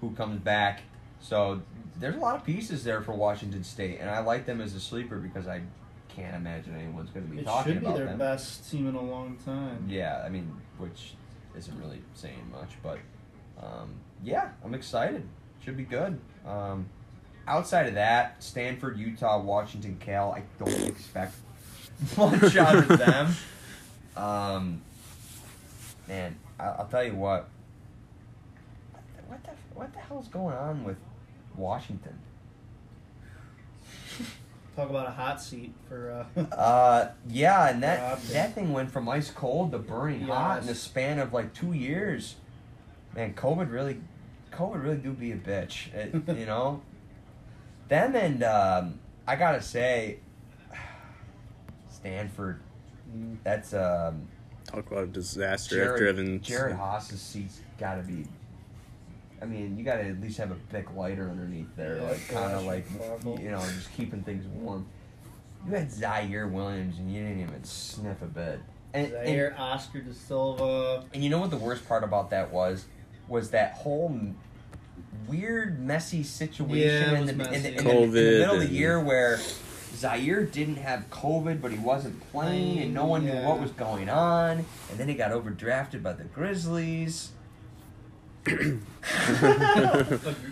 who 0.00 0.10
comes 0.12 0.40
back. 0.40 0.80
So 1.20 1.62
there's 1.98 2.14
a 2.16 2.18
lot 2.20 2.36
of 2.36 2.44
pieces 2.44 2.84
there 2.84 3.00
for 3.02 3.12
Washington 3.14 3.64
State, 3.64 4.00
and 4.00 4.08
I 4.10 4.20
like 4.20 4.44
them 4.46 4.60
as 4.60 4.74
a 4.74 4.80
sleeper 4.80 5.16
because 5.18 5.46
I 5.48 5.62
can't 6.08 6.36
imagine 6.36 6.74
anyone's 6.74 7.10
going 7.10 7.26
to 7.26 7.32
be 7.32 7.40
It 7.40 7.44
talking 7.44 7.72
should 7.74 7.80
be 7.80 7.86
about 7.86 7.96
their 7.98 8.06
them. 8.06 8.18
best 8.18 8.70
team 8.70 8.86
in 8.86 8.94
a 8.94 9.02
long 9.02 9.36
time. 9.44 9.84
Yeah, 9.88 10.22
I 10.24 10.28
mean, 10.28 10.50
which 10.78 11.14
isn't 11.56 11.78
really 11.78 12.00
saying 12.14 12.50
much, 12.52 12.70
but 12.82 12.98
um, 13.62 13.90
yeah, 14.22 14.50
I'm 14.64 14.74
excited. 14.74 15.26
Should 15.64 15.76
be 15.76 15.84
good. 15.84 16.18
Um, 16.46 16.88
outside 17.46 17.86
of 17.86 17.94
that, 17.94 18.42
Stanford, 18.42 18.98
Utah, 18.98 19.40
Washington, 19.40 19.96
Cal, 20.00 20.32
I 20.32 20.42
don't 20.62 20.82
expect 20.88 21.34
much 22.16 22.56
out 22.56 22.76
of 22.76 22.88
them. 22.98 23.34
Um, 24.16 24.82
man, 26.08 26.36
I, 26.58 26.64
I'll 26.66 26.86
tell 26.88 27.04
you 27.04 27.14
what. 27.14 27.48
What 29.26 29.42
the 29.42 29.50
what 29.74 29.92
the 29.92 29.98
hell's 29.98 30.28
going 30.28 30.56
on 30.56 30.84
with 30.84 30.96
Washington? 31.56 32.18
Talk 34.76 34.90
about 34.90 35.08
a 35.08 35.10
hot 35.10 35.40
seat 35.42 35.72
for. 35.88 36.26
Uh, 36.36 36.40
Uh, 36.52 37.08
yeah, 37.28 37.70
and 37.70 37.82
that 37.82 38.00
Rob. 38.00 38.20
that 38.24 38.54
thing 38.54 38.72
went 38.72 38.90
from 38.90 39.08
ice 39.08 39.30
cold 39.30 39.72
to 39.72 39.78
burning 39.78 40.22
hot 40.22 40.60
in 40.60 40.66
the 40.66 40.74
span 40.74 41.18
of 41.18 41.32
like 41.32 41.54
two 41.54 41.72
years. 41.72 42.36
Man, 43.14 43.32
COVID 43.34 43.72
really, 43.72 44.00
COVID 44.52 44.82
really 44.82 44.98
do 44.98 45.12
be 45.12 45.32
a 45.32 45.36
bitch. 45.36 45.92
It, 45.94 46.14
you 46.38 46.44
know, 46.46 46.82
them 47.88 48.14
and 48.14 48.42
um, 48.42 49.00
I 49.26 49.36
gotta 49.36 49.62
say, 49.62 50.18
Stanford. 51.88 52.60
That's 53.44 53.72
um, 53.72 54.28
talk 54.64 54.90
about 54.90 55.04
a 55.04 55.06
disaster 55.06 55.76
Jared, 55.76 55.92
after 55.92 56.06
having 56.06 56.40
Jerod 56.40 56.76
Haase's 56.76 57.20
seat's 57.20 57.60
gotta 57.78 58.02
be. 58.02 58.26
I 59.40 59.44
mean, 59.44 59.76
you 59.78 59.84
gotta 59.84 60.04
at 60.04 60.20
least 60.20 60.38
have 60.38 60.50
a 60.50 60.56
big 60.72 60.90
lighter 60.92 61.28
underneath 61.30 61.74
there, 61.76 62.00
like 62.02 62.26
kind 62.28 62.52
of 62.52 62.64
like 62.64 62.86
you 63.24 63.50
know, 63.50 63.60
just 63.60 63.92
keeping 63.96 64.22
things 64.22 64.46
warm. 64.46 64.86
You 65.66 65.74
had 65.74 65.90
Ziaire 65.90 66.50
Williams, 66.50 66.98
and 66.98 67.12
you 67.12 67.22
didn't 67.22 67.40
even 67.40 67.64
sniff 67.64 68.22
a 68.22 68.26
bit. 68.26 68.60
And, 68.94 69.12
and, 69.12 69.54
Oscar 69.58 70.00
da 70.00 70.12
Silva. 70.12 71.04
and 71.12 71.22
you 71.22 71.28
know 71.28 71.38
what 71.38 71.50
the 71.50 71.56
worst 71.56 71.86
part 71.86 72.02
about 72.02 72.30
that 72.30 72.50
was, 72.50 72.86
was 73.28 73.50
that 73.50 73.74
whole 73.74 74.08
m- 74.10 74.38
weird, 75.28 75.80
messy 75.80 76.22
situation 76.22 76.76
Yeah, 76.78 77.12
in, 77.14 77.20
was 77.20 77.26
the, 77.26 77.32
in, 77.32 77.38
the, 77.38 77.44
in, 77.44 77.50
messy. 77.50 77.62
the, 77.62 77.68
in 77.68 77.76
the 77.76 77.82
COVID 77.90 78.38
middle 78.40 78.54
of 78.56 78.60
the 78.60 78.68
year 78.74 79.00
where 79.00 79.38
Ziaire 79.94 80.50
didn't 80.50 80.76
have 80.76 81.08
COVID, 81.10 81.60
but 81.62 81.72
he 81.72 81.78
wasn't 81.78 82.20
playing, 82.30 82.78
and 82.80 82.92
no 82.94 83.06
one 83.06 83.24
knew 83.24 83.32
what 83.42 83.60
was 83.60 83.70
going 83.72 84.08
on. 84.10 84.64
And 84.90 84.98
then 84.98 85.08
he 85.08 85.14
got 85.14 85.30
overdrafted 85.32 86.02
by 86.02 86.12
the 86.12 86.24
Grizzlies. 86.24 87.30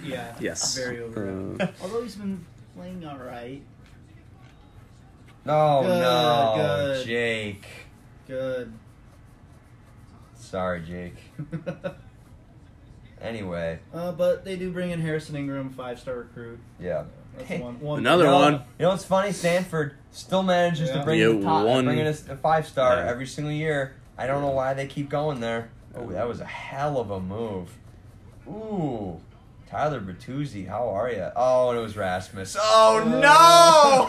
yeah. 0.03 0.35
Yes. 0.41 0.77
Very 0.77 1.01
over. 1.01 1.57
Uh, 1.61 1.66
Although 1.82 2.03
he's 2.03 2.16
been 2.16 2.45
playing 2.77 3.05
all 3.07 3.19
right. 3.19 3.62
Oh 5.47 5.82
Good, 5.82 6.01
no, 6.01 6.53
good. 6.57 7.07
Jake. 7.07 7.66
Good. 8.27 8.73
Sorry, 10.36 10.82
Jake. 10.82 11.16
Anyway, 13.24 13.78
Uh, 13.92 14.12
but 14.12 14.44
they 14.44 14.55
do 14.56 14.70
bring 14.70 14.90
in 14.90 15.01
Harrison 15.01 15.34
Ingram, 15.34 15.70
five 15.70 15.98
star 15.98 16.16
recruit. 16.16 16.60
yeah. 16.78 17.05
That's 17.36 17.48
Hey, 17.48 17.60
one. 17.60 17.80
one 17.80 17.98
Another 17.98 18.24
you 18.24 18.30
know, 18.30 18.38
one. 18.38 18.52
You 18.78 18.84
know 18.84 18.90
what's 18.90 19.05
funny? 19.05 19.32
Stanford 19.32 19.94
still 20.12 20.44
manages 20.44 20.90
to 20.90 20.98
Yeah. 20.98 21.05
bring 21.05 21.18
Yeah, 21.18 21.28
in 21.30 21.40
the 21.40 21.46
top, 21.46 21.66
one- 21.66 21.84
bring 21.86 21.98
in 21.98 22.06
a, 22.06 22.10
a 22.10 22.36
five 22.36 22.68
star 22.68 22.94
Yeah. 22.96 23.10
every 23.10 23.26
single 23.26 23.52
year. 23.52 23.94
I 24.16 24.28
don't 24.28 24.42
know 24.42 24.51
why 24.51 24.74
they 24.74 24.86
keep 24.86 25.09
going 25.09 25.40
there. 25.40 25.70
Oh, 25.96 26.06
that 26.10 26.28
was 26.28 26.40
a 26.40 26.44
hell 26.44 27.01
of 27.01 27.10
a 27.10 27.18
move. 27.18 27.70
Ooh, 28.46 29.20
Tyler 29.68 30.01
Bertuzzi, 30.01 30.68
how 30.68 30.88
are 30.90 31.10
you? 31.10 31.28
Oh, 31.34 31.70
and 31.70 31.78
it 31.78 31.82
was 31.82 31.96
Rasmus. 31.96 32.56
Oh 32.60 33.02
no! 33.05 34.06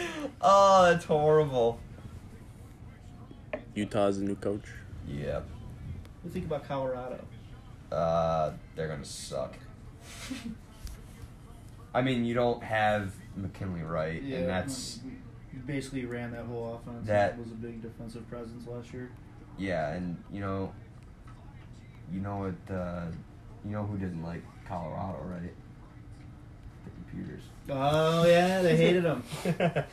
oh, 0.40 0.90
that's 0.90 1.04
horrible. 1.04 1.78
Utah's 3.74 4.18
the 4.18 4.24
new 4.24 4.36
coach. 4.36 4.64
Yeah, 5.06 5.36
What 5.36 5.42
do 6.22 6.28
you 6.28 6.30
think 6.30 6.46
about 6.46 6.66
Colorado? 6.66 7.22
Uh, 7.92 8.50
they're 8.76 8.88
gonna 8.88 9.04
suck. 9.04 9.54
I 11.94 12.02
mean, 12.02 12.24
you 12.24 12.34
don't 12.34 12.62
have 12.62 13.12
McKinley 13.36 13.82
right, 13.82 14.22
and 14.22 14.48
that's 14.48 15.00
you 15.52 15.58
basically 15.66 16.04
ran 16.04 16.30
that 16.32 16.44
whole 16.44 16.74
offense. 16.84 17.06
That- 17.06 17.36
That 17.36 17.38
was 17.42 17.50
a 17.52 17.56
big 17.56 17.82
defensive 17.82 18.28
presence 18.30 18.66
last 18.68 18.92
year. 18.92 19.10
yeah, 19.58 19.90
and 19.94 20.16
you 20.32 20.40
know, 20.40 20.72
you 22.12 22.20
know 22.20 22.36
what, 22.68 22.74
uh, 22.74 23.06
you 23.64 23.72
know 23.72 23.84
who 23.84 23.98
didn't 23.98 24.22
like 24.22 24.42
Colorado, 24.66 25.18
right? 25.24 25.52
The 26.84 26.90
computers. 26.90 27.42
Oh 27.68 28.24
yeah, 28.26 28.62
they 28.62 28.76
hated 28.76 29.02
them. 29.04 29.22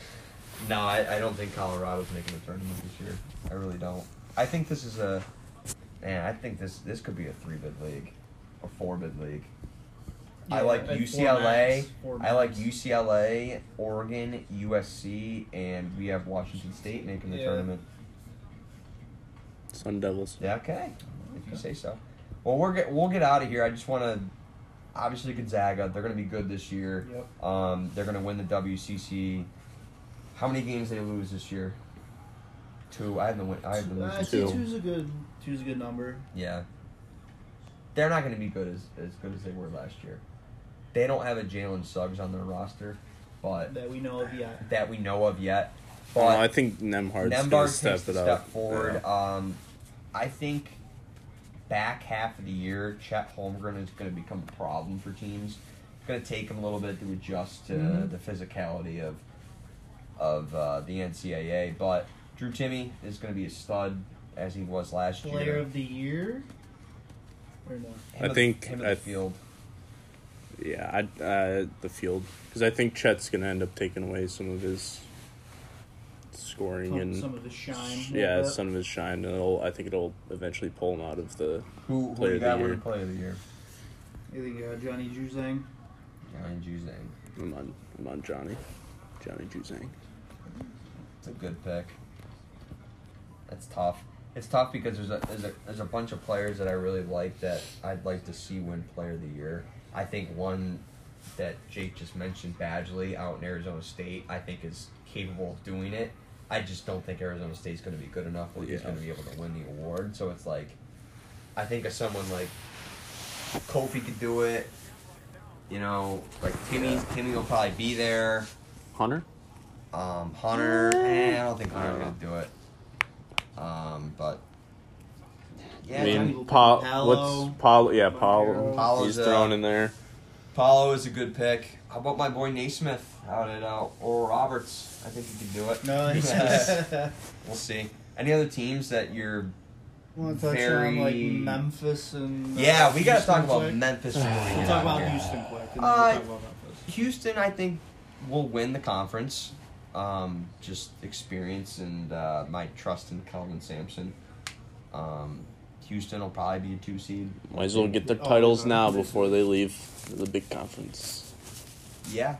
no, 0.69 0.79
I, 0.81 1.15
I 1.15 1.19
don't 1.19 1.35
think 1.35 1.55
Colorado's 1.55 2.07
making 2.13 2.33
the 2.39 2.45
tournament 2.45 2.75
this 2.83 3.07
year. 3.07 3.17
I 3.49 3.53
really 3.55 3.77
don't. 3.77 4.03
I 4.35 4.45
think 4.45 4.67
this 4.67 4.83
is 4.83 4.99
a 4.99 5.23
man. 6.07 6.25
I 6.25 6.33
think 6.33 6.59
this 6.59 6.79
this 6.79 7.01
could 7.01 7.15
be 7.15 7.27
a 7.27 7.33
three 7.33 7.57
bid 7.57 7.73
league, 7.81 8.11
a 8.63 8.67
four 8.67 8.97
bid 8.97 9.19
league. 9.19 9.43
I 10.49 10.57
Yeah, 10.57 10.61
like 10.61 10.87
like 10.87 10.99
UCLA. 10.99 11.41
max, 11.43 11.87
four 12.01 12.19
I 12.21 12.31
like. 12.31 12.55
UCLA, 12.55 13.59
Oregon, 13.77 14.45
USC, 14.53 15.45
and 15.53 15.91
we 15.97 16.07
have 16.07 16.25
Washington 16.27 16.73
State 16.73 17.05
making 17.05 17.31
the 17.31 17.37
Yeah. 17.37 17.45
tournament. 17.47 17.81
Sun 19.73 19.99
Devils. 19.99 20.37
Yeah, 20.41 20.55
okay, 20.55 20.91
if 21.35 21.51
you 21.51 21.57
say 21.57 21.73
so. 21.73 21.97
Well, 22.43 22.57
we're 22.57 22.73
get, 22.73 22.91
we'll 22.91 23.09
get 23.09 23.21
out 23.23 23.43
of 23.43 23.49
here. 23.49 23.63
I 23.63 23.69
just 23.69 23.87
want 23.87 24.03
to. 24.03 24.19
Obviously, 24.95 25.33
Gonzaga. 25.33 25.89
They're 25.93 26.01
going 26.01 26.15
to 26.15 26.21
be 26.21 26.27
good 26.27 26.49
this 26.49 26.71
year. 26.71 27.05
Yep. 27.13 27.43
Um, 27.43 27.91
they're 27.93 28.05
going 28.05 28.15
to 28.15 28.21
win 28.21 28.37
the 28.37 28.43
WCC. 28.45 29.43
How 30.37 30.47
many 30.47 30.61
games 30.63 30.89
they 30.89 30.99
lose 30.99 31.29
this 31.29 31.51
year? 31.51 31.73
Two. 32.89 33.19
I 33.19 33.27
have 33.27 33.37
them 33.37 33.49
win. 33.49 33.59
I 33.63 33.75
have 33.75 33.89
them 33.89 34.01
Uh, 34.01 34.07
losing 34.07 34.23
see, 34.25 34.39
two. 34.41 34.51
two's 34.51 34.73
a 34.73 34.79
good 34.79 35.11
two's 35.47 35.61
a 35.61 35.63
good 35.63 35.79
number. 35.79 36.17
Yeah. 36.35 36.63
They're 37.95 38.09
not 38.09 38.21
going 38.21 38.33
to 38.33 38.39
be 38.39 38.47
good 38.47 38.67
as 38.67 38.81
as 39.03 39.13
good 39.21 39.33
as 39.33 39.41
they 39.43 39.51
were 39.51 39.67
last 39.69 39.95
year. 40.03 40.19
They 40.93 41.07
don't 41.07 41.25
have 41.25 41.37
a 41.37 41.43
Jalen 41.43 41.85
Suggs 41.85 42.19
on 42.19 42.31
their 42.31 42.41
roster, 42.41 42.97
but 43.41 43.73
that 43.73 43.89
we 43.89 43.99
know 43.99 44.21
of 44.21 44.33
yet. 44.33 44.69
that 44.69 44.89
we 44.89 44.97
know 44.97 45.25
of 45.25 45.39
yet. 45.39 45.73
Well, 46.13 46.25
But 46.27 46.39
I 46.39 46.47
think 46.47 46.79
Nembhard's 46.79 47.29
gonna 47.31 47.49
Nembhard 47.49 47.69
step 47.69 47.93
takes 47.93 48.03
the 48.03 48.11
it 48.11 48.15
step 48.15 48.27
up. 48.41 48.47
forward. 48.49 49.01
Yeah. 49.03 49.35
Um, 49.35 49.55
I 50.13 50.27
think 50.27 50.69
back 51.69 52.03
half 52.03 52.37
of 52.39 52.45
the 52.45 52.51
year, 52.51 52.97
Chet 53.01 53.35
Holmgren 53.35 53.81
is 53.83 53.89
going 53.91 54.09
to 54.09 54.15
become 54.15 54.43
a 54.47 54.51
problem 54.53 54.99
for 54.99 55.11
teams. 55.11 55.57
It's 55.99 56.07
going 56.07 56.21
to 56.21 56.25
take 56.25 56.49
him 56.49 56.57
a 56.59 56.61
little 56.61 56.79
bit 56.79 56.99
to 57.01 57.11
adjust 57.11 57.67
to 57.67 57.73
Mhm. 57.73 58.09
the 58.11 58.17
physicality 58.17 59.01
of 59.01 59.15
of 60.19 60.53
uh, 60.55 60.79
the 60.81 60.99
NCAA. 61.01 61.77
But 61.77 62.07
Drew 62.37 62.51
Timme 62.51 62.89
is 63.05 63.17
going 63.19 63.31
to 63.33 63.39
be 63.39 63.45
a 63.45 63.49
stud 63.51 64.03
as 64.37 64.55
he 64.55 64.63
was 64.63 64.93
last 64.93 65.23
Player 65.23 65.33
year. 65.35 65.43
Player 65.45 65.57
of 65.59 65.73
the 65.73 65.81
year. 65.81 66.43
Or 67.69 67.75
no? 67.75 67.89
I 68.21 68.33
think 68.33 68.65
him 68.65 68.81
I- 68.81 68.91
the 68.91 68.95
field. 68.95 69.33
Yeah, 70.63 70.89
I, 71.19 71.23
uh, 71.23 71.65
the 71.81 71.89
field 71.89 72.23
because 72.47 72.63
I 72.63 72.71
think 72.71 72.95
Chet's 72.95 73.29
gonna 73.29 73.45
end 73.45 73.61
up 73.61 73.75
taking 73.75 74.09
away 74.09 74.25
some 74.25 74.49
of 74.49 74.61
his 74.61 74.99
scoring 76.31 76.91
Some, 76.93 76.99
and 77.01 77.15
some 77.15 77.33
of 77.35 77.43
his 77.43 77.53
shine. 77.53 78.05
yeah, 78.11 78.41
bit. 78.41 78.47
some 78.47 78.69
of 78.69 78.73
his 78.73 78.87
shine. 78.87 79.23
And 79.23 79.35
it'll, 79.35 79.61
I 79.61 79.69
think 79.69 79.85
it'll 79.87 80.13
eventually 80.31 80.71
pull 80.71 80.95
him 80.95 81.01
out 81.01 81.19
of 81.19 81.37
the. 81.37 81.61
Who, 81.87 82.09
who 82.09 82.15
Player 82.15 82.29
you 82.31 82.35
of 82.37 82.41
the 82.41 82.47
got 82.47 82.57
year. 82.57 82.65
winning 82.67 82.81
player 82.81 83.01
of 83.03 83.07
the 83.09 83.19
year? 83.19 83.35
I 84.31 84.35
think 84.37 84.57
uh, 84.63 84.75
Johnny 84.83 85.09
Juzang. 85.09 85.63
Ryan 86.41 86.61
Juzang. 86.65 87.39
I'm 87.43 87.53
on, 87.53 87.73
I'm 87.99 88.07
on 88.07 88.21
Johnny, 88.23 88.55
Johnny 89.23 89.45
Juzang. 89.45 89.87
It's 91.19 91.27
a 91.27 91.31
good 91.31 91.63
pick. 91.63 91.85
That's 93.47 93.67
tough. 93.67 93.99
It's 94.37 94.45
tough 94.45 94.71
because 94.71 94.97
there's 94.97 95.09
a 95.09 95.19
there's 95.27 95.43
a 95.45 95.53
there's 95.65 95.79
a 95.79 95.85
bunch 95.85 96.11
of 96.11 96.23
players 96.23 96.59
that 96.59 96.67
I 96.67 96.73
really 96.73 97.01
like 97.01 97.39
that 97.39 97.63
I'd 97.83 98.05
like 98.05 98.23
to 98.25 98.33
see 98.33 98.59
win 98.59 98.83
Player 98.93 99.13
of 99.13 99.21
the 99.21 99.35
Year. 99.35 99.65
I 99.95 100.05
think 100.05 100.29
one 100.37 100.77
that 101.37 101.55
Jake 101.71 101.95
just 101.95 102.15
mentioned, 102.15 102.55
Bagley 102.59 103.17
out 103.17 103.39
in 103.39 103.43
Arizona 103.43 103.81
State, 103.81 104.25
I 104.29 104.37
think 104.37 104.63
is 104.63 104.89
capable 105.11 105.53
of 105.53 105.63
doing 105.63 105.91
it. 105.91 106.11
I 106.51 106.61
just 106.61 106.85
don't 106.85 107.03
think 107.03 107.19
Arizona 107.19 107.55
State's 107.55 107.81
going 107.81 107.97
to 107.97 108.01
be 108.01 108.09
good 108.09 108.27
enough 108.27 108.49
where 108.53 108.67
he's 108.67 108.81
going 108.81 108.95
to 108.95 109.01
be 109.01 109.09
able 109.09 109.23
to 109.23 109.39
win 109.39 109.55
the 109.55 109.67
award. 109.67 110.15
So 110.15 110.29
it's 110.29 110.45
like, 110.45 110.69
I 111.55 111.65
think 111.65 111.85
of 111.85 111.91
someone 111.91 112.29
like 112.31 112.47
Kofi 113.67 114.05
could 114.05 114.19
do 114.19 114.41
it. 114.41 114.69
You 115.71 115.79
know, 115.79 116.23
like 116.43 116.53
Timme. 116.69 116.99
Timme 117.15 117.33
will 117.33 117.43
probably 117.43 117.71
be 117.71 117.95
there. 117.95 118.45
Hunter. 118.93 119.23
Um, 119.93 120.31
Hunter, 120.35 120.91
eh, 120.95 121.41
I 121.41 121.43
don't 121.43 121.57
think 121.57 121.73
Hunter's 121.73 121.97
gonna 121.97 122.15
do 122.21 122.35
it. 122.35 122.49
Um, 123.57 124.13
but 124.17 124.39
yeah, 125.87 126.01
I 126.01 126.05
mean, 126.05 126.45
Paul. 126.45 126.81
What's 127.07 127.57
Paul? 127.59 127.93
Yeah, 127.93 128.09
Paul. 128.09 128.73
Paolo's, 128.75 129.15
He's 129.15 129.25
thrown 129.25 129.51
in 129.51 129.61
there. 129.61 129.91
Paolo 130.55 130.91
is 130.93 131.05
a 131.05 131.09
good 131.09 131.35
pick. 131.35 131.77
How 131.89 131.99
about 131.99 132.17
my 132.17 132.29
boy 132.29 132.51
Naismith 132.51 133.15
out 133.29 133.49
at 133.49 133.63
uh, 133.63 133.85
Oral 134.01 134.27
Roberts? 134.27 135.01
I 135.05 135.09
think 135.09 135.25
he 135.27 135.37
could 135.45 135.53
do 135.53 135.69
it. 135.71 135.83
No, 135.85 137.09
we'll 137.47 137.55
see. 137.55 137.89
Any 138.17 138.33
other 138.33 138.47
teams 138.47 138.89
that 138.89 139.13
you're? 139.13 139.45
Want 140.15 140.39
to 140.39 140.47
touch 140.47 140.57
Very- 140.57 140.87
on 140.87 141.03
like 141.03 141.15
Memphis 141.15 142.13
and 142.13 142.57
uh, 142.57 142.61
Yeah, 142.61 142.93
we 142.95 143.03
gotta 143.03 143.23
talk 143.25 143.43
about 143.43 143.61
quick? 143.61 143.75
Memphis. 143.75 144.15
we 144.15 144.21
We'll 144.23 144.67
talk 144.67 144.81
about. 144.81 145.07
Houston 145.11 145.43
quick, 145.45 145.69
and 145.75 145.83
Uh, 145.85 145.93
we'll 145.95 146.13
talk 146.15 146.23
about 146.23 146.41
Memphis. 146.65 146.95
Houston, 146.95 147.37
I 147.37 147.49
think, 147.51 147.79
will 148.27 148.47
win 148.47 148.73
the 148.73 148.79
conference. 148.79 149.51
Um, 149.97 150.47
just 150.61 150.91
experience 151.01 151.79
and 151.79 152.13
uh, 152.13 152.45
my 152.49 152.67
trust 152.77 153.11
in 153.11 153.21
Kelvin 153.21 153.59
Sampson. 153.59 154.13
Um, 154.93 155.39
Houston 155.87 156.21
will 156.21 156.29
probably 156.29 156.67
be 156.69 156.75
a 156.75 156.77
two 156.77 156.99
seed. 156.99 157.29
Might 157.51 157.63
as 157.65 157.75
well 157.75 157.87
get 157.87 158.05
their 158.05 158.19
Oh, 158.21 158.27
titles 158.27 158.59
sorry. 158.59 158.69
now 158.69 158.91
before 158.91 159.27
they 159.29 159.41
leave 159.41 159.75
the 160.09 160.25
big 160.29 160.47
conference. 160.51 161.33
Yeah, 162.11 162.35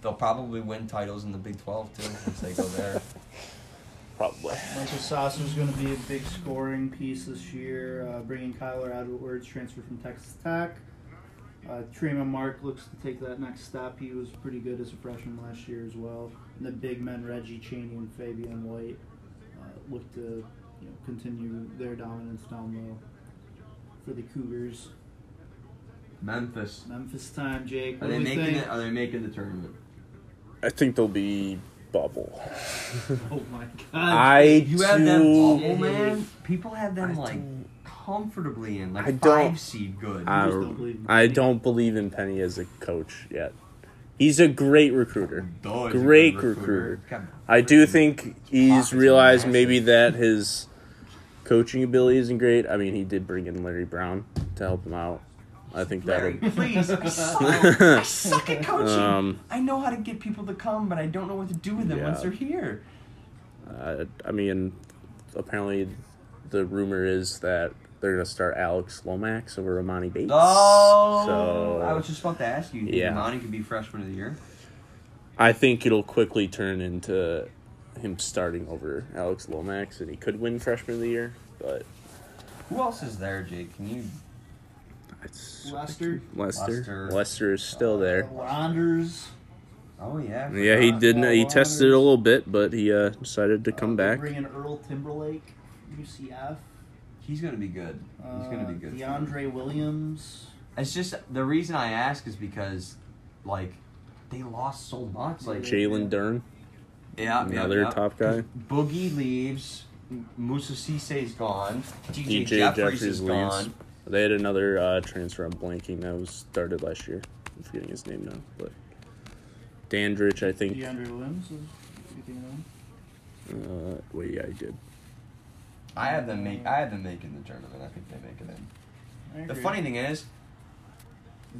they'll 0.00 0.14
probably 0.14 0.60
win 0.60 0.86
titles 0.86 1.24
in 1.24 1.32
the 1.32 1.38
Big 1.38 1.62
Twelve 1.62 1.90
too 1.96 2.08
once 2.26 2.40
they 2.40 2.52
go 2.54 2.64
there. 2.68 3.02
Probably. 4.16 4.54
Michael 4.76 4.98
Sasser's 4.98 5.52
going 5.54 5.72
to 5.72 5.78
be 5.78 5.92
a 5.92 5.96
big 6.08 6.24
scoring 6.26 6.90
piece 6.90 7.24
this 7.24 7.52
year, 7.52 8.06
uh, 8.08 8.20
bringing 8.20 8.54
Kyler 8.54 8.94
Edwards, 8.94 9.46
transfer 9.46 9.80
from 9.82 9.96
Texas 9.98 10.34
Tech. 10.44 10.76
Uh, 11.68 11.82
Tramon 11.94 12.26
Mark 12.26 12.58
looks 12.62 12.84
to 12.86 12.96
take 13.06 13.20
that 13.20 13.40
next 13.40 13.62
step. 13.64 13.98
He 13.98 14.10
was 14.10 14.28
pretty 14.30 14.58
good 14.58 14.80
as 14.80 14.92
a 14.92 14.96
freshman 14.96 15.38
last 15.42 15.68
year 15.68 15.84
as 15.86 15.94
well. 15.94 16.32
And 16.58 16.66
the 16.66 16.72
big 16.72 17.00
men, 17.00 17.24
Reggie 17.24 17.58
Chaney 17.58 17.94
and 17.96 18.12
Fabian 18.14 18.64
White, 18.64 18.98
uh, 19.60 19.66
look 19.94 20.12
to 20.14 20.20
you 20.80 20.88
know, 20.88 20.92
continue 21.06 21.70
their 21.78 21.94
dominance 21.94 22.42
down 22.50 22.74
low 22.74 22.98
for 24.04 24.12
the 24.12 24.22
Cougars. 24.22 24.88
Memphis. 26.20 26.84
Memphis 26.88 27.30
time, 27.30 27.66
Jake. 27.66 28.02
Are 28.02 28.08
they 28.08 28.18
making 28.18 28.44
think? 28.44 28.56
it? 28.58 28.68
Are 28.68 28.78
they 28.78 28.90
making 28.90 29.22
the 29.22 29.28
tournament? 29.28 29.74
I 30.62 30.68
think 30.70 30.94
they'll 30.96 31.08
be 31.08 31.58
bubble. 31.92 32.40
Oh 33.30 33.40
my 33.52 33.64
god. 33.64 33.84
I 33.92 34.42
You 34.42 34.82
have 34.82 35.00
them 35.04 35.20
bubble, 35.22 35.76
man. 35.76 36.26
People 36.44 36.72
have 36.74 36.94
them 36.94 37.12
I 37.12 37.14
like 37.14 37.32
don't- 37.34 37.61
comfortably 38.04 38.80
in 38.80 38.92
like 38.94 39.04
I 39.06 39.10
five 39.12 39.20
don't- 39.20 39.58
seed 39.58 40.00
good. 40.00 40.26
I, 40.28 40.46
just 40.46 40.58
don't 40.60 40.74
believe 40.76 40.94
in 40.96 41.06
I 41.08 41.22
Penny. 41.22 41.32
don't 41.34 41.62
believe 41.62 41.96
in 41.96 42.10
Penny 42.10 42.40
as 42.40 42.58
a 42.58 42.64
coach 42.80 43.26
yet. 43.30 43.52
He's 44.18 44.38
a 44.38 44.46
great 44.48 44.92
recruiter. 44.92 45.48
Duh, 45.62 45.86
he's 45.86 45.94
a 45.94 45.98
Great 45.98 46.34
recruiter. 46.36 47.00
I 47.48 47.60
do 47.60 47.86
think 47.86 48.36
he's 48.48 48.92
realized 48.92 49.46
maybe 49.48 49.78
that 49.80 50.14
his 50.14 50.68
coaching 51.44 51.82
ability 51.82 52.18
isn't 52.18 52.38
great. 52.38 52.66
I 52.68 52.76
mean, 52.76 52.94
he 52.94 53.04
did 53.04 53.26
bring 53.26 53.46
in 53.46 53.64
Larry 53.64 53.84
Brown 53.84 54.24
to 54.56 54.64
help 54.64 54.86
him 54.86 54.94
out. 54.94 55.22
I 55.74 55.84
think 55.84 56.04
Larry, 56.04 56.34
that'll. 56.34 56.50
please. 56.50 56.90
I 56.90 57.06
suck, 57.08 57.42
I 57.42 58.02
suck 58.02 58.50
at 58.50 58.62
coaching. 58.62 58.98
Um, 59.00 59.40
I 59.50 59.58
know 59.58 59.80
how 59.80 59.90
to 59.90 59.96
get 59.96 60.20
people 60.20 60.44
to 60.46 60.54
come, 60.54 60.88
but 60.88 60.98
I 60.98 61.06
don't 61.06 61.26
know 61.28 61.34
what 61.34 61.48
to 61.48 61.54
do 61.54 61.74
with 61.74 61.88
them 61.88 61.98
Yeah. 61.98 62.04
once 62.04 62.20
they're 62.20 62.30
here. 62.30 62.82
uh, 63.68 64.04
I 64.24 64.30
mean, 64.32 64.72
apparently, 65.34 65.88
the 66.50 66.64
rumor 66.66 67.04
is 67.06 67.38
that 67.40 67.72
they're 68.02 68.12
gonna 68.12 68.26
start 68.26 68.56
Alex 68.58 69.02
Lomax 69.06 69.56
over 69.58 69.82
Emoni 69.82 70.12
Bates. 70.12 70.30
Oh, 70.34 71.22
So- 71.24 71.82
I 71.86 71.92
was 71.94 72.06
just 72.06 72.20
about 72.20 72.36
to 72.38 72.44
ask 72.46 72.74
you. 72.74 72.82
You 72.82 72.98
Yeah. 72.98 73.12
Emoni 73.12 73.40
could 73.40 73.50
be 73.50 73.62
freshman 73.62 74.02
of 74.02 74.08
the 74.08 74.14
year. 74.14 74.36
I 75.38 75.52
think 75.54 75.86
it'll 75.86 76.02
quickly 76.02 76.46
turn 76.48 76.80
into 76.82 77.48
him 78.00 78.18
starting 78.18 78.68
over 78.68 79.04
Alex 79.14 79.48
Lomax, 79.48 80.00
and 80.00 80.10
he 80.10 80.16
could 80.16 80.40
win 80.40 80.58
freshman 80.58 80.96
of 80.96 81.00
the 81.00 81.08
year. 81.08 81.32
But 81.58 81.84
Who 82.68 82.78
else 82.80 83.02
is 83.02 83.18
there, 83.18 83.42
Jake? 83.42 83.74
Can 83.76 83.88
you? 83.88 84.04
it's 85.24 85.70
Lester. 85.70 86.20
Lester. 86.34 86.72
Lester. 86.72 87.08
Lester 87.12 87.52
is 87.54 87.62
still 87.62 87.98
there. 87.98 88.24
Ronders. 88.32 89.28
Oh 90.00 90.18
yeah. 90.18 90.50
Yeah, 90.52 90.80
he 90.80 90.90
didn't. 90.90 91.30
He 91.32 91.44
tested 91.44 91.86
it 91.88 91.92
a 91.92 91.98
little 91.98 92.16
bit, 92.16 92.50
but 92.50 92.72
he 92.72 92.92
uh, 92.92 93.10
decided 93.10 93.64
to 93.66 93.72
come 93.72 93.92
Uh, 93.92 93.96
back. 93.96 94.18
Bring 94.18 94.34
in 94.34 94.46
Earl 94.46 94.78
Timberlake, 94.78 95.54
UCF. 96.00 96.56
He's 97.26 97.40
gonna 97.40 97.56
be 97.56 97.68
good. 97.68 97.98
He's 98.18 98.46
gonna 98.46 98.64
be 98.64 98.74
Uh, 98.74 98.78
good. 98.78 98.90
for 98.92 98.96
them. 98.96 99.26
DeAndre 99.26 99.52
Williams. 99.52 100.46
It's 100.76 100.92
just 100.94 101.14
the 101.32 101.44
reason 101.44 101.76
I 101.76 101.90
ask 101.92 102.26
is 102.26 102.34
because, 102.36 102.96
like, 103.44 103.74
they 104.30 104.42
lost 104.42 104.88
so 104.88 105.06
much. 105.06 105.46
Like, 105.46 105.62
Jalen 105.62 106.08
Dern, 106.10 106.42
yeah, 107.16 107.46
another 107.46 107.80
yeah, 107.82 107.84
yeah. 107.84 107.90
top 107.90 108.18
guy. 108.18 108.42
Boogie 108.68 109.14
leaves. 109.16 109.84
Moussa 110.36 110.74
Cisse's 110.76 111.32
gone. 111.32 111.82
DJ, 112.12 112.44
DJ 112.44 112.46
Jeffries, 112.58 112.76
Jeffries 112.76 113.02
is 113.02 113.20
leaves. 113.22 113.32
gone. 113.32 113.74
They 114.06 114.22
had 114.22 114.32
another 114.32 114.78
uh, 114.78 115.00
transfer. 115.00 115.44
I'm 115.44 115.52
blanking. 115.52 116.00
That 116.02 116.14
was 116.14 116.28
started 116.30 116.82
last 116.82 117.06
year. 117.08 117.22
I'm 117.56 117.62
forgetting 117.62 117.88
his 117.88 118.06
name 118.06 118.24
now, 118.26 118.36
but 118.58 118.72
Dandridge, 119.88 120.42
I 120.42 120.52
think. 120.52 120.76
DeAndre 120.76 121.08
Williams. 121.08 121.46
Is, 121.46 121.60
you 122.16 122.22
think 122.26 123.64
of? 123.68 123.94
Uh, 123.96 124.00
wait, 124.12 124.34
yeah, 124.34 124.42
I 124.42 124.52
did. 124.52 124.74
I 125.96 126.06
have 126.06 126.26
them 126.26 126.42
make. 126.44 126.64
I 126.66 126.78
have 126.80 126.90
them 126.90 127.02
making 127.02 127.34
the 127.40 127.46
tournament. 127.48 127.82
I 127.82 127.88
think 127.88 128.08
they 128.08 128.16
make 128.26 128.40
it 128.40 129.40
in. 129.40 129.46
The 129.46 129.54
funny 129.54 129.82
thing 129.82 129.96
is, 129.96 130.24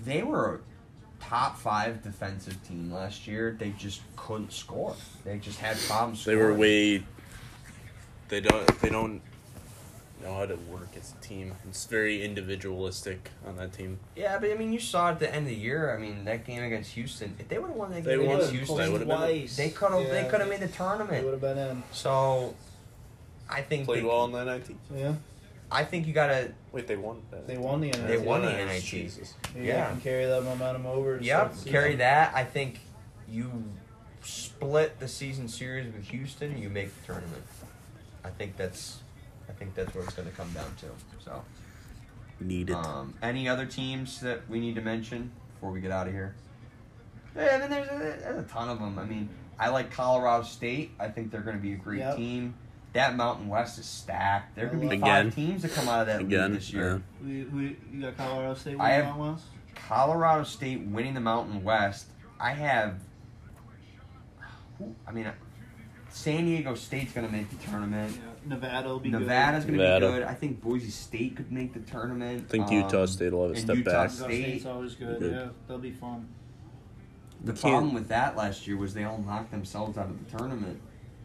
they 0.05 0.23
were 0.23 0.55
a 0.57 1.25
top 1.25 1.59
five 1.59 2.03
defensive 2.03 2.57
team 2.67 2.93
last 2.93 3.27
year. 3.27 3.57
They 3.59 3.71
just 3.71 4.01
couldn't 4.17 4.53
score. 4.53 4.95
They 5.25 5.39
just 5.39 5.59
had 5.59 5.77
problems. 5.89 6.25
They 6.25 6.37
were 6.37 6.55
way. 6.55 7.03
They 8.29 8.41
don't. 8.41 8.67
They 8.81 8.89
don't 8.89 9.21
know 10.23 10.35
how 10.35 10.47
to 10.47 10.55
work 10.71 10.89
as 10.97 11.13
a 11.19 11.23
team. 11.27 11.53
It's 11.69 11.85
very 11.87 12.25
individualistic 12.25 13.31
on 13.47 13.57
that 13.57 13.73
team. 13.73 13.99
Yeah, 14.17 14.39
but 14.39 14.51
I 14.51 14.55
mean, 14.55 14.73
you 14.73 14.79
saw 14.81 15.11
at 15.11 15.19
the 15.19 15.29
end 15.29 15.47
of 15.47 15.51
the 15.51 15.57
year. 15.57 15.95
I 15.95 16.01
mean, 16.01 16.25
that 16.25 16.47
game 16.47 16.63
against 16.63 16.93
Houston. 16.93 17.35
If 17.39 17.49
they 17.49 17.59
would 17.59 17.69
have 17.69 17.77
won 17.77 17.91
that 17.93 18.05
They 18.05 18.17
game 18.17 18.27
won. 18.27 18.37
against 18.37 18.53
They 18.53 18.59
Houston, 18.59 19.05
twice. 19.07 19.57
they 19.57 19.71
could 19.71 19.91
have. 19.93 20.09
They 20.09 20.25
could 20.31 20.41
have 20.41 20.49
made 20.49 20.61
the 20.61 20.69
tournament. 20.69 21.11
They 21.11 21.25
would 21.25 21.33
have 21.33 21.41
been 21.41 21.59
in. 21.59 21.83
So, 21.93 22.55
I 23.53 23.63
think 23.63 23.85
Played 23.87 24.03
they- 24.03 24.09
well 24.09 24.25
in 24.25 24.33
that 24.33 24.47
NIT. 24.47 24.77
Yeah, 24.95 25.15
I 25.71 25.85
think 25.85 26.07
you 26.07 26.13
gotta. 26.13 26.53
Wait, 26.73 26.87
they 26.87 26.97
won. 26.97 27.23
That. 27.31 27.47
they 27.47 27.59
won 27.59 27.81
the 27.81 27.89
NIT. 27.91 28.07
They 28.09 28.19
won 28.19 28.43
the 28.43 28.51
Nice. 28.53 28.67
NIT. 28.69 28.83
Jesus. 28.85 29.35
Maybe 29.55 29.67
Yeah. 29.69 29.85
they 29.87 29.93
can 29.93 30.01
carry 30.01 30.27
that 30.27 30.43
momentum 30.43 30.87
over. 30.87 31.19
Yep, 31.21 31.25
start 31.25 31.51
the 31.53 31.57
season. 31.59 31.73
carry 31.73 31.97
that. 31.97 32.35
I 32.35 32.45
think 32.45 32.81
you 33.29 33.65
split 34.23 34.99
the 35.01 35.09
season 35.09 35.49
series 35.49 35.93
with 35.93 36.05
Houston. 36.09 36.57
You 36.59 36.69
make 36.71 36.95
the 37.01 37.07
tournament. 37.13 37.43
I 38.25 38.31
think 38.31 38.57
that's. 38.57 39.01
I 39.49 39.53
think 39.53 39.75
that's 39.75 39.95
where 39.95 40.05
it's 40.05 40.15
going 40.15 40.29
to 40.31 40.35
come 40.35 40.51
down 40.53 40.75
to. 40.77 40.87
So, 41.25 41.45
Need 42.41 42.71
it. 42.71 42.77
um, 42.77 43.13
any 43.23 43.49
other 43.49 43.67
teams 43.67 44.21
that 44.21 44.49
we 44.49 44.61
need 44.61 44.77
to 44.77 44.81
mention 44.81 45.31
before 45.55 45.73
we 45.73 45.81
get 45.81 45.91
out 45.91 46.07
of 46.07 46.13
here? 46.15 46.35
Yeah, 47.37 47.57
I 47.57 47.59
mean, 47.59 47.71
there's 47.71 47.89
a, 47.89 48.21
there's 48.23 48.39
a 48.39 48.49
ton 48.49 48.69
of 48.71 48.79
them. 48.79 48.99
I 48.99 49.05
mean, 49.05 49.29
I 49.59 49.69
like 49.69 49.91
Colorado 49.91 50.45
State. 50.45 50.93
I 50.99 51.09
think 51.09 51.31
they're 51.31 51.41
going 51.43 51.57
to 51.57 51.63
be 51.63 51.73
a 51.73 51.77
great 51.77 51.99
Yep. 52.01 52.17
team. 52.17 52.55
That 52.93 53.17
Mountain 53.17 53.49
West 53.49 53.79
is 53.79 53.87
stacked. 53.87 54.55
There 54.55 54.69
could 54.69 54.81
be 54.81 54.87
Again. 54.89 55.01
five 55.01 55.35
teams 55.35 55.63
that 55.63 55.73
come 55.73 55.89
out 55.89 56.03
of 56.03 56.07
that 56.09 56.21
Again, 56.21 56.51
league 56.53 56.61
this 56.61 56.73
year. 56.73 57.03
Who, 57.23 57.27
who, 57.45 57.59
you 57.61 58.03
got 58.03 58.17
Colorado 58.19 58.55
State 58.55 58.77
I 58.79 58.91
winning 58.99 59.05
have- 59.07 59.17
that 59.17 59.19
West? 59.33 59.45
Colorado 59.89 60.45
State 60.45 60.81
winning 60.87 61.15
the 61.15 61.21
Mountain 61.21 61.65
West. 61.65 62.07
I 62.39 62.51
have. 62.51 62.97
who- 64.79 64.95
I 65.07 65.13
mean, 65.13 65.31
San 66.11 66.45
Diego 66.45 66.75
State's 66.75 67.13
going 67.13 67.27
to 67.27 67.33
make 67.33 67.49
the 67.49 67.57
tournament. 67.67 68.15
Yeah. 68.17 68.29
Nevada 68.55 68.89
will 68.89 68.99
be 69.01 69.11
Nevada's 69.11 69.65
going 69.65 69.79
to 69.79 69.83
be 69.85 69.89
Nevada. 69.89 70.07
good. 70.09 70.23
I 70.25 70.35
think 70.35 70.61
Boise 70.61 70.91
State 70.91 71.37
could 71.37 71.51
make 71.53 71.73
the 71.73 71.81
tournament. 71.81 72.45
I 72.49 72.51
think 72.51 72.67
Um, 72.67 72.73
Utah 72.75 73.07
State 73.07 73.33
will 73.33 73.43
have 73.43 73.51
a 73.53 73.55
and 73.55 73.63
step 73.63 73.77
Utah 73.77 73.91
back. 73.91 74.11
good. 74.11 74.17
Utah 74.19 74.25
State. 74.27 74.43
State's 74.45 74.67
always 74.67 74.95
good. 74.97 75.19
Good. 75.21 75.33
Yeah, 75.33 75.49
they'll 75.67 75.79
be 75.79 75.93
fun. 75.93 76.29
The 77.45 77.53
Can't- 77.53 77.61
problem 77.61 77.95
with 77.95 78.09
that 78.09 78.37
last 78.37 78.67
year 78.67 78.77
was 78.77 78.93
they 78.95 79.05
all 79.05 79.19
knocked 79.19 79.51
themselves 79.51 79.97
out 79.97 80.07
of 80.11 80.31
the 80.31 80.37
tournament. 80.37 80.81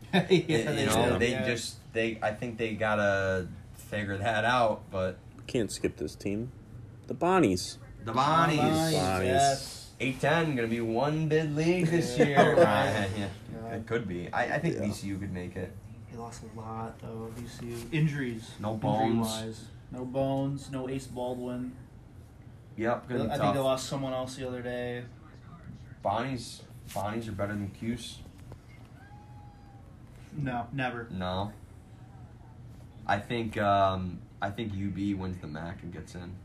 yeah, 0.13 0.25
you 0.29 0.47
they 0.63 0.85
know, 0.85 1.17
they 1.19 1.31
yeah. 1.31 1.45
just 1.45 1.75
they. 1.93 2.19
I 2.21 2.31
think 2.31 2.57
they 2.57 2.73
gotta 2.73 3.47
figure 3.75 4.17
that 4.17 4.45
out. 4.45 4.83
But 4.91 5.17
Can't 5.47 5.71
skip 5.71 5.97
this 5.97 6.15
team. 6.15 6.51
The 7.07 7.13
Bonnies. 7.13 7.77
the 8.05 8.13
Bonnies, 8.13 8.57
Bonnies, 8.57 8.93
Bonnies. 8.93 9.23
Yes. 9.25 9.89
eight 9.99 10.19
ten, 10.19 10.55
gonna 10.55 10.67
be 10.67 10.81
one 10.81 11.27
bid 11.27 11.55
league 11.55 11.87
this 11.91 12.17
year. 12.17 12.37
Right. 12.55 13.07
yeah, 13.17 13.73
it 13.75 13.85
could 13.87 14.07
be. 14.07 14.29
I, 14.31 14.55
I 14.55 14.59
think 14.59 14.75
Yeah. 14.75 14.81
VCU 14.81 15.19
could 15.19 15.33
make 15.33 15.55
it. 15.55 15.71
They 16.11 16.17
lost 16.17 16.43
a 16.43 16.59
lot 16.59 16.99
though. 16.99 17.31
VCU 17.37 17.93
injuries. 17.93 18.51
No 18.59 18.75
bones. 18.75 19.27
Injury-wise. 19.27 19.65
No 19.91 20.05
bones. 20.05 20.69
No 20.71 20.89
Ace 20.89 21.07
Baldwin. 21.07 21.73
Yep, 22.77 23.05
I 23.09 23.13
gonna 23.13 23.37
think 23.37 23.53
they 23.55 23.59
lost 23.59 23.87
someone 23.87 24.13
else 24.13 24.35
the 24.35 24.47
other 24.47 24.61
day. 24.61 25.03
Bonnies, 26.03 26.61
Bonnies 26.93 27.27
are 27.27 27.31
better 27.31 27.53
than 27.53 27.69
Cuse. 27.69 28.19
No, 30.37 30.67
never. 30.71 31.07
No. 31.11 31.51
I 33.05 33.19
think 33.19 33.57
um, 33.57 34.19
I 34.41 34.49
think 34.49 34.71
UB 34.73 35.19
wins 35.19 35.37
the 35.41 35.47
MAC 35.47 35.81
and 35.83 35.91
gets 35.91 36.15
in. 36.15 36.35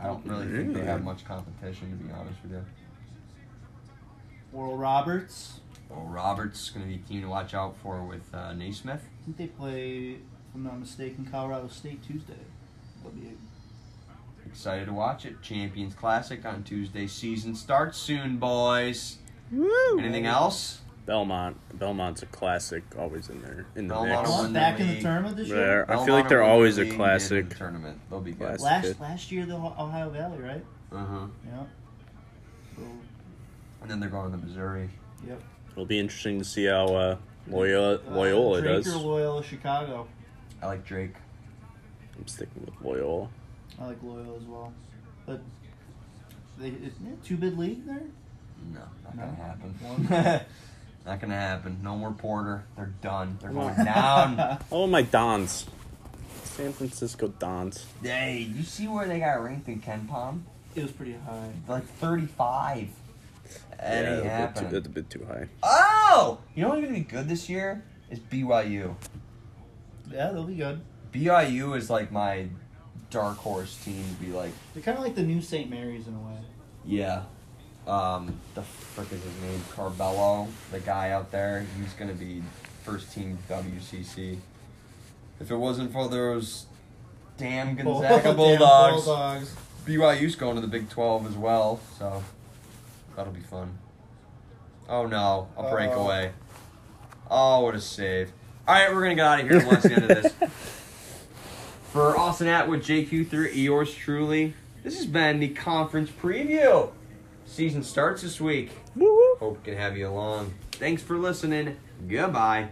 I 0.00 0.06
don't 0.06 0.26
really 0.26 0.46
think 0.46 0.74
they 0.74 0.84
have 0.84 1.02
much 1.02 1.24
competition 1.24 1.90
to 1.90 1.96
be 2.04 2.12
honest 2.12 2.38
with 2.42 2.52
you. 2.52 2.64
Oral 4.52 4.76
Roberts. 4.76 5.60
Well, 5.88 6.04
Roberts 6.04 6.64
is 6.64 6.70
going 6.70 6.84
to 6.84 6.88
be 6.88 6.96
a 6.96 7.06
team 7.06 7.22
to 7.22 7.28
watch 7.28 7.54
out 7.54 7.76
for 7.82 8.02
with 8.02 8.34
uh, 8.34 8.52
Naismith. 8.52 9.02
I 9.04 9.24
think 9.24 9.36
they 9.36 9.46
play, 9.46 10.16
if 10.16 10.54
I'm 10.54 10.64
not 10.64 10.80
mistaken, 10.80 11.28
Colorado 11.30 11.68
State 11.68 12.02
Tuesday. 12.02 12.34
That'll 13.04 13.16
be 13.16 13.36
Excited 14.46 14.86
to 14.86 14.92
watch 14.92 15.24
it. 15.26 15.42
Champions 15.42 15.94
Classic 15.94 16.44
on 16.44 16.62
Tuesday. 16.62 17.06
Season 17.06 17.54
starts 17.54 17.98
soon, 17.98 18.38
boys. 18.38 19.18
Woo! 19.52 19.98
Anything 19.98 20.26
else? 20.26 20.80
Belmont. 21.06 21.56
Belmont's 21.78 22.22
a 22.22 22.26
classic, 22.26 22.82
always 22.98 23.28
in 23.28 23.40
there 23.42 23.64
in 23.76 23.86
the 23.88 23.94
Belmont 23.94 24.10
mix. 24.20 24.28
will 24.28 24.36
Oh, 24.38 24.42
win 24.42 24.52
the 24.52 24.58
back 24.58 24.80
in 24.80 24.86
the 24.88 24.92
league. 24.94 25.02
tournament 25.02 25.36
this 25.36 25.48
year. 25.48 25.56
They're- 25.56 25.82
I 25.84 25.86
feel 25.86 25.96
Belmont 25.96 26.10
like 26.10 26.28
they're 26.28 26.38
will 26.40 26.44
win 26.46 26.52
always 26.52 26.76
the 26.76 26.82
a 26.82 26.84
league 26.84 26.92
and 26.92 26.98
classic. 27.00 27.48
the 27.48 27.54
tournament. 27.54 28.00
They'll 28.10 28.20
be 28.20 28.32
good. 28.32 28.58
Classic. 28.58 28.62
Last 28.64 28.82
good. 28.82 29.00
last 29.00 29.32
year 29.32 29.46
the 29.46 29.54
Ohio 29.54 30.10
Valley, 30.10 30.38
right? 30.38 30.64
Uh 30.92 31.04
huh. 31.04 31.26
Yeah. 31.46 31.62
So, 32.76 32.82
And 33.82 33.90
then 33.90 34.00
they're 34.00 34.08
going 34.10 34.32
to 34.32 34.38
Missouri. 34.38 34.90
yep. 35.26 35.40
It'll 35.72 35.86
be 35.86 35.98
interesting 35.98 36.38
to 36.38 36.44
see 36.44 36.64
how 36.66 36.86
uh, 36.86 37.16
Loyola, 37.48 38.00
Loyola 38.10 38.58
uh, 38.58 38.60
Drake 38.62 38.84
does. 38.84 38.94
or 38.96 38.98
Loyola 38.98 39.42
Chicago. 39.44 40.08
I 40.62 40.66
like 40.66 40.84
Drake. 40.84 41.14
I'm 42.18 42.26
sticking 42.26 42.64
with 42.64 42.74
Loyola. 42.82 43.28
I 43.80 43.86
like 43.86 44.02
Loyola 44.02 44.36
as 44.38 44.44
well, 44.44 44.72
but 45.26 45.40
they 46.58 46.68
it, 46.68 46.92
yeah, 47.04 47.10
two 47.22 47.36
bid 47.36 47.58
league 47.58 47.84
there. 47.86 48.00
No, 48.72 48.80
not 49.04 49.14
No? 49.16 49.22
gonna 49.22 49.36
happen. 49.36 49.74
One. 49.82 50.40
not 51.06 51.20
gonna 51.20 51.34
happen. 51.34 51.78
No 51.82 51.96
more 51.96 52.12
Porter. 52.12 52.64
They're 52.76 52.92
done. 53.00 53.38
They're 53.40 53.50
going 53.50 53.76
down. 53.76 54.58
Oh, 54.72 54.86
my 54.86 55.02
Dons. 55.02 55.66
San 56.44 56.72
Francisco 56.72 57.28
Dons. 57.28 57.86
hey, 58.02 58.38
you 58.50 58.62
see 58.62 58.88
where 58.88 59.06
they 59.06 59.20
got 59.20 59.42
ranked 59.42 59.68
in 59.68 59.80
KenPom? 59.80 60.42
It 60.74 60.82
was 60.82 60.90
pretty 60.90 61.12
high. 61.12 61.50
Like 61.68 61.84
35. 61.84 62.88
That 63.78 64.04
yeah, 64.04 64.14
ain't 64.14 64.24
that's 64.24 64.60
a, 64.60 64.62
bit 64.62 64.68
too, 64.68 64.74
that's 64.74 64.86
a 64.86 64.90
bit 64.90 65.10
too 65.10 65.24
high. 65.26 65.48
Oh! 65.62 66.38
You 66.54 66.62
know 66.62 66.70
what's 66.70 66.80
gonna 66.80 66.94
be 66.94 67.00
good 67.00 67.28
this 67.28 67.48
year? 67.48 67.84
Is 68.10 68.18
BYU. 68.18 68.94
Yeah, 70.10 70.30
they'll 70.32 70.44
be 70.44 70.54
good. 70.54 70.80
BYU 71.12 71.76
is 71.76 71.90
like 71.90 72.10
my 72.10 72.46
dark 73.10 73.36
horse 73.36 73.76
team 73.84 74.02
to 74.18 74.24
be 74.24 74.32
like, 74.32 74.50
They're 74.74 74.82
kind 74.82 74.96
of 74.98 75.04
like 75.04 75.14
the 75.14 75.22
new 75.22 75.40
St. 75.40 75.68
Mary's 75.70 76.06
in 76.06 76.14
a 76.14 76.18
way. 76.18 76.38
yeah. 76.84 77.22
Um, 77.86 78.34
the 78.54 78.62
frick 78.62 79.12
is 79.12 79.22
his 79.22 79.42
name? 79.42 79.60
Carbello, 79.74 80.48
the 80.72 80.80
guy 80.80 81.10
out 81.10 81.30
there. 81.30 81.64
He's 81.80 81.92
gonna 81.92 82.14
be 82.14 82.42
first 82.84 83.12
team 83.12 83.38
WCC. 83.48 84.38
If 85.40 85.50
it 85.50 85.56
wasn't 85.56 85.92
for 85.92 86.08
those 86.08 86.66
damn 87.36 87.74
Gonzaga 87.76 88.22
Damn 88.22 88.36
Bulldogs, 88.36 89.04
Bulldogs. 89.04 89.54
BYU's 89.86 90.34
going 90.34 90.56
to 90.56 90.60
the 90.60 90.66
Big 90.66 90.88
12 90.88 91.26
as 91.28 91.34
well, 91.36 91.80
so 91.98 92.22
that'll 93.14 93.32
be 93.32 93.40
fun. 93.40 93.78
Oh 94.88 95.06
no, 95.06 95.48
a 95.56 95.60
Uh-oh. 95.60 95.70
breakaway. 95.70 96.32
Oh, 97.30 97.60
what 97.60 97.74
a 97.74 97.80
save. 97.80 98.32
All 98.66 98.74
right, 98.74 98.92
we're 98.92 99.02
going 99.02 99.10
to 99.10 99.14
get 99.16 99.26
out 99.26 99.40
of 99.40 99.48
here 99.48 99.66
watch 99.66 99.82
the 99.82 99.92
end 99.92 100.10
of 100.10 100.22
this. 100.22 100.32
For 101.92 102.16
Austin 102.16 102.48
Atwood, 102.48 102.82
JQ3, 102.82 103.54
yours 103.54 103.94
truly, 103.94 104.54
this 104.82 104.96
has 104.96 105.06
been 105.06 105.40
the 105.40 105.48
conference 105.48 106.10
preview. 106.10 106.90
Season 107.46 107.82
starts 107.82 108.22
this 108.22 108.40
week. 108.40 108.70
Woo 108.94 109.06
woo. 109.06 109.36
Hope 109.38 109.58
we 109.58 109.64
can 109.72 109.76
have 109.80 109.96
you 109.96 110.08
along. 110.08 110.52
Thanks 110.72 111.02
for 111.02 111.16
listening. 111.16 111.76
Goodbye. 112.06 112.68